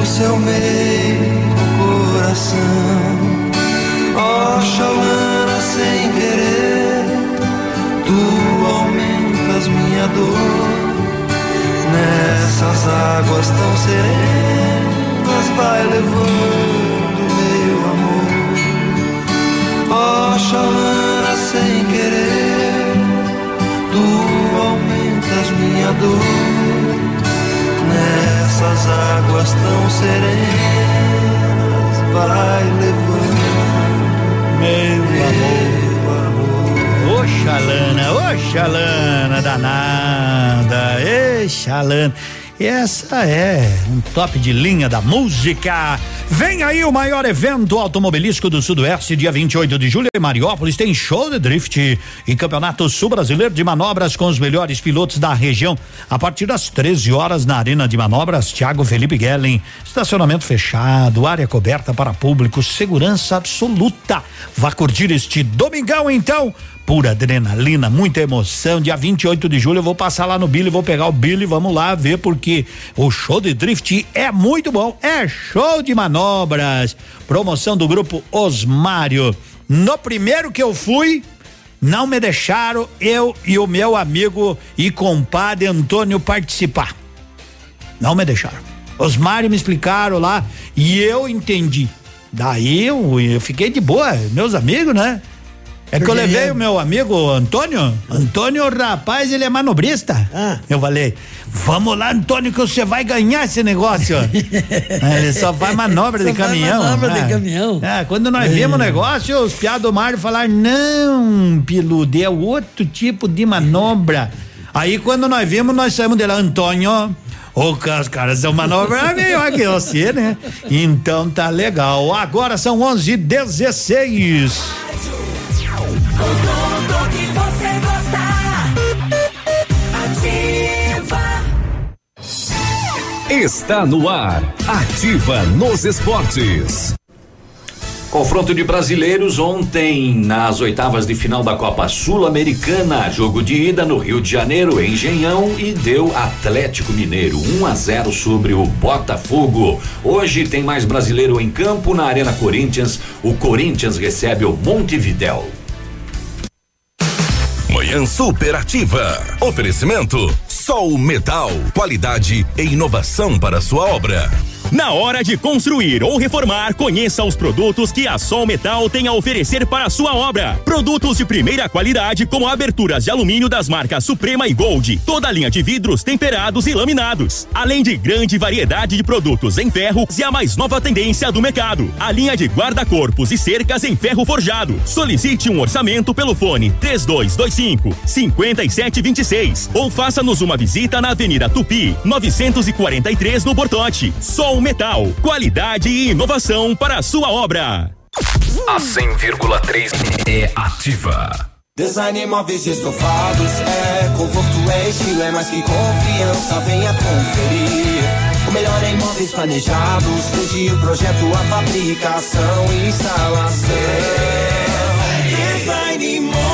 o 0.00 0.06
seu 0.06 0.36
meio 0.36 1.34
coração. 1.76 2.60
Ó 4.16 4.60
Xalana 4.60 5.60
sem 5.60 6.12
querer, 6.12 7.04
tu 8.06 8.66
aumentas 8.76 9.66
minha 9.66 10.06
dor. 10.06 10.73
Nessas 11.94 12.88
águas 12.88 13.48
tão 13.50 13.76
serenas 13.76 15.46
vai 15.56 15.82
levando 15.84 17.22
meu 17.38 17.78
amor. 17.92 18.28
Ó 19.90 20.38
Xalana 20.38 21.34
sem 21.36 21.84
querer, 21.84 22.94
tu 23.92 24.06
aumentas 24.58 25.48
minha 25.58 25.92
dor. 26.00 26.24
Nessas 27.90 28.80
águas 28.88 29.50
tão 29.52 29.82
serenas 29.90 30.36
vai 32.12 32.64
levando 32.80 33.44
meu 34.58 35.04
amor. 36.18 36.54
Ô 37.12 37.26
Xalana, 37.26 38.06
ô 38.12 38.18
Xalana 38.50 39.38
danada, 39.42 40.82
ê 41.00 41.23
E 42.58 42.66
essa 42.66 43.26
é 43.26 43.68
um 43.90 44.00
top 44.12 44.38
de 44.38 44.52
linha 44.52 44.88
da 44.88 45.00
música. 45.00 45.98
Vem 46.30 46.62
aí 46.62 46.84
o 46.84 46.92
maior 46.92 47.24
evento 47.24 47.78
automobilístico 47.78 48.48
do 48.48 48.62
Sudoeste, 48.62 49.16
dia 49.16 49.32
28 49.32 49.76
de 49.76 49.88
julho 49.88 50.08
em 50.14 50.20
Mariópolis. 50.20 50.76
Tem 50.76 50.94
show 50.94 51.28
de 51.28 51.40
drift 51.40 51.98
e 52.26 52.36
Campeonato 52.36 52.88
Sul 52.88 53.08
Brasileiro 53.08 53.52
de 53.52 53.64
Manobras 53.64 54.14
com 54.14 54.26
os 54.26 54.38
melhores 54.38 54.80
pilotos 54.80 55.18
da 55.18 55.34
região. 55.34 55.76
A 56.08 56.16
partir 56.16 56.46
das 56.46 56.70
13 56.70 57.12
horas 57.12 57.44
na 57.44 57.56
Arena 57.56 57.88
de 57.88 57.96
Manobras, 57.96 58.52
Thiago 58.52 58.84
Felipe 58.84 59.18
Guellen. 59.18 59.60
Estacionamento 59.84 60.44
fechado, 60.44 61.26
área 61.26 61.48
coberta 61.48 61.92
para 61.92 62.14
público, 62.14 62.62
segurança 62.62 63.36
absoluta. 63.36 64.22
Vá 64.56 64.70
curtir 64.70 65.10
este 65.10 65.42
domingão 65.42 66.08
então 66.08 66.54
pura 66.86 67.12
adrenalina, 67.12 67.88
muita 67.88 68.20
emoção. 68.20 68.80
Dia 68.80 68.96
28 68.96 69.48
de 69.48 69.58
julho 69.58 69.78
eu 69.78 69.82
vou 69.82 69.94
passar 69.94 70.26
lá 70.26 70.38
no 70.38 70.46
Billy, 70.46 70.70
vou 70.70 70.82
pegar 70.82 71.06
o 71.06 71.12
Billy, 71.12 71.46
vamos 71.46 71.74
lá 71.74 71.94
ver 71.94 72.18
porque 72.18 72.66
o 72.96 73.10
show 73.10 73.40
de 73.40 73.54
drift 73.54 74.06
é 74.14 74.30
muito 74.30 74.70
bom, 74.70 74.96
é 75.02 75.26
show 75.26 75.82
de 75.82 75.94
manobras. 75.94 76.96
Promoção 77.26 77.76
do 77.76 77.88
grupo 77.88 78.22
Osmário. 78.30 79.34
No 79.68 79.96
primeiro 79.96 80.52
que 80.52 80.62
eu 80.62 80.74
fui, 80.74 81.22
não 81.80 82.06
me 82.06 82.20
deixaram 82.20 82.88
eu 83.00 83.34
e 83.46 83.58
o 83.58 83.66
meu 83.66 83.96
amigo 83.96 84.58
e 84.76 84.90
compadre 84.90 85.66
Antônio 85.66 86.20
participar. 86.20 86.94
Não 88.00 88.14
me 88.14 88.24
deixaram. 88.24 88.58
Osmário 88.98 89.48
me 89.48 89.56
explicaram 89.56 90.18
lá 90.18 90.44
e 90.76 91.00
eu 91.00 91.28
entendi. 91.28 91.88
Daí 92.30 92.84
eu, 92.84 93.20
eu 93.20 93.40
fiquei 93.40 93.70
de 93.70 93.80
boa, 93.80 94.12
meus 94.32 94.54
amigos, 94.54 94.94
né? 94.94 95.22
É 95.94 96.00
que 96.00 96.10
eu 96.10 96.14
levei 96.14 96.50
o 96.50 96.56
meu 96.56 96.76
amigo 96.76 97.30
Antônio. 97.30 97.94
Antônio, 98.10 98.68
rapaz, 98.76 99.30
ele 99.30 99.44
é 99.44 99.48
manobrista. 99.48 100.28
Eu 100.68 100.80
falei, 100.80 101.14
vamos 101.48 101.96
lá, 101.96 102.10
Antônio, 102.10 102.50
que 102.52 102.58
você 102.58 102.84
vai 102.84 103.04
ganhar 103.04 103.44
esse 103.44 103.62
negócio. 103.62 104.16
ele 104.32 105.32
só 105.32 105.54
faz 105.54 105.76
manobra 105.76 106.24
Só 106.24 106.30
de 106.32 106.36
faz 106.36 106.48
caminhão. 106.50 106.82
manobra 106.82 107.10
de 107.10 107.18
É. 107.20 107.28
caminhão. 107.28 107.80
É, 107.80 108.04
quando 108.04 108.28
nós 108.28 108.50
vimos 108.50 108.74
o 108.74 108.78
negócio, 108.78 109.38
os 109.38 109.52
piados 109.52 109.82
do 109.82 109.92
Mário 109.92 110.18
falaram, 110.18 110.52
não, 110.52 111.62
Pilude, 111.64 112.24
é 112.24 112.28
outro 112.28 112.84
tipo 112.84 113.28
de 113.28 113.46
manobra. 113.46 114.32
Aí 114.74 114.98
quando 114.98 115.28
nós 115.28 115.48
vimos, 115.48 115.76
nós 115.76 115.94
saímos 115.94 116.18
de 116.18 116.26
lá, 116.26 116.34
Antônio. 116.34 117.14
Ô, 117.54 117.70
os 117.70 118.08
caras 118.08 118.40
são 118.40 118.52
manobra 118.52 119.00
melhor 119.14 119.52
que 119.52 119.64
você, 119.64 120.12
né? 120.12 120.36
Então 120.68 121.30
tá 121.30 121.50
legal. 121.50 122.12
Agora 122.12 122.56
são 122.58 122.82
11 122.82 123.16
Está 133.44 133.84
no 133.84 134.08
ar. 134.08 134.42
Ativa 134.66 135.42
nos 135.42 135.84
esportes. 135.84 136.94
Confronto 138.10 138.54
de 138.54 138.62
brasileiros 138.62 139.38
ontem 139.38 140.14
nas 140.14 140.60
oitavas 140.60 141.06
de 141.06 141.14
final 141.14 141.42
da 141.42 141.56
Copa 141.56 141.88
Sul-Americana. 141.88 143.10
Jogo 143.10 143.42
de 143.42 143.54
ida 143.54 143.84
no 143.84 143.98
Rio 143.98 144.20
de 144.20 144.30
Janeiro, 144.30 144.80
em 144.80 144.92
Engenhão, 144.92 145.58
e 145.58 145.72
deu 145.72 146.16
Atlético 146.16 146.92
Mineiro 146.92 147.38
1 147.38 147.66
a 147.66 147.74
0 147.74 148.12
sobre 148.12 148.54
o 148.54 148.64
Botafogo. 148.64 149.80
Hoje 150.02 150.46
tem 150.46 150.62
mais 150.62 150.84
brasileiro 150.84 151.40
em 151.40 151.50
campo 151.50 151.92
na 151.92 152.04
Arena 152.04 152.32
Corinthians. 152.32 153.00
O 153.22 153.34
Corinthians 153.34 153.98
recebe 153.98 154.44
o 154.44 154.52
Montevidéu. 154.52 155.63
Manhã 157.94 158.06
superativa. 158.06 159.22
Oferecimento 159.40 160.18
Sol 160.48 160.98
Metal. 160.98 161.48
Qualidade 161.72 162.44
e 162.56 162.62
inovação 162.62 163.38
para 163.38 163.60
sua 163.60 163.86
obra. 163.86 164.28
Na 164.72 164.92
hora 164.92 165.22
de 165.22 165.36
construir 165.36 166.02
ou 166.02 166.16
reformar, 166.16 166.74
conheça 166.74 167.22
os 167.22 167.36
produtos 167.36 167.92
que 167.92 168.08
a 168.08 168.18
Sol 168.18 168.46
Metal 168.46 168.88
tem 168.90 169.06
a 169.06 169.12
oferecer 169.12 169.66
para 169.66 169.84
a 169.84 169.90
sua 169.90 170.14
obra. 170.14 170.60
Produtos 170.64 171.18
de 171.18 171.24
primeira 171.24 171.68
qualidade, 171.68 172.26
como 172.26 172.48
aberturas 172.48 173.04
de 173.04 173.10
alumínio 173.10 173.48
das 173.48 173.68
marcas 173.68 174.04
Suprema 174.04 174.48
e 174.48 174.54
Gold, 174.54 175.00
toda 175.06 175.28
a 175.28 175.32
linha 175.32 175.50
de 175.50 175.62
vidros 175.62 176.02
temperados 176.02 176.66
e 176.66 176.74
laminados, 176.74 177.46
além 177.54 177.82
de 177.82 177.96
grande 177.96 178.36
variedade 178.36 178.96
de 178.96 179.02
produtos 179.02 179.58
em 179.58 179.70
ferro 179.70 180.08
e 180.16 180.22
a 180.24 180.32
mais 180.32 180.56
nova 180.56 180.80
tendência 180.80 181.30
do 181.30 181.40
mercado, 181.40 181.92
a 182.00 182.10
linha 182.10 182.36
de 182.36 182.46
guarda-corpos 182.46 183.30
e 183.30 183.38
cercas 183.38 183.84
em 183.84 183.94
ferro 183.94 184.24
forjado. 184.24 184.80
Solicite 184.84 185.50
um 185.50 185.60
orçamento 185.60 186.12
pelo 186.12 186.34
fone 186.34 186.70
3225 186.80 187.94
5726 188.06 189.70
ou 189.72 189.88
faça-nos 189.90 190.40
uma 190.40 190.56
visita 190.56 191.00
na 191.00 191.10
Avenida 191.10 191.48
Tupi, 191.48 191.96
943 192.04 193.44
no 193.44 193.54
Bortote. 193.54 194.12
Sol 194.20 194.53
Metal, 194.60 195.06
qualidade 195.22 195.88
e 195.88 196.10
inovação 196.10 196.74
para 196.74 196.98
a 196.98 197.02
sua 197.02 197.30
obra. 197.30 197.94
A 198.68 198.76
100,3 198.76 199.92
é 200.26 200.50
ativa. 200.54 201.50
Design 201.76 202.26
móveis 202.26 202.66
e 202.66 202.70
estofados 202.70 203.50
é 203.60 204.08
conforto, 204.16 204.70
é 204.70 204.88
estilo, 204.88 205.22
é 205.22 205.30
mais 205.32 205.48
que 205.48 205.60
confiança, 205.60 206.60
venha 206.60 206.94
conferir. 206.94 208.04
O 208.48 208.52
melhor 208.52 208.84
em 208.84 208.96
móveis 208.96 209.32
planejados, 209.32 210.24
desde 210.36 210.70
o 210.70 210.78
projeto, 210.78 211.32
a 211.34 211.38
fabricação 211.48 212.72
e 212.72 212.88
instalação. 212.88 213.74
Design 215.26 216.20
móveis. 216.20 216.53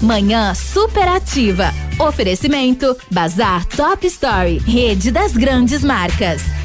Manhã 0.00 0.54
superativa. 0.54 1.72
Oferecimento 1.98 2.96
Bazar 3.10 3.66
Top 3.66 4.06
Story, 4.06 4.58
rede 4.58 5.10
das 5.10 5.32
grandes 5.32 5.82
marcas. 5.82 6.57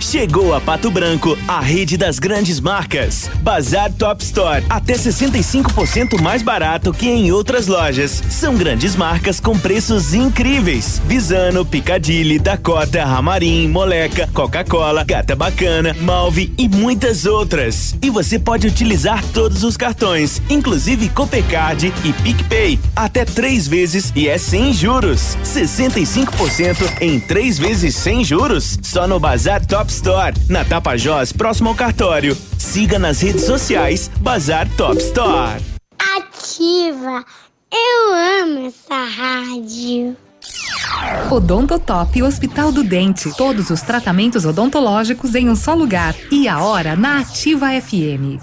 Chegou 0.00 0.54
a 0.54 0.60
Pato 0.60 0.90
Branco, 0.90 1.36
a 1.46 1.60
rede 1.60 1.96
das 1.96 2.18
grandes 2.18 2.60
marcas. 2.60 3.28
Bazar 3.42 3.92
Top 3.92 4.22
Store, 4.22 4.64
até 4.70 4.94
65% 4.94 6.20
mais 6.20 6.40
barato 6.40 6.92
que 6.92 7.08
em 7.08 7.32
outras 7.32 7.66
lojas. 7.66 8.22
São 8.30 8.54
grandes 8.54 8.94
marcas 8.94 9.40
com 9.40 9.58
preços 9.58 10.14
incríveis. 10.14 11.02
Visano, 11.04 11.64
Picadilly, 11.66 12.38
Dakota, 12.38 13.04
Ramarim, 13.04 13.68
Moleca, 13.68 14.28
Coca-Cola, 14.32 15.04
Gata 15.04 15.34
Bacana, 15.34 15.94
Malve 16.00 16.54
e 16.56 16.68
muitas 16.68 17.26
outras. 17.26 17.96
E 18.00 18.08
você 18.08 18.38
pode 18.38 18.66
utilizar 18.66 19.22
todos 19.34 19.64
os 19.64 19.76
cartões, 19.76 20.40
inclusive 20.48 21.08
Copecard 21.08 21.92
e 22.04 22.12
PicPay, 22.12 22.78
até 22.94 23.24
três 23.24 23.66
vezes 23.66 24.12
e 24.14 24.28
é 24.28 24.38
sem 24.38 24.72
juros. 24.72 25.36
65% 25.44 26.76
em 27.00 27.18
três 27.18 27.58
vezes 27.58 27.94
sem 27.96 28.24
juros, 28.24 28.78
só 28.82 29.06
no 29.06 29.18
Bazar 29.18 29.66
Top 29.66 29.87
Store, 29.90 30.34
na 30.48 30.64
Tapajós, 30.64 31.32
próximo 31.32 31.68
ao 31.68 31.74
cartório. 31.74 32.36
Siga 32.58 32.98
nas 32.98 33.20
redes 33.20 33.44
sociais 33.44 34.10
Bazar 34.20 34.68
Top 34.76 34.96
Store. 34.98 35.62
Ativa. 36.16 37.24
Eu 37.72 38.42
amo 38.42 38.66
essa 38.66 39.04
rádio. 39.04 40.16
Odontotop 41.30 42.22
Hospital 42.22 42.72
do 42.72 42.82
Dente. 42.82 43.30
Todos 43.36 43.70
os 43.70 43.82
tratamentos 43.82 44.44
odontológicos 44.44 45.34
em 45.34 45.48
um 45.48 45.56
só 45.56 45.74
lugar. 45.74 46.14
E 46.30 46.48
a 46.48 46.60
hora 46.62 46.96
na 46.96 47.20
Ativa 47.20 47.68
FM. 47.80 48.40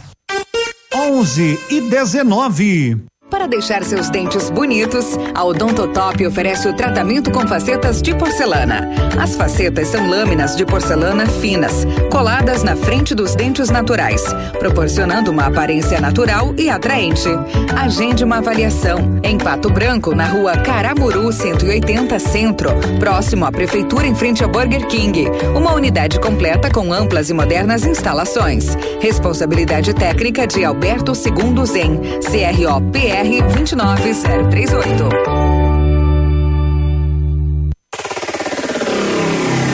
11 0.94 1.60
e 1.70 1.82
19. 1.82 3.06
Para 3.36 3.48
deixar 3.48 3.84
seus 3.84 4.10
dentes 4.10 4.50
bonitos, 4.50 5.20
a 5.34 5.44
Odontotop 5.44 6.26
oferece 6.26 6.70
o 6.70 6.74
tratamento 6.74 7.30
com 7.30 7.46
facetas 7.46 8.02
de 8.02 8.16
porcelana. 8.16 8.90
As 9.22 9.36
facetas 9.36 9.90
são 9.90 10.10
lâminas 10.10 10.56
de 10.56 10.66
porcelana 10.66 11.28
finas, 11.28 11.86
coladas 12.10 12.64
na 12.64 12.78
frente 12.78 13.14
dos 13.14 13.36
dentes 13.36 13.70
naturais, 13.70 14.24
proporcionando 14.58 15.32
uma 15.32 15.48
aparência 15.48 16.00
natural 16.00 16.56
e 16.58 16.70
atraente. 16.70 17.28
Agende 17.76 18.24
uma 18.24 18.38
avaliação 18.38 19.20
em 19.22 19.38
Pato 19.38 19.70
Branco, 19.70 20.16
na 20.16 20.28
rua 20.28 20.56
Caramuru 20.58 21.30
180 21.30 22.18
Centro, 22.20 22.70
próximo 23.00 23.46
à 23.46 23.52
Prefeitura 23.52 24.08
em 24.08 24.16
frente 24.16 24.46
ao 24.46 24.50
Burger 24.50 24.88
King. 24.88 25.26
Uma 25.54 25.74
unidade 25.74 26.22
completa 26.22 26.72
com 26.72 26.94
amplas 26.94 27.30
e 27.30 27.34
modernas 27.34 27.86
instalações. 27.86 28.78
Responsabilidade 29.02 29.94
técnica 29.94 30.48
de 30.48 30.64
Alberto 30.64 31.14
Segundo 31.14 31.66
Zen, 31.66 32.00
CROPR 32.22 33.25
29038. 33.30 35.10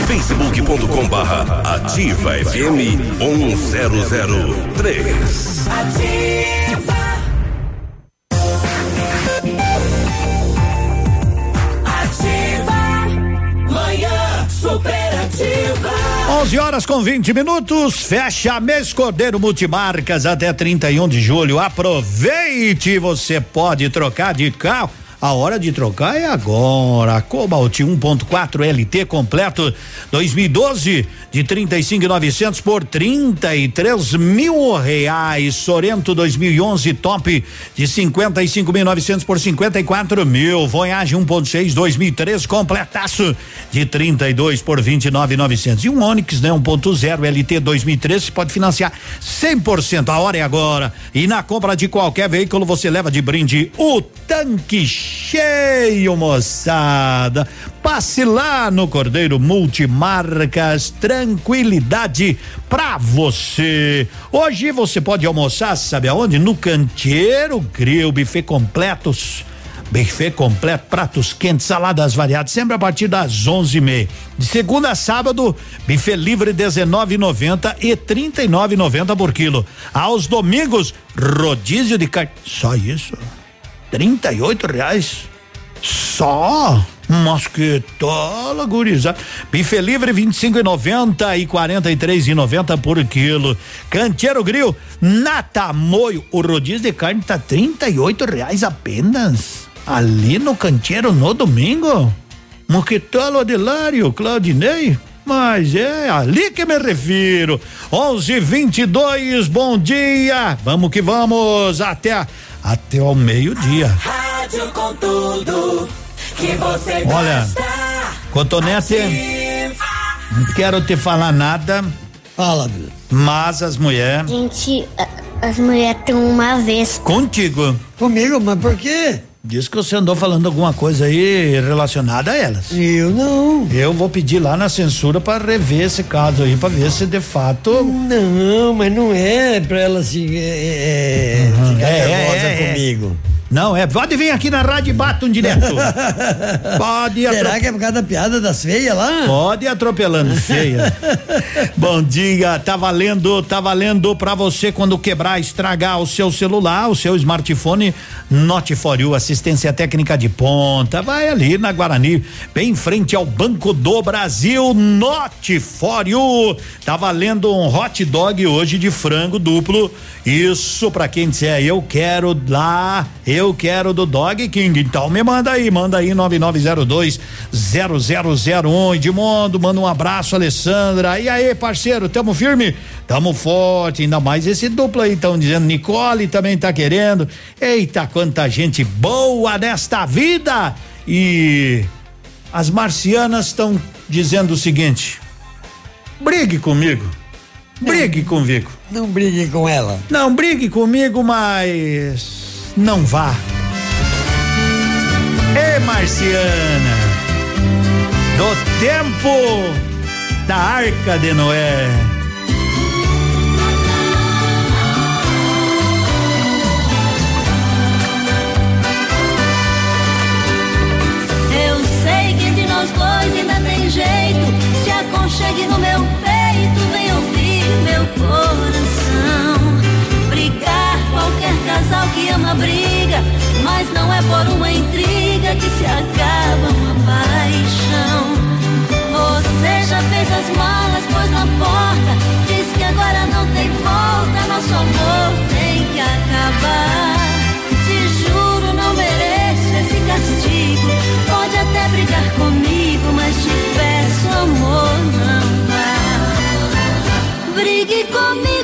facebook.com 0.07 1.07
barra 1.09 1.61
ativa 1.75 2.35
FM 2.37 2.97
1003. 3.19 5.67
Ativa. 5.67 7.01
Ativa. 11.85 12.81
Manhã 13.69 14.47
superativa. 14.49 16.10
11 16.41 16.57
horas 16.57 16.85
com 16.87 17.03
20 17.03 17.35
minutos, 17.35 18.01
fecha 18.01 18.59
mês 18.59 18.91
Cordeiro 18.93 19.39
Multimarcas 19.39 20.25
até 20.25 20.51
31 20.51 21.07
de 21.07 21.21
julho. 21.21 21.59
Aproveite, 21.59 22.97
você 22.97 23.39
pode 23.39 23.87
trocar 23.91 24.33
de 24.33 24.49
carro. 24.49 24.89
A 25.21 25.33
hora 25.33 25.59
de 25.59 25.71
trocar 25.71 26.15
é 26.15 26.25
agora. 26.25 27.21
Cobalt 27.21 27.79
1.4 27.79 28.67
LT 28.67 29.05
completo 29.05 29.71
2012 30.11 31.07
de 31.31 31.43
35.900 31.43 32.59
por 32.63 32.83
33 32.83 34.13
mil 34.13 34.73
reais. 34.77 35.53
Sorento 35.53 36.15
2011 36.15 36.95
top 36.95 37.43
de 37.75 37.83
55.900 37.83 39.23
por 39.23 39.39
54 39.39 40.25
mil. 40.25 40.67
Voyage 40.67 41.15
1.6 41.15 41.75
2013 41.75 42.47
completaço 42.47 43.35
de 43.71 43.85
32 43.85 44.63
por 44.63 44.81
29.900 44.81 45.83
e 45.83 45.89
um 45.89 46.01
Onix 46.01 46.41
né 46.41 46.49
1.0 46.49 47.31
LT 47.31 47.59
2013 47.59 48.31
pode 48.31 48.51
financiar 48.51 48.91
100%. 49.21 50.09
A 50.09 50.17
hora 50.17 50.39
é 50.39 50.41
agora. 50.41 50.91
E 51.13 51.27
na 51.27 51.43
compra 51.43 51.75
de 51.75 51.87
qualquer 51.87 52.27
veículo 52.27 52.65
você 52.65 52.89
leva 52.89 53.11
de 53.11 53.21
brinde 53.21 53.71
o 53.77 54.01
tanque 54.01 55.10
cheio, 55.11 56.15
moçada. 56.15 57.47
Passe 57.83 58.23
lá 58.23 58.71
no 58.71 58.87
Cordeiro 58.87 59.39
Multimarcas, 59.39 60.89
tranquilidade 60.89 62.37
pra 62.69 62.97
você. 62.97 64.07
Hoje 64.31 64.71
você 64.71 65.01
pode 65.01 65.25
almoçar, 65.25 65.75
sabe 65.75 66.07
aonde? 66.07 66.39
No 66.39 66.55
Canteiro 66.55 67.59
Grill, 67.59 68.11
buffet 68.11 68.43
completos. 68.43 69.43
Buffet 69.91 70.31
completo, 70.31 70.85
pratos 70.89 71.33
quentes, 71.33 71.65
saladas 71.65 72.13
variadas, 72.13 72.53
sempre 72.53 72.73
a 72.73 72.79
partir 72.79 73.09
das 73.09 73.45
onze 73.45 73.79
e 73.79 73.81
meia. 73.81 74.07
De 74.37 74.45
segunda 74.45 74.91
a 74.91 74.95
sábado, 74.95 75.53
buffet 75.85 76.15
livre 76.15 76.51
R$19,90 76.51 77.75
e 77.81 77.89
R$39,90 77.89 79.17
por 79.17 79.33
quilo. 79.33 79.65
Aos 79.93 80.27
domingos, 80.27 80.93
rodízio 81.13 81.97
de 81.97 82.07
carne. 82.07 82.31
Só 82.45 82.73
isso? 82.73 83.17
Trinta 83.91 84.31
e 84.31 84.41
oito 84.41 84.65
reais 84.65 85.29
só 85.81 86.83
mas 87.11 87.45
que 87.45 87.83
tola, 87.99 88.65
gurizada. 88.65 89.17
Bife 89.51 89.81
livre, 89.81 90.13
vinte 90.13 90.33
e 90.33 90.37
cinco 90.37 90.57
e 90.57 90.63
noventa 90.63 91.35
e 91.35 91.45
quarenta 91.45 91.91
e 91.91 91.97
três 91.97 92.25
e 92.27 92.33
noventa 92.33 92.77
por 92.77 93.03
quilo. 93.03 93.57
Canteiro 93.89 94.41
Grill, 94.43 94.73
na 95.01 95.43
Tamoio, 95.43 96.23
o 96.31 96.39
rodízio 96.39 96.79
de 96.79 96.93
carne 96.93 97.21
tá 97.21 97.37
trinta 97.37 97.89
e 97.89 97.99
oito 97.99 98.23
reais 98.23 98.63
apenas. 98.63 99.67
Ali 99.85 100.39
no 100.39 100.55
canteiro 100.55 101.11
no 101.11 101.33
domingo. 101.33 102.13
Mas 102.65 102.85
que 102.85 102.97
tal, 102.99 103.39
Adelário, 103.39 104.13
Claudinei? 104.13 104.97
Mas 105.25 105.75
é 105.75 106.09
ali 106.09 106.49
que 106.51 106.65
me 106.65 106.77
refiro. 106.77 107.59
11:22, 107.91 109.47
bom 109.47 109.77
dia. 109.77 110.57
Vamos 110.63 110.89
que 110.89 111.01
vamos 111.01 111.81
até 111.81 112.25
até 112.63 112.99
ao 112.99 113.15
meio-dia. 113.15 113.87
Rádio 113.87 114.71
com 114.71 114.93
tudo 114.95 115.89
que 116.35 116.47
você 116.55 117.03
Olha, 117.11 117.47
Cotonete, 118.31 118.95
não 120.31 120.45
quero 120.53 120.81
te 120.85 120.95
falar 120.95 121.31
nada. 121.31 121.83
Fala, 122.35 122.69
Mas 123.09 123.61
as 123.61 123.77
mulheres 123.77 124.29
Gente, 124.29 124.87
as 125.41 125.57
mulheres 125.59 126.01
têm 126.05 126.15
uma 126.15 126.59
vez. 126.59 126.99
contigo. 127.03 127.75
Comigo, 127.99 128.39
mas 128.39 128.59
por 128.59 128.75
quê? 128.77 129.21
Diz 129.43 129.67
que 129.67 129.75
você 129.75 129.95
andou 129.95 130.15
falando 130.15 130.45
alguma 130.45 130.71
coisa 130.71 131.05
aí 131.05 131.59
relacionada 131.59 132.31
a 132.31 132.37
elas. 132.37 132.65
Eu 132.71 133.09
não. 133.09 133.67
Eu 133.71 133.91
vou 133.91 134.07
pedir 134.07 134.39
lá 134.39 134.55
na 134.55 134.69
censura 134.69 135.19
para 135.19 135.43
rever 135.43 135.81
esse 135.81 136.03
caso 136.03 136.43
aí, 136.43 136.55
para 136.55 136.69
ver 136.69 136.91
se 136.91 137.07
de 137.07 137.19
fato. 137.19 137.83
Não, 137.83 138.73
mas 138.75 138.93
não 138.93 139.11
é 139.11 139.59
pra 139.59 139.79
ela 139.79 139.99
assim, 139.99 140.35
é, 140.35 141.49
é, 141.49 141.51
ficar 141.73 141.87
É, 141.87 142.07
nervosa 142.07 142.47
é, 142.47 142.63
é. 142.63 142.73
comigo. 142.73 143.17
Não, 143.51 143.75
é. 143.75 143.85
Pode 143.85 144.15
vir 144.15 144.31
aqui 144.31 144.49
na 144.49 144.61
rádio 144.61 144.91
e 144.91 144.93
bata 144.93 145.25
um 145.25 145.29
direto. 145.29 145.75
Pode 146.77 147.21
Será 147.21 147.49
atro- 147.49 147.59
que 147.61 147.67
é 147.67 147.71
por 147.71 147.79
causa 147.79 147.93
da 147.95 148.03
piada 148.03 148.39
das 148.39 148.63
feias 148.63 148.95
lá? 148.95 149.23
Pode 149.25 149.65
ir 149.65 149.67
atropelando, 149.67 150.33
feia. 150.35 150.91
Bom 151.75 152.01
dia, 152.01 152.57
tá 152.59 152.77
valendo, 152.77 153.41
tá 153.43 153.59
valendo 153.59 154.15
pra 154.15 154.35
você 154.35 154.71
quando 154.71 154.97
quebrar, 154.97 155.39
estragar 155.39 155.99
o 155.99 156.07
seu 156.07 156.31
celular, 156.31 156.89
o 156.89 156.95
seu 156.95 157.15
smartphone, 157.17 157.93
Note 158.29 158.75
for 158.75 158.99
You, 158.99 159.13
assistência 159.13 159.73
técnica 159.73 160.17
de 160.17 160.29
ponta, 160.29 161.01
vai 161.01 161.27
ali 161.27 161.57
na 161.57 161.71
Guarani, 161.71 162.23
bem 162.53 162.69
em 162.69 162.75
frente 162.75 163.15
ao 163.15 163.25
Banco 163.25 163.73
do 163.73 164.01
Brasil, 164.01 164.73
Note 164.73 165.59
for 165.59 166.07
You. 166.07 166.55
Tá 166.85 166.95
valendo 166.95 167.53
um 167.53 167.67
hot 167.67 168.05
dog 168.05 168.45
hoje 168.47 168.77
de 168.77 168.89
frango 168.89 169.37
duplo, 169.37 169.91
isso 170.25 170.89
pra 170.89 171.07
quem 171.07 171.29
disser, 171.29 171.61
eu 171.63 171.81
quero 171.81 172.39
lá, 172.47 173.05
eu 173.25 173.40
quero 173.53 173.93
do 173.93 174.05
Dog 174.05 174.47
King, 174.49 174.79
então 174.79 175.09
me 175.09 175.23
manda 175.23 175.51
aí, 175.51 175.71
manda 175.71 175.97
aí 175.97 176.13
9902 176.13 177.19
0001 177.51 178.95
Edmundo, 178.95 179.59
manda 179.59 179.79
um 179.79 179.87
abraço, 179.87 180.35
Alessandra. 180.35 181.19
E 181.19 181.27
aí, 181.27 181.55
parceiro, 181.55 182.07
tamo 182.07 182.33
firme? 182.33 182.75
Tamo 183.07 183.33
forte, 183.33 184.03
ainda 184.03 184.19
mais 184.19 184.45
esse 184.45 184.69
duplo 184.69 185.01
aí, 185.01 185.13
estão 185.13 185.37
dizendo, 185.39 185.65
Nicole 185.65 186.27
também 186.27 186.55
tá 186.57 186.71
querendo. 186.71 187.27
Eita, 187.59 188.05
quanta 188.05 188.47
gente 188.47 188.83
boa 188.83 189.57
nesta 189.57 190.05
vida! 190.05 190.75
E 191.07 191.83
as 192.53 192.69
marcianas 192.69 193.47
estão 193.47 193.81
dizendo 194.07 194.53
o 194.53 194.57
seguinte: 194.57 195.19
brigue 196.19 196.59
comigo. 196.59 197.03
Brigue 197.81 198.21
comigo. 198.21 198.69
Não 198.91 199.07
brigue 199.07 199.47
com 199.47 199.67
ela. 199.67 199.99
Não 200.09 200.35
brigue 200.35 200.69
comigo, 200.69 201.23
mas 201.23 202.40
não 202.77 203.05
vá. 203.05 203.33
Ê, 205.55 205.79
Marciana, 205.79 206.95
do 208.37 208.55
tempo 208.79 209.81
da 210.47 210.55
Arca 210.55 211.19
de 211.19 211.33
Noé. 211.33 211.89
Eu 221.67 221.83
sei 222.03 222.33
que 222.35 222.51
de 222.51 222.67
nós 222.67 222.89
dois 222.91 223.35
ainda 223.35 223.55
tem 223.69 223.89
jeito. 223.89 224.39
Se 224.83 224.91
aconchegue 224.91 225.67
no 225.67 225.77
meu 225.77 225.99
peito, 225.99 226.79
vem 226.93 227.13
ouvir 227.13 227.65
meu 227.83 228.05
coração. 228.17 228.90
Casal 231.91 232.07
que 232.15 232.29
ama 232.29 232.55
briga. 232.55 233.19
Mas 233.63 233.91
não 233.93 234.11
é 234.11 234.21
por 234.21 234.47
uma 234.55 234.71
intriga 234.71 235.55
que 235.55 235.69
se 235.77 235.85
acaba 235.85 236.69
uma 236.77 236.95
paixão. 237.05 238.21
Você 239.11 239.83
já 239.89 240.01
fez 240.03 240.27
as 240.31 240.49
malas, 240.55 241.03
pôs 241.11 241.29
na 241.31 241.45
porta. 241.59 242.11
Diz 242.47 242.67
que 242.77 242.83
agora 242.83 243.25
não 243.27 243.45
tem 243.53 243.69
volta. 243.69 244.39
Nosso 244.47 244.73
amor 244.73 245.33
tem 245.49 245.85
que 245.93 245.99
acabar. 245.99 247.17
Te 247.85 247.97
juro, 248.23 248.73
não 248.73 248.93
mereço 248.93 249.69
esse 249.81 249.99
castigo. 250.07 250.89
Pode 251.29 251.57
até 251.57 251.87
brigar 251.89 252.31
comigo, 252.37 253.13
mas 253.13 253.35
te 253.35 253.51
peço, 253.75 254.27
amor, 254.39 254.97
não 255.25 255.45
vá. 255.67 255.91
Brigue 257.55 258.05
comigo, 258.05 258.60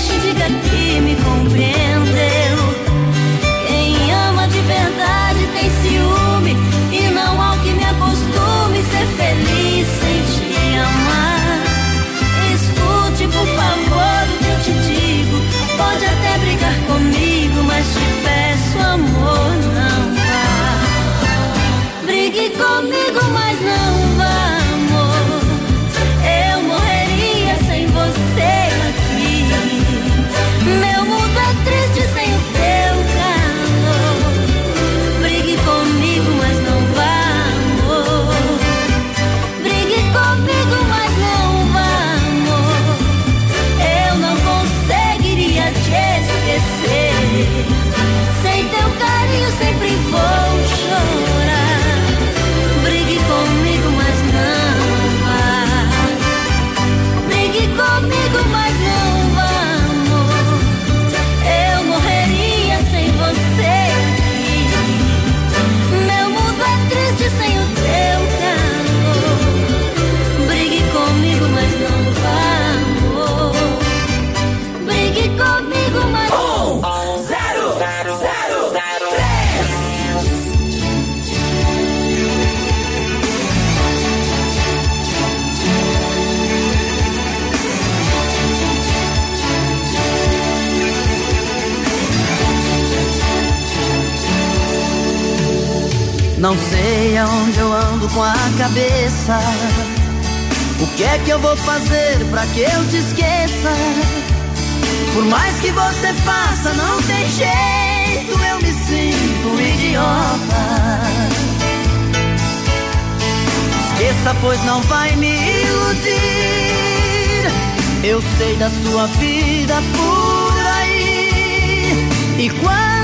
queixe, 0.00 0.18
diga 0.20 0.46
que 0.46 1.00
me 1.00 1.14
compreendeu. 1.16 1.89
Não 96.40 96.56
sei 96.56 97.18
aonde 97.18 97.58
eu 97.58 97.70
ando 97.70 98.08
com 98.08 98.22
a 98.22 98.34
cabeça. 98.56 99.38
O 100.80 100.86
que 100.96 101.04
é 101.04 101.18
que 101.18 101.28
eu 101.28 101.38
vou 101.38 101.54
fazer 101.54 102.16
pra 102.30 102.46
que 102.46 102.60
eu 102.60 102.88
te 102.88 102.96
esqueça? 102.96 103.70
Por 105.12 105.26
mais 105.26 105.60
que 105.60 105.70
você 105.70 106.14
faça, 106.24 106.72
não 106.72 107.02
tem 107.02 107.28
jeito, 107.28 108.42
eu 108.42 108.56
me 108.56 108.72
sinto 108.72 109.60
idiota. 109.60 111.00
Esqueça, 113.92 114.34
pois 114.40 114.64
não 114.64 114.80
vai 114.80 115.14
me 115.16 115.36
iludir. 115.62 116.20
Eu 118.02 118.22
sei 118.38 118.56
da 118.56 118.70
sua 118.82 119.06
vida 119.08 119.74
por 119.94 120.66
aí. 120.78 122.08
E 122.38 122.48
quando 122.48 122.99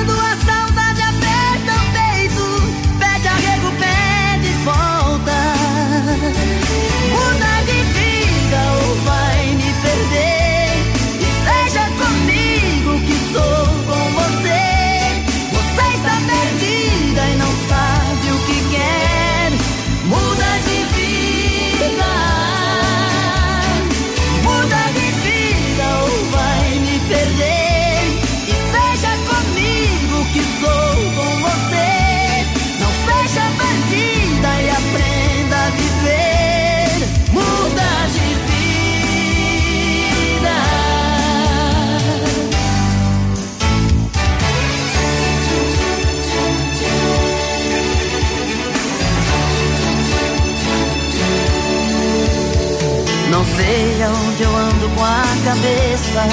Não 53.57 53.65
sei 53.65 54.03
aonde 54.03 54.43
eu 54.43 54.55
ando 54.55 54.91
com 54.91 55.03
a 55.03 55.23
cabeça. 55.43 56.29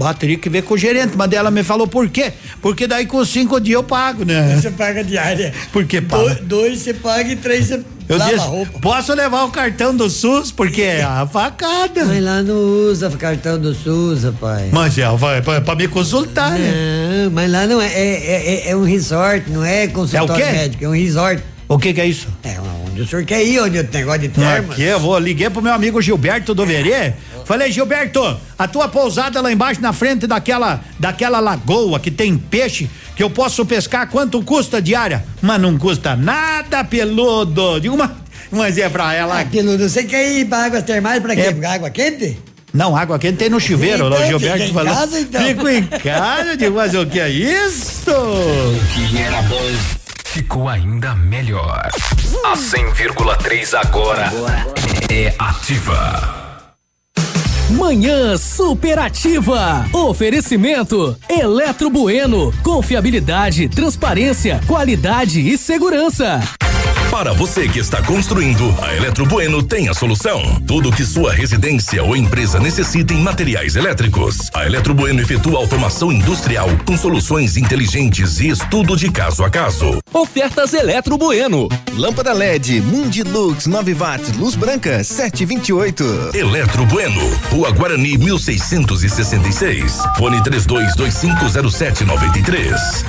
Bah, 0.00 0.14
teria 0.14 0.38
que 0.38 0.48
ver 0.48 0.62
com 0.62 0.72
o 0.72 0.78
gerente, 0.78 1.12
mas 1.14 1.30
ela 1.30 1.50
me 1.50 1.62
falou 1.62 1.86
por 1.86 2.08
quê? 2.08 2.32
Porque 2.62 2.86
daí 2.86 3.04
com 3.04 3.22
cinco 3.22 3.60
dias 3.60 3.74
eu 3.74 3.82
pago, 3.82 4.24
né? 4.24 4.58
Você 4.58 4.70
paga 4.70 5.04
diária. 5.04 5.52
Por 5.70 5.84
que 5.84 6.00
paga? 6.00 6.36
Do- 6.36 6.44
dois 6.44 6.78
você 6.78 6.94
paga 6.94 7.30
e 7.30 7.36
três 7.36 7.66
você 7.66 7.80
Eu 8.08 8.16
lava 8.16 8.30
disse, 8.32 8.42
a 8.42 8.48
roupa. 8.48 8.78
posso 8.80 9.12
levar 9.14 9.44
o 9.44 9.50
cartão 9.50 9.94
do 9.94 10.08
SUS? 10.08 10.50
Porque 10.50 10.80
é 10.80 11.02
a 11.02 11.26
facada. 11.26 12.06
Mas 12.06 12.24
lá 12.24 12.42
não 12.42 12.54
usa 12.90 13.10
cartão 13.10 13.58
do 13.58 13.74
SUS, 13.74 14.24
rapaz. 14.24 14.72
Mas 14.72 14.96
é, 14.96 15.06
vai 15.16 15.42
pra, 15.42 15.60
pra 15.60 15.74
me 15.74 15.86
consultar, 15.86 16.52
né? 16.52 17.24
Não, 17.24 17.30
mas 17.32 17.52
lá 17.52 17.66
não 17.66 17.78
é, 17.78 17.86
é, 17.92 18.64
é, 18.66 18.70
é 18.70 18.76
um 18.76 18.84
resort, 18.84 19.50
não 19.50 19.62
é 19.62 19.86
consultório 19.86 20.32
É 20.32 20.34
o 20.34 20.46
quê? 20.50 20.52
médico, 20.58 20.84
é 20.86 20.88
um 20.88 20.92
resort. 20.92 21.42
O 21.68 21.78
que 21.78 21.92
que 21.92 22.00
é 22.00 22.06
isso? 22.06 22.26
É 22.42 22.56
onde 22.88 23.02
o 23.02 23.06
senhor 23.06 23.24
quer 23.24 23.44
ir, 23.44 23.60
onde 23.60 23.84
tem 23.84 24.00
negócio 24.00 24.22
de 24.22 24.28
termas. 24.30 24.72
Aqui 24.72 24.82
eu 24.82 24.98
vou, 24.98 25.16
liguei 25.20 25.48
pro 25.48 25.62
meu 25.62 25.72
amigo 25.72 26.02
Gilberto 26.02 26.52
do 26.52 26.66
Verê. 26.66 27.12
Falei, 27.50 27.72
Gilberto, 27.72 28.38
a 28.56 28.68
tua 28.68 28.86
pousada 28.86 29.40
lá 29.40 29.50
embaixo 29.50 29.80
na 29.82 29.92
frente 29.92 30.24
daquela, 30.24 30.84
daquela 31.00 31.40
lagoa 31.40 31.98
que 31.98 32.08
tem 32.08 32.38
peixe, 32.38 32.88
que 33.16 33.24
eu 33.24 33.28
posso 33.28 33.66
pescar, 33.66 34.08
quanto 34.08 34.40
custa 34.44 34.76
a 34.76 34.80
diária? 34.80 35.24
Mas 35.42 35.60
não 35.60 35.76
custa 35.76 36.14
nada, 36.14 36.84
peludo. 36.84 37.80
Digo, 37.80 37.96
mas, 37.98 38.10
mas 38.52 38.78
é 38.78 38.88
pra 38.88 39.12
ela. 39.14 39.40
Ah, 39.40 39.44
peludo, 39.44 39.88
você 39.88 40.04
quer 40.04 40.30
ir 40.30 40.44
pra 40.44 40.66
águas 40.66 40.84
termais 40.84 41.20
pra 41.20 41.34
quê? 41.34 41.40
É. 41.40 41.52
Pra 41.52 41.72
água 41.72 41.90
quente? 41.90 42.38
Não, 42.72 42.96
água 42.96 43.18
quente 43.18 43.38
tem 43.38 43.50
no 43.50 43.58
chuveiro, 43.58 44.04
lá 44.08 44.10
o 44.10 44.14
Então, 44.18 44.28
Gilberto 44.28 44.58
fica 44.58 44.70
em 44.70 44.72
falou. 44.72 44.94
casa, 44.94 45.18
então. 45.20 45.42
Fico 45.42 45.68
em 45.68 45.82
casa, 45.86 46.56
digo, 46.56 46.76
mas 46.76 46.94
o 46.94 47.04
que 47.04 47.18
é 47.18 47.28
isso? 47.30 48.12
que 48.94 49.18
era 49.18 49.42
bom 49.42 49.58
ficou 50.24 50.68
ainda 50.68 51.16
melhor. 51.16 51.90
A 52.44 52.56
100,3 52.56 53.74
agora 53.76 54.30
é 55.10 55.34
ativa. 55.36 56.39
Manhã 57.70 58.36
superativa. 58.36 59.86
Oferecimento 59.92 61.16
Eletro 61.28 61.88
Bueno. 61.88 62.52
Confiabilidade, 62.64 63.68
transparência, 63.68 64.60
qualidade 64.66 65.40
e 65.40 65.56
segurança. 65.56 66.40
Para 67.20 67.34
você 67.34 67.68
que 67.68 67.78
está 67.78 68.02
construindo, 68.02 68.74
a 68.80 68.96
Eletro 68.96 69.26
Bueno 69.26 69.62
tem 69.62 69.90
a 69.90 69.94
solução. 69.94 70.40
Tudo 70.66 70.90
que 70.90 71.04
sua 71.04 71.34
residência 71.34 72.02
ou 72.02 72.16
empresa 72.16 72.58
necessita 72.58 73.12
em 73.12 73.20
materiais 73.20 73.76
elétricos. 73.76 74.48
A 74.54 74.64
Eletro 74.64 74.94
Bueno 74.94 75.20
efetua 75.20 75.58
automação 75.58 76.10
industrial 76.10 76.70
com 76.86 76.96
soluções 76.96 77.58
inteligentes 77.58 78.40
e 78.40 78.48
estudo 78.48 78.96
de 78.96 79.10
caso 79.10 79.44
a 79.44 79.50
caso. 79.50 79.98
Ofertas 80.14 80.72
Eletro 80.72 81.18
Bueno. 81.18 81.68
Lâmpada 81.94 82.32
LED 82.32 82.80
Mundilux 82.80 83.66
9 83.66 83.92
watts, 83.92 84.32
luz 84.38 84.54
branca 84.54 85.04
728. 85.04 86.30
Eletro 86.32 86.86
Bueno, 86.86 87.20
Rua 87.50 87.70
Guarani 87.70 88.16
1666. 88.16 89.98
Fone 90.16 90.40
32250793. 90.40 93.04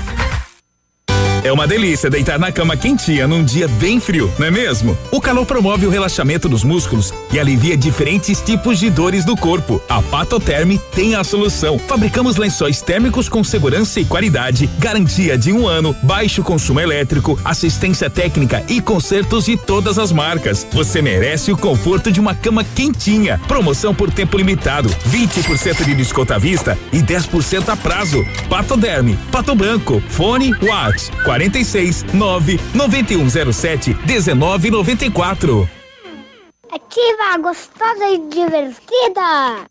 É 1.43 1.51
uma 1.51 1.65
delícia 1.65 2.07
deitar 2.07 2.37
na 2.37 2.51
cama 2.51 2.77
quentinha 2.77 3.27
num 3.27 3.43
dia 3.43 3.67
bem 3.67 3.99
frio, 3.99 4.31
não 4.37 4.45
é 4.45 4.51
mesmo? 4.51 4.95
O 5.11 5.19
calor 5.19 5.43
promove 5.43 5.87
o 5.87 5.89
relaxamento 5.89 6.47
dos 6.47 6.63
músculos 6.63 7.11
e 7.33 7.39
alivia 7.39 7.75
diferentes 7.75 8.39
tipos 8.39 8.77
de 8.77 8.91
dores 8.91 9.25
do 9.25 9.35
corpo. 9.35 9.81
A 9.89 10.03
Patoterm 10.03 10.77
tem 10.93 11.15
a 11.15 11.23
solução. 11.23 11.79
Fabricamos 11.79 12.37
lençóis 12.37 12.83
térmicos 12.83 13.27
com 13.27 13.43
segurança 13.43 13.99
e 13.99 14.05
qualidade, 14.05 14.69
garantia 14.77 15.35
de 15.35 15.51
um 15.51 15.67
ano, 15.67 15.95
baixo 16.03 16.43
consumo 16.43 16.79
elétrico, 16.79 17.39
assistência 17.43 18.07
técnica 18.07 18.63
e 18.69 18.79
consertos 18.79 19.45
de 19.45 19.57
todas 19.57 19.97
as 19.97 20.11
marcas. 20.11 20.67
Você 20.71 21.01
merece 21.01 21.51
o 21.51 21.57
conforto 21.57 22.11
de 22.11 22.19
uma 22.19 22.35
cama 22.35 22.63
quentinha. 22.63 23.41
Promoção 23.47 23.95
por 23.95 24.11
tempo 24.11 24.37
limitado, 24.37 24.89
20% 25.09 25.85
de 25.85 25.95
desconto 25.95 26.35
à 26.35 26.37
vista 26.37 26.77
e 26.93 26.99
10% 27.01 27.67
a 27.69 27.75
prazo. 27.75 28.23
Patoderme, 28.47 29.17
Pato 29.31 29.55
Branco, 29.55 30.03
fone 30.07 30.53
Watts 30.61 31.09
46 31.31 32.03
9 32.13 32.59
9107 32.73 33.95
1994. 34.05 35.69
Ativa, 36.69 37.37
gostosa 37.41 38.05
e 38.09 38.17
divertida. 38.29 39.70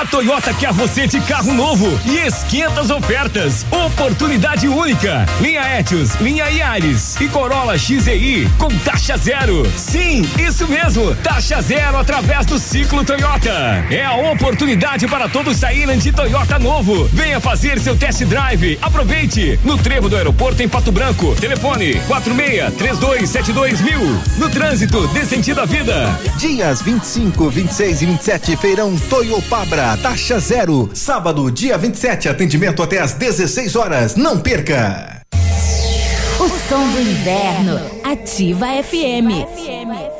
A 0.00 0.06
Toyota 0.06 0.54
quer 0.54 0.72
você 0.72 1.06
de 1.06 1.20
carro 1.20 1.52
novo 1.52 1.86
e 2.06 2.16
esquenta 2.26 2.80
as 2.80 2.88
ofertas. 2.88 3.66
Oportunidade 3.70 4.66
única. 4.66 5.26
Linha 5.42 5.78
Etios, 5.78 6.14
linha 6.14 6.48
Yaris 6.48 7.20
e 7.20 7.28
Corolla 7.28 7.76
XEI 7.76 8.48
com 8.56 8.70
taxa 8.78 9.18
zero. 9.18 9.70
Sim, 9.76 10.26
isso 10.38 10.66
mesmo. 10.66 11.14
Taxa 11.16 11.60
zero 11.60 11.98
através 11.98 12.46
do 12.46 12.58
ciclo 12.58 13.04
Toyota. 13.04 13.84
É 13.90 14.02
a 14.02 14.14
oportunidade 14.32 15.06
para 15.06 15.28
todos 15.28 15.58
saírem 15.58 15.98
de 15.98 16.10
Toyota 16.10 16.58
novo. 16.58 17.04
Venha 17.12 17.38
fazer 17.38 17.78
seu 17.78 17.94
test 17.94 18.24
drive. 18.24 18.78
Aproveite. 18.80 19.60
No 19.62 19.76
trevo 19.76 20.08
do 20.08 20.16
aeroporto 20.16 20.62
em 20.62 20.68
Pato 20.68 20.90
Branco. 20.90 21.36
Telefone 21.38 22.00
46 22.06 22.74
3272 22.78 23.82
mil. 23.82 24.00
No 24.38 24.48
trânsito, 24.48 25.06
dê 25.08 25.26
sentido 25.26 25.60
à 25.60 25.66
vida. 25.66 26.18
Dias 26.38 26.80
25, 26.80 27.50
26 27.50 28.00
e 28.00 28.06
27, 28.06 28.56
feirão 28.56 28.96
Toyopabra, 28.96 29.89
taxa 29.96 30.38
zero. 30.38 30.90
Sábado, 30.94 31.50
dia 31.50 31.76
27, 31.78 32.28
atendimento 32.28 32.82
até 32.82 32.98
às 33.00 33.12
16 33.12 33.76
horas. 33.76 34.16
Não 34.16 34.38
perca! 34.40 35.22
O 36.38 36.48
som 36.68 36.90
do 36.92 37.00
inverno. 37.00 37.80
Ativa 38.04 38.66
FM. 38.82 40.19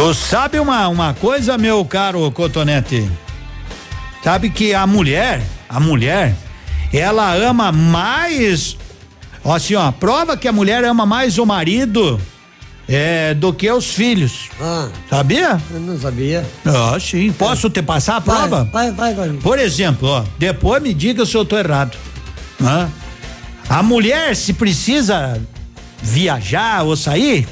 Tu 0.00 0.14
sabe 0.14 0.58
uma, 0.58 0.88
uma 0.88 1.12
coisa, 1.12 1.58
meu 1.58 1.84
caro 1.84 2.30
Cotonete? 2.30 3.06
Sabe 4.24 4.48
que 4.48 4.72
a 4.72 4.86
mulher, 4.86 5.42
a 5.68 5.78
mulher, 5.78 6.34
ela 6.90 7.34
ama 7.34 7.70
mais. 7.70 8.78
Ó, 9.44 9.54
assim, 9.54 9.74
ó, 9.74 9.92
prova 9.92 10.38
que 10.38 10.48
a 10.48 10.52
mulher 10.52 10.84
ama 10.84 11.04
mais 11.04 11.36
o 11.36 11.44
marido 11.44 12.18
é, 12.88 13.34
do 13.34 13.52
que 13.52 13.70
os 13.70 13.92
filhos. 13.92 14.48
Ah, 14.58 14.88
Sabia? 15.10 15.60
eu 15.70 15.80
não 15.80 16.00
sabia. 16.00 16.46
Ah, 16.64 16.98
sim. 16.98 17.30
Posso 17.32 17.68
te 17.68 17.82
passar 17.82 18.16
a 18.16 18.20
prova? 18.22 18.64
Vai, 18.72 18.90
vai, 18.92 19.12
vai. 19.12 19.28
Por 19.34 19.58
exemplo, 19.58 20.08
ó, 20.08 20.24
depois 20.38 20.82
me 20.82 20.94
diga 20.94 21.26
se 21.26 21.34
eu 21.34 21.44
tô 21.44 21.58
errado. 21.58 21.98
Hã? 22.58 22.88
A 23.68 23.82
mulher, 23.82 24.34
se 24.34 24.54
precisa 24.54 25.38
viajar 26.02 26.84
ou 26.84 26.96
sair, 26.96 27.46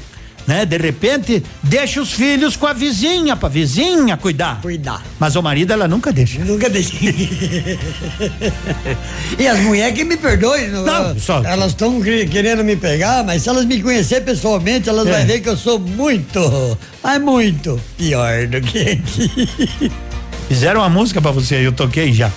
né? 0.49 0.65
De 0.65 0.77
repente, 0.77 1.43
deixa 1.61 2.01
os 2.01 2.11
filhos 2.11 2.55
com 2.55 2.65
a 2.65 2.73
vizinha, 2.73 3.35
pra 3.35 3.47
vizinha 3.47 4.17
cuidar. 4.17 4.59
Cuidar. 4.61 5.03
Mas 5.19 5.35
o 5.35 5.43
marido, 5.43 5.71
ela 5.71 5.87
nunca 5.87 6.11
deixa. 6.11 6.43
Nunca 6.43 6.67
deixei. 6.67 7.77
e 9.37 9.47
as 9.47 9.59
mulheres 9.59 9.93
que 9.95 10.03
me 10.03 10.17
perdoem, 10.17 10.69
não, 10.69 10.83
Não, 10.85 11.19
só- 11.19 11.43
elas 11.43 11.67
estão 11.71 12.01
querendo 12.01 12.63
me 12.63 12.75
pegar, 12.75 13.23
mas 13.23 13.43
se 13.43 13.49
elas 13.49 13.63
me 13.65 13.79
conhecer 13.81 14.21
pessoalmente, 14.21 14.89
elas 14.89 15.07
É. 15.07 15.11
vão 15.17 15.25
ver 15.27 15.39
que 15.41 15.49
eu 15.49 15.55
sou 15.57 15.77
muito, 15.79 16.77
mas 17.03 17.21
muito 17.21 17.79
pior 17.95 18.47
do 18.47 18.59
que 18.59 18.79
aqui. 18.79 19.91
Fizeram 20.47 20.81
uma 20.81 20.89
música 20.89 21.21
pra 21.21 21.29
você, 21.29 21.57
eu 21.57 21.71
toquei 21.71 22.11
já. 22.11 22.31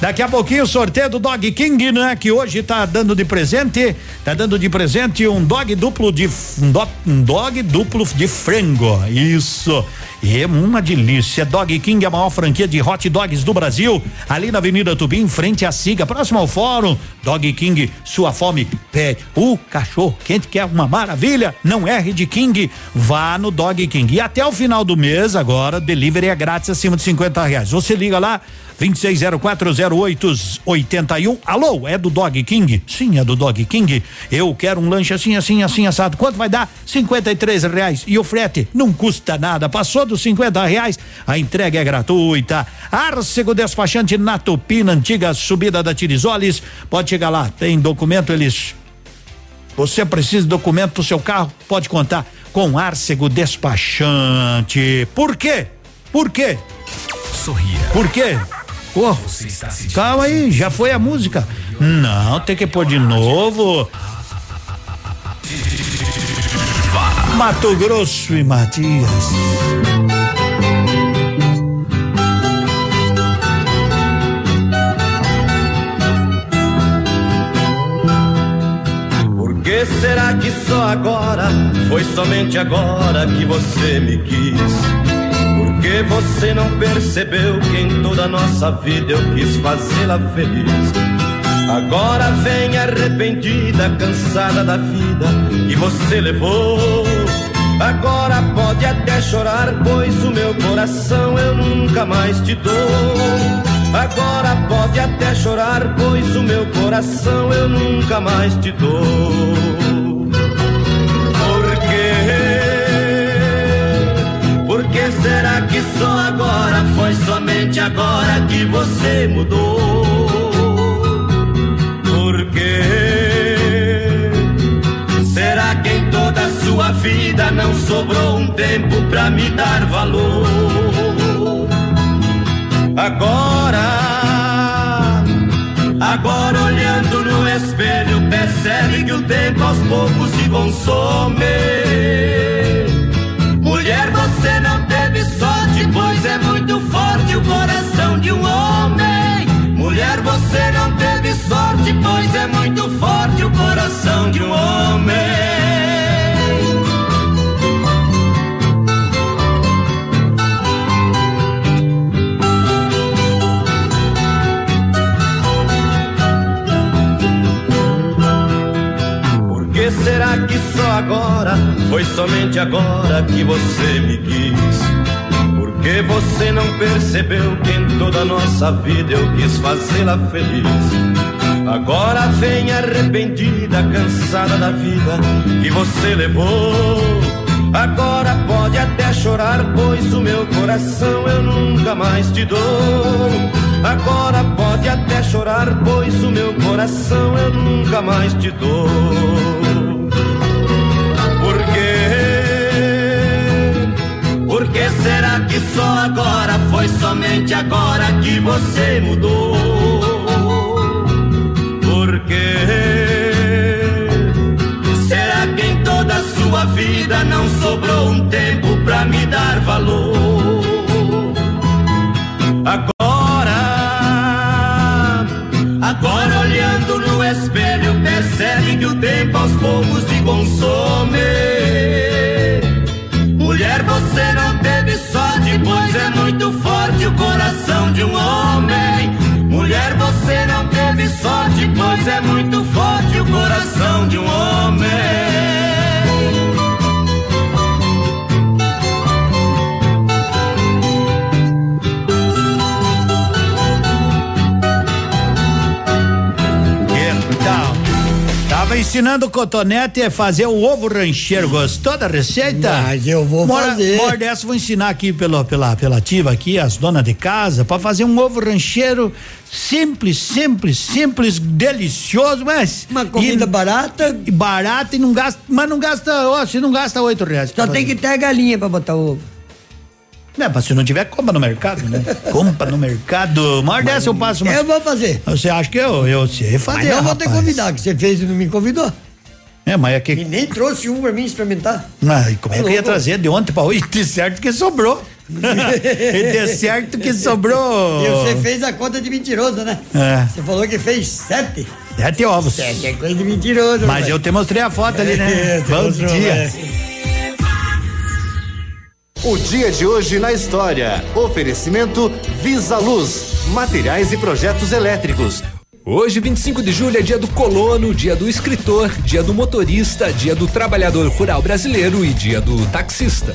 Daqui 0.00 0.22
a 0.22 0.28
pouquinho 0.28 0.62
o 0.62 0.66
sorteio 0.66 1.10
do 1.10 1.18
Dog 1.18 1.50
King, 1.50 1.90
né? 1.90 2.14
Que 2.14 2.30
hoje 2.30 2.62
tá 2.62 2.86
dando 2.86 3.16
de 3.16 3.24
presente, 3.24 3.96
tá 4.24 4.32
dando 4.32 4.56
de 4.56 4.68
presente 4.68 5.26
um 5.26 5.44
dog 5.44 5.74
duplo 5.74 6.12
de 6.12 6.30
um 6.62 6.70
dog, 6.70 6.90
um 7.04 7.20
dog 7.20 7.62
duplo 7.62 8.06
de 8.06 8.28
frango. 8.28 9.04
Isso. 9.08 9.84
É 10.24 10.46
uma 10.46 10.80
delícia. 10.80 11.44
Dog 11.44 11.76
King 11.80 12.04
é 12.04 12.08
a 12.08 12.10
maior 12.10 12.30
franquia 12.30 12.68
de 12.68 12.80
hot 12.80 13.08
dogs 13.08 13.42
do 13.42 13.52
Brasil, 13.52 14.00
ali 14.28 14.52
na 14.52 14.58
Avenida 14.58 14.94
Tubi, 14.94 15.18
em 15.18 15.28
frente 15.28 15.66
à 15.66 15.72
Siga, 15.72 16.06
próximo 16.06 16.38
ao 16.38 16.46
Fórum. 16.46 16.96
Dog 17.24 17.52
King, 17.54 17.90
sua 18.04 18.32
fome 18.32 18.68
pede. 18.92 19.24
O 19.34 19.58
cachorro 19.68 20.16
quente 20.24 20.46
que 20.46 20.60
é 20.60 20.64
uma 20.64 20.86
maravilha. 20.86 21.56
Não 21.64 21.88
erre 21.88 22.12
de 22.12 22.24
King, 22.24 22.70
vá 22.94 23.36
no 23.36 23.50
Dog 23.50 23.84
King. 23.88 24.14
E 24.14 24.20
até 24.20 24.46
o 24.46 24.52
final 24.52 24.84
do 24.84 24.96
mês, 24.96 25.34
agora, 25.34 25.80
delivery 25.80 26.28
é 26.28 26.36
grátis 26.36 26.70
acima 26.70 26.96
de 26.96 27.02
50 27.02 27.44
reais. 27.44 27.70
Você 27.70 27.94
liga 27.94 28.18
lá, 28.18 28.40
26040881. 28.80 31.38
Alô, 31.44 31.88
é 31.88 31.98
do 31.98 32.08
Dog 32.08 32.40
King? 32.44 32.80
Sim, 32.86 33.18
é 33.18 33.24
do 33.24 33.34
Dog 33.34 33.64
King. 33.64 34.00
Eu 34.30 34.54
quero 34.54 34.80
um 34.80 34.88
lanche 34.88 35.12
assim, 35.12 35.34
assim, 35.36 35.64
assim, 35.64 35.84
assado. 35.86 36.16
Quanto 36.16 36.36
vai 36.36 36.48
dar? 36.48 36.70
53 36.86 37.64
reais. 37.64 38.04
E 38.06 38.16
o 38.18 38.24
frete 38.24 38.68
não 38.72 38.92
custa 38.92 39.36
nada. 39.36 39.68
Passou 39.68 40.06
dos 40.06 40.22
50 40.22 40.64
reais, 40.64 40.96
a 41.26 41.36
entrega 41.36 41.80
é 41.80 41.84
gratuita. 41.84 42.64
Arcego 42.90 43.54
Despachante 43.54 44.16
na 44.16 44.38
Tupina, 44.38 44.92
antiga 44.92 45.34
subida 45.34 45.82
da 45.82 45.94
Tirisoles. 45.94 46.62
Pode 46.88 47.10
chegar 47.10 47.28
lá, 47.30 47.50
tem 47.58 47.80
documento, 47.80 48.32
eles. 48.32 48.76
Você 49.76 50.04
precisa 50.04 50.42
de 50.42 50.48
documento 50.48 50.92
pro 50.92 51.04
seu 51.04 51.18
carro? 51.18 51.52
Pode 51.68 51.88
contar 51.88 52.24
com 52.52 52.78
Arcego 52.78 53.28
Despachante. 53.28 55.08
Por 55.14 55.34
quê? 55.36 55.66
Por 56.12 56.30
quê? 56.30 56.56
Sorria. 57.32 57.80
Por 57.92 58.08
quê? 58.08 58.38
Ô, 58.94 59.14
calma 59.94 60.24
aí, 60.24 60.50
já 60.50 60.70
foi 60.70 60.90
a 60.90 60.98
música. 60.98 61.46
Não, 61.78 62.40
tem 62.40 62.56
que 62.56 62.66
pôr 62.66 62.84
de 62.86 62.98
novo. 62.98 63.88
Mato 67.36 67.76
Grosso 67.76 68.34
e 68.34 68.42
Matias. 68.42 69.08
Por 79.36 79.60
que 79.62 79.86
será 79.86 80.34
que 80.34 80.50
só 80.66 80.82
agora, 80.82 81.48
foi 81.88 82.02
somente 82.02 82.58
agora 82.58 83.26
que 83.26 83.44
você 83.44 84.00
me 84.00 84.18
quis? 84.24 85.07
Que 85.88 86.02
você 86.02 86.52
não 86.52 86.78
percebeu 86.78 87.58
que 87.60 87.78
em 87.78 88.02
toda 88.02 88.24
a 88.24 88.28
nossa 88.28 88.70
vida 88.72 89.12
eu 89.12 89.34
quis 89.34 89.56
fazê-la 89.56 90.18
feliz? 90.34 90.92
Agora 91.66 92.30
vem 92.42 92.76
arrependida, 92.76 93.88
cansada 93.98 94.62
da 94.62 94.76
vida 94.76 95.26
que 95.66 95.74
você 95.76 96.20
levou. 96.20 96.78
Agora 97.80 98.42
pode 98.54 98.84
até 98.84 99.18
chorar, 99.22 99.82
pois 99.82 100.14
o 100.24 100.30
meu 100.30 100.54
coração 100.56 101.38
eu 101.38 101.54
nunca 101.54 102.04
mais 102.04 102.38
te 102.42 102.54
dou. 102.56 102.74
Agora 103.94 104.56
pode 104.68 105.00
até 105.00 105.34
chorar, 105.34 105.94
pois 105.96 106.36
o 106.36 106.42
meu 106.42 106.66
coração 106.66 107.50
eu 107.50 107.66
nunca 107.66 108.20
mais 108.20 108.54
te 108.56 108.72
dou. 108.72 109.87
Será 115.10 115.62
que 115.62 115.80
só 115.98 116.18
agora, 116.28 116.84
foi 116.96 117.14
somente 117.14 117.80
agora 117.80 118.40
que 118.48 118.64
você 118.66 119.26
mudou? 119.28 119.78
Por 122.04 122.50
quê? 122.50 124.30
Será 125.24 125.74
que 125.76 125.88
em 125.88 126.10
toda 126.10 126.40
a 126.40 126.50
sua 126.62 126.92
vida 126.92 127.50
não 127.50 127.74
sobrou 127.74 128.38
um 128.38 128.48
tempo 128.48 129.00
pra 129.10 129.30
me 129.30 129.48
dar 129.50 129.86
valor? 129.86 130.46
Agora, 132.96 133.78
agora 136.00 136.62
olhando 136.64 137.24
no 137.24 137.48
espelho, 137.48 138.20
percebe 138.28 139.04
que 139.04 139.12
o 139.12 139.22
tempo 139.22 139.62
aos 139.62 139.78
poucos 139.78 140.30
se 140.30 140.48
consome. 140.48 141.44
Sorte, 151.88 151.94
pois 152.02 152.34
é 152.34 152.46
muito 152.46 152.88
forte 152.98 153.44
o 153.44 153.50
coração 153.50 154.30
de 154.30 154.42
um 154.42 154.50
homem. 154.50 155.16
Por 169.48 169.68
que 169.68 169.90
será 169.90 170.38
que 170.46 170.58
só 170.58 170.90
agora, 170.98 171.56
foi 171.90 172.04
somente 172.04 172.58
agora 172.58 173.22
que 173.24 173.44
você 173.44 174.00
me 174.00 174.18
quis? 174.18 174.88
Que 175.80 176.02
você 176.02 176.52
não 176.52 176.66
percebeu 176.76 177.56
que 177.62 177.70
em 177.70 177.98
toda 177.98 178.20
a 178.20 178.24
nossa 178.24 178.72
vida 178.72 179.14
eu 179.14 179.36
quis 179.36 179.56
fazê-la 179.58 180.18
feliz? 180.30 181.47
Agora 181.70 182.28
vem 182.40 182.72
arrependida, 182.72 183.82
cansada 183.92 184.56
da 184.56 184.70
vida 184.70 185.18
que 185.62 185.70
você 185.70 186.14
levou. 186.14 186.98
Agora 187.74 188.34
pode 188.46 188.78
até 188.78 189.12
chorar, 189.12 189.62
pois 189.74 190.14
o 190.14 190.20
meu 190.22 190.46
coração 190.46 191.28
eu 191.28 191.42
nunca 191.42 191.94
mais 191.94 192.32
te 192.32 192.46
dou. 192.46 192.58
Agora 193.84 194.42
pode 194.56 194.88
até 194.88 195.22
chorar, 195.22 195.68
pois 195.84 196.24
o 196.24 196.30
meu 196.30 196.54
coração 196.54 197.36
eu 197.36 197.52
nunca 197.52 198.00
mais 198.00 198.32
te 198.34 198.50
dou. 198.52 198.88
Por 201.42 201.56
quê? 201.74 201.98
Por 204.46 204.66
que 204.68 204.88
será 205.02 205.40
que 205.40 205.60
só 205.74 205.98
agora, 206.06 206.58
foi 206.70 206.88
somente 206.88 207.52
agora 207.52 208.06
que 208.22 208.40
você 208.40 209.00
mudou? 209.00 209.97
Toda 216.58 216.62
a 216.62 216.64
sua 216.64 216.64
vida 216.66 217.24
não 217.24 217.48
sobrou 217.60 218.10
um 218.10 218.28
tempo 218.28 218.76
pra 218.84 219.04
me 219.04 219.26
dar 219.26 219.60
valor? 219.60 220.16
Agora, 222.64 223.56
agora 225.82 226.40
olhando 226.40 226.98
no 227.00 227.24
espelho, 227.24 228.00
percebe 228.02 228.76
que 228.76 228.86
o 228.86 228.94
tempo 228.96 229.36
aos 229.36 229.52
poucos 229.52 230.02
se 230.04 230.20
consome. 230.22 231.18
Mulher, 233.36 233.82
você 233.84 234.32
não 234.32 234.58
teve 234.58 234.96
sorte, 234.96 235.60
pois 235.64 235.94
é 235.94 236.10
muito 236.10 236.52
forte 236.60 237.06
o 237.06 237.12
coração 237.12 237.92
de 237.92 238.04
um 238.04 238.14
homem. 238.14 239.10
Mulher, 239.48 239.94
você 239.94 240.46
não 240.46 240.66
teve 240.68 241.08
sorte, 241.08 241.70
pois 241.76 242.08
é 242.08 242.20
muito 242.20 242.64
forte 242.64 243.20
o 243.20 243.26
coração 243.26 244.08
de 244.08 244.18
um 244.18 244.26
homem. 244.26 245.67
Ensinando 258.78 259.26
o 259.26 259.30
cotonete 259.30 260.02
a 260.02 260.10
fazer 260.10 260.46
o 260.46 260.62
ovo 260.62 260.86
rancheiro. 260.86 261.48
Gostou 261.48 261.98
da 261.98 262.06
receita? 262.06 262.82
Mas 262.82 263.06
eu 263.06 263.24
vou 263.24 263.46
fazer. 263.46 263.96
Mora 263.96 264.16
dessa, 264.16 264.46
vou 264.46 264.54
ensinar 264.54 264.88
aqui 264.88 265.12
pelo, 265.12 265.44
pela, 265.44 265.74
pela 265.74 265.96
ativa 265.96 266.30
aqui, 266.30 266.58
as 266.58 266.76
donas 266.76 267.02
de 267.02 267.12
casa, 267.12 267.64
para 267.64 267.78
fazer 267.80 268.04
um 268.04 268.16
ovo 268.18 268.38
rancheiro 268.38 269.12
simples, 269.50 270.18
simples, 270.18 270.78
simples, 270.78 271.38
delicioso, 271.40 272.44
mas. 272.44 272.86
Uma 272.88 273.04
comida 273.04 273.46
barata. 273.46 274.16
E 274.24 274.30
barata 274.30 274.94
e 274.94 274.98
não 274.98 275.12
gasta, 275.12 275.40
mas 275.48 275.68
não 275.68 275.78
gasta, 275.78 276.28
ó, 276.28 276.46
você 276.46 276.60
não 276.60 276.70
gasta 276.70 277.02
oito 277.02 277.24
reais. 277.24 277.52
Só 277.54 277.66
tem 277.66 277.84
que 277.84 277.96
ter 277.96 278.06
a 278.06 278.16
galinha 278.16 278.56
pra 278.56 278.68
botar 278.68 278.94
ovo. 278.94 279.37
Não, 280.38 280.50
mas 280.54 280.64
se 280.64 280.72
não 280.74 280.84
tiver, 280.84 281.04
compra 281.06 281.32
no 281.32 281.40
mercado, 281.40 281.82
né? 281.88 282.02
compra 282.30 282.70
no 282.70 282.78
mercado. 282.78 283.62
Maior 283.64 283.82
dessa 283.82 284.08
eu 284.08 284.14
passo 284.14 284.44
uma. 284.44 284.52
Eu 284.52 284.64
vou 284.64 284.80
fazer. 284.80 285.20
Você 285.26 285.48
acha 285.50 285.68
que 285.68 285.78
eu, 285.78 286.06
eu 286.06 286.26
sei 286.28 286.58
fazer? 286.58 286.78
Mas 286.78 286.88
não 286.96 287.02
vou 287.02 287.16
te 287.16 287.24
rapaz. 287.24 287.40
convidar, 287.40 287.72
que 287.72 287.80
você 287.80 287.94
fez 287.94 288.20
e 288.20 288.24
não 288.24 288.34
me 288.34 288.48
convidou. 288.48 288.90
É, 289.66 289.76
mas 289.76 289.94
é 289.96 290.00
que. 290.00 290.12
E 290.12 290.24
nem 290.24 290.46
trouxe 290.46 290.88
um 290.88 291.00
pra 291.02 291.12
mim 291.12 291.24
experimentar. 291.24 291.90
Mas 292.00 292.36
como 292.40 292.54
é 292.54 292.58
que 292.58 292.64
eu 292.64 292.68
ia 292.68 292.74
louco. 292.76 292.84
trazer 292.84 293.18
de 293.18 293.28
ontem 293.28 293.52
pra 293.52 293.64
hoje? 293.64 293.82
De 293.90 294.04
certo 294.04 294.40
que 294.40 294.52
sobrou. 294.52 295.02
e 295.28 295.34
de 296.32 296.46
certo 296.54 296.96
que 296.98 297.12
sobrou. 297.12 298.02
E 298.02 298.08
você 298.10 298.36
fez 298.40 298.62
a 298.62 298.72
conta 298.72 298.98
de 299.00 299.10
mentiroso, 299.10 299.56
né? 299.64 299.78
É. 299.94 300.24
Você 300.32 300.42
falou 300.42 300.66
que 300.66 300.78
fez 300.78 301.06
sete. 301.08 301.66
Sete 301.96 302.24
ovos. 302.24 302.54
Sete 302.54 302.86
é 302.86 302.92
coisa 302.94 303.14
de 303.14 303.24
mentiroso. 303.24 303.80
Mas 303.80 303.88
rapaz. 303.96 304.08
eu 304.08 304.18
te 304.18 304.30
mostrei 304.30 304.62
a 304.62 304.70
foto 304.70 305.00
ali, 305.02 305.16
né? 305.16 305.28
É, 305.58 305.60
Bom 305.68 305.82
mostrou, 305.82 306.08
dia. 306.08 306.32
é. 306.32 306.87
O 309.24 309.36
dia 309.36 309.68
de 309.72 309.84
hoje 309.84 310.20
na 310.20 310.32
história. 310.32 311.04
Oferecimento 311.12 312.08
Visa 312.40 312.78
Luz, 312.78 313.48
materiais 313.48 314.12
e 314.12 314.16
projetos 314.16 314.70
elétricos. 314.70 315.42
Hoje, 315.84 316.20
25 316.20 316.62
de 316.62 316.70
julho, 316.70 316.98
é 316.98 317.02
dia 317.02 317.18
do 317.18 317.26
colono, 317.26 317.92
dia 317.92 318.14
do 318.14 318.28
escritor, 318.28 318.88
dia 319.02 319.20
do 319.20 319.34
motorista, 319.34 320.12
dia 320.12 320.36
do 320.36 320.46
trabalhador 320.46 321.08
rural 321.08 321.42
brasileiro 321.42 322.04
e 322.04 322.14
dia 322.14 322.40
do 322.40 322.64
taxista. 322.70 323.34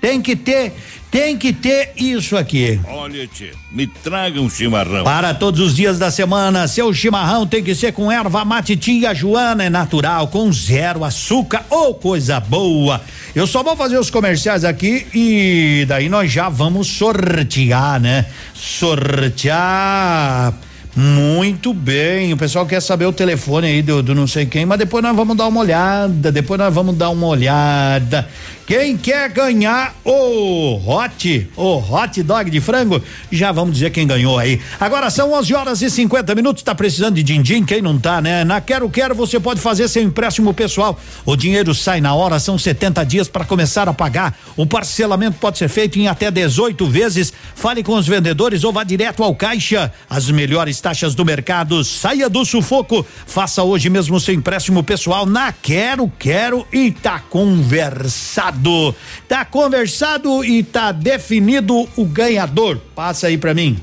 tem 0.01 0.21
que 0.21 0.35
ter, 0.35 0.73
tem 1.13 1.37
que 1.37 1.53
ter 1.53 1.91
isso 1.95 2.35
aqui. 2.35 2.81
Olha, 2.87 3.27
tio, 3.27 3.51
me 3.71 3.85
traga 3.85 4.41
um 4.41 4.49
chimarrão. 4.49 5.03
Para 5.03 5.31
todos 5.31 5.59
os 5.59 5.75
dias 5.75 5.99
da 5.99 6.09
semana, 6.09 6.67
seu 6.67 6.91
chimarrão 6.91 7.45
tem 7.45 7.63
que 7.63 7.75
ser 7.75 7.93
com 7.93 8.11
erva 8.11 8.43
mate 8.43 8.75
tia 8.75 9.13
Joana, 9.13 9.65
é 9.65 9.69
natural, 9.69 10.27
com 10.29 10.51
zero 10.51 11.03
açúcar 11.03 11.63
ou 11.69 11.93
coisa 11.93 12.39
boa. 12.39 12.99
Eu 13.35 13.45
só 13.45 13.61
vou 13.61 13.77
fazer 13.77 13.99
os 13.99 14.09
comerciais 14.09 14.65
aqui 14.65 15.05
e 15.13 15.85
daí 15.87 16.09
nós 16.09 16.31
já 16.31 16.49
vamos 16.49 16.87
sortear, 16.87 17.99
né? 17.99 18.25
Sortear. 18.55 20.51
Muito 20.95 21.73
bem, 21.73 22.33
o 22.33 22.37
pessoal 22.37 22.67
quer 22.67 22.79
saber 22.79 23.05
o 23.05 23.13
telefone 23.13 23.67
aí 23.67 23.81
do, 23.81 24.03
do 24.03 24.13
não 24.13 24.27
sei 24.27 24.45
quem, 24.45 24.63
mas 24.63 24.77
depois 24.77 25.03
nós 25.03 25.15
vamos 25.15 25.35
dar 25.35 25.47
uma 25.47 25.59
olhada, 25.59 26.31
depois 26.31 26.59
nós 26.59 26.73
vamos 26.73 26.95
dar 26.95 27.09
uma 27.09 27.25
olhada. 27.27 28.27
Quem 28.65 28.95
quer 28.95 29.29
ganhar 29.29 29.93
o 30.05 30.79
hot, 30.87 31.49
o 31.57 31.77
hot 31.77 32.23
dog 32.23 32.49
de 32.49 32.61
frango, 32.61 33.03
já 33.29 33.51
vamos 33.51 33.73
dizer 33.73 33.89
quem 33.89 34.07
ganhou 34.07 34.39
aí. 34.39 34.61
Agora 34.79 35.09
são 35.09 35.33
11 35.33 35.53
horas 35.53 35.81
e 35.81 35.89
50 35.89 36.33
minutos, 36.33 36.63
tá 36.63 36.73
precisando 36.73 37.15
de 37.15 37.23
din-din, 37.23 37.65
quem 37.65 37.81
não 37.81 37.99
tá, 37.99 38.21
né? 38.21 38.45
Na 38.45 38.61
Quero 38.61 38.89
Quero 38.89 39.13
você 39.13 39.37
pode 39.37 39.59
fazer 39.59 39.89
seu 39.89 40.01
empréstimo 40.01 40.53
pessoal. 40.53 40.97
O 41.25 41.35
dinheiro 41.35 41.75
sai 41.75 41.99
na 41.99 42.15
hora, 42.15 42.39
são 42.39 42.57
70 42.57 43.03
dias 43.05 43.27
para 43.27 43.43
começar 43.43 43.89
a 43.89 43.93
pagar. 43.93 44.37
O 44.55 44.65
parcelamento 44.65 45.37
pode 45.39 45.57
ser 45.57 45.67
feito 45.67 45.99
em 45.99 46.07
até 46.07 46.31
18 46.31 46.87
vezes. 46.87 47.33
Fale 47.55 47.83
com 47.83 47.95
os 47.95 48.07
vendedores 48.07 48.63
ou 48.63 48.71
vá 48.71 48.85
direto 48.85 49.23
ao 49.23 49.35
caixa. 49.35 49.91
As 50.09 50.31
melhores 50.31 50.79
taxas 50.79 51.13
do 51.13 51.25
mercado. 51.25 51.83
Saia 51.83 52.29
do 52.29 52.45
sufoco. 52.45 53.05
Faça 53.25 53.61
hoje 53.61 53.89
mesmo 53.89 54.19
seu 54.21 54.33
empréstimo 54.33 54.83
pessoal 54.83 55.25
na 55.25 55.51
Quero 55.51 56.09
Quero 56.17 56.65
e 56.71 56.91
tá 56.91 57.19
conversado. 57.19 58.52
Tá 59.27 59.45
conversado 59.45 60.43
e 60.43 60.63
tá 60.63 60.91
definido 60.91 61.87
o 61.95 62.05
ganhador. 62.05 62.79
Passa 62.95 63.27
aí 63.27 63.37
pra 63.37 63.53
mim. 63.53 63.79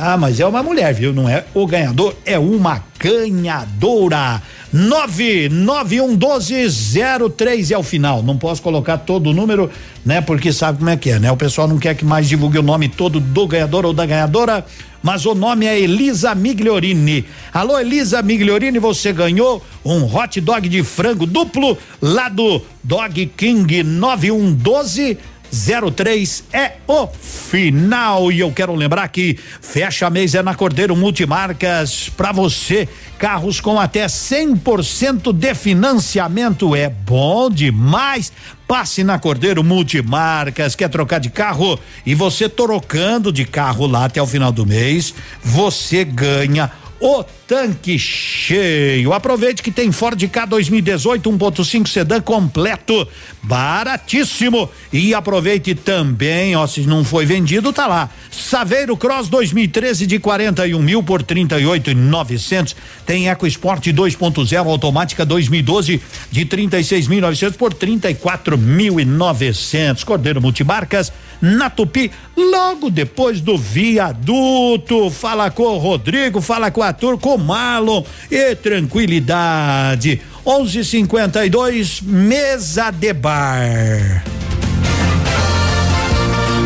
Ah, 0.00 0.16
mas 0.16 0.38
é 0.38 0.46
uma 0.46 0.62
mulher, 0.62 0.94
viu? 0.94 1.12
Não 1.12 1.28
é 1.28 1.44
o 1.52 1.66
ganhador, 1.66 2.14
é 2.24 2.38
uma 2.38 2.84
ganhadora. 3.00 4.40
9911203 4.72 7.72
é 7.72 7.78
o 7.78 7.82
final. 7.82 8.22
Não 8.22 8.38
posso 8.38 8.62
colocar 8.62 8.98
todo 8.98 9.30
o 9.30 9.32
número, 9.32 9.68
né? 10.04 10.20
Porque 10.20 10.52
sabe 10.52 10.78
como 10.78 10.90
é 10.90 10.96
que 10.96 11.10
é, 11.10 11.18
né? 11.18 11.32
O 11.32 11.36
pessoal 11.36 11.66
não 11.66 11.78
quer 11.78 11.96
que 11.96 12.04
mais 12.04 12.28
divulgue 12.28 12.58
o 12.58 12.62
nome 12.62 12.88
todo 12.88 13.18
do 13.18 13.48
ganhador 13.48 13.84
ou 13.86 13.92
da 13.92 14.06
ganhadora, 14.06 14.64
mas 15.02 15.26
o 15.26 15.34
nome 15.34 15.66
é 15.66 15.78
Elisa 15.78 16.34
Migliorini. 16.34 17.24
Alô, 17.52 17.78
Elisa 17.78 18.22
Migliorini, 18.22 18.78
você 18.78 19.12
ganhou 19.12 19.64
um 19.84 20.04
hot 20.04 20.40
dog 20.40 20.68
de 20.68 20.82
frango 20.82 21.26
duplo 21.26 21.78
lá 22.00 22.28
do 22.28 22.60
Dog 22.82 23.26
King 23.36 23.82
9112 23.82 25.18
03 25.50 26.44
é 26.52 26.72
o 26.86 27.06
final. 27.06 28.30
E 28.30 28.40
eu 28.40 28.52
quero 28.52 28.74
lembrar 28.74 29.08
que 29.08 29.38
fecha 29.60 30.10
mês 30.10 30.34
é 30.34 30.42
na 30.42 30.54
Cordeiro 30.54 30.94
Multimarcas 30.94 32.08
para 32.10 32.32
você. 32.32 32.88
Carros 33.18 33.60
com 33.60 33.80
até 33.80 34.06
100% 34.06 35.32
de 35.32 35.54
financiamento 35.54 36.76
é 36.76 36.88
bom 36.88 37.50
demais. 37.50 38.32
Passe 38.66 39.02
na 39.02 39.18
Cordeiro 39.18 39.64
Multimarcas, 39.64 40.74
quer 40.74 40.88
trocar 40.88 41.18
de 41.18 41.30
carro 41.30 41.78
e 42.04 42.14
você 42.14 42.48
trocando 42.48 43.32
de 43.32 43.44
carro 43.44 43.86
lá 43.86 44.04
até 44.04 44.20
o 44.20 44.26
final 44.26 44.52
do 44.52 44.66
mês, 44.66 45.14
você 45.42 46.04
ganha 46.04 46.70
o 47.00 47.24
tanque 47.46 47.98
cheio. 47.98 49.12
Aproveite 49.12 49.62
que 49.62 49.70
tem 49.70 49.92
Ford 49.92 50.20
K 50.28 50.46
2018 50.46 51.30
1.5 51.30 51.86
sedã 51.86 52.20
completo, 52.20 53.06
baratíssimo. 53.42 54.68
E 54.92 55.14
aproveite 55.14 55.74
também, 55.74 56.54
ó, 56.56 56.66
se 56.66 56.82
não 56.82 57.02
foi 57.04 57.24
vendido, 57.24 57.72
tá 57.72 57.86
lá. 57.86 58.10
Saveiro 58.30 58.94
Cross 58.96 59.28
2013 59.28 60.06
de 60.06 60.18
41 60.18 60.80
mil 60.80 61.02
por 61.02 61.22
38,900. 61.22 62.74
Tem 63.06 63.28
EcoSport 63.28 63.86
2.0 63.86 64.66
automática 64.66 65.24
2012 65.24 66.02
de 66.30 66.46
36.900 66.46 67.54
por 67.54 67.72
34.900. 67.74 70.04
Cordeiro 70.04 70.40
Multimarcas 70.40 71.12
na 71.40 71.70
Tupi, 71.70 72.10
logo 72.36 72.90
depois 72.90 73.40
do 73.40 73.56
viaduto. 73.56 75.10
Fala 75.10 75.50
com 75.50 75.64
o 75.64 75.78
Rodrigo, 75.78 76.40
fala 76.40 76.70
com 76.70 76.82
a 76.82 76.92
turma, 76.92 77.18
com 77.18 77.34
o 77.34 77.38
Marlon 77.38 78.02
e 78.30 78.54
tranquilidade. 78.54 80.20
11:52 80.44 82.00
mesa 82.02 82.90
de 82.90 83.12
bar. 83.12 84.24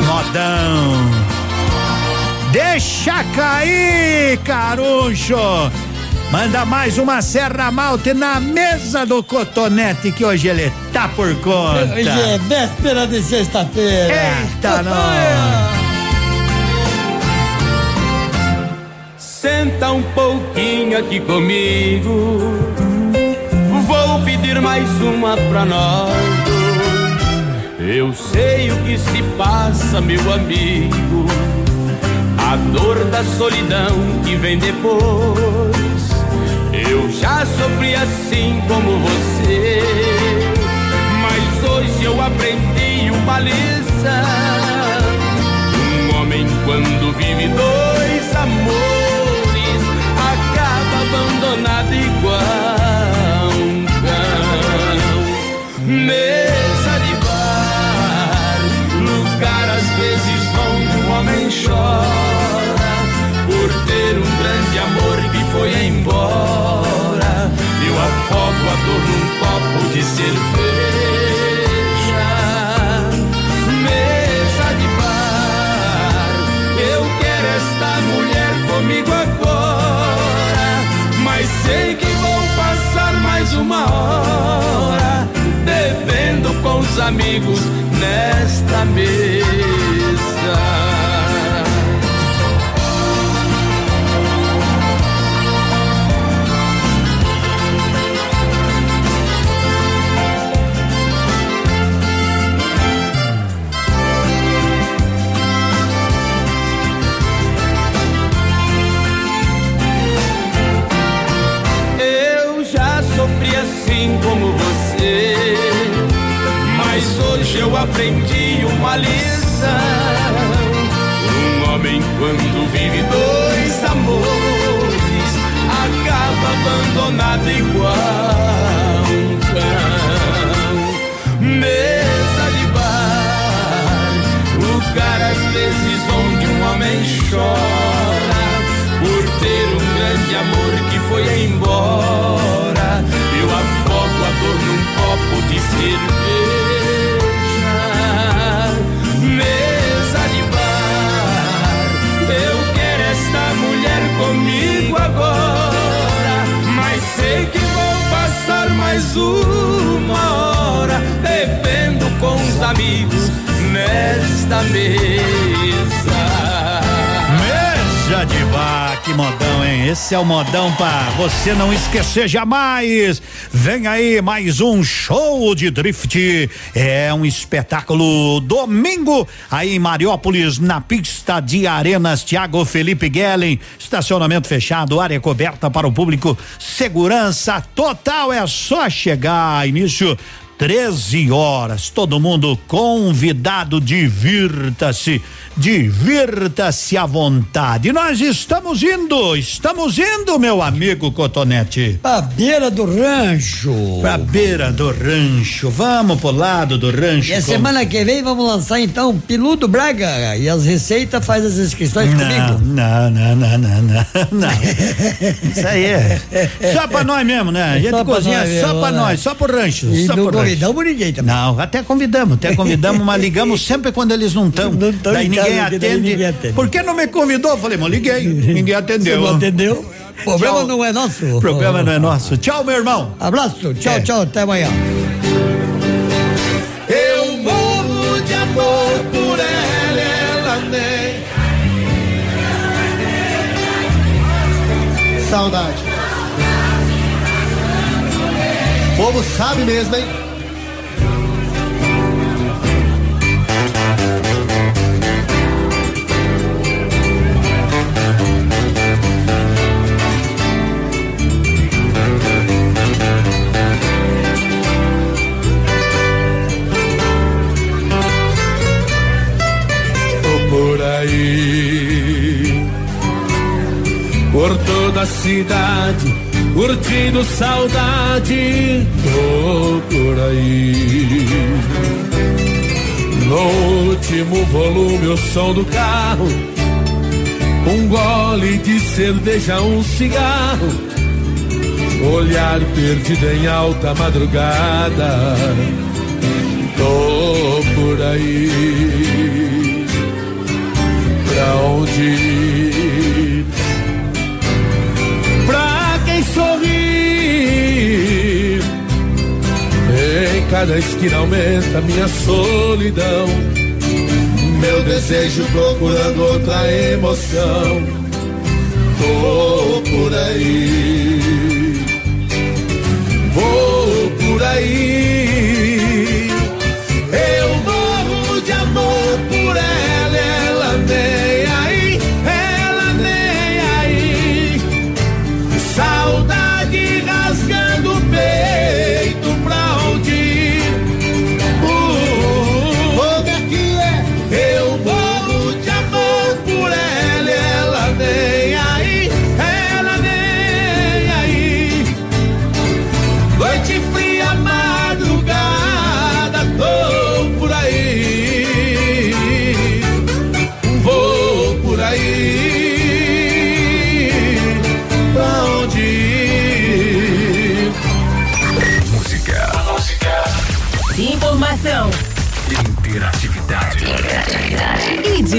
Modão. 0.07 1.23
Deixa 2.53 3.25
cair, 3.35 4.39
caruncho. 4.45 5.37
Manda 6.33 6.65
mais 6.65 6.97
uma 6.97 7.21
Serra 7.21 7.71
Malte 7.71 8.15
na 8.15 8.41
mesa 8.41 9.05
do 9.05 9.23
Cotonete, 9.23 10.11
que 10.11 10.25
hoje 10.25 10.49
ele 10.49 10.73
tá 10.91 11.07
por 11.09 11.35
conta. 11.43 11.93
Hoje 11.93 12.09
é 12.09 12.39
véspera 12.39 13.07
de 13.07 13.23
sexta-feira. 13.23 14.15
Eita, 14.15 14.83
nós. 14.83 14.97
Senta 19.19 19.93
um 19.93 20.03
pouquinho 20.15 20.99
aqui 20.99 21.21
comigo. 21.21 22.41
Vou 23.87 24.23
pedir 24.25 24.59
mais 24.63 24.89
uma 25.03 25.37
pra 25.37 25.67
nós. 25.67 26.15
Eu 27.79 28.15
sei 28.15 28.71
o 28.71 28.77
que 28.85 28.97
se 28.97 29.23
passa, 29.37 30.01
meu 30.01 30.33
amigo. 30.33 31.27
A 32.51 32.57
dor 32.57 33.05
da 33.11 33.23
solidão 33.23 34.23
que 34.25 34.35
vem 34.35 34.57
depois. 34.57 35.92
Eu 36.73 37.11
já 37.11 37.45
sofri 37.45 37.95
assim 37.95 38.63
como 38.67 38.99
você. 38.99 39.83
Mas 41.21 41.71
hoje 41.71 42.05
eu 42.05 42.21
aprendi 42.21 43.11
uma 43.11 43.39
lição. 43.41 43.53
Um 45.77 46.17
homem, 46.17 46.47
quando 46.65 47.13
vive 47.17 47.49
dois 47.49 48.37
amores, 48.37 49.83
acaba 50.33 50.97
abandonado 51.03 51.95
igual 51.95 53.51
um 53.61 53.85
cão. 53.85 55.13
Mesa 55.87 56.99
de 57.05 57.15
bar, 57.27 58.61
lugar 58.99 59.69
às 59.77 59.87
vezes 59.99 60.43
onde 60.57 60.97
um 60.97 61.13
homem 61.13 61.49
chora 61.51 62.42
cerveja. 70.03 70.43
Mesa 73.83 74.69
de 74.79 74.89
bar, 74.99 76.33
eu 76.95 77.03
quero 77.21 77.47
esta 77.61 77.91
mulher 78.11 78.53
comigo 78.71 79.13
agora. 79.13 80.71
Mas 81.25 81.47
sei 81.65 81.95
que 81.95 82.07
vou 82.07 82.43
passar 82.57 83.15
mais 83.23 83.53
uma 83.55 83.85
hora 83.93 85.29
bebendo 85.65 86.53
com 86.63 86.81
os 86.81 86.99
amigos 86.99 87.61
nesta 87.99 88.85
mesa. 88.85 89.72
Aprendi 117.83 118.65
uma 118.65 118.97
lição. 118.97 119.69
Um 121.35 121.73
homem 121.73 122.01
quando 122.19 122.71
vive 122.71 123.03
dois 123.03 123.85
amores 123.85 125.33
acaba 125.83 126.49
abandonado 126.53 127.51
igual 127.51 128.62
é 170.15 170.19
o 170.19 170.25
modão 170.25 170.71
pra 170.75 171.11
você 171.17 171.55
não 171.55 171.73
esquecer 171.73 172.29
jamais. 172.29 173.23
Vem 173.51 173.87
aí 173.87 174.21
mais 174.21 174.61
um 174.61 174.83
show 174.83 175.55
de 175.55 175.71
drift. 175.71 176.51
É 176.75 177.15
um 177.15 177.25
espetáculo 177.25 178.41
domingo 178.41 179.27
aí 179.51 179.75
em 179.75 179.79
Mariópolis, 179.79 180.59
na 180.59 180.81
pista 180.81 181.41
de 181.41 181.67
Arenas 181.67 182.25
Tiago 182.25 182.65
Felipe 182.65 183.09
Guellen. 183.09 183.59
Estacionamento 183.79 184.49
fechado, 184.49 185.01
área 185.01 185.21
coberta 185.21 185.71
para 185.71 185.87
o 185.87 185.93
público. 185.93 186.37
Segurança 186.59 187.63
total, 187.75 188.33
é 188.33 188.47
só 188.47 188.91
chegar. 188.91 189.67
Início 189.67 190.19
13 190.63 191.29
horas. 191.33 191.91
Todo 191.91 192.21
mundo 192.21 192.57
convidado, 192.69 193.81
divirta-se, 193.81 195.21
divirta-se 195.57 196.97
à 196.97 197.05
vontade. 197.05 197.91
Nós 197.91 198.21
estamos 198.21 198.81
indo, 198.81 199.35
estamos 199.37 199.99
indo, 199.99 200.39
meu 200.39 200.63
amigo 200.63 201.11
Cotonete. 201.11 201.99
Pra 202.01 202.21
beira 202.23 202.71
do 202.71 202.85
rancho. 202.85 203.75
Pra 204.01 204.17
beira 204.17 204.71
do 204.71 204.93
rancho. 204.93 205.69
Vamos 205.69 206.21
pro 206.21 206.31
lado 206.31 206.79
do 206.79 206.93
rancho. 206.93 207.31
E 207.31 207.35
a 207.35 207.41
como- 207.43 207.53
semana 207.57 207.85
que 207.85 208.05
vem 208.05 208.23
vamos 208.23 208.47
lançar 208.47 208.79
então 208.81 209.19
Piludo 209.19 209.67
Braga 209.67 210.37
e 210.37 210.49
as 210.49 210.65
receitas 210.65 211.27
faz 211.27 211.45
as 211.45 211.59
inscrições 211.59 212.09
Não, 212.15 212.19
comigo. 212.21 212.65
não, 212.73 213.11
não, 213.11 213.35
não, 213.35 213.59
não, 213.59 213.83
não, 213.83 214.07
não. 214.31 214.63
Isso 214.63 215.67
aí 215.67 215.85
é 215.87 216.21
só 216.73 216.87
pra 216.87 217.03
nós 217.03 217.27
mesmo, 217.27 217.51
né? 217.51 217.65
A 217.65 217.79
gente 217.81 217.91
Só 217.91 218.05
cozinha 218.05 218.39
nós 218.39 218.61
só 218.61 218.67
mesmo, 218.69 218.81
pra 218.81 218.91
né? 218.93 218.99
nós, 218.99 219.21
só 219.21 219.35
pro 219.35 219.53
rancho. 219.57 219.87
E 219.93 220.07
só 220.07 220.15
pro 220.15 220.27
rancho 220.39 220.52
convidamos 220.53 220.85
ninguém 220.85 221.13
também. 221.13 221.35
Não, 221.35 221.59
até 221.59 221.83
convidamos, 221.83 222.35
até 222.35 222.55
convidamos, 222.55 223.03
mas 223.05 223.21
ligamos 223.23 223.65
sempre 223.65 223.93
quando 223.93 224.13
eles 224.13 224.35
não 224.35 224.49
estão. 224.49 224.73
Não 224.73 224.91
estão 224.91 225.13
ninguém 225.13 225.61
atende. 225.61 225.97
ninguém 225.99 226.27
atende. 226.27 226.55
Por 226.55 226.69
que 226.69 226.83
não 226.83 226.95
me 226.95 227.07
convidou? 227.07 227.57
Falei, 227.57 227.79
mas 227.79 227.91
liguei, 227.91 228.27
ninguém 228.27 228.75
atendeu. 228.75 229.21
Você 229.21 229.27
não 229.27 229.37
atendeu? 229.37 229.87
O 230.21 230.25
problema 230.25 230.59
tchau. 230.59 230.67
não 230.67 230.85
é 230.85 230.93
nosso. 230.93 231.25
O 231.37 231.41
problema 231.41 231.83
não 231.83 231.93
é 231.93 231.99
nosso. 231.99 232.37
Tchau, 232.37 232.63
meu 232.65 232.77
irmão. 232.77 233.15
Abraço, 233.19 233.75
tchau, 233.75 233.95
é. 233.95 234.01
tchau, 234.01 234.23
até 234.23 234.43
amanhã. 234.43 234.69
Eu 236.89 237.39
morro 237.39 238.21
de 238.21 238.35
amor 238.35 238.99
por 239.11 239.39
ela, 239.41 240.01
ela 240.01 240.57
nem. 240.71 241.23
Saudade. 245.29 245.83
O 248.93 248.97
povo 248.97 249.25
sabe 249.37 249.65
mesmo, 249.65 249.97
hein? 249.97 250.05
Por 274.43 274.59
toda 274.59 275.03
a 275.03 275.07
cidade, 275.07 276.13
curtindo 276.53 277.23
saudade. 277.23 278.85
Tô 279.05 279.81
por 279.89 280.19
aí. 280.19 281.29
No 283.25 283.89
último 283.89 284.45
volume, 284.47 285.07
o 285.07 285.17
som 285.17 285.55
do 285.55 285.65
carro. 285.67 286.27
Um 287.69 287.87
gole 287.87 288.59
de 288.59 288.81
cerveja, 288.81 289.61
um 289.61 289.81
cigarro. 289.81 290.73
Olhar 292.13 292.59
perdido 292.75 293.31
em 293.31 293.47
alta 293.47 293.95
madrugada. 293.95 295.37
Tô 296.77 297.63
por 297.77 298.03
aí. 298.03 299.87
Pra 301.29 301.55
onde 301.63 302.03
ir? 302.03 302.82
Cada 310.53 310.79
esquina 310.79 311.17
aumenta 311.17 311.81
minha 311.81 312.07
solidão. 312.07 313.27
Meu 314.61 314.83
desejo 314.83 315.45
procurando 315.47 316.23
outra 316.23 316.71
emoção. 316.93 317.83
Tô 318.99 319.81
por 319.81 320.15
aí. 320.15 321.21
Vou 323.33 324.11
por 324.11 324.43
aí. 324.43 325.22